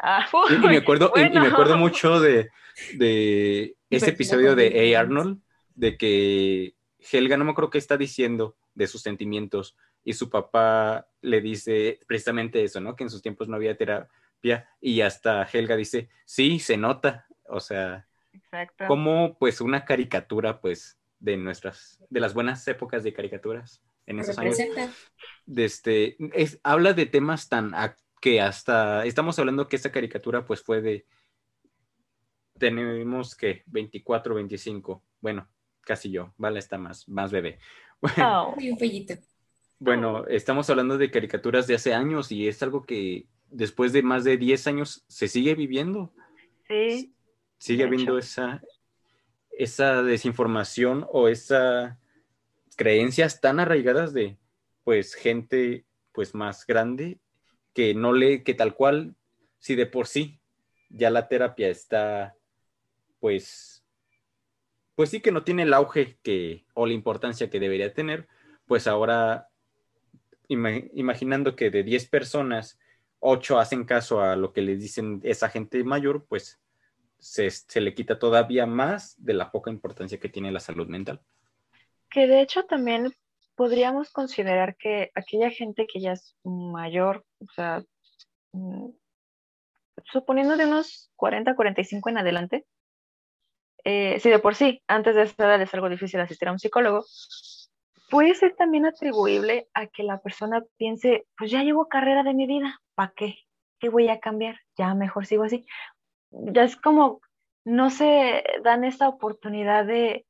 Ah, 0.00 0.26
Y, 0.50 0.54
y 0.54 0.58
me 0.58 0.76
acuerdo, 0.78 1.12
y- 1.16 1.20
y, 1.20 1.40
me 1.40 1.46
acuerdo 1.46 1.76
mucho 1.76 2.20
de, 2.20 2.50
de 2.96 3.74
este 3.90 4.10
episodio 4.10 4.54
de 4.54 4.94
A. 4.96 5.00
Arnold, 5.00 5.38
de 5.74 5.96
que 5.96 6.74
Helga, 7.10 7.36
no 7.36 7.44
me 7.44 7.52
acuerdo 7.52 7.70
qué 7.70 7.78
está 7.78 7.96
diciendo 7.96 8.56
de 8.74 8.86
sus 8.86 9.02
sentimientos, 9.02 9.76
y 10.04 10.12
su 10.14 10.30
papá 10.30 11.08
le 11.20 11.40
dice 11.40 12.00
precisamente 12.06 12.62
eso, 12.64 12.80
¿no? 12.80 12.96
Que 12.96 13.04
en 13.04 13.10
sus 13.10 13.22
tiempos 13.22 13.48
no 13.48 13.56
había 13.56 13.76
terapia, 13.76 14.68
y 14.80 15.00
hasta 15.02 15.44
Helga 15.44 15.76
dice, 15.76 16.08
sí, 16.24 16.58
se 16.58 16.76
nota, 16.76 17.26
o 17.48 17.60
sea, 17.60 18.08
Exacto. 18.32 18.86
como 18.86 19.36
pues 19.38 19.60
una 19.60 19.84
caricatura, 19.84 20.60
pues, 20.60 20.98
de 21.20 21.36
nuestras, 21.36 22.02
de 22.10 22.20
las 22.20 22.34
buenas 22.34 22.66
épocas 22.66 23.04
de 23.04 23.12
caricaturas 23.12 23.82
en 24.06 24.18
esos 24.18 24.38
años 24.38 24.56
Representa. 24.58 24.92
de 25.46 25.64
este, 25.64 26.16
es- 26.34 26.58
habla 26.64 26.92
de 26.94 27.06
temas 27.06 27.48
tan 27.48 27.72
que 28.20 28.40
hasta 28.40 29.04
estamos 29.06 29.38
hablando 29.38 29.68
que 29.68 29.76
esta 29.76 29.92
caricatura 29.92 30.44
pues 30.44 30.62
fue 30.62 30.80
de 30.80 31.06
tenemos 32.58 33.34
que 33.34 33.62
24, 33.66 34.34
25, 34.34 35.02
bueno, 35.20 35.48
casi 35.80 36.10
yo, 36.10 36.32
vale, 36.36 36.58
está 36.58 36.78
más, 36.78 37.08
más 37.08 37.32
bebé. 37.32 37.58
Oh, 38.16 38.54
un 38.58 38.76
pollito. 38.78 39.14
Bueno, 39.84 40.28
estamos 40.28 40.70
hablando 40.70 40.96
de 40.96 41.10
caricaturas 41.10 41.66
de 41.66 41.74
hace 41.74 41.92
años 41.92 42.30
y 42.30 42.46
es 42.46 42.62
algo 42.62 42.84
que 42.84 43.26
después 43.50 43.92
de 43.92 44.04
más 44.04 44.22
de 44.22 44.36
10 44.36 44.68
años 44.68 45.04
se 45.08 45.26
sigue 45.26 45.56
viviendo. 45.56 46.14
sí, 46.68 47.12
Sigue 47.58 47.82
habiendo 47.82 48.16
esa, 48.16 48.62
esa 49.50 50.04
desinformación 50.04 51.04
o 51.10 51.26
esas 51.26 51.98
creencias 52.76 53.40
tan 53.40 53.58
arraigadas 53.58 54.12
de 54.12 54.38
pues 54.84 55.14
gente 55.14 55.84
pues 56.12 56.32
más 56.32 56.64
grande 56.64 57.18
que 57.74 57.92
no 57.92 58.12
lee, 58.12 58.44
que 58.44 58.54
tal 58.54 58.76
cual, 58.76 59.16
si 59.58 59.74
de 59.74 59.86
por 59.86 60.06
sí 60.06 60.38
ya 60.90 61.10
la 61.10 61.26
terapia 61.26 61.68
está 61.68 62.36
pues 63.18 63.84
pues 64.94 65.10
sí 65.10 65.20
que 65.20 65.32
no 65.32 65.42
tiene 65.42 65.64
el 65.64 65.74
auge 65.74 66.18
que 66.22 66.66
o 66.72 66.86
la 66.86 66.92
importancia 66.92 67.50
que 67.50 67.58
debería 67.58 67.92
tener, 67.92 68.28
pues 68.66 68.86
ahora 68.86 69.48
ima- 70.52 70.88
imaginando 70.94 71.56
que 71.56 71.70
de 71.70 71.82
10 71.82 72.08
personas, 72.08 72.78
8 73.20 73.58
hacen 73.58 73.84
caso 73.84 74.20
a 74.20 74.36
lo 74.36 74.52
que 74.52 74.62
les 74.62 74.80
dicen 74.80 75.20
esa 75.22 75.48
gente 75.48 75.82
mayor, 75.84 76.26
pues 76.28 76.60
se, 77.18 77.80
le 77.80 77.94
quita 77.94 78.18
todavía 78.18 78.66
más 78.66 79.14
de 79.24 79.34
la 79.34 79.50
poca 79.52 79.70
importancia 79.70 80.18
que 80.18 80.28
tiene 80.28 80.50
la 80.50 80.60
salud 80.60 80.88
mental. 80.88 81.20
que 82.10 82.26
de 82.26 82.42
hecho 82.42 82.64
también 82.64 83.12
podríamos 83.54 84.10
considerar 84.10 84.76
que 84.76 85.10
aquella 85.14 85.50
gente 85.50 85.86
que 85.86 86.00
ya 86.00 86.12
es 86.12 86.36
mayor, 86.44 87.24
o 87.40 87.52
sea, 87.54 87.82
mm, 88.52 88.88
suponiendo 90.04 90.56
de 90.56 90.66
unos 90.66 91.10
40, 91.16 91.54
45 91.54 92.10
en 92.10 92.18
adelante, 92.18 92.66
eh, 93.84 94.18
si 94.20 94.30
de 94.30 94.38
por 94.38 94.54
sí 94.54 94.82
antes 94.88 95.14
de 95.14 95.22
esta 95.22 95.44
edad 95.46 95.62
es 95.62 95.72
algo 95.74 95.88
difícil 95.88 96.20
asistir 96.20 96.48
a 96.48 96.52
un 96.52 96.58
psicólogo, 96.58 97.04
puede 98.12 98.34
ser 98.34 98.54
también 98.56 98.84
atribuible 98.84 99.70
a 99.72 99.86
que 99.86 100.02
la 100.02 100.20
persona 100.20 100.62
piense, 100.76 101.26
pues 101.38 101.50
ya 101.50 101.62
llevo 101.62 101.88
carrera 101.88 102.22
de 102.22 102.34
mi 102.34 102.46
vida, 102.46 102.78
¿para 102.94 103.10
qué? 103.16 103.38
¿Qué 103.80 103.88
voy 103.88 104.10
a 104.10 104.20
cambiar? 104.20 104.60
Ya 104.76 104.94
mejor 104.94 105.24
sigo 105.24 105.44
así. 105.44 105.64
Ya 106.30 106.64
es 106.64 106.76
como, 106.76 107.22
no 107.64 107.88
se 107.88 108.44
dan 108.62 108.84
esta 108.84 109.08
oportunidad 109.08 109.86
de, 109.86 110.26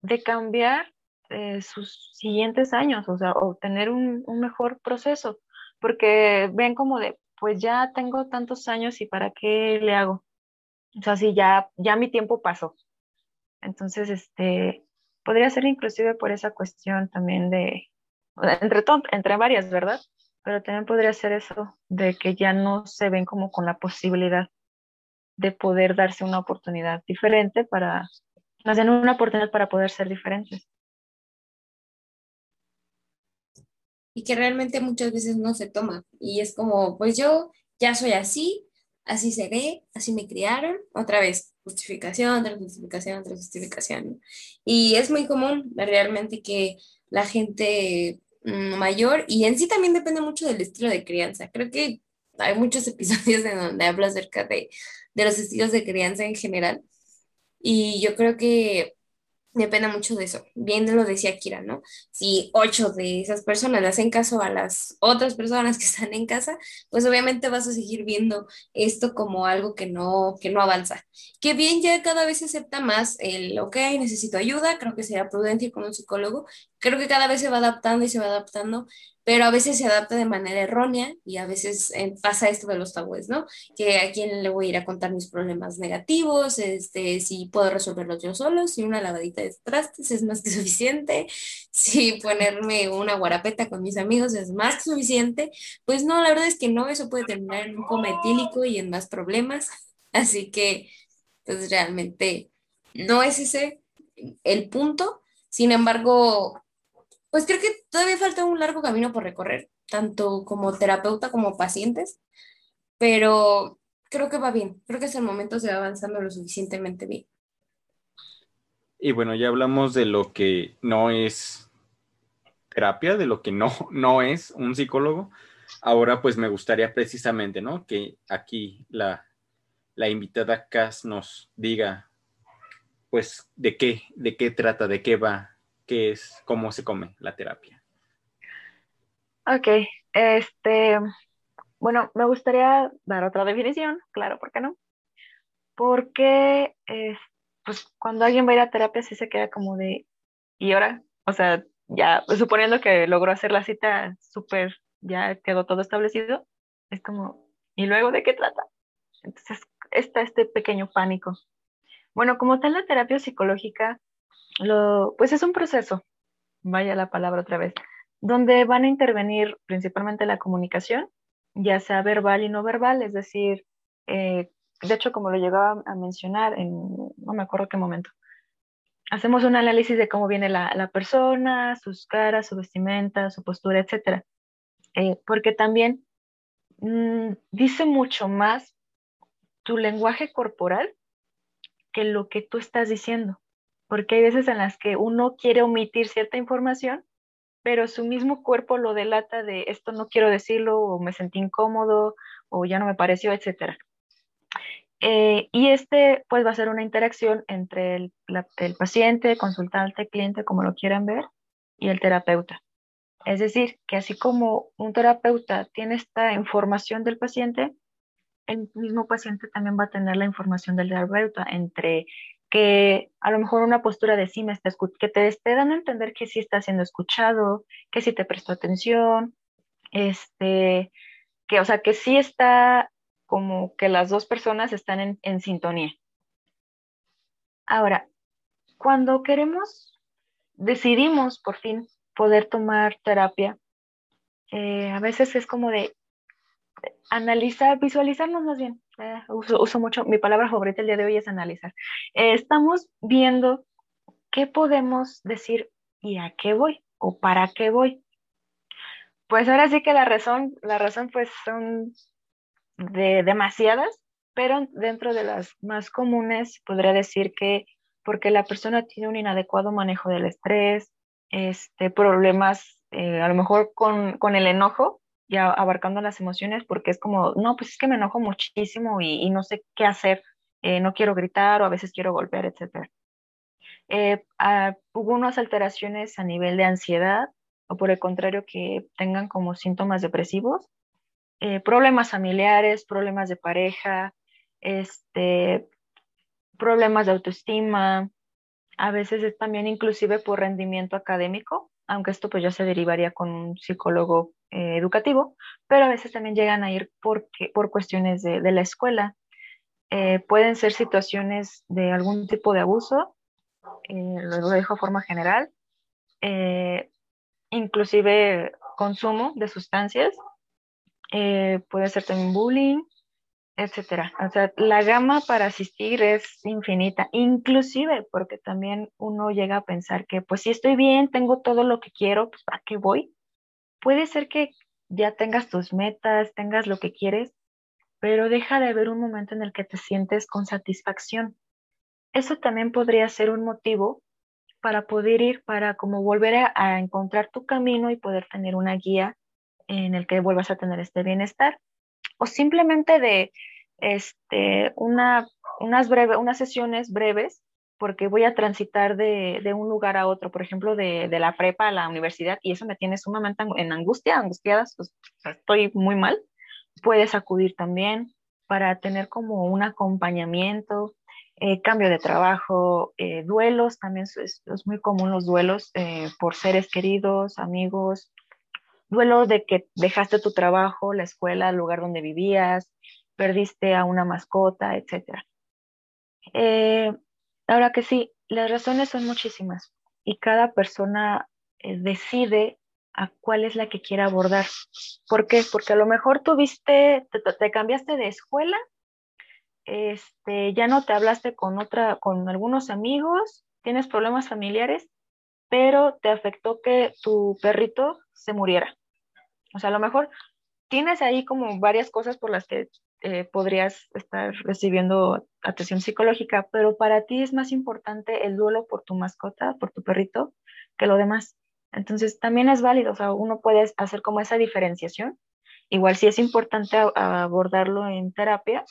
de 0.00 0.22
cambiar 0.22 0.94
eh, 1.28 1.60
sus 1.60 2.10
siguientes 2.14 2.72
años, 2.72 3.06
o 3.06 3.18
sea, 3.18 3.32
obtener 3.32 3.90
un, 3.90 4.24
un 4.26 4.40
mejor 4.40 4.80
proceso, 4.80 5.40
porque 5.78 6.50
ven 6.54 6.74
como 6.74 6.98
de, 6.98 7.18
pues 7.38 7.60
ya 7.60 7.92
tengo 7.94 8.28
tantos 8.28 8.66
años 8.66 8.98
y 9.02 9.06
para 9.06 9.30
qué 9.30 9.78
le 9.82 9.94
hago. 9.94 10.24
O 10.98 11.02
sea, 11.02 11.18
sí, 11.18 11.34
ya, 11.34 11.68
ya 11.76 11.96
mi 11.96 12.10
tiempo 12.10 12.40
pasó. 12.40 12.76
Entonces, 13.60 14.08
este, 14.08 14.86
podría 15.24 15.50
ser 15.50 15.64
inclusive 15.64 16.14
por 16.14 16.30
esa 16.32 16.50
cuestión 16.50 17.08
también 17.08 17.50
de, 17.50 17.88
entre, 18.60 18.84
entre 19.12 19.36
varias, 19.36 19.70
¿verdad? 19.70 20.00
Pero 20.42 20.62
también 20.62 20.86
podría 20.86 21.12
ser 21.12 21.32
eso, 21.32 21.78
de 21.88 22.14
que 22.14 22.34
ya 22.34 22.52
no 22.52 22.86
se 22.86 23.10
ven 23.10 23.24
como 23.24 23.50
con 23.50 23.66
la 23.66 23.78
posibilidad 23.78 24.48
de 25.36 25.52
poder 25.52 25.96
darse 25.96 26.24
una 26.24 26.38
oportunidad 26.38 27.02
diferente 27.06 27.64
para, 27.64 28.08
más 28.64 28.76
bien 28.76 28.90
una 28.90 29.12
oportunidad 29.12 29.50
para 29.50 29.68
poder 29.68 29.90
ser 29.90 30.08
diferentes. 30.08 30.68
Y 34.14 34.24
que 34.24 34.34
realmente 34.34 34.80
muchas 34.80 35.12
veces 35.12 35.36
no 35.36 35.54
se 35.54 35.70
toma. 35.70 36.02
Y 36.18 36.40
es 36.40 36.54
como, 36.54 36.98
pues 36.98 37.16
yo 37.16 37.52
ya 37.78 37.94
soy 37.94 38.12
así, 38.12 38.69
así 39.10 39.32
se 39.32 39.48
ve, 39.48 39.82
así 39.92 40.12
me 40.12 40.28
criaron, 40.28 40.76
otra 40.94 41.20
vez, 41.20 41.52
justificación, 41.64 42.44
tras 42.44 42.58
justificación, 42.58 43.24
tras 43.24 43.38
justificación. 43.38 44.20
Y 44.64 44.94
es 44.94 45.10
muy 45.10 45.26
común 45.26 45.72
realmente 45.76 46.42
que 46.42 46.76
la 47.10 47.26
gente 47.26 48.20
mm, 48.44 48.76
mayor, 48.76 49.24
y 49.28 49.44
en 49.44 49.58
sí 49.58 49.66
también 49.66 49.94
depende 49.94 50.20
mucho 50.20 50.46
del 50.46 50.60
estilo 50.60 50.88
de 50.88 51.04
crianza. 51.04 51.50
Creo 51.50 51.70
que 51.70 52.00
hay 52.38 52.54
muchos 52.56 52.86
episodios 52.88 53.44
en 53.44 53.58
donde 53.58 53.84
hablo 53.84 54.06
acerca 54.06 54.44
de, 54.44 54.70
de 55.14 55.24
los 55.24 55.38
estilos 55.38 55.72
de 55.72 55.84
crianza 55.84 56.24
en 56.24 56.36
general. 56.36 56.82
Y 57.60 58.00
yo 58.00 58.14
creo 58.16 58.36
que 58.36 58.94
Depende 59.52 59.88
mucho 59.88 60.14
de 60.14 60.24
eso. 60.24 60.44
Bien 60.54 60.94
lo 60.94 61.04
decía 61.04 61.36
Kira, 61.38 61.60
¿no? 61.60 61.82
Si 62.12 62.50
ocho 62.54 62.90
de 62.90 63.20
esas 63.20 63.42
personas 63.42 63.80
le 63.82 63.88
hacen 63.88 64.08
caso 64.08 64.40
a 64.40 64.48
las 64.48 64.96
otras 65.00 65.34
personas 65.34 65.76
que 65.76 65.84
están 65.86 66.14
en 66.14 66.26
casa, 66.26 66.56
pues 66.88 67.04
obviamente 67.04 67.48
vas 67.48 67.66
a 67.66 67.72
seguir 67.72 68.04
viendo 68.04 68.46
esto 68.74 69.12
como 69.12 69.46
algo 69.46 69.74
que 69.74 69.86
no, 69.86 70.36
que 70.40 70.50
no 70.50 70.60
avanza. 70.62 71.04
Que 71.40 71.54
bien 71.54 71.82
ya 71.82 72.00
cada 72.02 72.26
vez 72.26 72.38
se 72.38 72.44
acepta 72.44 72.78
más 72.80 73.16
el, 73.18 73.58
ok, 73.58 73.74
necesito 73.98 74.38
ayuda, 74.38 74.78
creo 74.78 74.94
que 74.94 75.02
sería 75.02 75.28
prudente 75.28 75.64
ir 75.64 75.72
con 75.72 75.82
un 75.82 75.94
psicólogo. 75.94 76.46
Creo 76.80 76.98
que 76.98 77.08
cada 77.08 77.28
vez 77.28 77.40
se 77.40 77.50
va 77.50 77.58
adaptando 77.58 78.04
y 78.04 78.08
se 78.08 78.18
va 78.18 78.26
adaptando 78.26 78.86
pero 79.24 79.44
a 79.44 79.50
veces 79.50 79.78
se 79.78 79.86
adapta 79.86 80.16
de 80.16 80.24
manera 80.24 80.60
errónea 80.60 81.14
y 81.24 81.36
a 81.36 81.46
veces 81.46 81.92
eh, 81.94 82.14
pasa 82.22 82.48
esto 82.48 82.66
de 82.66 82.76
los 82.76 82.94
tabúes, 82.94 83.28
¿no? 83.28 83.46
Que 83.76 83.98
a 83.98 84.12
quién 84.12 84.42
le 84.42 84.48
voy 84.48 84.66
a 84.66 84.68
ir 84.70 84.76
a 84.78 84.84
contar 84.84 85.12
mis 85.12 85.28
problemas 85.30 85.78
negativos, 85.78 86.58
este, 86.58 87.20
si 87.20 87.46
puedo 87.46 87.70
resolverlos 87.70 88.22
yo 88.22 88.34
solo, 88.34 88.66
si 88.66 88.82
una 88.82 89.00
lavadita 89.00 89.42
de 89.42 89.54
trastes 89.62 90.10
es 90.10 90.22
más 90.22 90.42
que 90.42 90.50
suficiente, 90.50 91.26
si 91.70 92.18
ponerme 92.20 92.88
una 92.88 93.14
guarapeta 93.14 93.68
con 93.68 93.82
mis 93.82 93.98
amigos 93.98 94.34
es 94.34 94.50
más 94.50 94.76
que 94.76 94.90
suficiente, 94.90 95.52
pues 95.84 96.02
no, 96.04 96.20
la 96.22 96.30
verdad 96.30 96.46
es 96.46 96.58
que 96.58 96.68
no, 96.68 96.88
eso 96.88 97.10
puede 97.10 97.24
terminar 97.24 97.68
en 97.68 97.78
un 97.78 97.86
coma 97.86 98.08
etílico 98.08 98.64
y 98.64 98.78
en 98.78 98.90
más 98.90 99.08
problemas, 99.08 99.68
así 100.12 100.50
que 100.50 100.90
pues 101.44 101.70
realmente 101.70 102.50
no 102.94 103.22
es 103.22 103.38
ese 103.38 103.80
el 104.44 104.68
punto, 104.68 105.22
sin 105.48 105.72
embargo, 105.72 106.60
pues 107.30 107.46
creo 107.46 107.60
que 107.60 107.84
todavía 107.90 108.16
falta 108.16 108.44
un 108.44 108.58
largo 108.58 108.82
camino 108.82 109.12
por 109.12 109.22
recorrer, 109.22 109.70
tanto 109.88 110.44
como 110.44 110.76
terapeuta 110.76 111.30
como 111.30 111.56
pacientes, 111.56 112.20
pero 112.98 113.78
creo 114.10 114.28
que 114.28 114.38
va 114.38 114.50
bien, 114.50 114.82
creo 114.86 114.98
que 114.98 115.06
hasta 115.06 115.18
el 115.18 115.24
momento 115.24 115.58
se 115.60 115.68
va 115.68 115.78
avanzando 115.78 116.20
lo 116.20 116.30
suficientemente 116.30 117.06
bien. 117.06 117.26
Y 118.98 119.12
bueno, 119.12 119.34
ya 119.34 119.48
hablamos 119.48 119.94
de 119.94 120.04
lo 120.04 120.32
que 120.32 120.76
no 120.82 121.10
es 121.10 121.70
terapia, 122.68 123.16
de 123.16 123.26
lo 123.26 123.42
que 123.42 123.52
no, 123.52 123.72
no 123.90 124.22
es 124.22 124.50
un 124.50 124.74
psicólogo. 124.74 125.30
Ahora 125.80 126.20
pues 126.20 126.36
me 126.36 126.48
gustaría 126.48 126.92
precisamente, 126.92 127.62
¿no? 127.62 127.86
Que 127.86 128.16
aquí 128.28 128.84
la, 128.90 129.24
la 129.94 130.08
invitada 130.08 130.68
Cass 130.68 131.04
nos 131.04 131.50
diga, 131.56 132.10
pues, 133.08 133.48
de 133.56 133.76
qué, 133.76 134.02
de 134.16 134.36
qué 134.36 134.50
trata, 134.50 134.88
de 134.88 135.02
qué 135.02 135.16
va 135.16 135.56
qué 135.90 136.12
es, 136.12 136.40
cómo 136.44 136.70
se 136.70 136.84
come 136.84 137.16
la 137.18 137.34
terapia. 137.34 137.82
Ok, 139.44 139.66
este, 140.12 141.00
bueno, 141.80 142.12
me 142.14 142.26
gustaría 142.26 142.92
dar 143.06 143.24
otra 143.24 143.44
definición, 143.44 143.98
claro, 144.12 144.38
¿por 144.38 144.52
qué 144.52 144.60
no? 144.60 144.76
Porque, 145.74 146.76
pues, 147.64 147.92
cuando 147.98 148.24
alguien 148.24 148.46
va 148.46 148.52
a 148.52 148.54
ir 148.54 148.60
a 148.60 148.70
terapia 148.70 149.02
sí 149.02 149.16
se 149.16 149.28
queda 149.28 149.50
como 149.50 149.76
de, 149.76 150.06
¿y 150.58 150.70
ahora? 150.70 151.02
O 151.24 151.32
sea, 151.32 151.64
ya, 151.88 152.22
suponiendo 152.38 152.80
que 152.80 153.08
logró 153.08 153.32
hacer 153.32 153.50
la 153.50 153.64
cita 153.64 154.16
súper, 154.20 154.76
ya 155.00 155.34
quedó 155.40 155.66
todo 155.66 155.80
establecido, 155.80 156.46
es 156.90 157.02
como, 157.02 157.48
¿y 157.74 157.86
luego 157.86 158.12
de 158.12 158.22
qué 158.22 158.34
trata? 158.34 158.62
Entonces, 159.24 159.60
está 159.90 160.20
este 160.20 160.44
pequeño 160.44 160.88
pánico. 160.88 161.36
Bueno, 162.14 162.38
como 162.38 162.60
tal, 162.60 162.74
la 162.74 162.86
terapia 162.86 163.18
psicológica 163.18 163.98
lo, 164.60 165.14
pues 165.16 165.32
es 165.32 165.42
un 165.42 165.52
proceso, 165.52 166.04
vaya 166.62 166.94
la 166.94 167.10
palabra 167.10 167.40
otra 167.40 167.58
vez, 167.58 167.74
donde 168.20 168.64
van 168.64 168.84
a 168.84 168.88
intervenir 168.88 169.56
principalmente 169.66 170.26
la 170.26 170.38
comunicación, 170.38 171.08
ya 171.54 171.80
sea 171.80 172.02
verbal 172.02 172.42
y 172.42 172.48
no 172.48 172.62
verbal, 172.62 173.02
es 173.02 173.12
decir, 173.12 173.64
eh, 174.06 174.50
de 174.82 174.94
hecho, 174.94 175.12
como 175.12 175.30
lo 175.30 175.38
llegaba 175.38 175.82
a 175.86 175.94
mencionar 175.94 176.58
en, 176.58 176.70
no 176.70 177.32
me 177.32 177.42
acuerdo 177.42 177.68
qué 177.68 177.76
momento, 177.76 178.10
hacemos 179.10 179.44
un 179.44 179.56
análisis 179.56 179.96
de 179.96 180.08
cómo 180.08 180.28
viene 180.28 180.48
la, 180.48 180.90
persona, 180.92 181.76
sus 181.76 182.06
caras, 182.06 182.46
su 182.46 182.56
vestimenta, 182.56 183.30
su 183.30 183.42
postura, 183.42 183.80
etc. 183.80 184.22
Eh, 184.94 185.16
porque 185.26 185.52
también 185.52 186.04
mm, 186.78 187.32
dice 187.50 187.86
mucho 187.86 188.28
más 188.28 188.74
tu 189.62 189.76
lenguaje 189.76 190.32
corporal 190.32 190.94
que 191.92 192.04
lo 192.04 192.28
que 192.28 192.42
tú 192.42 192.58
estás 192.58 192.88
diciendo 192.88 193.39
porque 193.90 194.14
hay 194.14 194.22
veces 194.22 194.46
en 194.46 194.58
las 194.58 194.78
que 194.78 194.96
uno 194.96 195.34
quiere 195.36 195.62
omitir 195.62 196.06
cierta 196.06 196.36
información, 196.36 197.04
pero 197.62 197.88
su 197.88 198.06
mismo 198.06 198.44
cuerpo 198.44 198.78
lo 198.78 198.94
delata 198.94 199.42
de 199.42 199.64
esto 199.66 199.90
no 199.90 200.06
quiero 200.06 200.30
decirlo, 200.30 200.80
o 200.80 201.00
me 201.00 201.12
sentí 201.12 201.40
incómodo, 201.40 202.14
o 202.48 202.64
ya 202.64 202.78
no 202.78 202.86
me 202.86 202.94
pareció, 202.94 203.32
etc. 203.32 203.76
Eh, 205.00 205.48
y 205.50 205.70
este 205.70 206.24
pues 206.28 206.46
va 206.46 206.50
a 206.50 206.54
ser 206.54 206.68
una 206.68 206.84
interacción 206.84 207.44
entre 207.48 207.96
el, 207.96 208.12
el 208.58 208.74
paciente, 208.76 209.36
consultante, 209.36 210.08
cliente, 210.08 210.44
como 210.44 210.62
lo 210.62 210.74
quieran 210.74 211.04
ver, 211.04 211.24
y 211.76 211.88
el 211.88 211.98
terapeuta. 211.98 212.62
Es 213.24 213.40
decir, 213.40 213.80
que 213.88 213.96
así 213.96 214.16
como 214.16 214.68
un 214.76 214.92
terapeuta 214.92 215.64
tiene 215.74 215.96
esta 215.96 216.32
información 216.32 217.02
del 217.02 217.18
paciente, 217.18 217.74
el 218.46 218.70
mismo 218.74 219.08
paciente 219.08 219.48
también 219.48 219.76
va 219.78 219.84
a 219.84 219.90
tener 219.90 220.16
la 220.16 220.26
información 220.26 220.76
del 220.76 220.90
terapeuta 220.90 221.44
entre 221.50 222.06
que 222.50 223.10
a 223.20 223.30
lo 223.30 223.38
mejor 223.38 223.62
una 223.62 223.80
postura 223.80 224.16
de 224.16 224.26
sí 224.26 224.42
me 224.42 224.52
está 224.52 224.70
que 224.98 225.08
te 225.08 225.28
esté 225.28 225.54
dando 225.54 225.74
a 225.74 225.78
entender 225.78 226.12
que 226.12 226.26
sí 226.26 226.40
está 226.40 226.60
siendo 226.60 226.82
escuchado, 226.82 227.64
que 227.92 228.00
sí 228.00 228.12
te 228.12 228.24
prestó 228.24 228.52
atención, 228.52 229.34
este, 229.92 230.92
que, 231.46 231.60
o 231.60 231.64
sea, 231.64 231.78
que 231.80 231.94
sí 231.94 232.16
está 232.16 232.90
como 233.26 233.76
que 233.76 233.88
las 233.88 234.10
dos 234.10 234.26
personas 234.26 234.72
están 234.72 234.98
en, 234.98 235.18
en 235.22 235.40
sintonía. 235.40 235.92
Ahora, 237.66 238.08
cuando 238.76 239.22
queremos, 239.22 240.00
decidimos 240.54 241.38
por 241.38 241.56
fin 241.56 241.86
poder 242.16 242.46
tomar 242.46 242.98
terapia, 243.04 243.56
eh, 244.50 244.90
a 244.90 244.98
veces 244.98 245.36
es 245.36 245.46
como 245.46 245.70
de 245.70 245.94
analizar, 247.10 247.78
visualizarnos 247.78 248.42
más 248.42 248.58
bien, 248.58 248.82
eh, 249.00 249.22
uso, 249.28 249.80
mucho, 249.80 250.04
mi 250.04 250.18
palabra 250.18 250.48
favorita 250.48 250.80
el 250.82 250.86
día 250.86 250.96
de 250.96 251.04
hoy 251.04 251.16
es 251.16 251.28
analizar. 251.28 251.74
Eh, 252.14 252.34
estamos 252.34 252.88
viendo 253.00 253.64
qué 254.30 254.46
podemos 254.46 255.20
decir 255.24 255.70
y 256.00 256.18
a 256.18 256.34
qué 256.36 256.54
voy 256.54 256.84
o 256.98 257.18
para 257.18 257.48
qué 257.48 257.70
voy. 257.70 258.04
Pues 259.26 259.48
ahora 259.48 259.68
sí 259.68 259.82
que 259.82 259.92
la 259.92 260.04
razón, 260.04 260.54
la 260.62 260.78
razón 260.78 261.08
pues 261.10 261.30
son 261.44 261.92
de 262.76 263.22
demasiadas, 263.22 264.00
pero 264.34 264.66
dentro 264.72 265.14
de 265.14 265.24
las 265.24 265.54
más 265.60 265.90
comunes 265.90 266.60
podría 266.64 266.92
decir 266.92 267.32
que 267.36 267.66
porque 268.04 268.30
la 268.30 268.44
persona 268.44 268.86
tiene 268.86 269.08
un 269.08 269.16
inadecuado 269.16 269.72
manejo 269.72 270.08
del 270.08 270.26
estrés, 270.26 270.90
este, 271.30 271.90
problemas 271.90 272.80
eh, 272.90 273.20
a 273.20 273.28
lo 273.28 273.34
mejor 273.34 273.72
con, 273.74 274.18
con 274.18 274.34
el 274.34 274.46
enojo, 274.46 274.99
ya 275.30 275.50
abarcando 275.50 276.00
las 276.00 276.20
emociones, 276.20 276.64
porque 276.64 276.90
es 276.90 276.98
como, 276.98 277.32
no, 277.34 277.56
pues 277.56 277.70
es 277.70 277.78
que 277.78 277.86
me 277.86 277.94
enojo 277.94 278.18
muchísimo 278.20 279.00
y, 279.00 279.30
no 279.30 279.42
sé 279.44 279.64
qué 279.76 279.86
hacer, 279.86 280.22
eh, 280.62 280.80
no 280.80 280.92
quiero 280.92 281.14
gritar 281.14 281.62
o 281.62 281.64
a 281.64 281.68
veces 281.68 281.92
quiero 281.92 282.12
golpear, 282.12 282.46
etc. 282.46 282.90
Eh, 283.88 284.24
ah, 284.38 284.76
hubo 284.92 285.12
unas 285.12 285.38
alteraciones 285.38 286.18
a 286.18 286.24
nivel 286.24 286.56
de 286.56 286.64
ansiedad 286.64 287.28
o 287.68 287.76
por 287.76 287.90
el 287.90 288.00
contrario 288.00 288.44
que 288.44 288.86
tengan 288.98 289.28
como 289.28 289.54
síntomas 289.54 290.02
depresivos, 290.02 290.68
eh, 291.38 291.60
problemas 291.60 292.10
familiares, 292.10 292.84
problemas 292.84 293.28
de 293.28 293.36
pareja, 293.36 294.12
este, 294.60 295.68
problemas 296.58 297.06
de 297.06 297.12
autoestima, 297.12 298.10
a 298.76 298.90
veces 298.90 299.22
es 299.22 299.38
también 299.38 299.68
inclusive 299.68 300.18
por 300.18 300.40
rendimiento 300.40 300.96
académico, 300.96 301.70
aunque 301.86 302.10
esto 302.10 302.28
pues 302.28 302.42
ya 302.42 302.50
se 302.50 302.64
derivaría 302.64 303.12
con 303.12 303.30
un 303.30 303.56
psicólogo 303.56 304.32
eh, 304.50 304.76
educativo, 304.76 305.36
pero 305.68 305.84
a 305.84 305.88
veces 305.88 306.12
también 306.12 306.34
llegan 306.34 306.64
a 306.64 306.72
ir 306.72 306.90
porque, 307.00 307.50
por 307.54 307.70
cuestiones 307.70 308.22
de, 308.22 308.40
la 308.40 308.60
escuela. 308.60 309.14
Eh, 309.90 310.20
pueden 310.20 310.56
ser 310.56 310.72
situaciones 310.72 311.64
de 311.68 311.90
algún 311.92 312.28
tipo 312.28 312.52
de 312.52 312.60
abuso 312.60 313.16
eh, 313.88 314.16
lo 314.22 314.48
dejo 314.48 314.74
de 314.74 314.80
forma 314.80 315.02
general, 315.02 315.50
inclusive 317.50 318.52
consumo 318.76 319.32
de 319.34 319.48
sustancias, 319.48 320.16
puede 321.10 321.88
ser 321.88 322.04
también 322.04 322.32
bullying, 322.32 322.82
etcétera. 323.56 324.12
O 324.18 324.30
sea, 324.30 324.52
la 324.56 324.82
gama 324.82 325.20
para 325.20 325.46
asistir 325.46 326.02
es 326.02 326.44
infinita, 326.44 327.08
inclusive 327.12 328.06
porque 328.10 328.38
también 328.38 328.90
uno 328.96 329.30
llega 329.30 329.56
a 329.56 329.64
pensar 329.64 330.06
que, 330.06 330.22
pues 330.22 330.42
si 330.42 330.50
estoy 330.50 330.76
bien, 330.76 331.10
tengo 331.10 331.40
todo 331.40 331.62
lo 331.62 331.80
que 331.80 331.90
quiero, 331.90 332.30
pues 332.30 332.42
¿para 332.42 332.62
qué 332.64 332.76
voy? 332.76 333.12
Puede 333.80 334.06
ser 334.06 334.28
que 334.28 334.50
ya 334.88 335.12
tengas 335.12 335.48
tus 335.48 335.72
metas, 335.72 336.34
tengas 336.34 336.66
lo 336.66 336.78
que 336.78 336.92
quieres, 336.92 337.32
pero 338.00 338.28
deja 338.28 338.60
de 338.60 338.68
haber 338.68 338.88
un 338.88 339.00
momento 339.00 339.34
en 339.34 339.42
el 339.42 339.52
que 339.52 339.64
te 339.64 339.76
sientes 339.76 340.26
con 340.26 340.46
satisfacción. 340.46 341.36
Eso 342.12 342.36
también 342.36 342.72
podría 342.72 343.08
ser 343.08 343.30
un 343.30 343.44
motivo 343.44 344.02
para 344.60 344.86
poder 344.86 345.22
ir, 345.22 345.42
para 345.44 345.74
como 345.74 346.02
volver 346.02 346.50
a, 346.54 346.78
encontrar 346.78 347.30
tu 347.32 347.46
camino 347.46 347.90
y 347.90 347.96
poder 347.96 348.26
tener 348.30 348.56
una 348.56 348.74
guía 348.76 349.16
en 349.68 349.94
el 349.94 350.06
que 350.06 350.20
vuelvas 350.20 350.50
a 350.50 350.56
tener 350.56 350.80
este 350.80 351.02
bienestar 351.02 351.58
o 352.18 352.26
simplemente 352.26 352.98
de 352.98 353.32
este, 353.78 354.72
una, 354.76 355.26
unas, 355.60 355.88
breve, 355.88 356.16
unas 356.16 356.36
sesiones 356.36 356.92
breves, 356.92 357.42
porque 357.80 358.08
voy 358.08 358.24
a 358.24 358.34
transitar 358.34 358.96
de, 358.96 359.40
de 359.42 359.54
un 359.54 359.70
lugar 359.70 359.96
a 359.96 360.06
otro, 360.06 360.30
por 360.30 360.42
ejemplo, 360.42 360.76
de, 360.76 361.08
de, 361.08 361.18
la 361.18 361.34
prepa 361.34 361.68
a 361.68 361.72
la 361.72 361.88
universidad, 361.88 362.38
y 362.42 362.52
eso 362.52 362.66
me 362.66 362.76
tiene 362.76 362.98
sumamente 362.98 363.42
en 363.56 363.72
angustia, 363.72 364.18
angustiada, 364.18 364.64
pues, 364.76 364.94
estoy 365.24 365.70
muy 365.72 365.96
mal. 365.96 366.20
Puedes 366.82 367.14
acudir 367.14 367.54
también 367.56 368.12
para 368.46 368.78
tener 368.80 369.08
como 369.08 369.46
un 369.46 369.62
acompañamiento, 369.62 370.94
eh, 371.36 371.62
cambio 371.62 371.88
de 371.88 371.98
trabajo, 371.98 372.92
eh, 372.98 373.22
duelos, 373.24 373.78
también 373.78 374.04
es, 374.04 374.42
es, 374.44 374.66
muy 374.66 374.78
común 374.78 375.10
los 375.10 375.24
duelos 375.24 375.70
eh, 375.72 376.10
por 376.18 376.34
seres 376.34 376.70
queridos, 376.70 377.38
amigos, 377.38 378.12
duelo 378.90 379.24
de 379.24 379.46
que 379.46 379.68
dejaste 379.74 380.20
tu 380.20 380.32
trabajo, 380.32 380.92
la 380.92 381.04
escuela, 381.04 381.48
el 381.48 381.56
lugar 381.56 381.80
donde 381.80 382.02
vivías, 382.02 382.70
perdiste 383.16 383.74
a 383.74 383.86
una 383.86 384.04
mascota, 384.04 384.76
etc. 384.76 385.24
Ahora 387.50 387.72
que 387.72 387.82
sí, 387.82 388.12
las 388.28 388.48
razones 388.48 388.90
son 388.90 389.04
muchísimas 389.06 389.72
y 390.04 390.18
cada 390.18 390.52
persona 390.52 391.28
eh, 391.58 391.76
decide 391.78 392.60
a 392.94 393.10
cuál 393.20 393.44
es 393.44 393.56
la 393.56 393.68
que 393.68 393.82
quiere 393.82 394.04
abordar. 394.04 394.46
¿Por 395.08 395.26
qué? 395.26 395.42
Porque 395.50 395.72
a 395.72 395.76
lo 395.76 395.84
mejor 395.84 396.20
tuviste, 396.20 397.08
te, 397.10 397.20
te 397.20 397.50
cambiaste 397.50 397.96
de 397.96 398.06
escuela, 398.06 398.56
este, 399.64 400.54
ya 400.54 400.68
no 400.68 400.84
te 400.84 400.92
hablaste 400.92 401.34
con 401.34 401.58
otra, 401.58 401.96
con 401.96 402.28
algunos 402.28 402.70
amigos, 402.70 403.44
tienes 403.62 403.88
problemas 403.88 404.28
familiares, 404.28 404.88
pero 405.48 405.98
te 406.00 406.08
afectó 406.08 406.60
que 406.62 406.94
tu 407.02 407.36
perrito 407.42 407.98
se 408.12 408.32
muriera. 408.32 408.76
O 409.54 409.58
sea, 409.58 409.70
a 409.70 409.72
lo 409.72 409.80
mejor 409.80 410.08
tienes 410.68 411.02
ahí 411.02 411.24
como 411.24 411.58
varias 411.58 411.90
cosas 411.90 412.16
por 412.16 412.30
las 412.30 412.46
que 412.46 412.68
eh, 413.02 413.24
podrías 413.24 413.88
estar 413.94 414.34
recibiendo 414.44 415.26
atención 415.42 415.80
psicológica, 415.80 416.48
pero 416.52 416.76
para 416.76 417.06
ti 417.06 417.22
es 417.22 417.32
más 417.32 417.50
importante 417.52 418.26
el 418.26 418.36
duelo 418.36 418.66
por 418.66 418.82
tu 418.82 418.94
mascota, 418.94 419.56
por 419.58 419.70
tu 419.70 419.82
perrito, 419.82 420.34
que 420.76 420.86
lo 420.86 420.96
demás. 420.96 421.36
Entonces, 421.72 422.18
también 422.18 422.48
es 422.48 422.62
válido, 422.62 422.92
o 422.92 422.94
sea, 422.94 423.12
uno 423.12 423.40
puede 423.40 423.72
hacer 423.76 424.02
como 424.02 424.20
esa 424.20 424.36
diferenciación. 424.36 425.18
Igual 425.70 425.96
sí 425.96 426.08
es 426.08 426.18
importante 426.18 426.76
abordarlo 426.94 427.86
en 427.86 428.12
terapia 428.12 428.64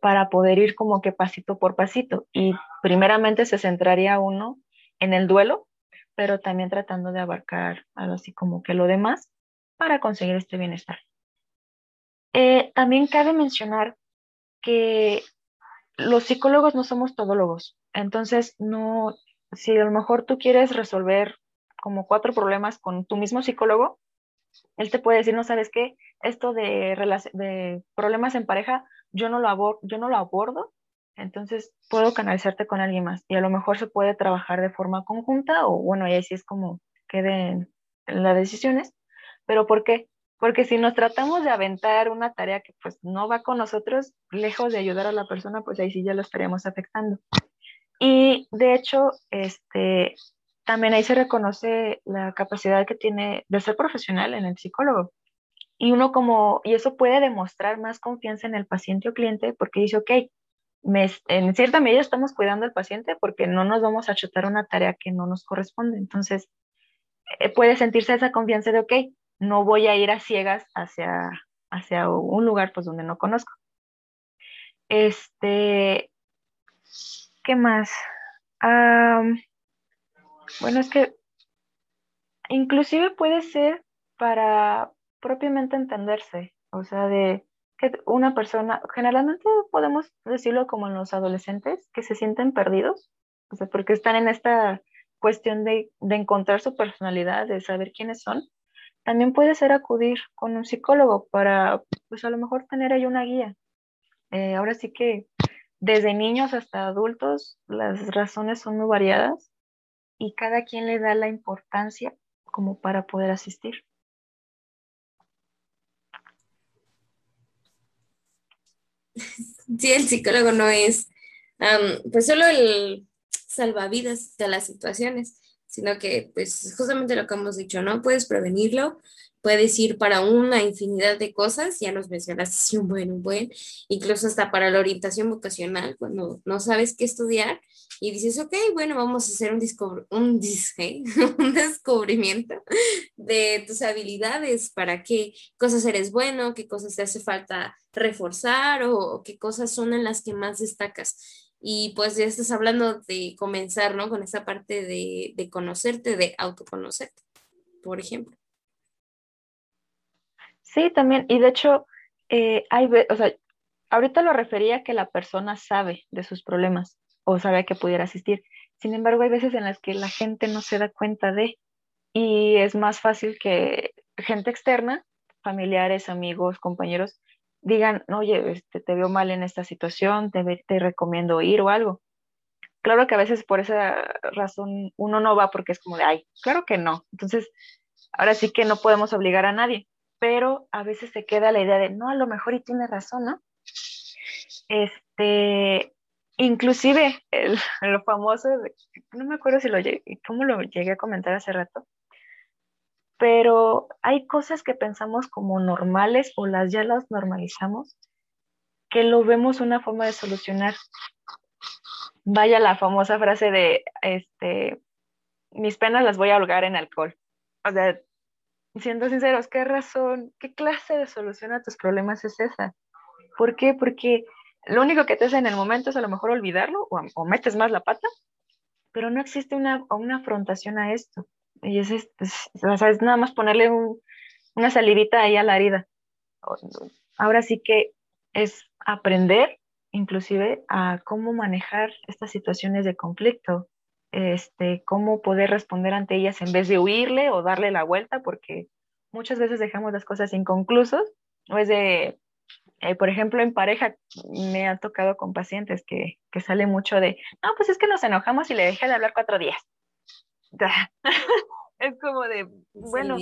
para 0.00 0.30
poder 0.30 0.58
ir 0.58 0.74
como 0.74 1.00
que 1.02 1.12
pasito 1.12 1.58
por 1.58 1.76
pasito. 1.76 2.26
Y 2.32 2.54
primeramente 2.82 3.44
se 3.44 3.58
centraría 3.58 4.18
uno 4.18 4.58
en 4.98 5.12
el 5.12 5.26
duelo, 5.26 5.68
pero 6.14 6.40
también 6.40 6.70
tratando 6.70 7.12
de 7.12 7.20
abarcar 7.20 7.84
algo 7.94 8.14
así 8.14 8.32
como 8.32 8.62
que 8.62 8.74
lo 8.74 8.86
demás 8.86 9.28
para 9.76 10.00
conseguir 10.00 10.36
este 10.36 10.56
bienestar. 10.56 10.98
Eh, 12.32 12.72
también 12.74 13.06
cabe 13.06 13.32
mencionar 13.32 13.96
que 14.62 15.22
los 15.96 16.24
psicólogos 16.24 16.74
no 16.74 16.84
somos 16.84 17.14
todólogos, 17.14 17.76
entonces 17.92 18.56
no, 18.58 19.14
si 19.52 19.76
a 19.76 19.84
lo 19.84 19.90
mejor 19.90 20.24
tú 20.24 20.38
quieres 20.38 20.74
resolver 20.74 21.36
como 21.82 22.06
cuatro 22.06 22.32
problemas 22.32 22.78
con 22.78 23.04
tu 23.04 23.16
mismo 23.16 23.42
psicólogo, 23.42 23.98
él 24.76 24.90
te 24.90 24.98
puede 24.98 25.18
decir, 25.18 25.34
no 25.34 25.44
sabes 25.44 25.70
qué, 25.70 25.96
esto 26.22 26.52
de, 26.52 27.82
problemas 27.94 28.34
en 28.34 28.46
pareja, 28.46 28.84
yo 29.10 29.28
no, 29.28 29.40
lo 29.40 29.80
yo 29.82 29.98
no 29.98 30.08
lo 30.08 30.16
abordo, 30.16 30.72
entonces 31.16 31.72
puedo 31.90 32.14
canalizarte 32.14 32.66
con 32.66 32.80
alguien 32.80 33.04
más 33.04 33.24
y 33.28 33.36
a 33.36 33.40
lo 33.40 33.50
mejor 33.50 33.78
se 33.78 33.86
puede 33.86 34.14
trabajar 34.14 34.60
de 34.62 34.70
forma 34.70 35.04
conjunta 35.04 35.66
o 35.66 35.78
bueno, 35.82 36.08
y 36.08 36.12
ahí 36.12 36.22
es 36.30 36.44
como 36.44 36.80
queden 37.08 37.70
las 38.06 38.36
decisiones, 38.36 38.94
¿Pero 39.46 39.66
por 39.66 39.84
qué? 39.84 40.08
Porque 40.42 40.64
si 40.64 40.76
nos 40.76 40.94
tratamos 40.94 41.44
de 41.44 41.50
aventar 41.50 42.10
una 42.10 42.32
tarea 42.32 42.62
que 42.62 42.74
pues 42.82 42.98
no 43.00 43.28
va 43.28 43.44
con 43.44 43.58
nosotros, 43.58 44.12
lejos 44.32 44.72
de 44.72 44.80
ayudar 44.80 45.06
a 45.06 45.12
la 45.12 45.28
persona, 45.28 45.60
pues 45.60 45.78
ahí 45.78 45.92
sí 45.92 46.02
ya 46.02 46.14
lo 46.14 46.20
estaríamos 46.20 46.66
afectando. 46.66 47.20
Y 48.00 48.48
de 48.50 48.74
hecho, 48.74 49.12
este, 49.30 50.16
también 50.64 50.94
ahí 50.94 51.04
se 51.04 51.14
reconoce 51.14 52.02
la 52.04 52.32
capacidad 52.32 52.84
que 52.88 52.96
tiene 52.96 53.44
de 53.46 53.60
ser 53.60 53.76
profesional 53.76 54.34
en 54.34 54.44
el 54.44 54.58
psicólogo. 54.58 55.12
Y 55.78 55.92
uno 55.92 56.10
como, 56.10 56.60
y 56.64 56.74
eso 56.74 56.96
puede 56.96 57.20
demostrar 57.20 57.78
más 57.78 58.00
confianza 58.00 58.48
en 58.48 58.56
el 58.56 58.66
paciente 58.66 59.10
o 59.10 59.14
cliente 59.14 59.52
porque 59.52 59.82
dice, 59.82 59.98
ok, 59.98 60.10
en 61.28 61.54
cierta 61.54 61.78
medida 61.78 62.00
estamos 62.00 62.34
cuidando 62.34 62.64
al 62.64 62.72
paciente 62.72 63.14
porque 63.20 63.46
no 63.46 63.64
nos 63.64 63.80
vamos 63.80 64.08
a 64.08 64.16
chutar 64.16 64.46
una 64.46 64.66
tarea 64.66 64.96
que 64.98 65.12
no 65.12 65.28
nos 65.28 65.44
corresponde. 65.44 65.98
Entonces, 65.98 66.48
eh, 67.38 67.48
puede 67.50 67.76
sentirse 67.76 68.14
esa 68.14 68.32
confianza 68.32 68.72
de, 68.72 68.80
ok, 68.80 68.92
no 69.42 69.64
voy 69.64 69.88
a 69.88 69.96
ir 69.96 70.10
a 70.12 70.20
ciegas 70.20 70.64
hacia, 70.76 71.32
hacia 71.68 72.08
un 72.08 72.46
lugar 72.46 72.72
pues 72.72 72.86
donde 72.86 73.02
no 73.02 73.18
conozco. 73.18 73.52
Este, 74.88 76.10
¿qué 77.42 77.56
más? 77.56 77.90
bueno, 80.60 80.78
es 80.78 80.88
que 80.88 81.16
inclusive 82.48 83.10
puede 83.10 83.42
ser 83.42 83.84
para 84.16 84.92
propiamente 85.18 85.74
entenderse, 85.74 86.54
o 86.70 86.84
sea, 86.84 87.08
de 87.08 87.44
que 87.78 87.90
una 88.06 88.36
persona, 88.36 88.80
generalmente 88.94 89.42
podemos 89.72 90.12
decirlo 90.24 90.68
como 90.68 90.86
en 90.86 90.94
los 90.94 91.12
adolescentes, 91.12 91.88
que 91.92 92.04
se 92.04 92.14
sienten 92.14 92.52
perdidos, 92.52 93.10
o 93.50 93.56
sea, 93.56 93.66
porque 93.66 93.94
están 93.94 94.14
en 94.14 94.28
esta 94.28 94.80
cuestión 95.18 95.64
de, 95.64 95.90
de 95.98 96.14
encontrar 96.14 96.60
su 96.60 96.76
personalidad, 96.76 97.48
de 97.48 97.60
saber 97.60 97.90
quiénes 97.90 98.22
son, 98.22 98.44
también 99.04 99.32
puede 99.32 99.54
ser 99.54 99.72
acudir 99.72 100.18
con 100.34 100.56
un 100.56 100.64
psicólogo 100.64 101.26
para, 101.30 101.82
pues 102.08 102.24
a 102.24 102.30
lo 102.30 102.38
mejor 102.38 102.66
tener 102.68 102.92
ahí 102.92 103.06
una 103.06 103.24
guía. 103.24 103.56
Eh, 104.30 104.54
ahora 104.54 104.74
sí 104.74 104.92
que 104.92 105.26
desde 105.80 106.14
niños 106.14 106.54
hasta 106.54 106.86
adultos 106.86 107.58
las 107.66 108.06
razones 108.14 108.60
son 108.60 108.78
muy 108.78 108.86
variadas 108.86 109.50
y 110.18 110.34
cada 110.34 110.64
quien 110.64 110.86
le 110.86 110.98
da 110.98 111.14
la 111.14 111.28
importancia 111.28 112.14
como 112.44 112.80
para 112.80 113.06
poder 113.06 113.30
asistir. 113.30 113.84
Sí, 119.78 119.92
el 119.92 120.02
psicólogo 120.02 120.52
no 120.52 120.68
es 120.68 121.08
pues 122.10 122.26
solo 122.26 122.44
el 122.46 123.06
salvavidas 123.30 124.36
de 124.36 124.48
las 124.48 124.66
situaciones, 124.66 125.40
sino 125.72 125.98
que 125.98 126.30
pues 126.34 126.74
justamente 126.76 127.16
lo 127.16 127.26
que 127.26 127.32
hemos 127.32 127.56
dicho, 127.56 127.80
¿no? 127.80 128.02
Puedes 128.02 128.26
prevenirlo, 128.26 129.00
puedes 129.40 129.78
ir 129.78 129.96
para 129.96 130.20
una 130.20 130.62
infinidad 130.62 131.18
de 131.18 131.32
cosas, 131.32 131.80
ya 131.80 131.92
nos 131.92 132.10
mencionaste 132.10 132.54
sí, 132.54 132.76
un 132.76 132.88
buen, 132.88 133.10
un 133.10 133.22
buen, 133.22 133.50
incluso 133.88 134.26
hasta 134.26 134.50
para 134.50 134.70
la 134.70 134.78
orientación 134.80 135.30
vocacional, 135.30 135.96
cuando 135.98 136.42
no 136.44 136.60
sabes 136.60 136.94
qué 136.94 137.06
estudiar 137.06 137.58
y 138.00 138.10
dices, 138.10 138.38
ok, 138.38 138.54
bueno, 138.74 138.96
vamos 138.96 139.26
a 139.26 139.32
hacer 139.32 139.54
un, 139.54 139.62
un, 140.10 140.40
un 141.38 141.54
descubrimiento 141.54 142.62
de 143.16 143.64
tus 143.66 143.80
habilidades, 143.80 144.70
para 144.70 145.02
qué 145.02 145.32
cosas 145.56 145.86
eres 145.86 146.12
bueno, 146.12 146.52
qué 146.52 146.68
cosas 146.68 146.94
te 146.94 147.02
hace 147.02 147.20
falta 147.20 147.74
reforzar 147.94 148.82
o 148.82 149.22
qué 149.24 149.38
cosas 149.38 149.70
son 149.70 149.94
en 149.94 150.04
las 150.04 150.22
que 150.22 150.34
más 150.34 150.58
destacas 150.58 151.51
y 151.62 151.92
pues 151.94 152.16
ya 152.16 152.24
estás 152.24 152.50
hablando 152.50 153.00
de 153.02 153.36
comenzar, 153.38 153.94
¿no? 153.94 154.08
Con 154.08 154.22
esa 154.22 154.44
parte 154.44 154.82
de, 154.82 155.32
de 155.36 155.48
conocerte, 155.48 156.16
de 156.16 156.34
autoconocerte, 156.36 157.22
por 157.82 158.00
ejemplo. 158.00 158.36
Sí, 160.62 160.90
también, 160.90 161.26
y 161.28 161.38
de 161.38 161.48
hecho, 161.48 161.86
eh, 162.28 162.64
hay, 162.70 162.90
o 163.08 163.16
sea, 163.16 163.32
ahorita 163.90 164.22
lo 164.22 164.32
refería 164.32 164.82
que 164.82 164.94
la 164.94 165.10
persona 165.10 165.56
sabe 165.56 166.04
de 166.10 166.24
sus 166.24 166.42
problemas 166.42 166.98
o 167.24 167.38
sabe 167.38 167.64
que 167.64 167.74
pudiera 167.74 168.04
asistir. 168.04 168.42
Sin 168.80 168.94
embargo, 168.94 169.22
hay 169.22 169.28
veces 169.28 169.54
en 169.54 169.64
las 169.64 169.78
que 169.78 169.94
la 169.94 170.08
gente 170.08 170.48
no 170.48 170.62
se 170.62 170.78
da 170.78 170.88
cuenta 170.88 171.30
de, 171.30 171.58
y 172.12 172.56
es 172.56 172.74
más 172.74 173.00
fácil 173.00 173.38
que 173.38 173.92
gente 174.16 174.50
externa, 174.50 175.04
familiares, 175.42 176.08
amigos, 176.08 176.58
compañeros, 176.58 177.20
digan, 177.62 178.04
oye, 178.08 178.52
este, 178.52 178.80
te 178.80 178.94
veo 178.94 179.08
mal 179.08 179.30
en 179.30 179.42
esta 179.42 179.64
situación, 179.64 180.30
te, 180.30 180.44
te 180.66 180.78
recomiendo 180.78 181.40
ir 181.40 181.60
o 181.60 181.68
algo. 181.68 182.00
Claro 182.82 183.06
que 183.06 183.14
a 183.14 183.18
veces 183.18 183.44
por 183.44 183.60
esa 183.60 184.02
razón 184.32 184.92
uno 184.96 185.20
no 185.20 185.36
va 185.36 185.50
porque 185.50 185.72
es 185.72 185.78
como 185.78 185.96
de, 185.96 186.02
ay, 186.02 186.26
claro 186.42 186.64
que 186.66 186.78
no. 186.78 187.06
Entonces, 187.12 187.48
ahora 188.12 188.34
sí 188.34 188.50
que 188.52 188.64
no 188.64 188.76
podemos 188.76 189.12
obligar 189.12 189.46
a 189.46 189.52
nadie, 189.52 189.86
pero 190.18 190.68
a 190.72 190.82
veces 190.82 191.10
se 191.10 191.24
queda 191.24 191.52
la 191.52 191.60
idea 191.60 191.78
de, 191.78 191.90
no, 191.90 192.08
a 192.08 192.14
lo 192.14 192.26
mejor 192.26 192.54
y 192.54 192.60
tiene 192.60 192.86
razón, 192.88 193.24
¿no? 193.24 193.40
Este, 194.68 195.94
inclusive 196.36 197.22
el, 197.30 197.56
lo 197.82 198.02
famoso, 198.02 198.48
no 199.12 199.24
me 199.24 199.36
acuerdo 199.36 199.60
si 199.60 199.68
lo 199.68 199.78
cómo 200.26 200.44
lo 200.44 200.62
llegué 200.62 200.92
a 200.92 200.96
comentar 200.96 201.34
hace 201.34 201.52
rato, 201.52 201.86
pero 203.22 203.86
hay 204.02 204.26
cosas 204.26 204.64
que 204.64 204.74
pensamos 204.74 205.28
como 205.28 205.60
normales 205.60 206.32
o 206.34 206.48
las 206.48 206.72
ya 206.72 206.82
las 206.82 207.08
normalizamos, 207.08 207.96
que 208.90 209.04
lo 209.04 209.22
vemos 209.22 209.60
una 209.60 209.78
forma 209.78 210.06
de 210.06 210.12
solucionar. 210.12 210.74
Vaya 212.24 212.58
la 212.58 212.76
famosa 212.76 213.20
frase 213.20 213.52
de, 213.52 213.84
este, 214.00 214.82
mis 215.52 215.78
penas 215.78 216.02
las 216.02 216.16
voy 216.16 216.30
a 216.30 216.36
holgar 216.36 216.64
en 216.64 216.74
alcohol. 216.74 217.16
O 217.64 217.70
sea, 217.70 217.96
siendo 218.74 219.08
sinceros, 219.08 219.46
¿qué 219.46 219.62
razón, 219.62 220.34
qué 220.40 220.52
clase 220.52 220.98
de 220.98 221.06
solución 221.06 221.52
a 221.52 221.62
tus 221.62 221.76
problemas 221.76 222.24
es 222.24 222.40
esa? 222.40 222.74
¿Por 223.38 223.54
qué? 223.54 223.72
Porque 223.72 224.24
lo 224.66 224.82
único 224.82 225.06
que 225.06 225.14
te 225.14 225.26
hace 225.26 225.38
en 225.38 225.46
el 225.46 225.54
momento 225.54 225.90
es 225.90 225.96
a 225.96 226.00
lo 226.00 226.08
mejor 226.08 226.32
olvidarlo 226.32 226.88
o, 226.90 227.24
metes 227.24 227.54
más 227.54 227.70
la 227.70 227.82
pata, 227.82 228.08
pero 228.90 229.10
no 229.10 229.20
existe 229.20 229.54
una, 229.54 229.84
una 229.90 230.16
afrontación 230.16 230.76
a 230.76 230.92
esto. 230.92 231.28
Y 231.62 231.78
es, 231.78 231.90
es, 231.90 232.10
es 232.54 233.02
nada 233.02 233.16
más 233.16 233.32
ponerle 233.32 233.70
una 234.54 234.70
salivita 234.70 235.22
ahí 235.22 235.36
a 235.36 235.42
la 235.42 235.56
herida. 235.56 235.86
Ahora 237.16 237.42
sí 237.42 237.62
que 237.64 237.92
es 238.32 238.68
aprender 238.84 239.58
inclusive 239.92 240.64
a 240.68 241.00
cómo 241.04 241.32
manejar 241.32 241.92
estas 242.08 242.30
situaciones 242.30 242.84
de 242.84 242.96
conflicto, 242.96 243.68
este, 244.10 244.82
cómo 244.86 245.22
poder 245.22 245.50
responder 245.50 245.94
ante 245.94 246.16
ellas 246.16 246.40
en 246.40 246.52
vez 246.52 246.68
de 246.68 246.78
huirle 246.78 247.30
o 247.30 247.42
darle 247.42 247.70
la 247.70 247.84
vuelta, 247.84 248.22
porque 248.22 248.66
muchas 249.12 249.38
veces 249.38 249.60
dejamos 249.60 249.92
las 249.92 250.04
cosas 250.04 250.32
inconclusas, 250.32 251.02
o 251.50 251.58
es 251.58 251.68
de, 251.68 252.18
eh, 252.80 252.94
por 252.94 253.08
ejemplo, 253.08 253.42
en 253.42 253.52
pareja 253.52 253.94
me 254.30 254.66
ha 254.66 254.78
tocado 254.78 255.16
con 255.16 255.32
pacientes 255.32 255.84
que, 255.86 256.18
que 256.30 256.40
sale 256.40 256.66
mucho 256.66 257.00
de, 257.00 257.18
no, 257.42 257.50
pues 257.56 257.68
es 257.68 257.78
que 257.78 257.86
nos 257.86 258.02
enojamos 258.02 258.50
y 258.50 258.54
le 258.54 258.64
dejé 258.64 258.86
de 258.86 258.94
hablar 258.94 259.12
cuatro 259.12 259.38
días. 259.38 259.62
es 261.78 261.98
como 262.00 262.22
de, 262.22 262.48
bueno. 262.72 263.16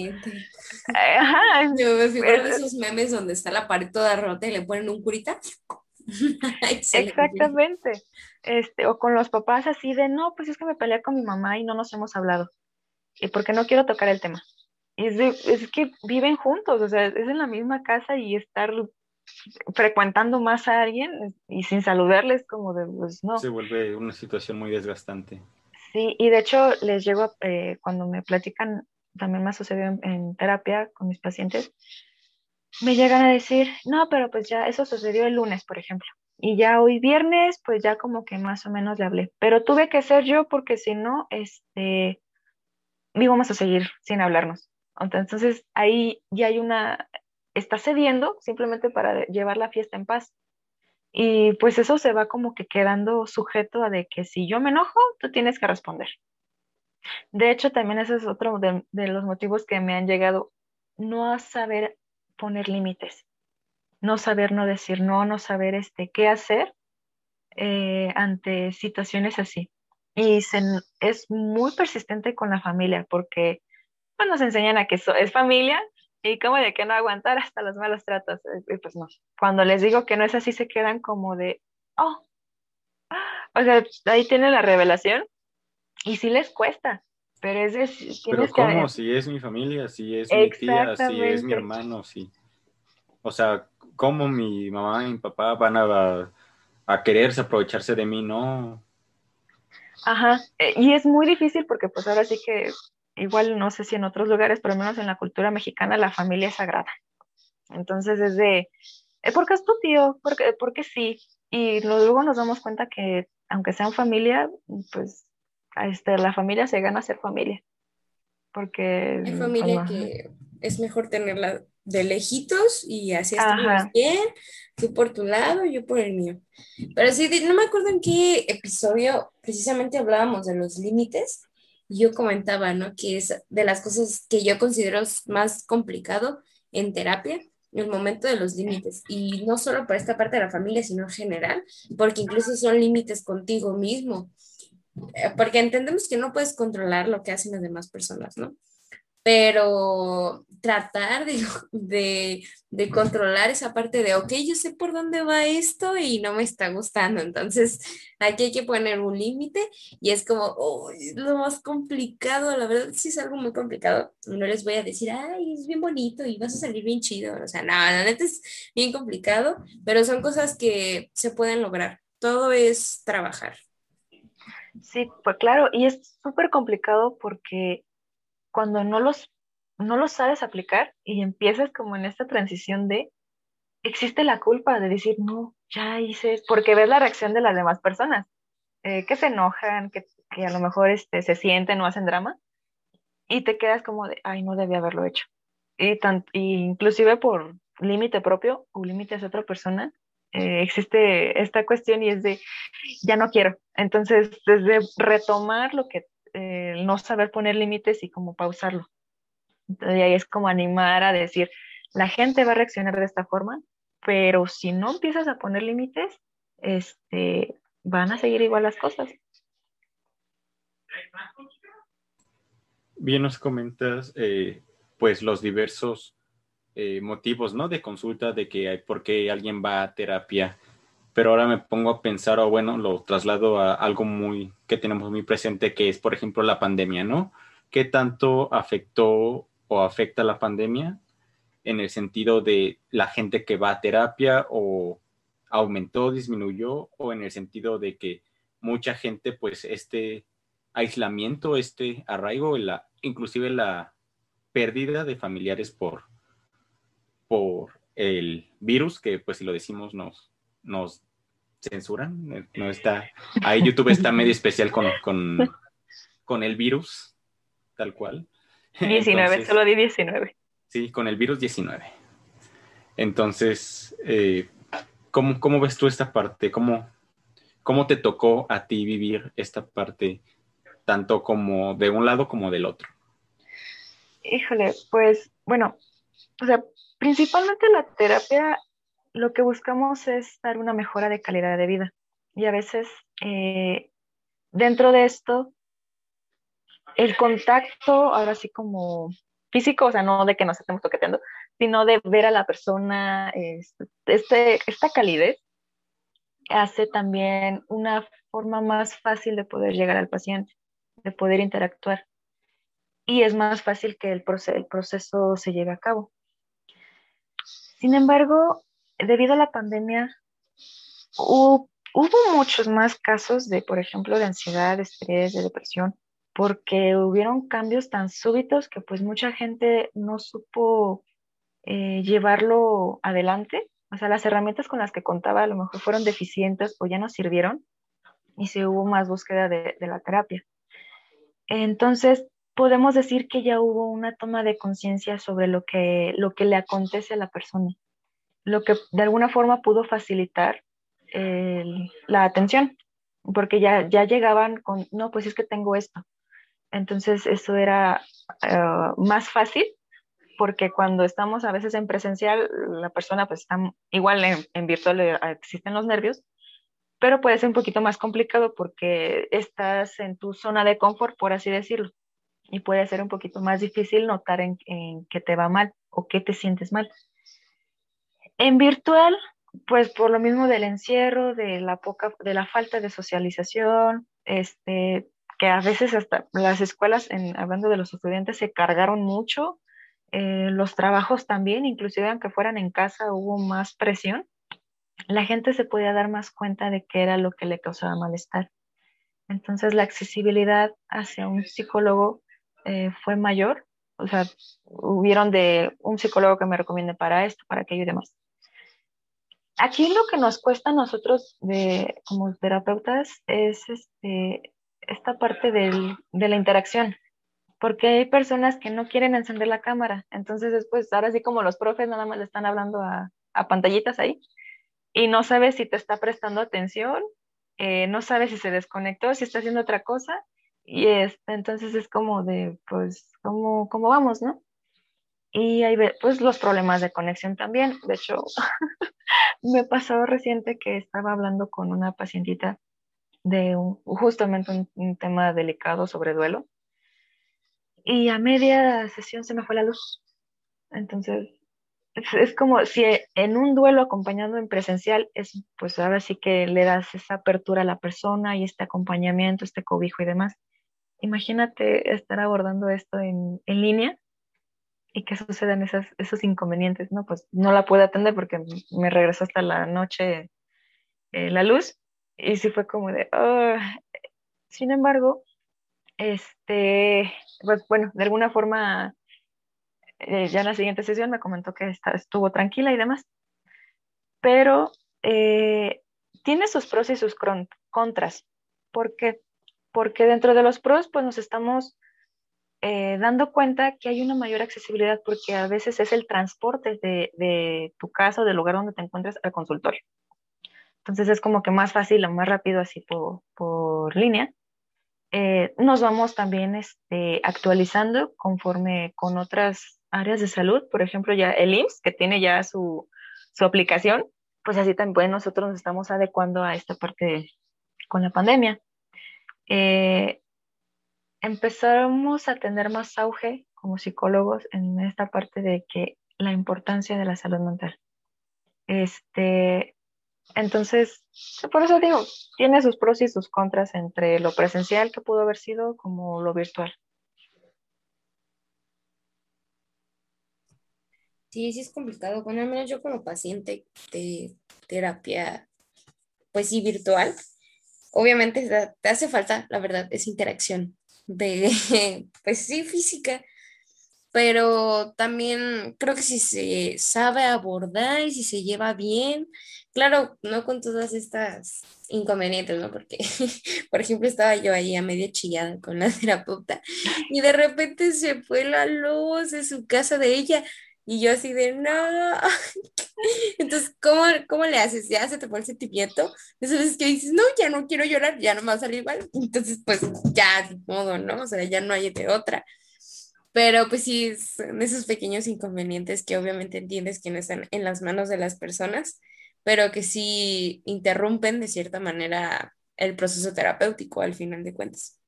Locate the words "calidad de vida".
291.21-291.93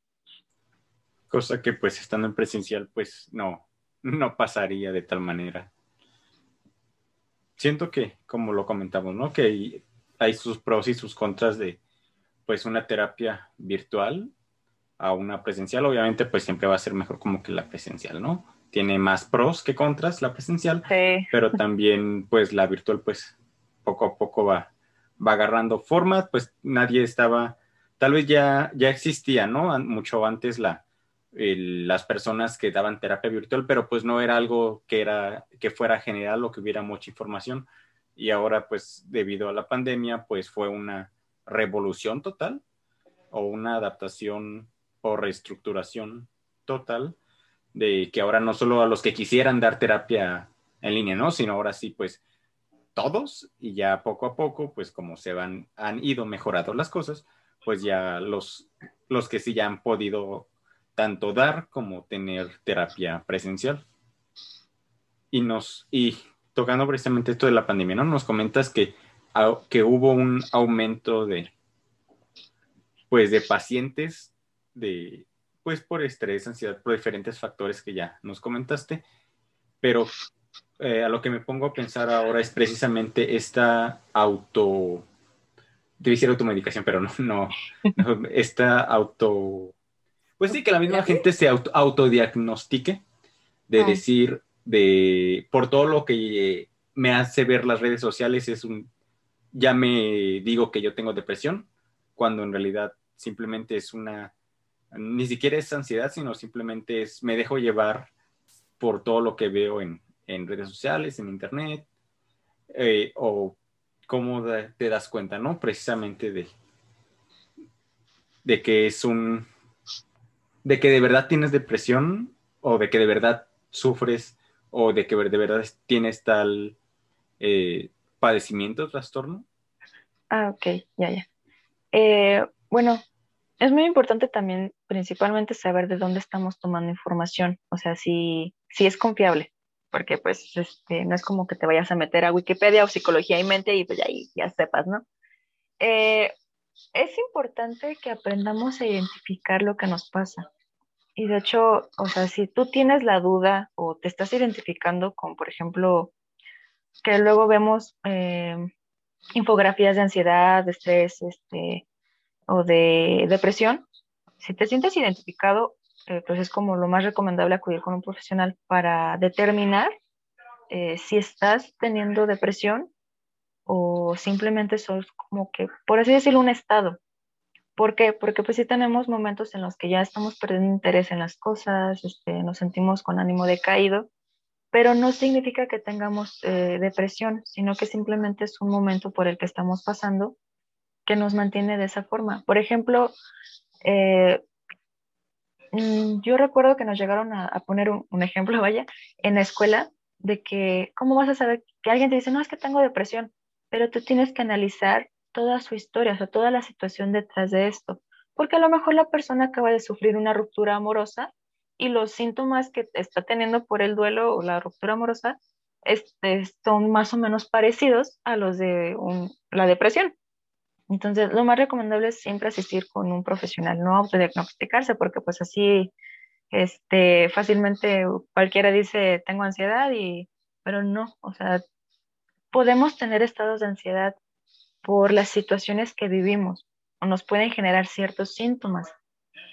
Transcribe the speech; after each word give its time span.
Cosa 1.27 1.61
que 1.61 1.73
pues 1.73 2.01
estando 2.01 2.29
en 2.29 2.35
presencial 2.35 2.89
pues 2.95 3.29
no, 3.33 3.69
no 4.03 4.37
pasaría 4.37 4.93
de 4.93 5.03
tal 5.03 5.21
manera. 5.21 5.73
Siento 7.57 7.91
que, 7.91 8.19
como 8.27 8.53
lo 8.53 8.67
comentamos, 8.67 9.15
¿no? 9.15 9.33
Que 9.33 9.85
hay 10.19 10.35
sus 10.35 10.59
pros 10.59 10.89
y 10.89 10.95
sus 10.95 11.15
contras 11.15 11.59
de 11.59 11.81
pues 12.47 12.67
una 12.67 12.87
terapia 12.87 13.51
virtual 13.57 14.31
a 14.99 15.13
una 15.13 15.43
presencial, 15.43 15.85
obviamente 15.87 16.25
pues 16.25 16.45
siempre 16.45 16.69
va 16.69 16.75
a 16.77 16.79
ser 16.79 16.95
mejor 16.95 17.19
como 17.19 17.43
que 17.43 17.53
la 17.53 17.69
presencial, 17.69 18.23
¿no? 18.23 18.47
Tiene 18.71 18.99
más 18.99 19.25
pros 19.25 19.63
que 19.63 19.75
contras 19.75 20.23
la 20.23 20.33
presencial, 20.33 20.83
pero 21.31 21.51
también 21.53 22.27
pues 22.29 22.53
la 22.53 22.67
virtual 22.67 23.01
pues 23.01 23.37
poco 23.85 24.07
a 24.07 24.17
poco 24.17 24.45
va, 24.45 24.73
va 25.25 25.33
agarrando 25.33 25.81
forma, 25.81 26.29
pues 26.31 26.55
nadie 26.63 27.03
estaba, 27.03 27.59
tal 27.99 28.13
vez 28.13 28.27
ya, 28.27 28.71
ya 28.75 28.91
existía, 28.91 29.47
¿no? 29.47 29.77
Mucho 29.81 30.25
antes 30.25 30.59
la, 30.59 30.85
las 31.33 32.05
personas 32.05 32.59
que 32.59 32.71
daban 32.71 33.01
terapia 33.01 33.31
virtual, 33.31 33.67
pero 33.67 33.89
pues 33.89 34.05
no 34.05 34.21
era 34.21 34.37
algo 34.37 34.83
que, 34.87 35.01
era, 35.01 35.47
que 35.59 35.71
fuera 35.71 36.01
general 36.01 36.45
o 36.45 36.51
que 36.51 36.61
hubiera 36.61 36.83
mucha 36.83 37.11
información. 37.11 37.67
Y 38.15 38.31
ahora 38.31 38.69
pues 38.69 39.07
debido 39.09 39.49
a 39.49 39.53
la 39.53 39.69
pandemia 39.69 40.27
pues 40.27 40.51
fue 40.51 40.69
una 40.69 41.11
revolución 41.47 42.21
total 42.21 42.61
o 43.31 43.47
una 43.47 43.77
adaptación 43.77 44.69
o 45.01 45.17
reestructuración 45.17 46.29
total 46.65 47.17
de 47.73 48.11
que 48.13 48.21
ahora 48.21 48.39
no 48.39 48.53
solo 48.53 48.83
a 48.83 48.87
los 48.87 49.01
que 49.01 49.15
quisieran 49.15 49.59
dar 49.59 49.79
terapia 49.79 50.51
en 50.83 50.95
línea, 50.95 51.17
¿no? 51.17 51.31
Sino 51.31 51.55
ahora 51.55 51.73
sí, 51.73 51.91
pues 51.91 52.23
todos 52.93 53.51
y 53.59 53.75
ya 53.75 54.03
poco 54.03 54.27
a 54.27 54.37
poco, 54.37 54.75
pues 54.75 54.93
como 54.93 55.17
se 55.17 55.33
van, 55.33 55.69
han 55.77 56.05
ido 56.05 56.27
mejorando 56.27 56.75
las 56.75 56.91
cosas, 56.91 57.25
pues 57.65 57.83
ya 57.83 58.21
los, 58.21 58.69
los 59.09 59.29
que 59.31 59.39
sí 59.39 59.55
ya 59.55 59.67
han 59.67 59.83
podido 59.83 60.49
tanto 60.95 61.33
dar 61.33 61.69
como 61.69 62.05
tener 62.05 62.51
terapia 62.65 63.25
presencial. 63.27 63.87
Y 65.31 65.41
nos, 65.41 65.87
y 65.91 66.19
tocando 66.53 66.87
precisamente 66.87 67.33
esto 67.33 67.47
de 67.47 67.53
la 67.53 67.67
pandemia, 67.67 67.97
¿no? 67.97 68.05
Nos 68.05 68.25
comentas 68.25 68.69
que, 68.69 68.95
que 69.71 69.83
hubo 69.83 70.13
un 70.13 70.43
aumento 70.53 71.27
de, 71.27 71.53
pues, 73.09 73.31
de 73.31 73.41
pacientes 73.41 74.33
de, 74.75 75.27
pues 75.63 75.81
por 75.81 76.03
estrés, 76.03 76.47
ansiedad, 76.47 76.81
por 76.83 76.95
diferentes 76.95 77.39
factores 77.39 77.83
que 77.83 77.95
ya 77.95 78.19
nos 78.23 78.41
comentaste, 78.41 79.05
pero 79.81 80.07
eh, 80.79 81.05
a 81.05 81.09
lo 81.09 81.21
que 81.21 81.31
me 81.31 81.41
pongo 81.41 81.67
a 81.67 81.73
pensar 81.73 82.11
ahora 82.11 82.41
es 82.41 82.51
precisamente 82.51 83.37
esta 83.37 84.01
auto, 84.13 85.05
debe 85.99 86.17
ser 86.17 86.31
automedicación, 86.31 86.85
pero 86.85 87.01
no, 87.01 87.11
no, 87.19 87.49
esta 88.31 88.81
auto, 88.81 89.75
pues 90.43 90.51
sí, 90.51 90.65
que 90.65 90.73
la 90.73 90.81
misma 90.81 91.05
gente 91.05 91.33
se 91.33 91.47
auto, 91.47 91.71
autodiagnostique, 91.73 93.01
de 93.69 93.81
ah. 93.81 93.87
decir, 93.87 94.43
de, 94.65 95.47
por 95.53 95.71
todo 95.71 95.85
lo 95.85 96.05
que 96.05 96.69
me 96.97 97.15
hace 97.15 97.45
ver 97.45 97.65
las 97.65 97.79
redes 97.79 98.01
sociales, 98.01 98.49
es 98.49 98.65
un, 98.65 98.91
ya 99.53 99.73
me 99.73 100.41
digo 100.41 100.73
que 100.73 100.83
yo 100.83 100.97
tengo 100.97 101.13
depresión, 101.13 101.69
cuando 102.17 102.43
en 102.43 102.51
realidad 102.51 102.93
simplemente 103.15 103.77
es 103.77 103.95
una 103.95 104.35
ni 104.91 105.29
siquiera 105.29 105.59
es 105.59 105.73
ansiedad, 105.73 106.11
sino 106.11 106.35
simplemente 106.35 107.03
es 107.03 107.23
me 107.23 107.37
dejo 107.37 107.59
llevar 107.59 108.09
por 108.79 109.05
todo 109.05 109.21
lo 109.21 109.37
que 109.37 109.47
veo 109.47 109.81
en, 109.81 110.01
redes 110.27 110.69
sociales, 110.69 111.21
en 111.21 111.29
internet, 111.29 111.87
eh, 112.75 113.13
o 113.15 113.57
cómo 114.09 114.45
te 114.77 114.89
das 114.89 115.09
cuenta, 115.09 115.39
¿no? 115.39 115.61
Precisamente 115.61 116.33
de, 116.33 116.49
de 118.43 118.61
que 118.61 118.89
es 118.89 119.05
un, 119.05 119.47
de 120.65 120.81
que 120.81 120.91
de 120.91 121.01
verdad 121.01 121.29
tienes 121.29 121.53
depresión 121.53 122.35
o 122.61 122.79
de 122.79 122.91
que 122.91 122.99
de 122.99 123.07
verdad 123.07 123.47
sufres 123.71 124.39
o 124.71 124.93
de 124.93 125.07
que 125.07 125.17
de 125.17 125.39
verdad 125.39 125.65
tienes 125.87 126.25
tal 126.25 126.77
eh, 127.41 127.91
padecimiento, 128.19 128.91
trastorno. 128.91 129.45
Ah, 130.31 130.51
ok, 130.51 130.85
ya, 130.97 131.11
ya. 131.11 131.27
Eh, 131.93 132.47
bueno, 132.71 133.03
es 133.59 133.71
muy 133.71 133.85
importante 133.85 134.29
también, 134.29 134.73
principalmente, 134.87 135.55
saber 135.55 135.89
de 135.89 135.99
dónde 135.99 136.21
estamos 136.21 136.59
tomando 136.59 136.91
información, 136.91 137.61
o 137.69 137.77
sea, 137.77 137.97
si, 137.97 138.55
si 138.71 138.87
es 138.87 138.97
confiable, 138.97 139.53
porque 139.91 140.19
pues 140.19 140.51
este, 140.57 141.05
no 141.05 141.15
es 141.15 141.23
como 141.23 141.47
que 141.47 141.55
te 141.55 141.67
vayas 141.67 141.91
a 141.91 141.97
meter 141.97 142.25
a 142.25 142.33
Wikipedia 142.33 142.83
o 142.83 142.89
Psicología 142.89 143.39
y 143.39 143.45
Mente 143.45 143.75
y 143.75 143.85
pues 143.85 144.01
ahí 144.01 144.31
ya 144.35 144.49
sepas, 144.49 144.87
¿no? 144.87 145.05
Eh, 145.79 146.33
es 146.93 147.17
importante 147.19 147.97
que 147.97 148.11
aprendamos 148.11 148.81
a 148.81 148.87
identificar 148.87 149.63
lo 149.63 149.77
que 149.77 149.87
nos 149.87 150.11
pasa. 150.11 150.51
Y 151.15 151.27
de 151.27 151.39
hecho, 151.39 151.91
o 151.99 152.07
sea, 152.07 152.27
si 152.27 152.47
tú 152.47 152.67
tienes 152.67 153.03
la 153.03 153.21
duda 153.21 153.71
o 153.75 153.97
te 153.97 154.09
estás 154.09 154.33
identificando 154.33 155.15
con, 155.15 155.37
por 155.37 155.49
ejemplo, 155.49 156.13
que 157.03 157.19
luego 157.19 157.47
vemos 157.47 157.97
eh, 158.05 158.57
infografías 159.35 159.97
de 159.97 160.03
ansiedad, 160.03 160.65
de 160.65 160.71
estrés, 160.71 161.21
este, 161.23 161.87
o 162.47 162.65
de 162.65 163.27
depresión, 163.29 163.87
si 164.39 164.55
te 164.55 164.67
sientes 164.67 164.97
identificado, 164.97 165.77
eh, 166.07 166.23
pues 166.27 166.41
es 166.41 166.51
como 166.51 166.77
lo 166.77 166.89
más 166.89 167.05
recomendable 167.05 167.55
acudir 167.55 167.81
con 167.81 167.95
un 167.95 168.03
profesional 168.03 168.57
para 168.67 169.17
determinar 169.19 169.91
eh, 170.69 170.99
si 170.99 171.17
estás 171.17 171.75
teniendo 171.79 172.27
depresión 172.27 172.91
o 173.65 174.17
simplemente 174.17 174.79
sos 174.79 175.07
como 175.13 175.51
que, 175.51 175.69
por 175.87 175.99
así 176.01 176.13
decirlo, 176.13 176.41
un 176.41 176.49
estado. 176.49 176.99
¿Por 177.75 177.95
qué? 177.95 178.13
Porque 178.13 178.43
pues 178.43 178.57
sí 178.57 178.65
tenemos 178.65 179.09
momentos 179.09 179.55
en 179.55 179.63
los 179.63 179.77
que 179.77 179.89
ya 179.89 180.03
estamos 180.03 180.39
perdiendo 180.39 180.69
interés 180.69 181.11
en 181.11 181.19
las 181.19 181.37
cosas, 181.37 182.05
este, 182.05 182.43
nos 182.43 182.59
sentimos 182.59 183.03
con 183.03 183.19
ánimo 183.19 183.47
decaído, 183.47 184.11
pero 184.71 184.95
no 184.95 185.13
significa 185.13 185.67
que 185.67 185.79
tengamos 185.79 186.39
eh, 186.45 186.79
depresión, 186.81 187.43
sino 187.45 187.75
que 187.75 187.87
simplemente 187.87 188.45
es 188.45 188.61
un 188.61 188.71
momento 188.71 189.11
por 189.11 189.27
el 189.27 189.39
que 189.39 189.47
estamos 189.47 189.85
pasando 189.85 190.37
que 191.07 191.17
nos 191.17 191.35
mantiene 191.35 191.79
de 191.79 191.85
esa 191.85 192.05
forma. 192.05 192.43
Por 192.47 192.59
ejemplo, 192.59 193.11
eh, 193.85 194.43
mm, 195.73 196.21
yo 196.23 196.37
recuerdo 196.37 196.77
que 196.77 196.85
nos 196.85 196.99
llegaron 196.99 197.33
a, 197.33 197.49
poner 197.67 197.91
un, 197.91 198.23
ejemplo, 198.23 198.61
vaya, 198.61 198.87
en 199.19 199.35
la 199.35 199.41
escuela, 199.41 199.91
de 200.19 200.43
que, 200.43 200.93
¿cómo 200.95 201.17
vas 201.17 201.29
a 201.29 201.35
saber 201.35 201.65
que 201.83 201.91
alguien 201.91 202.11
te 202.11 202.17
dice, 202.17 202.31
no, 202.31 202.41
es 202.41 202.49
que 202.49 202.57
tengo 202.57 202.81
depresión? 202.81 203.33
Pero 203.73 203.89
tú 203.89 204.03
tienes 204.03 204.35
que 204.35 204.43
analizar 204.43 205.09
toda 205.33 205.59
su 205.61 205.75
historia, 205.75 206.13
o 206.13 206.17
sea, 206.19 206.27
toda 206.27 206.51
la 206.51 206.61
situación 206.61 207.11
detrás 207.11 207.51
de 207.51 207.69
esto. 207.69 208.03
Porque 208.35 208.57
a 208.57 208.59
lo 208.59 208.69
mejor 208.69 208.93
la 208.93 209.09
persona 209.09 209.47
acaba 209.47 209.71
de 209.71 209.81
sufrir 209.81 210.19
una 210.19 210.35
ruptura 210.35 210.77
amorosa 210.77 211.33
y 211.79 211.89
los 211.89 212.13
síntomas 212.13 212.71
que 212.71 212.91
está 212.93 213.23
teniendo 213.23 213.65
por 213.65 213.81
el 213.81 213.97
duelo 213.97 214.37
o 214.37 214.43
la 214.43 214.61
ruptura 214.61 214.93
amorosa 214.93 215.39
este, 215.85 216.45
son 216.63 216.91
más 216.91 217.15
o 217.15 217.17
menos 217.17 217.49
parecidos 217.49 218.21
a 218.25 218.37
los 218.37 218.59
de 218.59 218.95
la 219.51 219.67
depresión. 219.67 220.15
Entonces, 220.91 221.33
lo 221.33 221.43
más 221.43 221.57
recomendable 221.57 222.09
es 222.09 222.21
siempre 222.21 222.49
asistir 222.49 222.87
con 222.93 223.11
un 223.11 223.25
profesional, 223.25 223.79
no 223.79 223.97
autodiagnosticarse, 223.97 224.97
porque 224.97 225.23
pues 225.23 225.41
así, 225.41 225.91
este, 226.51 227.31
fácilmente 227.31 228.05
cualquiera 228.35 228.71
dice, 228.71 229.23
tengo 229.25 229.45
ansiedad, 229.45 229.91
y, 229.93 230.29
pero 230.63 230.83
no, 230.83 231.15
o 231.23 231.33
sea, 231.33 231.63
podemos 232.53 232.97
tener 232.97 233.23
estados 233.23 233.61
de 233.61 233.67
ansiedad 233.67 234.15
por 234.83 235.13
las 235.13 235.29
situaciones 235.29 235.95
que 235.95 236.09
vivimos 236.09 236.67
o 237.01 237.07
nos 237.07 237.25
pueden 237.25 237.51
generar 237.51 237.87
ciertos 237.87 238.35
síntomas. 238.35 238.93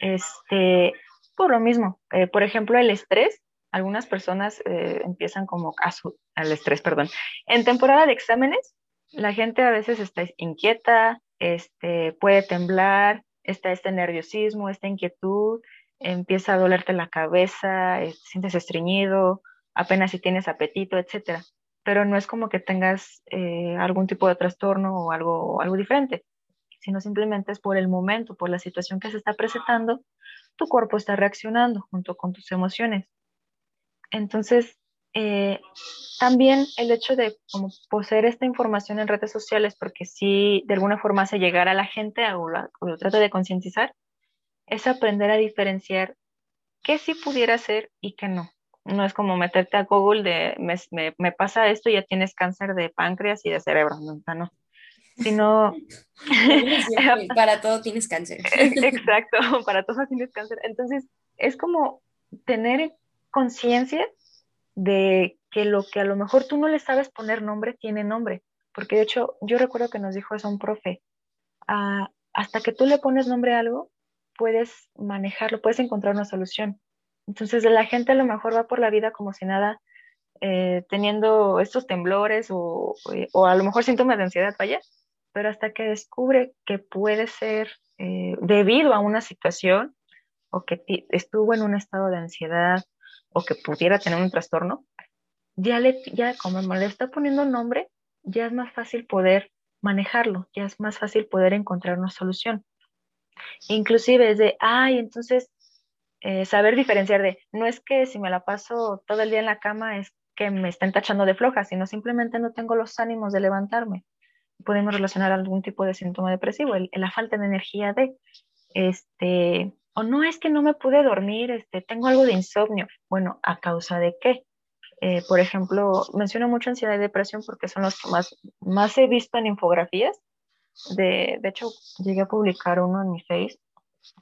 Este, 0.02 0.94
por 1.36 1.50
lo 1.50 1.60
mismo, 1.60 2.00
eh, 2.12 2.28
por 2.28 2.44
ejemplo, 2.44 2.78
el 2.78 2.90
estrés, 2.90 3.42
algunas 3.72 4.06
personas 4.06 4.62
eh, 4.66 5.02
empiezan 5.04 5.46
como 5.46 5.74
a 5.82 5.92
al 6.36 6.52
estrés, 6.52 6.82
perdón. 6.82 7.10
En 7.46 7.64
temporada 7.64 8.06
de 8.06 8.14
exámenes, 8.14 8.76
la 9.12 9.34
gente 9.34 9.62
a 9.64 9.72
veces 9.72 10.00
está 10.00 10.24
inquieta, 10.38 11.22
este, 11.40 12.14
puede 12.20 12.44
temblar, 12.44 13.24
está 13.44 13.72
este 13.72 13.92
nerviosismo, 13.92 14.70
esta 14.70 14.88
inquietud, 14.88 15.62
empieza 16.00 16.54
a 16.54 16.58
dolerte 16.58 16.94
la 16.94 17.10
cabeza, 17.10 18.04
eh, 18.04 18.14
sientes 18.24 18.56
estreñido, 18.56 19.42
apenas 19.74 20.12
si 20.12 20.20
tienes 20.20 20.48
apetito, 20.48 20.98
etcétera. 20.98 21.44
Pero 21.84 22.06
no 22.06 22.18
es 22.18 22.28
como 22.28 22.50
que 22.50 22.60
tengas 22.60 23.24
eh, 23.32 23.76
algún 23.78 24.08
tipo 24.08 24.28
de 24.28 24.36
trastorno 24.36 25.06
o 25.06 25.12
algo, 25.12 25.62
algo 25.62 25.76
diferente, 25.76 26.26
sino 26.82 27.02
simplemente 27.02 27.52
es 27.52 27.60
por 27.60 27.78
el 27.78 27.88
momento, 27.88 28.36
por 28.36 28.50
la 28.50 28.60
situación 28.60 29.00
que 29.00 29.12
se 29.12 29.18
está 29.18 29.34
presentando, 29.34 30.02
tu 30.56 30.68
cuerpo 30.68 30.98
está 30.98 31.16
reaccionando 31.16 31.88
junto 31.90 32.16
con 32.16 32.34
tus 32.34 32.52
emociones. 32.52 33.08
Entonces, 34.12 34.78
eh, 35.14 35.60
también 36.20 36.66
el 36.78 36.92
hecho 36.92 37.16
de 37.16 37.36
poseer 37.90 38.26
esta 38.26 38.46
información 38.46 39.00
en 39.00 39.08
redes 39.08 39.32
sociales, 39.32 39.76
porque 39.80 40.06
si 40.06 40.64
de 40.68 40.74
alguna 40.74 41.00
forma 41.00 41.24
hace 41.24 41.40
llegar 41.40 41.68
a 41.68 41.74
la 41.74 41.86
gente 41.86 42.22
o, 42.34 42.48
lo 42.50 42.98
trata 42.98 43.20
de 43.20 43.30
concientizar, 43.30 43.96
es 44.68 44.86
aprender 44.86 45.32
a 45.32 45.38
diferenciar 45.38 46.16
qué 46.84 46.98
sí 46.98 47.16
pudiera 47.16 47.58
ser 47.58 47.90
y 48.02 48.16
qué 48.16 48.28
no. 48.28 48.50
No 48.86 49.06
es 49.06 49.14
como 49.14 49.38
meterte 49.38 49.78
a 49.78 49.84
Google 49.84 50.24
de 50.24 50.56
me, 50.58 51.14
me, 51.18 51.32
pasa 51.32 51.68
esto 51.68 51.90
y 51.90 51.94
ya 51.94 52.02
tienes 52.04 52.34
cáncer 52.34 52.74
de 52.74 52.90
páncreas 52.90 53.46
y 53.46 53.50
de 53.50 53.60
cerebro, 53.60 53.96
no, 54.00 54.36
no. 54.36 54.52
Sino 55.18 55.74
para 57.36 57.62
todo 57.62 57.82
tienes 57.82 58.08
cáncer. 58.08 58.40
Exacto, 58.54 59.38
para 59.66 59.84
todo 59.84 60.08
tienes 60.08 60.32
cáncer. 60.32 60.60
Entonces, 60.64 61.06
es 61.38 61.58
como 61.58 62.02
tener 62.46 62.94
conciencia 63.32 64.06
de 64.76 65.38
que 65.52 65.66
lo 65.66 65.84
que 65.84 66.00
a 66.00 66.06
lo 66.06 66.16
mejor 66.16 66.46
tú 66.46 66.58
no 66.58 66.68
le 66.68 66.80
sabes 66.80 67.10
poner 67.10 67.42
nombre, 67.42 67.74
tiene 67.74 68.04
nombre. 68.04 68.44
Porque 68.74 68.96
de 68.96 69.02
hecho, 69.04 69.36
yo 69.42 69.58
recuerdo 69.58 69.90
que 69.90 70.00
nos 70.00 70.16
dijo 70.16 70.36
eso 70.36 70.48
un 70.48 70.60
profe, 70.60 71.02
ah, 71.68 72.10
hasta 72.34 72.62
que 72.62 72.72
tú 72.72 72.86
le 72.86 73.00
pones 73.00 73.28
nombre 73.28 73.54
a 73.54 73.60
algo, 73.60 73.92
puedes 74.38 74.90
manejarlo, 74.96 75.62
puedes 75.62 75.80
encontrar 75.80 76.14
una 76.16 76.26
solución. 76.26 76.80
Entonces, 77.30 77.64
la 77.64 77.86
gente 77.86 78.14
a 78.14 78.16
lo 78.16 78.26
mejor 78.26 78.56
va 78.56 78.66
por 78.66 78.80
la 78.80 78.90
vida 78.90 79.12
como 79.12 79.34
si 79.34 79.46
nada, 79.46 79.80
eh, 80.42 80.84
teniendo 80.90 81.60
estos 81.60 81.86
temblores 81.86 82.48
o, 82.50 82.96
o, 83.34 83.46
a 83.46 83.54
lo 83.54 83.64
mejor 83.64 83.84
síntomas 83.84 84.18
de 84.18 84.24
ansiedad, 84.24 84.56
vaya, 84.58 84.80
pero 85.32 85.48
hasta 85.48 85.72
que 85.72 85.84
descubre 85.84 86.54
que 86.66 86.80
puede 86.80 87.28
ser 87.28 87.70
eh, 88.00 88.36
debido 88.42 88.96
a 88.96 89.00
una 89.00 89.22
situación 89.22 89.96
o 90.50 90.64
que 90.66 90.82
estuvo 91.10 91.54
en 91.54 91.62
un 91.62 91.76
estado 91.76 92.08
de 92.08 92.18
ansiedad 92.18 92.84
o 93.32 93.44
que 93.44 93.54
pudiera 93.54 94.00
tener 94.00 94.20
un 94.20 94.32
trastorno, 94.32 94.86
ya, 95.56 95.80
le, 95.80 96.02
ya 96.12 96.36
como 96.36 96.62
le 96.74 96.86
está 96.86 97.12
poniendo 97.12 97.46
nombre, 97.46 97.90
ya 98.24 98.48
es 98.48 98.54
más 98.54 98.74
fácil 98.74 99.06
poder 99.06 99.52
manejarlo, 99.82 100.50
ya 100.56 100.64
es 100.64 100.80
más 100.80 100.98
fácil 100.98 101.28
poder 101.28 101.54
encontrar 101.54 102.00
una 102.00 102.10
solución. 102.10 102.66
Inclusive 103.68 104.32
es 104.32 104.40
de, 104.40 104.58
ay, 104.60 104.98
entonces 104.98 105.52
eh, 106.22 106.46
saber 106.46 106.76
diferenciar 106.76 107.22
de, 107.22 107.40
no 107.52 107.66
es 107.66 107.80
que 107.80 108.06
si 108.06 108.20
me 108.20 108.30
la 108.30 108.46
paso 108.46 109.04
todo 109.08 109.22
el 109.22 109.30
día 109.30 109.40
en 109.40 109.46
la 109.46 109.60
cama 109.60 109.98
es 109.98 110.14
que 110.36 110.52
me 110.52 110.70
estén 110.70 110.92
tachando 110.92 111.26
de 111.26 111.36
floja, 111.36 111.64
sino 111.64 111.86
simplemente 111.86 112.40
no 112.40 112.54
tengo 112.54 112.76
los 112.76 113.00
ánimos 113.00 113.34
de 113.34 113.42
levantarme. 113.42 114.06
Podemos 114.66 114.94
relacionar 114.94 115.32
algún 115.32 115.62
tipo 115.62 115.86
de 115.86 115.94
síntoma 115.94 116.32
depresivo, 116.32 116.74
la 116.76 117.12
falta 117.12 117.38
de 117.38 117.46
energía 117.46 117.94
de, 117.94 118.16
este, 118.74 119.74
o 119.94 120.04
no 120.04 120.24
es 120.24 120.40
que 120.40 120.50
no 120.50 120.62
me 120.62 120.74
pude 120.74 121.04
dormir, 121.04 121.52
este, 121.52 121.82
tengo 121.82 122.08
algo 122.08 122.26
de 122.26 122.34
insomnio. 122.34 122.88
Bueno, 123.10 123.40
¿a 123.44 123.60
causa 123.60 124.00
de 124.00 124.16
qué? 124.22 124.46
Eh, 125.02 125.22
por 125.28 125.40
ejemplo, 125.40 126.06
menciono 126.14 126.48
mucho 126.48 126.70
ansiedad 126.70 126.96
y 126.96 127.00
depresión 127.00 127.42
porque 127.46 127.68
son 127.68 127.84
los 127.84 128.00
que 128.02 128.10
más, 128.10 128.38
más 128.60 128.98
he 128.98 129.08
visto 129.08 129.38
en 129.38 129.48
infografías. 129.48 130.20
De, 130.96 131.40
de 131.42 131.50
hecho, 131.50 131.70
llegué 131.98 132.22
a 132.22 132.28
publicar 132.28 132.82
uno 132.82 133.02
en 133.02 133.12
mi 133.12 133.22
face. 133.22 133.60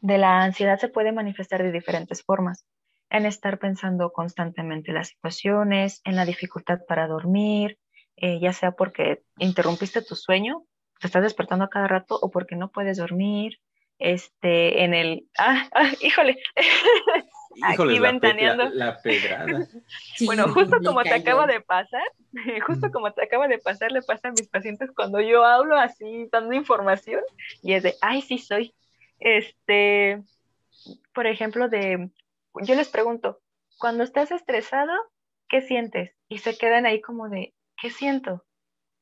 De 0.02 0.18
la 0.18 0.44
ansiedad 0.44 0.80
se 0.80 0.90
puede 0.90 1.12
manifestar 1.12 1.64
de 1.64 1.72
diferentes 1.72 2.24
formas. 2.24 2.66
En 3.10 3.26
estar 3.26 3.58
pensando 3.60 4.12
constantemente 4.12 4.91
las 4.91 5.10
situaciones, 5.10 6.02
en 6.04 6.16
la 6.16 6.26
dificultad 6.26 6.80
para 6.88 7.08
dormir, 7.08 7.78
eh, 8.18 8.40
ya 8.40 8.52
sea 8.52 8.72
porque 8.72 9.24
interrumpiste 9.38 10.02
tu 10.02 10.16
sueño, 10.16 10.64
te 10.99 11.08
estás 11.08 11.24
despertando 11.24 11.66
a 11.66 11.70
cada 11.70 11.88
rato 11.88 12.18
o 12.20 12.32
porque 12.32 12.56
no 12.56 12.70
puedes 12.70 12.98
dormir, 12.98 13.60
este, 13.99 14.84
en 14.84 14.94
el, 14.94 15.28
ah, 15.38 15.68
ah 15.72 15.91
híjole, 16.02 16.38
aquí 17.64 17.99
ventaneando. 17.99 18.70
La, 18.70 18.98
pedrada. 19.02 19.68
bueno, 20.26 20.48
justo 20.49 20.78
como 20.84 21.04
te 21.04 21.14
acaba 21.14 21.48
de 21.48 21.62
pasar, 21.62 22.04
justo 22.66 22.91
como 22.91 23.12
te 23.14 23.24
acaba 23.24 23.48
de 23.48 23.60
pasar, 23.60 23.91
le 23.91 24.02
pasa 24.02 24.30
a 24.30 24.32
mis 24.32 24.48
pacientes 24.48 24.91
cuando 24.95 25.20
yo 25.22 25.45
hablo 25.45 25.78
así, 25.78 26.28
dando 26.32 26.54
información, 26.54 27.22
y 27.62 27.74
es 27.74 27.84
de, 27.84 27.95
ay, 28.02 28.22
sí 28.22 28.38
soy. 28.38 28.74
Este, 29.19 30.23
por 31.14 31.27
ejemplo, 31.27 31.69
de, 31.69 32.10
yo 32.61 32.76
les 32.76 32.89
pregunto, 32.89 33.39
cuando 33.77 34.03
estás 34.03 34.31
estresado, 34.31 34.91
¿qué 35.48 35.61
sientes? 35.61 36.15
Y 36.27 36.39
se 36.39 36.57
quedan 36.57 36.85
ahí 36.85 37.02
como 37.02 37.30
de, 37.30 37.53
¿qué 37.81 37.89
siento? 37.89 38.45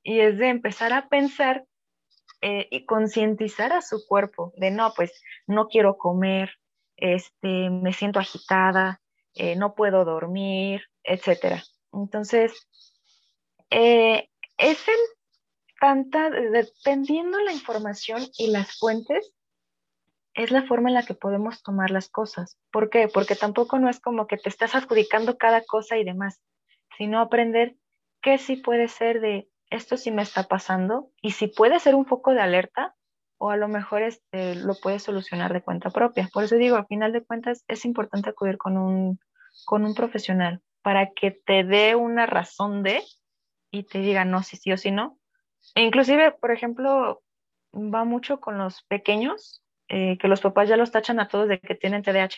Y 0.04 0.20
es 0.20 0.38
de 0.38 0.50
empezar 0.50 0.94
a 0.94 1.08
pensar 1.08 1.66
eh, 2.42 2.68
y 2.70 2.86
concientizar 2.86 3.74
a 3.74 3.82
su 3.82 4.06
cuerpo 4.08 4.54
de 4.58 4.72
no, 4.72 4.94
pues 4.96 5.12
no 5.48 5.68
quiero 5.68 5.98
comer, 5.98 6.52
este, 6.98 7.70
me 7.70 7.94
siento 7.94 8.20
agitada, 8.20 9.02
eh, 9.34 9.56
no 9.56 9.76
puedo 9.76 10.06
dormir, 10.06 10.84
etcétera. 11.04 11.64
Entonces, 11.92 12.68
eh, 13.70 14.30
es 14.58 14.88
el 14.88 14.96
tanta, 15.80 16.30
dependiendo 16.30 17.40
la 17.40 17.54
información 17.54 18.24
y 18.38 18.52
las 18.52 18.78
fuentes, 18.78 19.34
es 20.36 20.52
la 20.52 20.64
forma 20.64 20.90
en 20.90 20.96
la 20.96 21.06
que 21.06 21.14
podemos 21.14 21.64
tomar 21.64 21.92
las 21.92 22.10
cosas. 22.10 22.60
¿Por 22.72 22.90
qué? 22.90 23.08
Porque 23.12 23.36
tampoco 23.36 23.80
no 23.80 23.90
es 23.90 24.00
como 24.00 24.28
que 24.28 24.38
te 24.38 24.50
estás 24.50 24.76
adjudicando 24.76 25.38
cada 25.38 25.64
cosa 25.64 25.98
y 25.98 26.04
demás, 26.04 26.42
sino 26.98 27.20
aprender 27.20 27.76
qué 28.22 28.38
sí 28.38 28.58
puede 28.58 28.88
ser 28.88 29.22
de 29.22 29.50
esto 29.70 29.98
sí 29.98 30.12
me 30.12 30.22
está 30.22 30.44
pasando 30.44 31.10
y 31.22 31.32
si 31.32 31.48
puede 31.48 31.80
ser 31.80 31.96
un 31.96 32.06
foco 32.06 32.34
de 32.34 32.42
alerta 32.42 32.96
o 33.38 33.50
a 33.50 33.58
lo 33.58 33.68
mejor 33.68 34.04
este, 34.04 34.56
lo 34.56 34.76
puedes 34.76 35.04
solucionar 35.04 35.54
de 35.54 35.62
cuenta 35.62 35.90
propia. 35.90 36.30
Por 36.32 36.44
eso 36.44 36.56
digo, 36.56 36.76
al 36.76 36.86
final 36.86 37.12
de 37.14 37.24
cuentas 37.24 37.64
es 37.68 37.86
importante 37.86 38.30
acudir 38.30 38.58
con 38.58 38.78
un, 38.78 39.20
con 39.66 39.86
un 39.86 39.96
profesional 39.96 40.62
para 40.82 41.12
que 41.12 41.32
te 41.32 41.64
dé 41.64 41.96
una 41.96 42.26
razón 42.26 42.84
de 42.84 43.02
y 43.72 43.84
te 43.84 44.00
diga 44.00 44.26
no, 44.26 44.44
si 44.44 44.58
sí 44.58 44.72
o 44.72 44.78
si 44.78 44.92
no. 44.92 45.18
E 45.74 45.82
inclusive, 45.82 46.32
por 46.34 46.52
ejemplo, 46.52 47.24
va 47.74 48.04
mucho 48.04 48.40
con 48.40 48.58
los 48.58 48.84
pequeños, 48.84 49.65
eh, 49.88 50.18
que 50.18 50.28
los 50.28 50.42
papás 50.42 50.70
ya 50.70 50.78
los 50.78 50.92
tachan 50.92 51.20
a 51.20 51.28
todos 51.28 51.48
de 51.48 51.60
que 51.60 51.76
tienen 51.76 52.04
TDAH. 52.04 52.36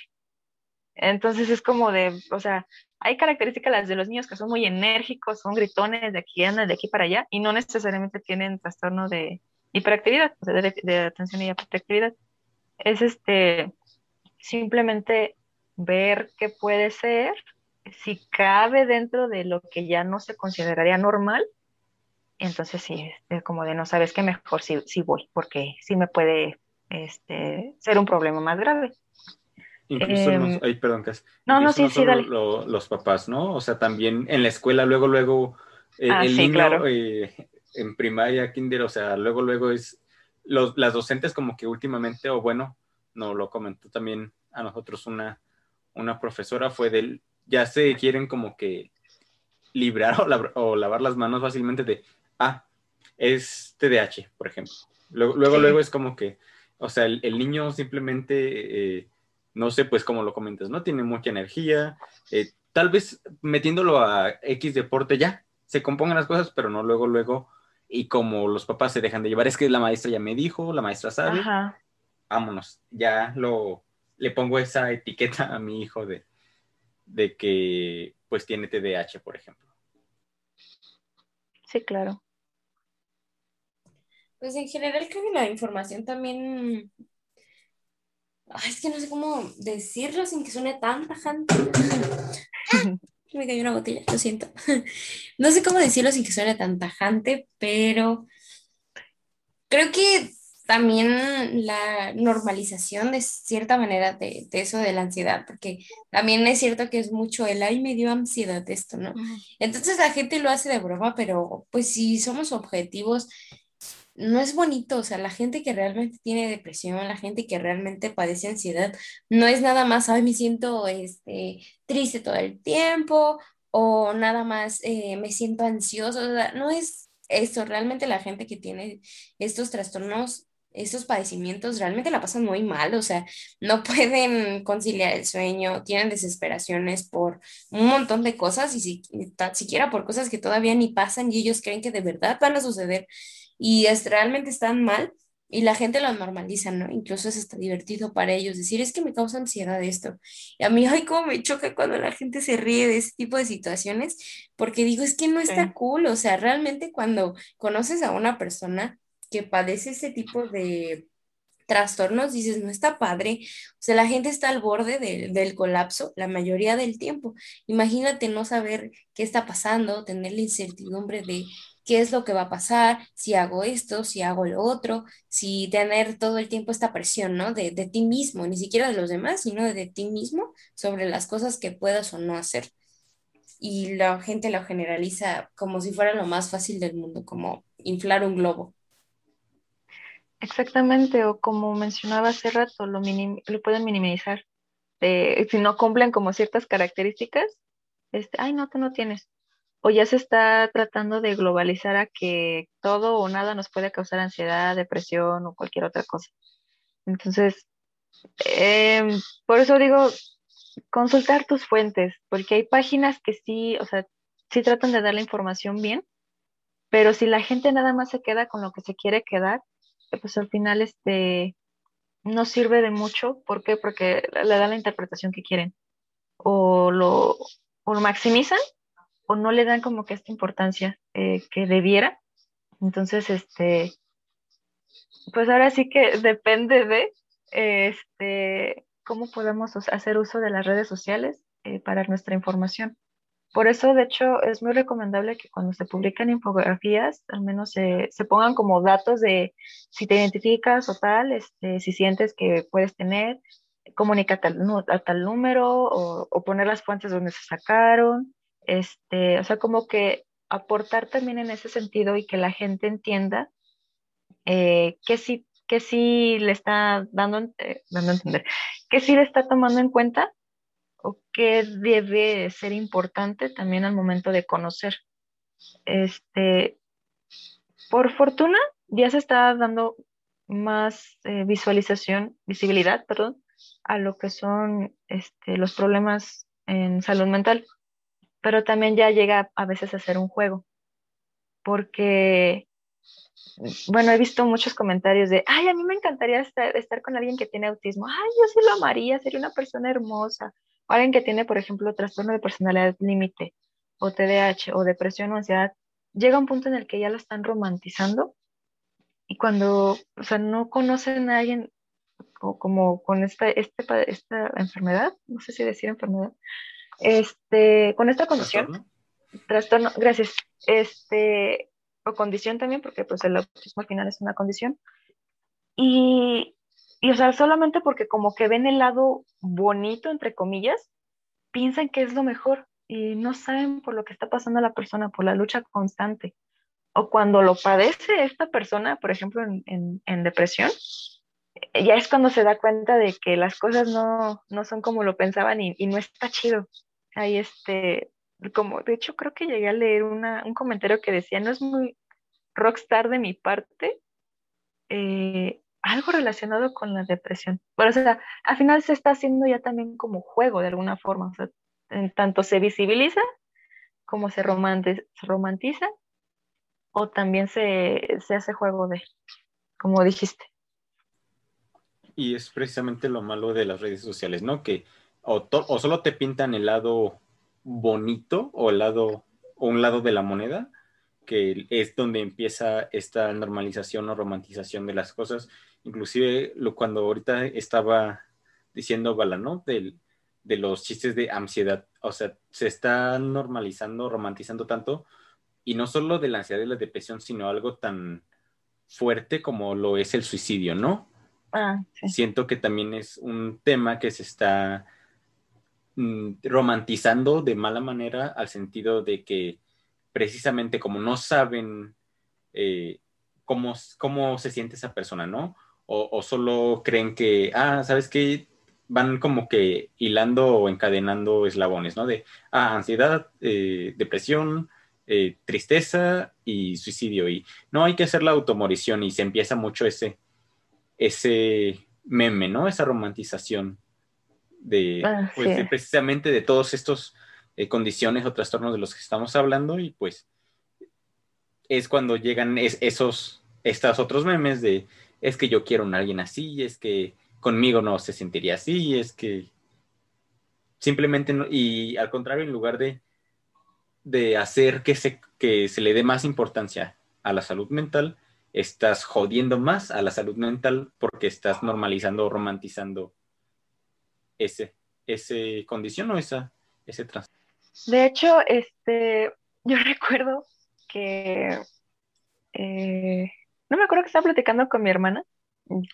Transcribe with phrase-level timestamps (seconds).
[0.95, 2.67] Entonces es como de, o sea,
[2.99, 6.73] hay características las de los niños que son muy enérgicos, son gritones de aquí, de
[6.73, 9.41] aquí para allá, y no necesariamente tienen trastorno de
[9.71, 12.13] hiperactividad, de, atención y hiperactividad.
[12.79, 13.71] Es este,
[14.39, 15.35] simplemente
[15.75, 17.33] ver qué puede ser,
[17.91, 21.45] si cabe dentro de lo que ya no se consideraría normal,
[22.39, 26.07] entonces sí, es como de no sabes qué mejor si, si voy, porque sí me
[26.07, 26.59] puede
[26.89, 28.93] este, ser un problema más grave.
[29.89, 31.05] Incluso, em, ay, perdón,
[31.45, 32.23] no, no, sí, sí, dale.
[32.23, 33.53] los papás, ¿no?
[33.53, 35.57] O sea, también en la escuela, luego, luego,
[35.97, 40.01] eh, ah, el niño eh, en primaria, kinder, o sea, luego, luego es,
[40.43, 42.75] los, las docentes como que últimamente, o bueno,
[43.13, 45.39] no lo comentó también a nosotros una,
[45.93, 48.91] una profesora, fue del, ya se quieren como que
[49.71, 52.03] librar o, o lavar las manos fácilmente de,
[52.39, 52.65] ah,
[53.17, 54.73] es TDAH, por ejemplo.
[55.09, 56.37] Luego, luego, es como que,
[56.77, 59.09] o sea, el, niño simplemente, eh,
[59.53, 60.83] no sé, pues como lo comentas, ¿no?
[60.83, 61.97] Tiene mucha energía,
[62.31, 67.07] eh, tal vez metiéndolo a X deporte ya, se compongan las cosas, pero no luego,
[67.07, 67.49] luego,
[67.89, 70.73] y como los papás se dejan de llevar, es que la maestra ya me dijo,
[70.73, 71.41] la maestra sabe,
[72.29, 73.83] vámonos, ya lo,
[74.17, 76.25] le pongo esa etiqueta a mi hijo de,
[77.05, 79.67] de que pues tiene TDAH, por ejemplo.
[81.67, 82.21] Sí, claro.
[84.39, 86.91] Pues en general creo que la información también...
[88.67, 91.55] es que no sé cómo decirlo sin que suene tan tajante.
[93.33, 94.47] Me cayó una botella, lo siento.
[95.37, 98.25] No sé cómo decirlo sin que suene tan tajante, pero
[99.69, 100.31] creo que
[100.67, 105.79] también la normalización de cierta manera de, eso de la ansiedad, porque
[106.11, 109.13] también es cierto que es mucho el, ay, me dio ansiedad esto, ¿no?
[109.59, 113.29] Entonces la gente lo hace de broma, pero pues si somos objetivos,
[114.17, 118.09] no es bonito, o sea, la gente que realmente tiene depresión, la gente que realmente
[118.09, 118.93] padece ansiedad,
[119.29, 123.39] no es nada más, ay, me siento este, triste todo el tiempo,
[123.71, 128.47] o nada más eh, me siento ansioso, o sea, no es eso, realmente la gente
[128.47, 129.01] que tiene
[129.39, 133.25] estos trastornos estos padecimientos realmente la pasan muy mal, o sea,
[133.59, 137.39] no pueden conciliar el sueño, tienen desesperaciones por
[137.71, 139.01] un montón de cosas y si,
[139.53, 142.61] siquiera por cosas que todavía ni pasan y ellos creen que de verdad van a
[142.61, 143.07] suceder
[143.57, 145.13] y es, realmente están mal
[145.49, 146.91] y la gente lo normaliza, ¿no?
[146.91, 150.17] Incluso es hasta divertido para ellos decir, es que me causa ansiedad esto.
[150.57, 153.37] Y a mí, ay, cómo me choca cuando la gente se ríe de ese tipo
[153.37, 154.17] de situaciones,
[154.55, 158.99] porque digo, es que no está cool, o sea, realmente cuando conoces a una persona,
[159.29, 161.07] que padece ese tipo de
[161.67, 163.39] trastornos, dices, no está padre.
[163.73, 167.35] O sea, la gente está al borde del colapso la mayoría del tiempo.
[167.67, 171.43] Imagínate no saber qué está pasando, tener la incertidumbre de
[171.87, 175.69] qué es lo que va a pasar, si hago esto, si hago lo otro, si
[175.71, 177.53] tener todo el tiempo esta presión, ¿no?
[177.53, 181.57] De, ti mismo, ni siquiera de los demás, sino de ti mismo sobre las cosas
[181.57, 182.69] que puedas o no hacer.
[183.59, 188.25] Y la gente lo generaliza como si fuera lo más fácil del mundo, como inflar
[188.25, 188.75] un globo.
[190.41, 193.01] Exactamente, o como mencionaba hace rato, lo,
[193.63, 194.45] pueden minimizar.
[194.99, 197.57] si no cumplen como ciertas características,
[198.11, 199.29] este, ay, no, tú no tienes.
[199.87, 204.19] O ya se está tratando de globalizar a que todo o nada nos puede causar
[204.19, 206.29] ansiedad, depresión o cualquier otra cosa.
[207.05, 207.65] Entonces,
[208.43, 210.09] em, por eso digo,
[210.89, 214.05] consultar tus fuentes, porque hay páginas que sí, o sea,
[214.51, 216.03] sí tratan de dar la información bien,
[216.89, 219.61] pero si la gente nada más se queda con lo que se quiere quedar,
[220.19, 221.55] pues al final este
[222.23, 223.41] no sirve de mucho.
[223.45, 223.77] ¿Por qué?
[223.77, 225.73] Porque le dan la interpretación que quieren.
[226.35, 227.37] O lo,
[227.85, 228.59] o lo maximizan
[229.27, 232.19] o no le dan como que esta importancia eh, que debiera.
[232.81, 233.91] Entonces, este,
[235.33, 237.13] pues ahora sí que depende de
[237.51, 242.97] este, cómo podemos hacer uso de las redes sociales eh, para nuestra información.
[243.53, 248.09] Por eso, de hecho, es muy recomendable que cuando se publican infografías, al menos se,
[248.27, 249.53] pongan como datos de
[249.89, 253.39] si te identificas o tal, este, si sientes que puedes tener,
[253.95, 254.59] comunica tal,
[254.89, 258.33] a tal número o, poner las fuentes donde se sacaron,
[258.67, 263.49] este, o sea, como que aportar también en ese sentido y que la gente entienda
[264.45, 268.45] eh, que sí que sí le está dando, eh, dando a entender,
[268.89, 270.33] que sí le está tomando en cuenta
[271.03, 274.95] o qué debe ser importante también al momento de conocer.
[275.85, 276.79] Este,
[277.89, 278.57] por fortuna,
[278.87, 279.95] ya se está dando
[280.47, 283.43] más eh, visualización, visibilidad, perdón,
[283.83, 287.65] a lo que son este, los problemas en salud mental,
[288.47, 290.63] pero también ya llega a veces a ser un juego,
[291.65, 292.65] porque,
[293.89, 297.45] bueno, he visto muchos comentarios de, ay, a mí me encantaría estar, con alguien que
[297.45, 300.53] tiene autismo, ay, yo sí lo amaría, sería una persona hermosa,
[300.87, 303.53] Alguien que tiene, por ejemplo, trastorno de personalidad límite
[303.99, 305.73] o TDAH o depresión o ansiedad,
[306.13, 308.33] llega un punto en el que ya lo están romantizando
[309.27, 311.69] y cuando, o sea, no conocen a alguien
[312.39, 316.31] o como con esta, este, esta enfermedad, no sé si decir enfermedad,
[316.99, 318.85] este, con esta condición,
[319.47, 321.69] trastorno, gracias, este,
[322.05, 324.79] o condición también, porque pues el autismo al final es una condición,
[325.75, 326.57] y
[326.99, 330.89] y o sea, solamente porque como que ven el lado bonito, entre comillas,
[331.51, 335.09] piensan que es lo mejor y no saben por lo que está pasando la persona,
[335.09, 336.35] por la lucha constante.
[336.93, 340.71] O cuando lo padece esta persona, por ejemplo, en, en, depresión,
[341.73, 345.15] ya es cuando se da cuenta de que las cosas no, no son como lo
[345.15, 346.67] pensaban y, y, no está chido.
[347.17, 348.11] Ahí este,
[348.53, 351.63] como, de hecho creo que llegué a leer una, un comentario que decía, no es
[351.63, 351.97] muy
[352.53, 353.99] rockstar de mi parte,
[354.89, 357.59] eh, algo relacionado con la depresión.
[357.75, 361.29] Pero, o sea, al final se está haciendo ya también como juego de alguna forma.
[361.29, 361.49] O sea,
[361.89, 363.21] en tanto se visibiliza
[364.05, 365.87] como se, romantiza
[366.91, 369.01] o también se, se hace juego de,
[369.79, 370.45] como dijiste.
[372.15, 374.61] Y es precisamente lo malo de las redes sociales, ¿no?
[374.61, 374.85] Que
[375.27, 377.19] o, o solo te pintan el lado
[377.63, 379.25] bonito o el lado
[379.55, 380.71] o un lado de la moneda,
[381.25, 385.49] que es donde empieza esta normalización o romantización de las cosas.
[385.83, 388.21] Inclusive lo, cuando ahorita estaba
[388.73, 389.63] diciendo Bala, ¿no?
[389.65, 389.99] Del,
[390.43, 391.85] de los chistes de ansiedad.
[392.01, 395.05] O sea, se está normalizando, romantizando tanto,
[395.65, 398.23] y no solo de la ansiedad y la depresión, sino algo tan
[398.87, 401.09] fuerte como lo es el suicidio, ¿no?
[401.51, 404.85] Ah, Siento que también es un tema que se está
[406.43, 409.59] romantizando de mala manera al sentido de que
[410.11, 411.95] precisamente como no saben
[412.53, 412.99] eh,
[413.45, 415.55] cómo, cómo se siente esa persona, ¿no?
[415.89, 418.47] O, solo creen que, ah, ¿sabes qué?
[418.89, 422.05] Van como que hilando o encadenando eslabones, ¿no?
[422.05, 424.69] De, ah, ansiedad, eh, depresión,
[425.05, 427.29] eh, tristeza y suicidio.
[427.29, 430.19] Y no hay que hacer la automorición y se empieza mucho ese,
[430.97, 432.67] ese meme, ¿no?
[432.67, 433.77] Esa romantización
[434.59, 437.15] de, ah, pues, precisamente de todos estos
[437.55, 440.27] eh, condiciones o trastornos de los que estamos hablando y pues
[441.69, 444.87] es cuando llegan esos, estos otros memes de
[445.21, 449.13] es que yo quiero a alguien así, es que conmigo no se sentiría así, es
[449.13, 449.49] que
[450.79, 453.01] simplemente no, y al contrario, en lugar de,
[454.03, 458.17] de hacer que se, que se le dé más importancia a la salud mental,
[458.53, 463.13] estás jodiendo más a la salud mental porque estás normalizando o romantizando
[464.37, 466.53] ese, ese condición o esa,
[466.85, 467.37] ese trastorno.
[467.87, 469.31] De hecho, este,
[469.63, 470.45] yo recuerdo
[470.87, 471.59] que,
[472.53, 473.31] eh,
[473.69, 475.23] no me acuerdo que estaba platicando con mi hermana,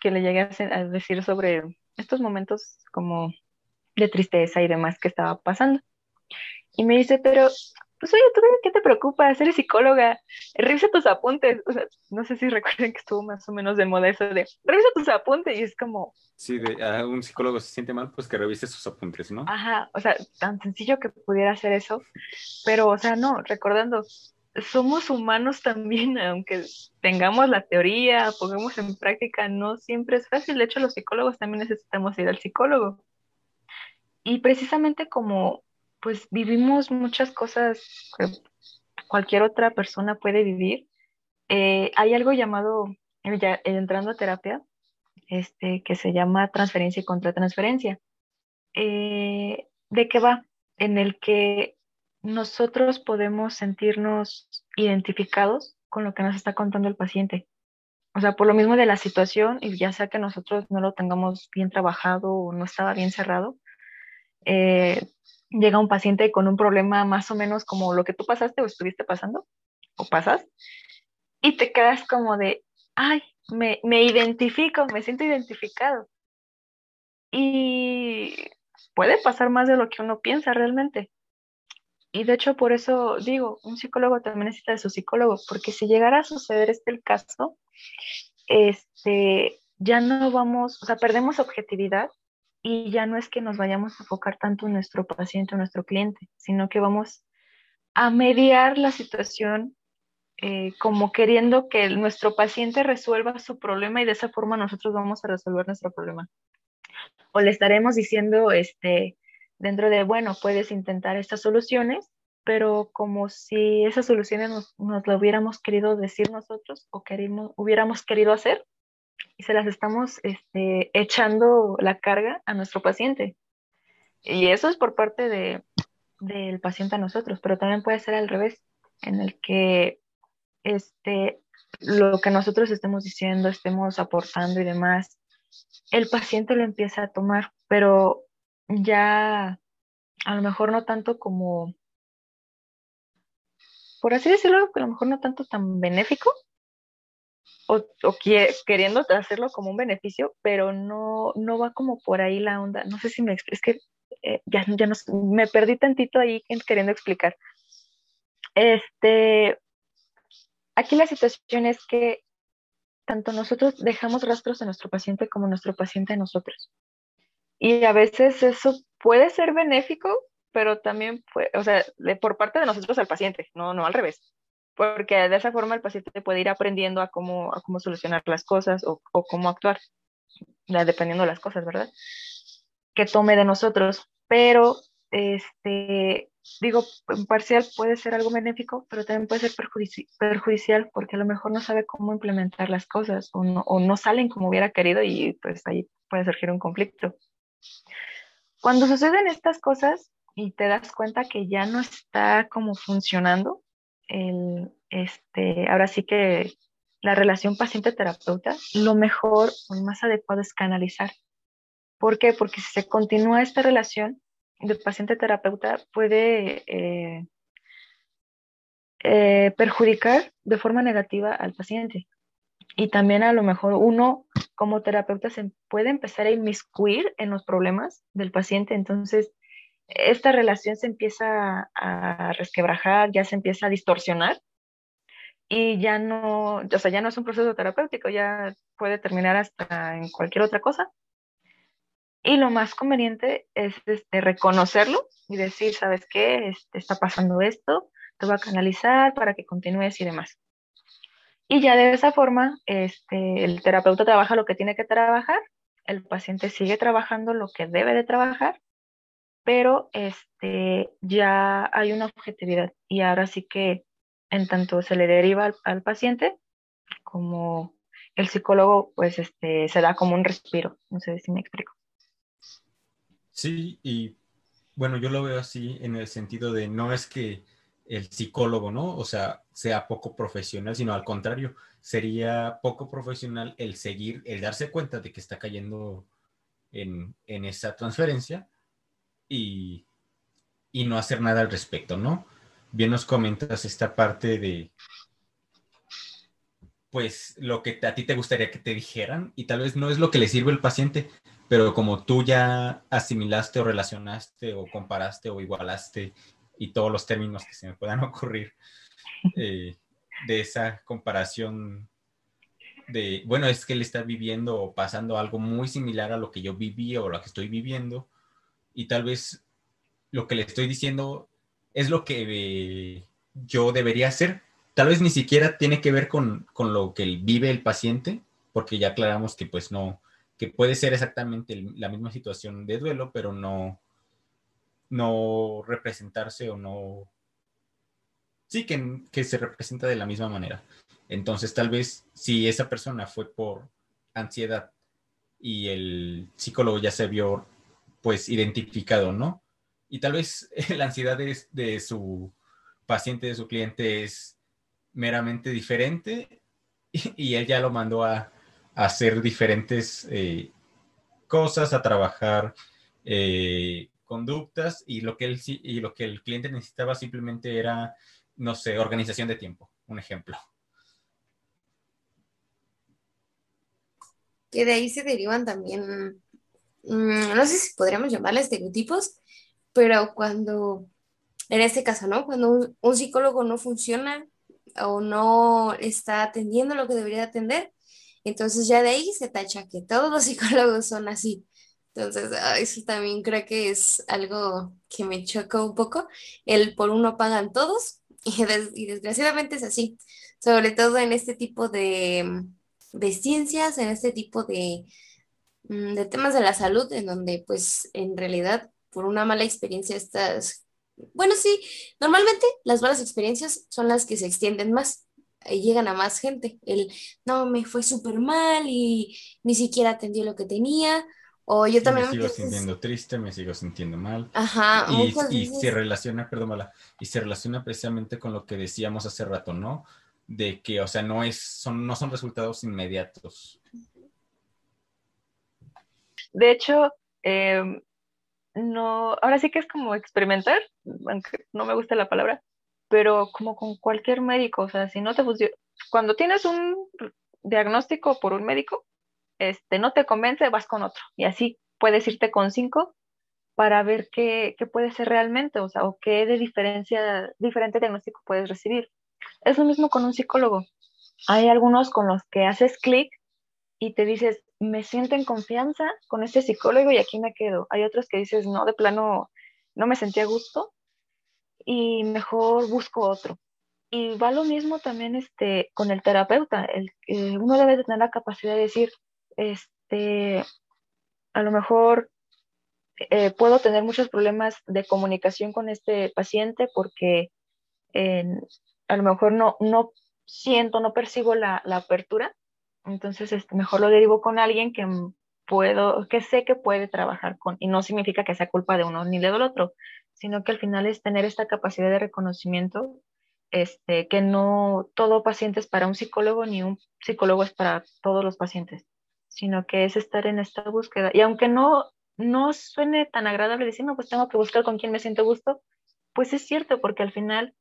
[0.02, 1.64] que le llegué a decir sobre
[1.98, 3.34] estos momentos como
[3.95, 5.82] de tristeza y demás que estaba pasando.
[6.76, 7.49] Y me dice, pero
[8.03, 9.31] pues oye, ¿tú qué te preocupa?
[9.31, 10.19] Eres psicóloga,
[10.55, 11.61] revisa tus apuntes.
[11.65, 14.45] O sea, no sé si recuerden que estuvo más o menos de moda eso de
[14.65, 16.13] revisa tus apuntes y es como...
[16.35, 19.45] Sí, de, ah, un psicólogo se siente mal, pues que revise sus apuntes, ¿no?
[19.47, 22.01] Ajá, o sea, tan sencillo que pudiera hacer eso,
[22.65, 24.03] pero, o sea, no, recordando,
[24.61, 26.65] somos humanos también, aunque
[26.99, 30.57] tengamos la teoría, pongamos en práctica, no siempre es fácil.
[30.57, 33.01] De hecho, los psicólogos también necesitamos ir al psicólogo.
[34.25, 35.63] Y precisamente como
[36.03, 38.27] pues vivimos muchas cosas que
[39.07, 40.89] cualquier otra persona puede vivir.
[41.47, 42.93] Eh, hay algo llamado,
[43.23, 44.61] ya, entrando a terapia,
[45.27, 47.99] este, que se llama transferencia y contratransferencia.
[48.75, 50.45] Eh, ¿De qué va?
[50.77, 51.77] En el que
[52.21, 57.47] nosotros podemos sentirnos identificados con lo que nos está contando el paciente.
[58.13, 60.93] O sea, por lo mismo de la situación, y ya sea que nosotros no lo
[60.93, 63.57] tengamos bien trabajado o no estaba bien cerrado,
[64.45, 65.01] eh,
[65.53, 68.65] llega un paciente con un problema más o menos como lo que tú pasaste o
[68.65, 69.47] estuviste pasando
[69.95, 70.45] o pasas
[71.41, 72.63] y te quedas como de,
[72.95, 76.07] ay, me, me identifico, me siento identificado.
[77.31, 78.35] Y
[78.95, 81.11] puede pasar más de lo que uno piensa realmente.
[82.11, 85.88] Y de hecho, por eso digo, un psicólogo también necesita de su psicólogo, porque si
[85.88, 87.57] llegara a suceder este el caso,
[88.47, 92.09] este, ya no vamos, o sea, perdemos objetividad
[92.64, 95.84] y ya no es que nos vayamos a enfocar tanto en nuestro paciente o nuestro
[95.84, 97.23] cliente, sino que vamos
[97.94, 99.76] a mediar la situación
[100.41, 105.23] eh, como queriendo que nuestro paciente resuelva su problema y de esa forma nosotros vamos
[105.23, 106.30] a resolver nuestro problema.
[107.34, 109.18] O le estaremos diciendo este,
[109.57, 112.10] dentro de, bueno, puedes intentar estas soluciones,
[112.45, 118.06] pero como si esas soluciones nos, nos lo hubiéramos querido decir nosotros o querimos, hubiéramos
[118.06, 118.65] querido hacer,
[119.38, 123.35] y se las estamos este, echando la carga a nuestro paciente.
[124.22, 125.64] Y eso es por parte de,
[126.19, 128.61] del paciente a nosotros, pero también puede ser al revés,
[129.01, 129.99] en el que
[130.64, 131.41] este,
[131.80, 135.19] lo que nosotros estemos diciendo, estemos aportando y demás,
[135.91, 138.23] el paciente lo empieza a tomar, pero
[138.68, 139.60] ya
[140.26, 141.73] a lo mejor no tanto como,
[144.01, 146.31] por así decirlo, a lo mejor no tanto tan benéfico,
[147.68, 147.86] o,
[148.65, 152.84] queriendo hacerlo como un beneficio, pero no, no va como por ahí la onda.
[152.86, 153.80] No sé si me es que
[154.22, 154.95] eh, ya, ya no,
[155.32, 157.36] me perdí tantito ahí queriendo explicar.
[158.56, 159.57] Este,
[160.76, 162.24] aquí la situación es que
[163.06, 166.72] tanto nosotros dejamos rastros en nuestro paciente como nuestro paciente en nosotros.
[167.60, 170.10] Y a veces eso puede ser benéfico,
[170.52, 171.84] pero también puede, o sea,
[172.22, 174.22] por parte de nosotros al paciente, no, no al revés.
[174.75, 178.43] Porque de esa forma el paciente puede ir aprendiendo a cómo, a cómo solucionar las
[178.43, 179.79] cosas o, o cómo actuar,
[180.67, 181.89] dependiendo de las cosas, ¿verdad?
[182.93, 184.77] Que tome de nosotros, pero
[185.11, 186.83] este, digo,
[187.27, 189.51] parcial puede ser algo benéfico, pero también puede ser
[190.19, 193.97] perjudicial porque a lo mejor no sabe cómo implementar las cosas o no, o no
[193.97, 197.15] salen como hubiera querido y pues ahí puede surgir un conflicto.
[198.61, 203.62] Cuando suceden estas cosas y te das cuenta que ya no está como funcionando,
[204.07, 206.53] el, este, ahora sí que
[207.01, 211.11] la relación paciente-terapeuta, lo mejor o más adecuado es canalizar.
[211.97, 212.34] ¿Por qué?
[212.34, 214.21] Porque si se continúa esta relación
[214.61, 217.27] de paciente-terapeuta puede eh,
[219.03, 222.07] eh, perjudicar de forma negativa al paciente.
[222.77, 224.25] Y también a lo mejor uno
[224.55, 228.75] como terapeuta se puede empezar a inmiscuir en los problemas del paciente.
[228.75, 229.31] Entonces,
[229.88, 234.41] esta relación se empieza a resquebrajar, ya se empieza a distorsionar
[235.49, 239.97] y ya no, o sea, ya no es un proceso terapéutico, ya puede terminar hasta
[239.97, 240.91] en cualquier otra cosa.
[242.23, 246.47] Y lo más conveniente es este, reconocerlo y decir, ¿sabes qué?
[246.47, 250.39] Este, está pasando esto, te voy a canalizar para que continúes y demás.
[251.47, 255.41] Y ya de esa forma, este, el terapeuta trabaja lo que tiene que trabajar,
[255.85, 258.60] el paciente sigue trabajando lo que debe de trabajar,
[259.44, 263.86] pero este, ya hay una objetividad y ahora sí que
[264.30, 266.38] en tanto se le deriva al, paciente
[267.03, 267.76] como
[268.15, 270.80] el psicólogo, pues este, se da como un respiro.
[270.90, 271.74] No sé si me explico.
[273.32, 274.15] Sí, y
[274.76, 277.44] bueno, yo lo veo así en el sentido de no es que
[277.86, 278.95] el psicólogo, ¿no?
[278.95, 284.72] O sea, sea poco profesional, sino al contrario, sería poco profesional el seguir, el darse
[284.72, 286.07] cuenta de que está cayendo
[286.72, 288.48] en, esa transferencia
[289.34, 289.88] y,
[290.72, 292.27] y, no hacer nada al respecto, ¿no?
[292.72, 294.72] Bien nos comentas esta parte de,
[296.91, 299.97] pues, lo que a ti te gustaría que te dijeran y tal vez no es
[299.97, 301.10] lo que le sirve al paciente,
[301.49, 306.14] pero como tú ya asimilaste o relacionaste o comparaste o igualaste
[306.60, 308.53] y todos los términos que se me puedan ocurrir
[309.35, 309.76] eh,
[310.27, 311.89] de esa comparación
[312.88, 316.41] de, bueno, es que él está viviendo o pasando algo muy similar a lo que
[316.41, 318.10] yo viví o lo que estoy viviendo
[318.73, 319.43] y tal vez
[320.11, 321.29] lo que le estoy diciendo
[321.73, 324.41] es lo que eh, yo debería hacer.
[324.73, 328.21] Tal vez ni siquiera tiene que ver con, con lo que vive el paciente,
[328.51, 330.01] porque ya aclaramos que pues no,
[330.37, 333.79] que puede ser exactamente la misma situación de duelo, pero no,
[334.89, 337.09] no representarse o no...
[338.47, 340.63] Sí, que, que se representa de la misma manera.
[341.09, 343.67] Entonces, tal vez si esa persona fue por
[344.13, 344.71] ansiedad
[345.39, 347.45] y el psicólogo ya se vio
[348.03, 349.43] pues identificado, ¿no?
[349.88, 352.31] Y tal vez la ansiedad de, su
[352.85, 354.38] paciente, de su cliente es
[354.91, 356.41] meramente diferente
[356.91, 358.31] y él ya lo mandó a,
[358.75, 360.51] hacer diferentes eh,
[361.27, 362.55] cosas, a trabajar
[363.05, 367.95] eh, conductas y lo, que y lo que el cliente necesitaba simplemente era,
[368.35, 370.35] no sé, organización de tiempo, un ejemplo.
[374.49, 376.22] Que de ahí se derivan también,
[376.84, 379.19] mm, no sé si podríamos llamarles estereotipos,
[379.73, 380.88] pero cuando,
[381.49, 382.26] en este caso, ¿no?
[382.26, 384.27] Cuando un psicólogo no funciona
[384.81, 387.73] o no está atendiendo lo que debería atender,
[388.23, 391.45] entonces ya de ahí se tacha que todos los psicólogos son así.
[391.95, 396.07] Entonces, eso también creo que es algo que me choca un poco.
[396.45, 399.97] El por uno pagan todos y, desgraciadamente es así.
[400.39, 402.43] Sobre todo en este tipo de,
[402.93, 404.89] de ciencias, en este tipo de, mm,
[405.64, 410.65] de temas de la salud, en donde pues en realidad por una mala experiencia estás...
[411.14, 411.60] Bueno, sí,
[411.99, 415.07] normalmente las malas experiencias son las que se extienden más
[415.49, 416.60] llegan a más gente.
[416.65, 416.91] El,
[417.26, 421.06] no, me fue súper mal y ni siquiera atendió lo que tenía.
[421.45, 422.07] O yo también...
[422.07, 424.30] Me sigo sintiendo triste, me sigo sintiendo mal.
[424.34, 424.88] Ajá.
[425.30, 429.53] Y, se relaciona, perdón, mala, y se relaciona precisamente con lo que decíamos hace rato,
[429.53, 429.84] ¿no?
[430.26, 433.60] De que, o sea, no, es, son, no son resultados inmediatos.
[436.34, 436.91] De hecho,
[437.22, 437.81] em,
[438.55, 440.61] no, ahora sí que es como experimentar,
[441.07, 442.41] aunque no me gusta la palabra,
[442.89, 445.53] pero como con cualquier médico, o sea, si no te funciona,
[445.89, 446.88] cuando tienes un
[447.43, 448.85] diagnóstico por un médico,
[449.39, 452.95] este, no te convence, vas con otro, y así puedes irte con cinco
[453.55, 458.22] para ver qué, qué puede ser realmente, o sea, o qué de diferencia, diferente diagnóstico
[458.26, 458.89] puedes recibir.
[459.41, 460.65] Es lo mismo con un psicólogo.
[461.27, 463.11] Hay algunos con los que haces clic
[463.80, 467.68] y te dices, me siento en confianza con este psicólogo y aquí me quedo.
[467.69, 469.30] Hay otros que dices, no, de plano,
[469.76, 470.73] no me sentí a gusto
[471.65, 473.38] y mejor busco otro.
[473.90, 476.65] y va lo mismo también este, con el terapeuta.
[476.65, 476.91] El,
[477.40, 478.91] uno debe tener la capacidad de decir,
[479.38, 480.44] este,
[481.34, 482.10] a lo mejor
[483.10, 487.30] eh, puedo tener muchos problemas de comunicación con este paciente porque
[488.88, 489.91] a lo mejor no, no
[490.26, 492.35] siento, no percibo la, apertura.
[492.85, 494.85] Entonces, este, mejor lo derivo con alguien que
[495.45, 499.05] puedo, que sé que puede trabajar con, y no significa que sea culpa de uno
[499.05, 499.73] ni del otro,
[500.14, 502.99] sino que al final es tener esta capacidad de reconocimiento
[503.51, 508.23] este, que no todo paciente es para un psicólogo ni un psicólogo es para todos
[508.23, 508.85] los pacientes,
[509.27, 511.11] sino que es estar en esta búsqueda.
[511.14, 511.85] Y aunque no,
[512.18, 515.61] no suene tan agradable decir, no, pues tengo que buscar con quien me siento gusto,
[516.14, 517.53] pues es cierto, porque al final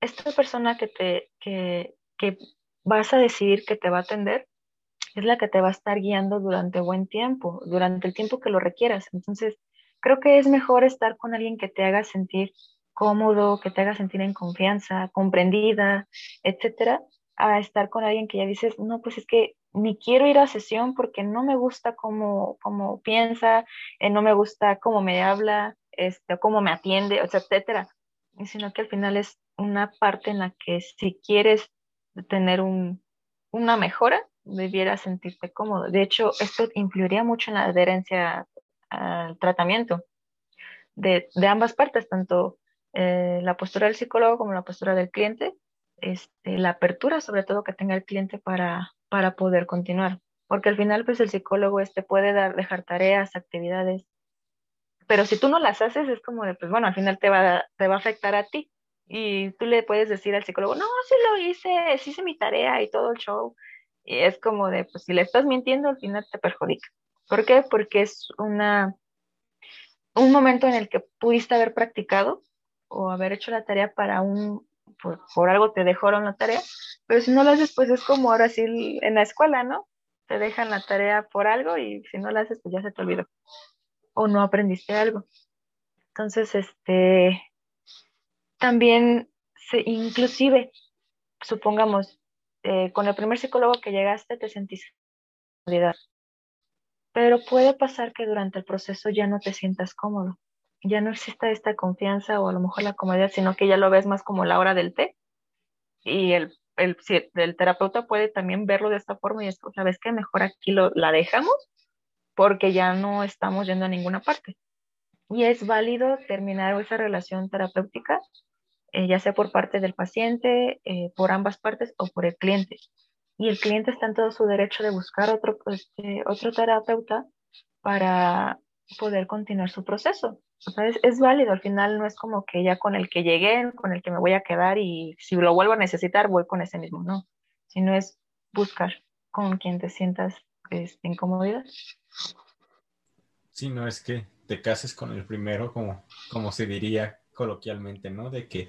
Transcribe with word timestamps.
esta 0.00 0.30
persona 0.32 0.76
que 0.78 0.86
te, 0.86 1.30
que, 1.40 1.94
que 2.16 2.38
vas 2.84 3.12
a 3.12 3.18
decidir 3.18 3.64
que 3.64 3.76
te 3.76 3.90
va 3.90 3.98
a 3.98 4.02
atender, 4.02 4.46
es 5.20 5.26
la 5.26 5.38
que 5.38 5.48
te 5.48 5.60
va 5.60 5.68
a 5.68 5.72
estar 5.72 6.00
guiando 6.00 6.40
durante 6.40 6.80
buen 6.80 7.06
tiempo, 7.06 7.62
durante 7.66 8.08
el 8.08 8.14
tiempo 8.14 8.40
que 8.40 8.50
lo 8.50 8.60
requieras. 8.60 9.06
Entonces, 9.12 9.58
creo 10.00 10.20
que 10.20 10.38
es 10.38 10.46
mejor 10.46 10.84
estar 10.84 11.16
con 11.16 11.34
alguien 11.34 11.56
que 11.56 11.68
te 11.68 11.84
haga 11.84 12.04
sentir 12.04 12.52
cómodo, 12.92 13.60
que 13.60 13.70
te 13.70 13.80
haga 13.80 13.94
sentir 13.94 14.20
en 14.20 14.34
confianza, 14.34 15.08
comprendida, 15.12 16.08
etcétera, 16.42 17.02
a 17.36 17.58
estar 17.58 17.88
con 17.88 18.04
alguien 18.04 18.28
que 18.28 18.38
ya 18.38 18.46
dices, 18.46 18.78
no, 18.78 19.00
pues 19.00 19.18
es 19.18 19.26
que 19.26 19.54
ni 19.72 19.96
quiero 19.96 20.26
ir 20.26 20.38
a 20.38 20.46
sesión 20.46 20.94
porque 20.94 21.22
no 21.22 21.42
me 21.42 21.56
gusta 21.56 21.94
cómo, 21.94 22.58
cómo 22.60 23.00
piensa, 23.00 23.64
eh, 24.00 24.10
no 24.10 24.20
me 24.20 24.34
gusta 24.34 24.78
cómo 24.80 25.00
me 25.00 25.22
habla, 25.22 25.76
este, 25.92 26.38
cómo 26.38 26.60
me 26.60 26.72
atiende, 26.72 27.18
etcétera. 27.18 27.88
Sino 28.44 28.72
que 28.72 28.82
al 28.82 28.88
final 28.88 29.16
es 29.16 29.38
una 29.56 29.92
parte 29.98 30.30
en 30.30 30.38
la 30.38 30.54
que 30.64 30.80
si 30.80 31.20
quieres 31.24 31.70
tener 32.28 32.60
un, 32.60 33.02
una 33.52 33.76
mejora, 33.76 34.26
debieras 34.50 35.02
sentirte 35.02 35.52
cómodo. 35.52 35.90
De 35.90 36.02
hecho, 36.02 36.32
esto 36.40 36.68
influiría 36.74 37.24
mucho 37.24 37.50
en 37.50 37.54
la 37.54 37.64
adherencia 37.64 38.46
al 38.88 39.38
tratamiento 39.38 40.04
de, 40.94 41.28
de 41.34 41.46
ambas 41.46 41.72
partes, 41.72 42.08
tanto 42.08 42.58
eh, 42.92 43.40
la 43.42 43.56
postura 43.56 43.86
del 43.86 43.96
psicólogo 43.96 44.38
como 44.38 44.52
la 44.52 44.62
postura 44.62 44.94
del 44.94 45.10
cliente, 45.10 45.54
este, 45.98 46.58
la 46.58 46.70
apertura 46.70 47.20
sobre 47.20 47.44
todo 47.44 47.64
que 47.64 47.72
tenga 47.72 47.94
el 47.94 48.04
cliente 48.04 48.38
para, 48.38 48.92
para 49.08 49.36
poder 49.36 49.66
continuar. 49.66 50.20
Porque 50.46 50.68
al 50.68 50.76
final, 50.76 51.04
pues 51.04 51.20
el 51.20 51.30
psicólogo 51.30 51.80
este 51.80 52.02
puede 52.02 52.32
dar, 52.32 52.56
dejar 52.56 52.82
tareas, 52.82 53.36
actividades, 53.36 54.06
pero 55.10 55.26
si 55.26 55.40
tú 55.40 55.48
no 55.48 55.58
las 55.58 55.82
haces, 55.82 56.08
es 56.08 56.20
como 56.20 56.44
de, 56.44 56.54
pues 56.54 56.70
bueno, 56.70 56.86
al 56.86 56.94
final 56.94 57.18
te 57.18 57.30
va, 57.30 57.66
te 57.76 57.88
va 57.88 57.96
a 57.96 57.98
afectar 57.98 58.36
a 58.36 58.44
ti. 58.44 58.70
Y 59.08 59.50
tú 59.58 59.66
le 59.66 59.82
puedes 59.82 60.08
decir 60.08 60.36
al 60.36 60.44
psicólogo, 60.44 60.76
no, 60.76 60.84
sí 61.08 61.14
lo 61.28 61.36
hice, 61.36 61.98
sí 61.98 62.10
hice 62.10 62.22
mi 62.22 62.38
tarea 62.38 62.80
y 62.80 62.88
todo 62.88 63.10
el 63.10 63.18
show. 63.18 63.56
Es 64.18 64.38
como 64.38 64.68
de, 64.68 64.84
pues 64.84 65.04
si 65.04 65.12
le 65.12 65.22
estás 65.22 65.44
mintiendo, 65.44 65.88
al 65.88 65.98
final 65.98 66.26
te 66.30 66.38
perjudica. 66.38 66.88
¿Por 67.28 67.44
qué? 67.44 67.64
Porque 67.68 68.02
es 68.02 68.28
una, 68.38 68.96
un 70.14 70.32
momento 70.32 70.66
en 70.66 70.74
el 70.74 70.88
que 70.88 71.00
pudiste 71.18 71.54
haber 71.54 71.74
practicado 71.74 72.42
o 72.88 73.10
haber 73.10 73.32
hecho 73.32 73.50
la 73.50 73.64
tarea 73.64 73.92
para 73.94 74.20
un, 74.20 74.66
por, 75.34 75.48
algo 75.48 75.72
te 75.72 75.84
dejaron 75.84 76.24
la 76.24 76.34
tarea, 76.34 76.60
pero 77.06 77.20
si 77.20 77.30
no 77.30 77.44
lo 77.44 77.50
haces, 77.50 77.72
pues 77.74 77.90
es 77.90 78.02
como 78.02 78.30
ahora 78.30 78.48
sí 78.48 78.98
en 79.02 79.14
la 79.14 79.22
escuela, 79.22 79.62
¿no? 79.62 79.88
Te 80.26 80.38
dejan 80.38 80.70
la 80.70 80.80
tarea 80.80 81.28
por 81.30 81.46
algo 81.46 81.76
y 81.78 82.02
si 82.10 82.18
no 82.18 82.30
la 82.30 82.40
haces, 82.40 82.60
pues 82.62 82.72
ya 82.72 82.82
se 82.82 82.92
te 82.92 83.02
olvidó. 83.02 83.28
O 84.12 84.28
no 84.28 84.42
aprendiste 84.42 84.94
algo. 84.94 85.24
Entonces, 86.08 86.54
este, 86.54 87.42
también, 88.58 89.30
se, 89.54 89.82
inclusive, 89.86 90.72
supongamos, 91.40 92.19
eh, 92.62 92.92
con 92.92 93.06
el 93.08 93.14
primer 93.14 93.38
psicólogo 93.38 93.80
que 93.80 93.92
llegaste 93.92 94.36
te 94.36 94.48
sentiste 94.48 94.88
pero 97.12 97.38
puede 97.48 97.74
pasar 97.74 98.12
que 98.12 98.26
durante 98.26 98.58
el 98.58 98.64
proceso 98.64 99.10
ya 99.10 99.26
no 99.26 99.38
te 99.40 99.52
sientas 99.52 99.94
cómodo 99.94 100.38
ya 100.82 101.00
no 101.00 101.10
exista 101.10 101.50
esta 101.50 101.74
confianza 101.74 102.40
o 102.40 102.48
a 102.48 102.52
lo 102.52 102.60
mejor 102.60 102.82
la 102.82 102.94
comodidad, 102.94 103.30
sino 103.30 103.54
que 103.54 103.66
ya 103.66 103.76
lo 103.76 103.90
ves 103.90 104.06
más 104.06 104.22
como 104.22 104.44
la 104.44 104.58
hora 104.58 104.74
del 104.74 104.94
té. 104.94 105.16
Y 106.02 106.32
el, 106.32 106.56
el, 106.76 106.96
el 107.34 107.56
terapeuta 107.56 108.06
puede 108.06 108.28
también 108.28 108.66
verlo 108.66 108.88
de 108.88 108.96
esta 108.96 109.16
forma 109.16 109.44
y 109.44 109.48
es, 109.48 109.58
¿sabes 109.74 109.98
qué? 109.98 110.12
Mejor 110.12 110.42
aquí 110.42 110.72
lo, 110.72 110.90
la 110.94 111.12
dejamos 111.12 111.54
porque 112.34 112.72
ya 112.72 112.94
no 112.94 113.22
estamos 113.22 113.66
yendo 113.66 113.84
a 113.84 113.88
ninguna 113.88 114.20
parte. 114.20 114.56
Y 115.28 115.44
es 115.44 115.66
válido 115.66 116.18
terminar 116.26 116.80
esa 116.80 116.96
relación 116.96 117.50
terapéutica, 117.50 118.20
eh, 118.92 119.06
ya 119.06 119.18
sea 119.18 119.32
por 119.32 119.52
parte 119.52 119.80
del 119.80 119.94
paciente, 119.94 120.80
eh, 120.84 121.12
por 121.16 121.32
ambas 121.32 121.58
partes 121.58 121.94
o 121.98 122.06
por 122.06 122.26
el 122.26 122.36
cliente. 122.36 122.76
Y 123.38 123.48
el 123.48 123.58
cliente 123.58 123.90
está 123.90 124.06
en 124.06 124.14
todo 124.14 124.32
su 124.32 124.44
derecho 124.46 124.82
de 124.82 124.90
buscar 124.90 125.30
otro, 125.30 125.58
este, 125.66 126.22
otro 126.26 126.52
terapeuta 126.52 127.26
para 127.80 128.58
poder 128.98 129.26
continuar 129.26 129.70
su 129.70 129.84
proceso. 129.84 130.40
O 130.66 130.82
es, 130.82 131.20
válido, 131.20 131.52
al 131.52 131.60
final 131.60 131.98
no 131.98 132.06
es 132.06 132.14
como 132.16 132.44
que 132.44 132.62
ya 132.62 132.78
con 132.78 132.94
el 132.94 133.08
que 133.08 133.22
llegué, 133.22 133.72
con 133.76 133.94
el 133.94 134.02
que 134.02 134.10
me 134.10 134.18
voy 134.18 134.34
a 134.34 134.42
quedar 134.42 134.76
y 134.76 135.16
si 135.18 135.36
lo 135.36 135.54
vuelvo 135.54 135.72
a 135.72 135.76
necesitar, 135.76 136.28
voy 136.28 136.46
con 136.46 136.60
ese 136.60 136.78
mismo, 136.78 137.02
no, 137.02 137.26
sino 137.66 137.94
es 137.94 138.18
buscar 138.52 138.92
con 139.30 139.56
quien 139.56 139.78
te 139.78 139.88
sientas 139.88 140.34
este, 140.68 141.08
en. 141.08 141.16
Sí, 143.52 143.70
no 143.70 143.88
es 143.88 144.02
que 144.02 144.26
te 144.46 144.60
cases 144.60 144.94
con 144.94 145.12
el 145.12 145.24
primero, 145.24 145.72
como, 145.72 146.04
como 146.30 146.52
se 146.52 146.66
diría 146.66 147.19
coloquialmente, 147.40 148.10
¿no? 148.10 148.28
De 148.28 148.46
que, 148.46 148.68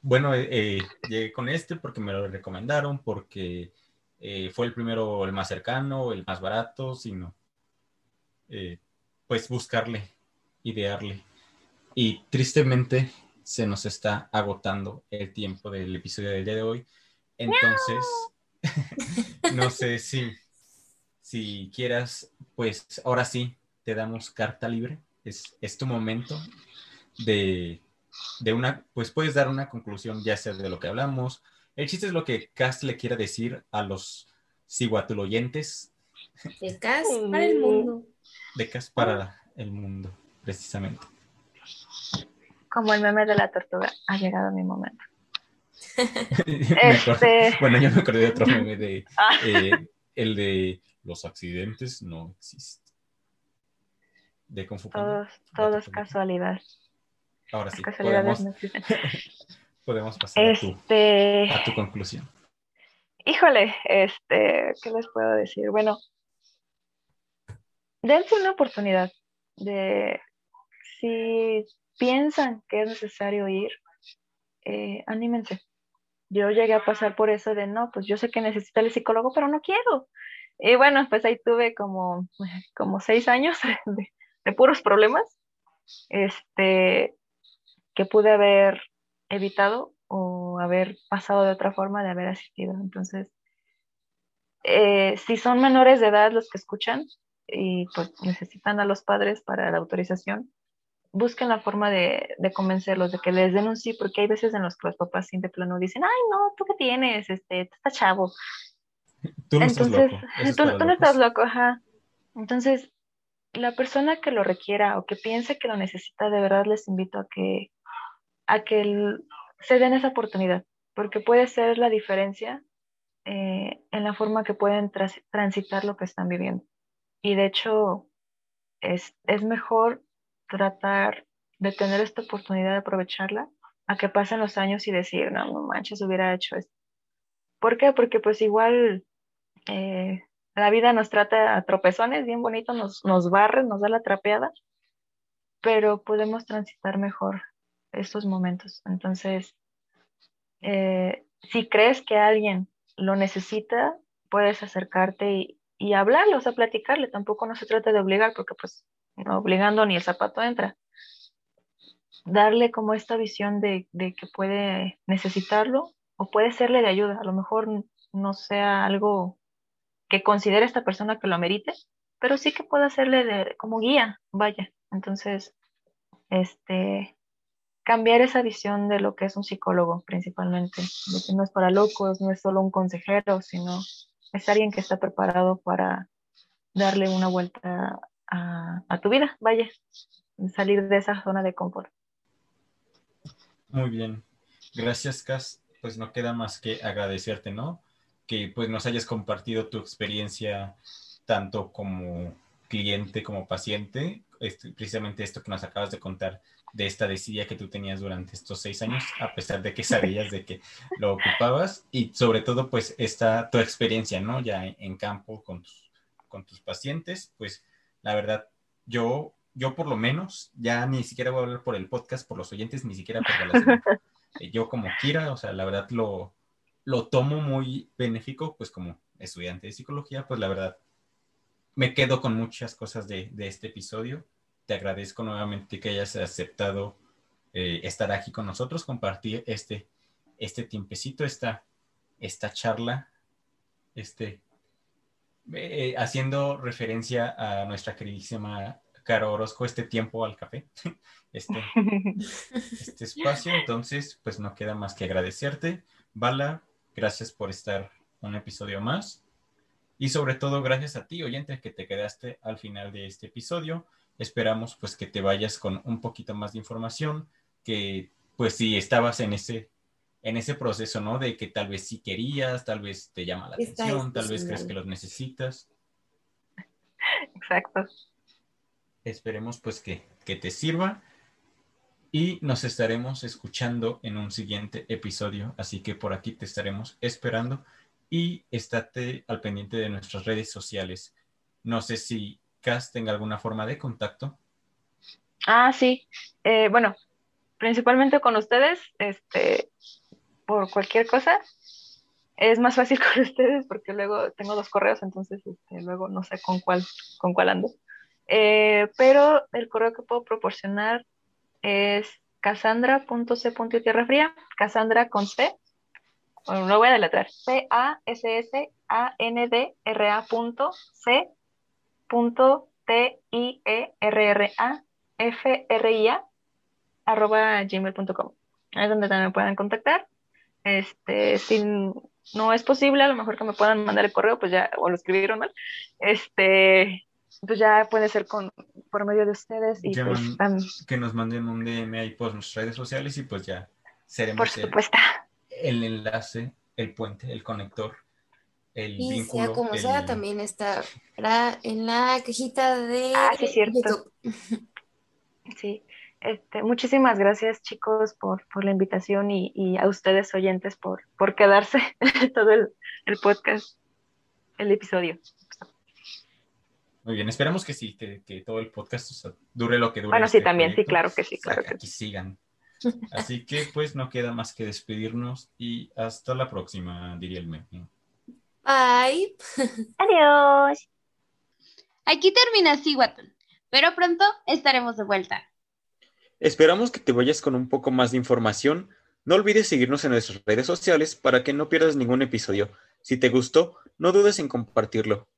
bueno, 0.00 0.34
eh, 0.34 0.48
eh, 0.50 0.82
llegué 1.06 1.32
con 1.34 1.50
este 1.50 1.76
porque 1.76 2.00
me 2.00 2.14
lo 2.14 2.26
recomendaron, 2.26 3.00
porque 3.00 3.72
eh, 4.20 4.50
fue 4.54 4.64
el 4.64 4.72
primero, 4.72 5.22
el 5.26 5.32
más 5.32 5.48
cercano, 5.48 6.14
el 6.14 6.24
más 6.26 6.40
barato, 6.40 6.94
sino, 6.94 7.34
pues 9.26 9.50
buscarle 9.50 10.14
idearle. 10.62 11.22
Y 11.94 12.22
tristemente 12.30 13.12
se 13.42 13.66
nos 13.66 13.84
está 13.84 14.30
agotando 14.32 15.04
el 15.10 15.34
tiempo 15.34 15.70
del 15.70 15.94
episodio 15.94 16.30
del 16.30 16.46
día 16.46 16.54
de 16.54 16.62
hoy. 16.62 16.86
Entonces, 17.36 18.02
no 19.52 19.68
sé 19.68 19.98
si, 19.98 20.32
si 21.20 21.70
quieras, 21.70 22.32
pues 22.54 23.02
ahora 23.04 23.26
sí, 23.26 23.54
te 23.84 23.94
damos 23.94 24.30
carta 24.30 24.70
libre. 24.70 25.00
Es, 25.22 25.54
es 25.60 25.76
tu 25.76 25.84
momento 25.84 26.40
de, 27.18 27.82
de, 28.40 28.52
una, 28.52 28.84
pues 28.92 29.10
puedes 29.10 29.34
dar 29.34 29.48
una 29.48 29.68
conclusión 29.68 30.22
ya 30.22 30.36
sea 30.36 30.52
de 30.52 30.68
lo 30.68 30.78
que 30.78 30.88
hablamos. 30.88 31.42
El 31.74 31.88
chiste 31.88 32.06
es 32.06 32.12
lo 32.12 32.24
que 32.24 32.50
Cast 32.54 32.82
le 32.82 32.96
quiera 32.96 33.16
decir 33.16 33.64
a 33.70 33.82
los 33.82 34.28
ciguatuloyentes. 34.68 35.92
De 36.60 36.78
Cast 36.78 37.10
para 37.30 37.44
el 37.44 37.60
mundo. 37.60 38.06
De 38.54 38.68
Cast 38.68 38.92
para 38.92 39.42
el 39.56 39.70
mundo 39.70 40.16
precisamente. 40.46 41.04
Como 42.70 42.94
el 42.94 43.02
meme 43.02 43.26
de 43.26 43.34
la 43.34 43.50
tortuga, 43.50 43.92
ha 44.06 44.16
llegado 44.16 44.52
mi 44.52 44.62
momento. 44.62 45.04
este... 46.46 47.56
Bueno, 47.60 47.78
yo 47.80 47.90
me 47.90 48.00
acordé 48.00 48.20
de 48.20 48.28
otro 48.28 48.46
meme 48.46 48.76
de 48.76 49.04
ah. 49.18 49.36
eh, 49.44 49.88
el 50.14 50.36
de 50.36 50.80
los 51.02 51.24
accidentes 51.24 52.00
no 52.00 52.30
existen. 52.38 52.86
De 54.46 54.66
Kung 54.68 54.80
Todo, 54.80 55.78
es 55.78 55.88
casualidad. 55.88 56.60
Ahora 57.52 57.70
sí, 57.70 57.82
podemos, 57.82 58.44
no 58.44 58.54
podemos 59.84 60.18
pasar 60.18 60.44
a, 60.44 60.58
tu, 60.58 60.70
este 60.70 61.50
a 61.50 61.64
tu 61.64 61.74
conclusión. 61.74 62.28
Híjole, 63.24 63.74
este, 63.84 64.74
¿qué 64.82 64.90
les 64.90 65.06
puedo 65.12 65.30
decir? 65.32 65.70
Bueno, 65.70 65.98
dense 68.02 68.34
una 68.34 68.52
oportunidad 68.52 69.10
de 69.56 70.20
si 71.00 71.64
piensan 71.98 72.62
que 72.68 72.82
es 72.82 72.88
necesario 72.88 73.48
ir, 73.48 73.70
eh, 74.64 75.02
anímense. 75.06 75.60
Yo 76.28 76.50
llegué 76.50 76.74
a 76.74 76.84
pasar 76.84 77.16
por 77.16 77.30
eso 77.30 77.54
de, 77.54 77.66
no, 77.66 77.90
pues 77.92 78.06
yo 78.06 78.16
sé 78.16 78.30
que 78.30 78.40
necesito 78.40 78.80
el 78.80 78.90
psicólogo, 78.90 79.32
pero 79.32 79.48
no 79.48 79.60
quiero. 79.60 80.08
Y 80.58 80.76
bueno, 80.76 81.06
pues 81.08 81.24
ahí 81.24 81.38
tuve 81.44 81.74
como, 81.74 82.28
como 82.74 83.00
seis 83.00 83.28
años 83.28 83.58
de, 84.44 84.52
puros 84.52 84.82
problemas, 84.82 85.24
este, 86.08 87.15
que 87.96 88.04
pude 88.04 88.30
haber 88.30 88.80
evitado 89.28 89.92
o 90.06 90.60
haber 90.60 90.96
pasado 91.10 91.42
de 91.42 91.50
otra 91.50 91.72
forma 91.72 92.04
de 92.04 92.10
haber 92.10 92.28
asistido. 92.28 92.74
Entonces, 92.74 93.32
eh, 94.62 95.16
si 95.16 95.36
son 95.36 95.60
menores 95.60 95.98
de 96.00 96.08
edad 96.08 96.30
los 96.30 96.48
que 96.48 96.58
escuchan 96.58 97.06
y 97.48 97.86
pues 97.94 98.12
necesitan 98.22 98.78
a 98.78 98.84
los 98.84 99.02
padres 99.02 99.40
para 99.40 99.70
la 99.70 99.78
autorización, 99.78 100.52
busquen 101.12 101.48
la 101.48 101.60
forma 101.60 101.90
de, 101.90 102.34
de, 102.38 102.52
convencerlos, 102.52 103.10
de 103.10 103.18
que 103.18 103.32
les 103.32 103.52
den 103.52 103.68
un 103.68 103.76
sí, 103.76 103.94
porque 103.94 104.20
hay 104.20 104.26
veces 104.26 104.52
en 104.54 104.62
los 104.62 104.76
que 104.76 104.88
los 104.88 104.96
papás 104.96 105.28
sin 105.28 105.40
de 105.40 105.48
plano 105.48 105.78
dicen, 105.78 106.04
ay, 106.04 106.20
no, 106.30 106.52
¿tú 106.56 106.64
qué 106.64 106.74
tienes? 106.74 107.30
Este, 107.30 107.62
estás 107.62 107.94
chavo. 107.94 108.32
Tú 109.48 109.58
no 109.58 109.66
Entonces, 109.66 110.12
estás 110.12 110.12
loco. 110.12 110.26
Eso 110.40 110.50
es 110.50 110.56
tú, 110.56 110.78
tú 110.78 110.84
no 110.84 110.92
estás 110.92 111.16
loco, 111.16 111.42
ajá. 111.42 111.80
Entonces, 112.34 112.92
la 113.54 113.72
persona 113.72 114.20
que 114.20 114.30
lo 114.30 114.44
requiera 114.44 114.98
o 114.98 115.06
que 115.06 115.16
piense 115.16 115.58
que 115.58 115.68
lo 115.68 115.76
necesita, 115.76 116.28
de 116.28 116.40
verdad 116.40 116.66
les 116.66 116.86
invito 116.88 117.18
a 117.18 117.26
que, 117.28 117.70
a 118.46 118.64
que 118.64 119.18
se 119.60 119.78
den 119.78 119.94
esa 119.94 120.08
oportunidad, 120.08 120.64
porque 120.94 121.20
puede 121.20 121.46
ser 121.46 121.78
la 121.78 121.88
diferencia 121.88 122.62
eh, 123.24 123.82
en 123.90 124.04
la 124.04 124.14
forma 124.14 124.44
que 124.44 124.54
pueden 124.54 124.90
transitar 125.30 125.84
lo 125.84 125.96
que 125.96 126.04
están 126.04 126.28
viviendo. 126.28 126.64
Y 127.22 127.34
de 127.34 127.46
hecho, 127.46 128.06
es, 128.80 129.16
es 129.24 129.42
mejor 129.42 130.02
tratar 130.48 131.26
de 131.58 131.72
tener 131.72 132.00
esta 132.00 132.22
oportunidad 132.22 132.72
de 132.72 132.78
aprovecharla 132.78 133.48
a 133.86 133.96
que 133.96 134.08
pasen 134.08 134.40
los 134.40 134.58
años 134.58 134.86
y 134.86 134.92
decir, 134.92 135.32
no, 135.32 135.46
no 135.46 135.62
manches, 135.62 136.02
hubiera 136.02 136.34
hecho 136.34 136.56
esto. 136.56 136.72
¿Por 137.60 137.78
qué? 137.78 137.92
Porque 137.92 138.20
pues 138.20 138.42
igual 138.42 139.04
eh, 139.68 140.22
la 140.54 140.70
vida 140.70 140.92
nos 140.92 141.10
trata 141.10 141.56
a 141.56 141.62
tropezones, 141.62 142.26
bien 142.26 142.42
bonito, 142.42 142.72
nos, 142.74 143.04
nos 143.04 143.30
barre, 143.30 143.64
nos 143.64 143.80
da 143.80 143.88
la 143.88 144.02
trapeada, 144.02 144.52
pero 145.62 146.02
podemos 146.02 146.46
transitar 146.46 146.98
mejor 146.98 147.42
estos 148.00 148.26
momentos. 148.26 148.82
Entonces, 148.84 149.56
eh, 150.62 151.24
si 151.42 151.68
crees 151.68 152.02
que 152.02 152.16
alguien 152.16 152.68
lo 152.96 153.16
necesita, 153.16 153.96
puedes 154.30 154.62
acercarte 154.62 155.32
y, 155.32 155.60
y 155.78 155.92
hablarle, 155.92 156.36
o 156.36 156.40
sea, 156.40 156.52
platicarle. 156.52 157.08
Tampoco 157.08 157.46
no 157.46 157.54
se 157.54 157.66
trata 157.66 157.92
de 157.92 158.00
obligar, 158.00 158.32
porque 158.34 158.54
pues 158.54 158.84
no 159.16 159.38
obligando 159.38 159.86
ni 159.86 159.96
el 159.96 160.02
zapato 160.02 160.42
entra. 160.42 160.76
Darle 162.24 162.70
como 162.70 162.94
esta 162.94 163.16
visión 163.16 163.60
de, 163.60 163.88
de 163.92 164.14
que 164.14 164.26
puede 164.26 164.98
necesitarlo 165.06 165.92
o 166.16 166.30
puede 166.30 166.52
serle 166.52 166.82
de 166.82 166.88
ayuda. 166.88 167.18
A 167.20 167.24
lo 167.24 167.32
mejor 167.32 167.84
no 168.12 168.32
sea 168.32 168.84
algo 168.84 169.38
que 170.08 170.22
considere 170.22 170.64
esta 170.64 170.84
persona 170.84 171.18
que 171.18 171.28
lo 171.28 171.34
amerite, 171.34 171.72
pero 172.18 172.36
sí 172.36 172.52
que 172.52 172.64
pueda 172.64 172.86
hacerle 172.86 173.24
de, 173.24 173.56
como 173.56 173.78
guía, 173.78 174.20
vaya. 174.32 174.72
Entonces, 174.90 175.54
este, 176.30 177.15
cambiar 177.86 178.20
esa 178.20 178.42
visión 178.42 178.88
de 178.88 178.98
lo 178.98 179.14
que 179.14 179.26
es 179.26 179.36
un 179.36 179.44
psicólogo 179.44 180.02
principalmente, 180.04 180.82
de 180.82 181.20
que 181.24 181.32
no 181.34 181.44
es 181.44 181.50
para 181.50 181.70
locos, 181.70 182.20
no 182.20 182.32
es 182.32 182.40
solo 182.40 182.60
un 182.60 182.72
consejero, 182.72 183.40
sino 183.42 183.80
es 184.32 184.48
alguien 184.48 184.72
que 184.72 184.80
está 184.80 184.98
preparado 184.98 185.58
para 185.58 186.08
darle 186.74 187.08
una 187.08 187.28
vuelta 187.28 188.00
a, 188.26 189.00
tu 189.00 189.08
vida, 189.08 189.36
vaya, 189.38 189.68
salir 190.52 190.88
de 190.88 190.96
esa 190.96 191.22
zona 191.22 191.44
de 191.44 191.54
confort. 191.54 191.88
Muy 193.68 193.88
bien. 193.88 194.24
Gracias, 194.74 195.22
Cas. 195.22 195.62
Pues 195.80 195.96
no 195.96 196.12
queda 196.12 196.32
más 196.32 196.60
que 196.60 196.82
agradecerte, 196.82 197.52
¿no? 197.52 197.80
Que 198.26 198.50
pues 198.52 198.68
nos 198.68 198.86
hayas 198.86 199.06
compartido 199.06 199.68
tu 199.68 199.78
experiencia 199.78 200.74
tanto 201.24 201.70
como 201.70 202.34
cliente 202.68 203.22
como 203.22 203.46
paciente, 203.46 204.24
este, 204.40 204.72
precisamente 204.72 205.22
esto 205.22 205.40
que 205.40 205.52
nos 205.52 205.62
acabas 205.62 205.92
de 205.92 206.00
contar 206.00 206.42
de 206.76 206.84
esta 206.84 207.08
desidia 207.08 207.46
que 207.46 207.56
tú 207.56 207.68
tenías 207.68 208.00
durante 208.00 208.34
estos 208.34 208.60
seis 208.60 208.82
años, 208.82 209.02
a 209.18 209.34
pesar 209.34 209.62
de 209.62 209.72
que 209.72 209.82
sabías 209.82 210.30
de 210.30 210.44
que 210.44 210.60
lo 210.98 211.14
ocupabas 211.14 211.86
y 211.90 212.12
sobre 212.12 212.42
todo 212.42 212.68
pues 212.68 212.94
esta 212.98 213.48
tu 213.48 213.58
experiencia, 213.58 214.20
¿no? 214.20 214.40
Ya 214.40 214.66
en, 214.66 214.96
campo 214.98 215.42
con 215.42 215.62
tus, 215.62 215.90
con 216.28 216.44
tus 216.44 216.60
pacientes, 216.60 217.32
pues 217.38 217.64
la 218.02 218.14
verdad, 218.14 218.46
yo, 218.84 219.32
yo 219.54 219.74
por 219.74 219.86
lo 219.86 219.96
menos, 219.96 220.50
ya 220.54 220.84
ni 220.84 221.02
siquiera 221.02 221.30
voy 221.30 221.40
a 221.40 221.42
hablar 221.44 221.62
por 221.62 221.76
el 221.76 221.88
podcast, 221.88 222.28
por 222.28 222.36
los 222.36 222.52
oyentes, 222.52 222.84
ni 222.84 222.94
siquiera 222.94 223.22
por 223.22 223.34
relación. 223.36 223.82
Eh, 224.38 224.50
yo 224.50 224.68
como 224.68 224.86
Kira, 225.00 225.32
o 225.32 225.36
sea, 225.38 225.54
la 225.54 225.64
verdad 225.64 225.88
lo, 225.88 226.34
lo 226.84 227.06
tomo 227.06 227.40
muy 227.40 227.88
benéfico, 227.96 228.54
pues 228.54 228.70
como 228.70 229.00
estudiante 229.18 229.68
de 229.68 229.72
psicología, 229.72 230.26
pues 230.28 230.38
la 230.38 230.48
verdad 230.48 230.76
me 231.74 231.94
quedo 231.94 232.20
con 232.20 232.34
muchas 232.34 232.74
cosas 232.74 233.08
de, 233.08 233.30
de 233.32 233.46
este 233.46 233.68
episodio. 233.68 234.26
Te 234.66 234.74
agradezco 234.74 235.22
nuevamente 235.22 235.80
que 235.80 235.90
hayas 235.90 236.16
aceptado 236.16 236.96
eh, 237.52 237.80
estar 237.84 238.10
aquí 238.12 238.32
con 238.32 238.46
nosotros, 238.46 238.84
compartir 238.84 239.42
este, 239.46 239.88
este 240.38 240.64
tiempecito, 240.64 241.24
esta, 241.24 241.64
esta 242.18 242.52
charla, 242.52 243.08
este, 243.94 244.40
eh, 245.52 245.94
haciendo 245.96 246.56
referencia 246.56 247.34
a 247.38 247.64
nuestra 247.64 247.94
queridísima 247.94 248.80
Caro 249.06 249.32
Orozco, 249.32 249.64
este 249.64 249.84
tiempo 249.84 250.24
al 250.24 250.36
café, 250.36 250.66
este, 251.32 251.62
este 252.62 253.04
espacio. 253.04 253.54
Entonces, 253.54 254.20
pues 254.22 254.40
no 254.40 254.54
queda 254.56 254.74
más 254.74 254.94
que 254.94 255.04
agradecerte. 255.04 255.84
Bala, 256.12 256.64
gracias 256.94 257.30
por 257.30 257.50
estar 257.50 257.92
un 258.20 258.34
episodio 258.34 258.80
más. 258.80 259.24
Y 259.96 260.08
sobre 260.08 260.34
todo, 260.34 260.60
gracias 260.60 260.96
a 260.96 261.06
ti, 261.06 261.22
oyente, 261.22 261.60
que 261.60 261.70
te 261.70 261.86
quedaste 261.86 262.40
al 262.42 262.58
final 262.58 262.90
de 262.92 263.06
este 263.06 263.28
episodio. 263.28 263.86
Esperamos 264.18 264.76
pues 264.76 264.96
que 264.96 265.06
te 265.06 265.20
vayas 265.20 265.58
con 265.58 265.82
un 265.84 266.00
poquito 266.00 266.34
más 266.34 266.52
de 266.52 266.58
información, 266.58 267.28
que 267.64 268.10
pues 268.36 268.54
si 268.54 268.76
estabas 268.76 269.20
en 269.20 269.32
ese, 269.32 269.70
en 270.22 270.36
ese 270.36 270.54
proceso, 270.54 271.00
¿no? 271.00 271.18
De 271.18 271.36
que 271.36 271.46
tal 271.46 271.68
vez 271.68 271.86
sí 271.86 271.98
querías, 271.98 272.64
tal 272.64 272.80
vez 272.80 273.10
te 273.12 273.24
llama 273.24 273.48
la 273.48 273.56
Está 273.56 273.84
atención, 273.84 274.12
tal 274.12 274.28
vez 274.28 274.44
crees 274.44 274.64
que 274.64 274.74
los 274.74 274.86
necesitas. 274.86 275.68
Exacto. 277.34 277.86
Esperemos 279.04 279.60
pues 279.60 279.80
que, 279.80 280.02
que 280.24 280.36
te 280.36 280.50
sirva 280.50 281.02
y 282.10 282.38
nos 282.42 282.64
estaremos 282.64 283.24
escuchando 283.24 284.00
en 284.02 284.16
un 284.16 284.30
siguiente 284.30 284.86
episodio, 284.88 285.54
así 285.58 285.80
que 285.80 285.94
por 285.94 286.12
aquí 286.12 286.32
te 286.32 286.44
estaremos 286.44 286.96
esperando 287.00 287.64
y 288.10 288.44
estate 288.50 289.24
al 289.28 289.40
pendiente 289.40 289.76
de 289.76 289.90
nuestras 289.90 290.24
redes 290.24 290.50
sociales. 290.50 291.14
No 291.62 291.82
sé 291.82 291.96
si 291.96 292.40
Tenga 292.92 293.12
alguna 293.12 293.38
forma 293.38 293.64
de 293.64 293.78
contacto. 293.78 294.36
Ah, 295.46 295.72
sí. 295.72 296.06
Eh, 296.42 296.68
bueno, 296.68 296.96
principalmente 297.58 298.20
con 298.20 298.34
ustedes, 298.36 298.80
este, 298.98 299.70
por 300.46 300.68
cualquier 300.70 301.06
cosa, 301.06 301.40
es 302.36 302.58
más 302.58 302.74
fácil 302.74 302.98
con 303.14 303.22
ustedes 303.22 303.64
porque 303.66 303.92
luego 303.92 304.32
tengo 304.32 304.56
dos 304.56 304.68
correos, 304.68 305.02
entonces 305.02 305.46
este, 305.46 305.80
luego 305.82 306.08
no 306.08 306.24
sé 306.24 306.40
con 306.42 306.58
cuál, 306.60 306.84
con 307.18 307.34
cuál 307.34 307.50
ando. 307.50 307.68
Eh, 308.26 308.90
pero 308.96 309.46
el 309.52 309.68
correo 309.68 309.92
que 309.92 310.02
puedo 310.02 310.24
proporcionar 310.24 311.06
es 311.62 312.20
cassandra.c.tierrafría, 312.40 314.34
Cassandra 314.56 315.08
con 315.08 315.28
C, 315.28 315.54
bueno, 316.46 316.66
lo 316.66 316.78
voy 316.78 316.88
a 316.88 316.92
deletrar, 316.92 317.28
C-A-S-S-A-N-D-R-A 317.30 317.66
punto 322.08 322.68
C 322.86 323.20
punto 323.30 323.60
T-I-E-R-R-A 323.66 324.82
F-R-I-A 325.18 326.24
arroba 327.04 327.62
gmail.com. 327.64 328.32
Es 328.72 328.88
donde 328.88 329.08
también 329.08 329.28
me 329.28 329.32
pueden 329.32 329.54
contactar. 329.56 330.06
Este, 330.64 331.38
si 331.38 331.64
no 332.34 332.52
es 332.52 332.62
posible, 332.64 333.02
a 333.02 333.08
lo 333.08 333.14
mejor 333.14 333.36
que 333.38 333.44
me 333.44 333.52
puedan 333.52 333.84
mandar 333.84 334.04
el 334.04 334.12
correo, 334.12 334.38
pues 334.38 334.50
ya, 334.52 334.70
o 334.76 334.88
lo 334.90 334.96
escribieron 334.96 335.38
mal, 335.38 335.52
este, 336.00 337.06
pues 337.46 337.58
ya 337.58 337.86
puede 337.90 338.08
ser 338.08 338.26
con, 338.26 338.52
por 338.90 339.04
medio 339.04 339.24
de 339.24 339.30
ustedes 339.32 339.78
y 339.84 339.94
pues 339.94 340.20
man- 340.38 340.60
Que 340.86 340.96
nos 340.96 341.14
manden 341.14 341.48
un 341.48 341.64
DM 341.64 341.94
ahí 342.00 342.10
por 342.10 342.34
nuestras 342.34 342.64
redes 342.64 342.76
sociales 342.76 343.16
y 343.18 343.22
pues 343.22 343.46
ya 343.46 343.68
por 343.68 343.70
seremos 344.06 344.50
el 345.50 345.84
enlace, 345.84 346.52
el 346.76 346.92
puente, 346.94 347.32
el 347.32 347.42
conector, 347.44 347.96
el 348.76 348.92
Y 349.00 349.10
vínculo. 349.10 349.44
sea 349.44 349.52
como 349.54 349.72
el- 349.74 349.80
sea, 349.80 350.04
también 350.04 350.38
está 350.38 350.84
en 351.64 351.86
la 351.86 352.22
cajita 352.24 352.78
de 352.86 353.12
Ah, 353.16 353.30
sí, 353.38 353.46
cierto. 353.48 353.80
YouTube. 353.82 354.12
Sí, 355.56 355.84
este, 356.20 356.64
muchísimas 356.64 357.20
gracias 357.20 357.62
chicos 357.62 358.14
por, 358.14 358.44
por 358.52 358.64
la 358.64 358.72
invitación 358.72 359.30
y, 359.30 359.52
y 359.54 359.76
a 359.78 359.86
ustedes 359.86 360.34
oyentes 360.34 360.74
por, 360.76 361.02
por 361.16 361.36
quedarse 361.36 361.78
todo 362.34 362.50
el, 362.50 362.72
el 363.06 363.16
podcast, 363.18 363.78
el 364.58 364.72
episodio. 364.72 365.18
Muy 367.04 367.14
bien, 367.14 367.28
esperamos 367.28 367.64
que 367.64 367.74
sí, 367.74 367.96
que, 367.96 368.22
que 368.26 368.40
todo 368.40 368.58
el 368.58 368.72
podcast 368.72 369.08
o 369.12 369.14
sea, 369.14 369.32
dure 369.54 369.78
lo 369.78 369.92
que 369.92 370.00
dure. 370.00 370.10
Bueno, 370.10 370.26
sí, 370.26 370.38
este 370.38 370.44
también, 370.44 370.70
sí, 370.70 370.82
proyecto. 370.82 370.90
claro 370.90 371.12
que 371.14 371.22
sí, 371.22 371.36
O 371.36 371.38
sea, 371.40 371.52
claro 371.54 371.68
que 371.68 371.78
que 371.78 371.86
sigan. 371.86 372.38
Así 373.12 373.44
que 373.46 373.68
pues 373.72 373.94
no 373.94 374.10
queda 374.10 374.32
más 374.32 374.52
que 374.52 374.64
despedirnos 374.66 375.50
y 375.56 375.92
hasta 375.94 376.34
la 376.34 376.50
próxima, 376.50 377.16
diría 377.20 377.38
el 377.38 377.46
meme. 377.46 377.86
Bye. 378.66 379.36
Adiós. 379.98 380.88
Aquí 382.04 382.32
termina 382.32 382.76
Siguatón, 382.76 383.32
pero 383.70 383.94
pronto 383.94 384.24
estaremos 384.46 384.96
de 384.96 385.04
vuelta. 385.04 385.42
Esperamos 386.40 386.90
que 386.90 386.98
te 387.00 387.12
vayas 387.12 387.40
con 387.40 387.54
un 387.54 387.68
poco 387.68 387.92
más 387.92 388.10
de 388.10 388.16
información. 388.16 388.90
No 389.24 389.36
olvides 389.36 389.68
seguirnos 389.68 390.04
en 390.04 390.10
nuestras 390.10 390.42
redes 390.44 390.66
sociales 390.66 391.14
para 391.14 391.44
que 391.44 391.52
no 391.52 391.68
pierdas 391.68 391.96
ningún 391.96 392.22
episodio. 392.22 392.70
Si 393.02 393.16
te 393.16 393.28
gustó, 393.28 393.76
no 393.98 394.10
dudes 394.10 394.40
en 394.40 394.48
compartirlo. 394.48 395.28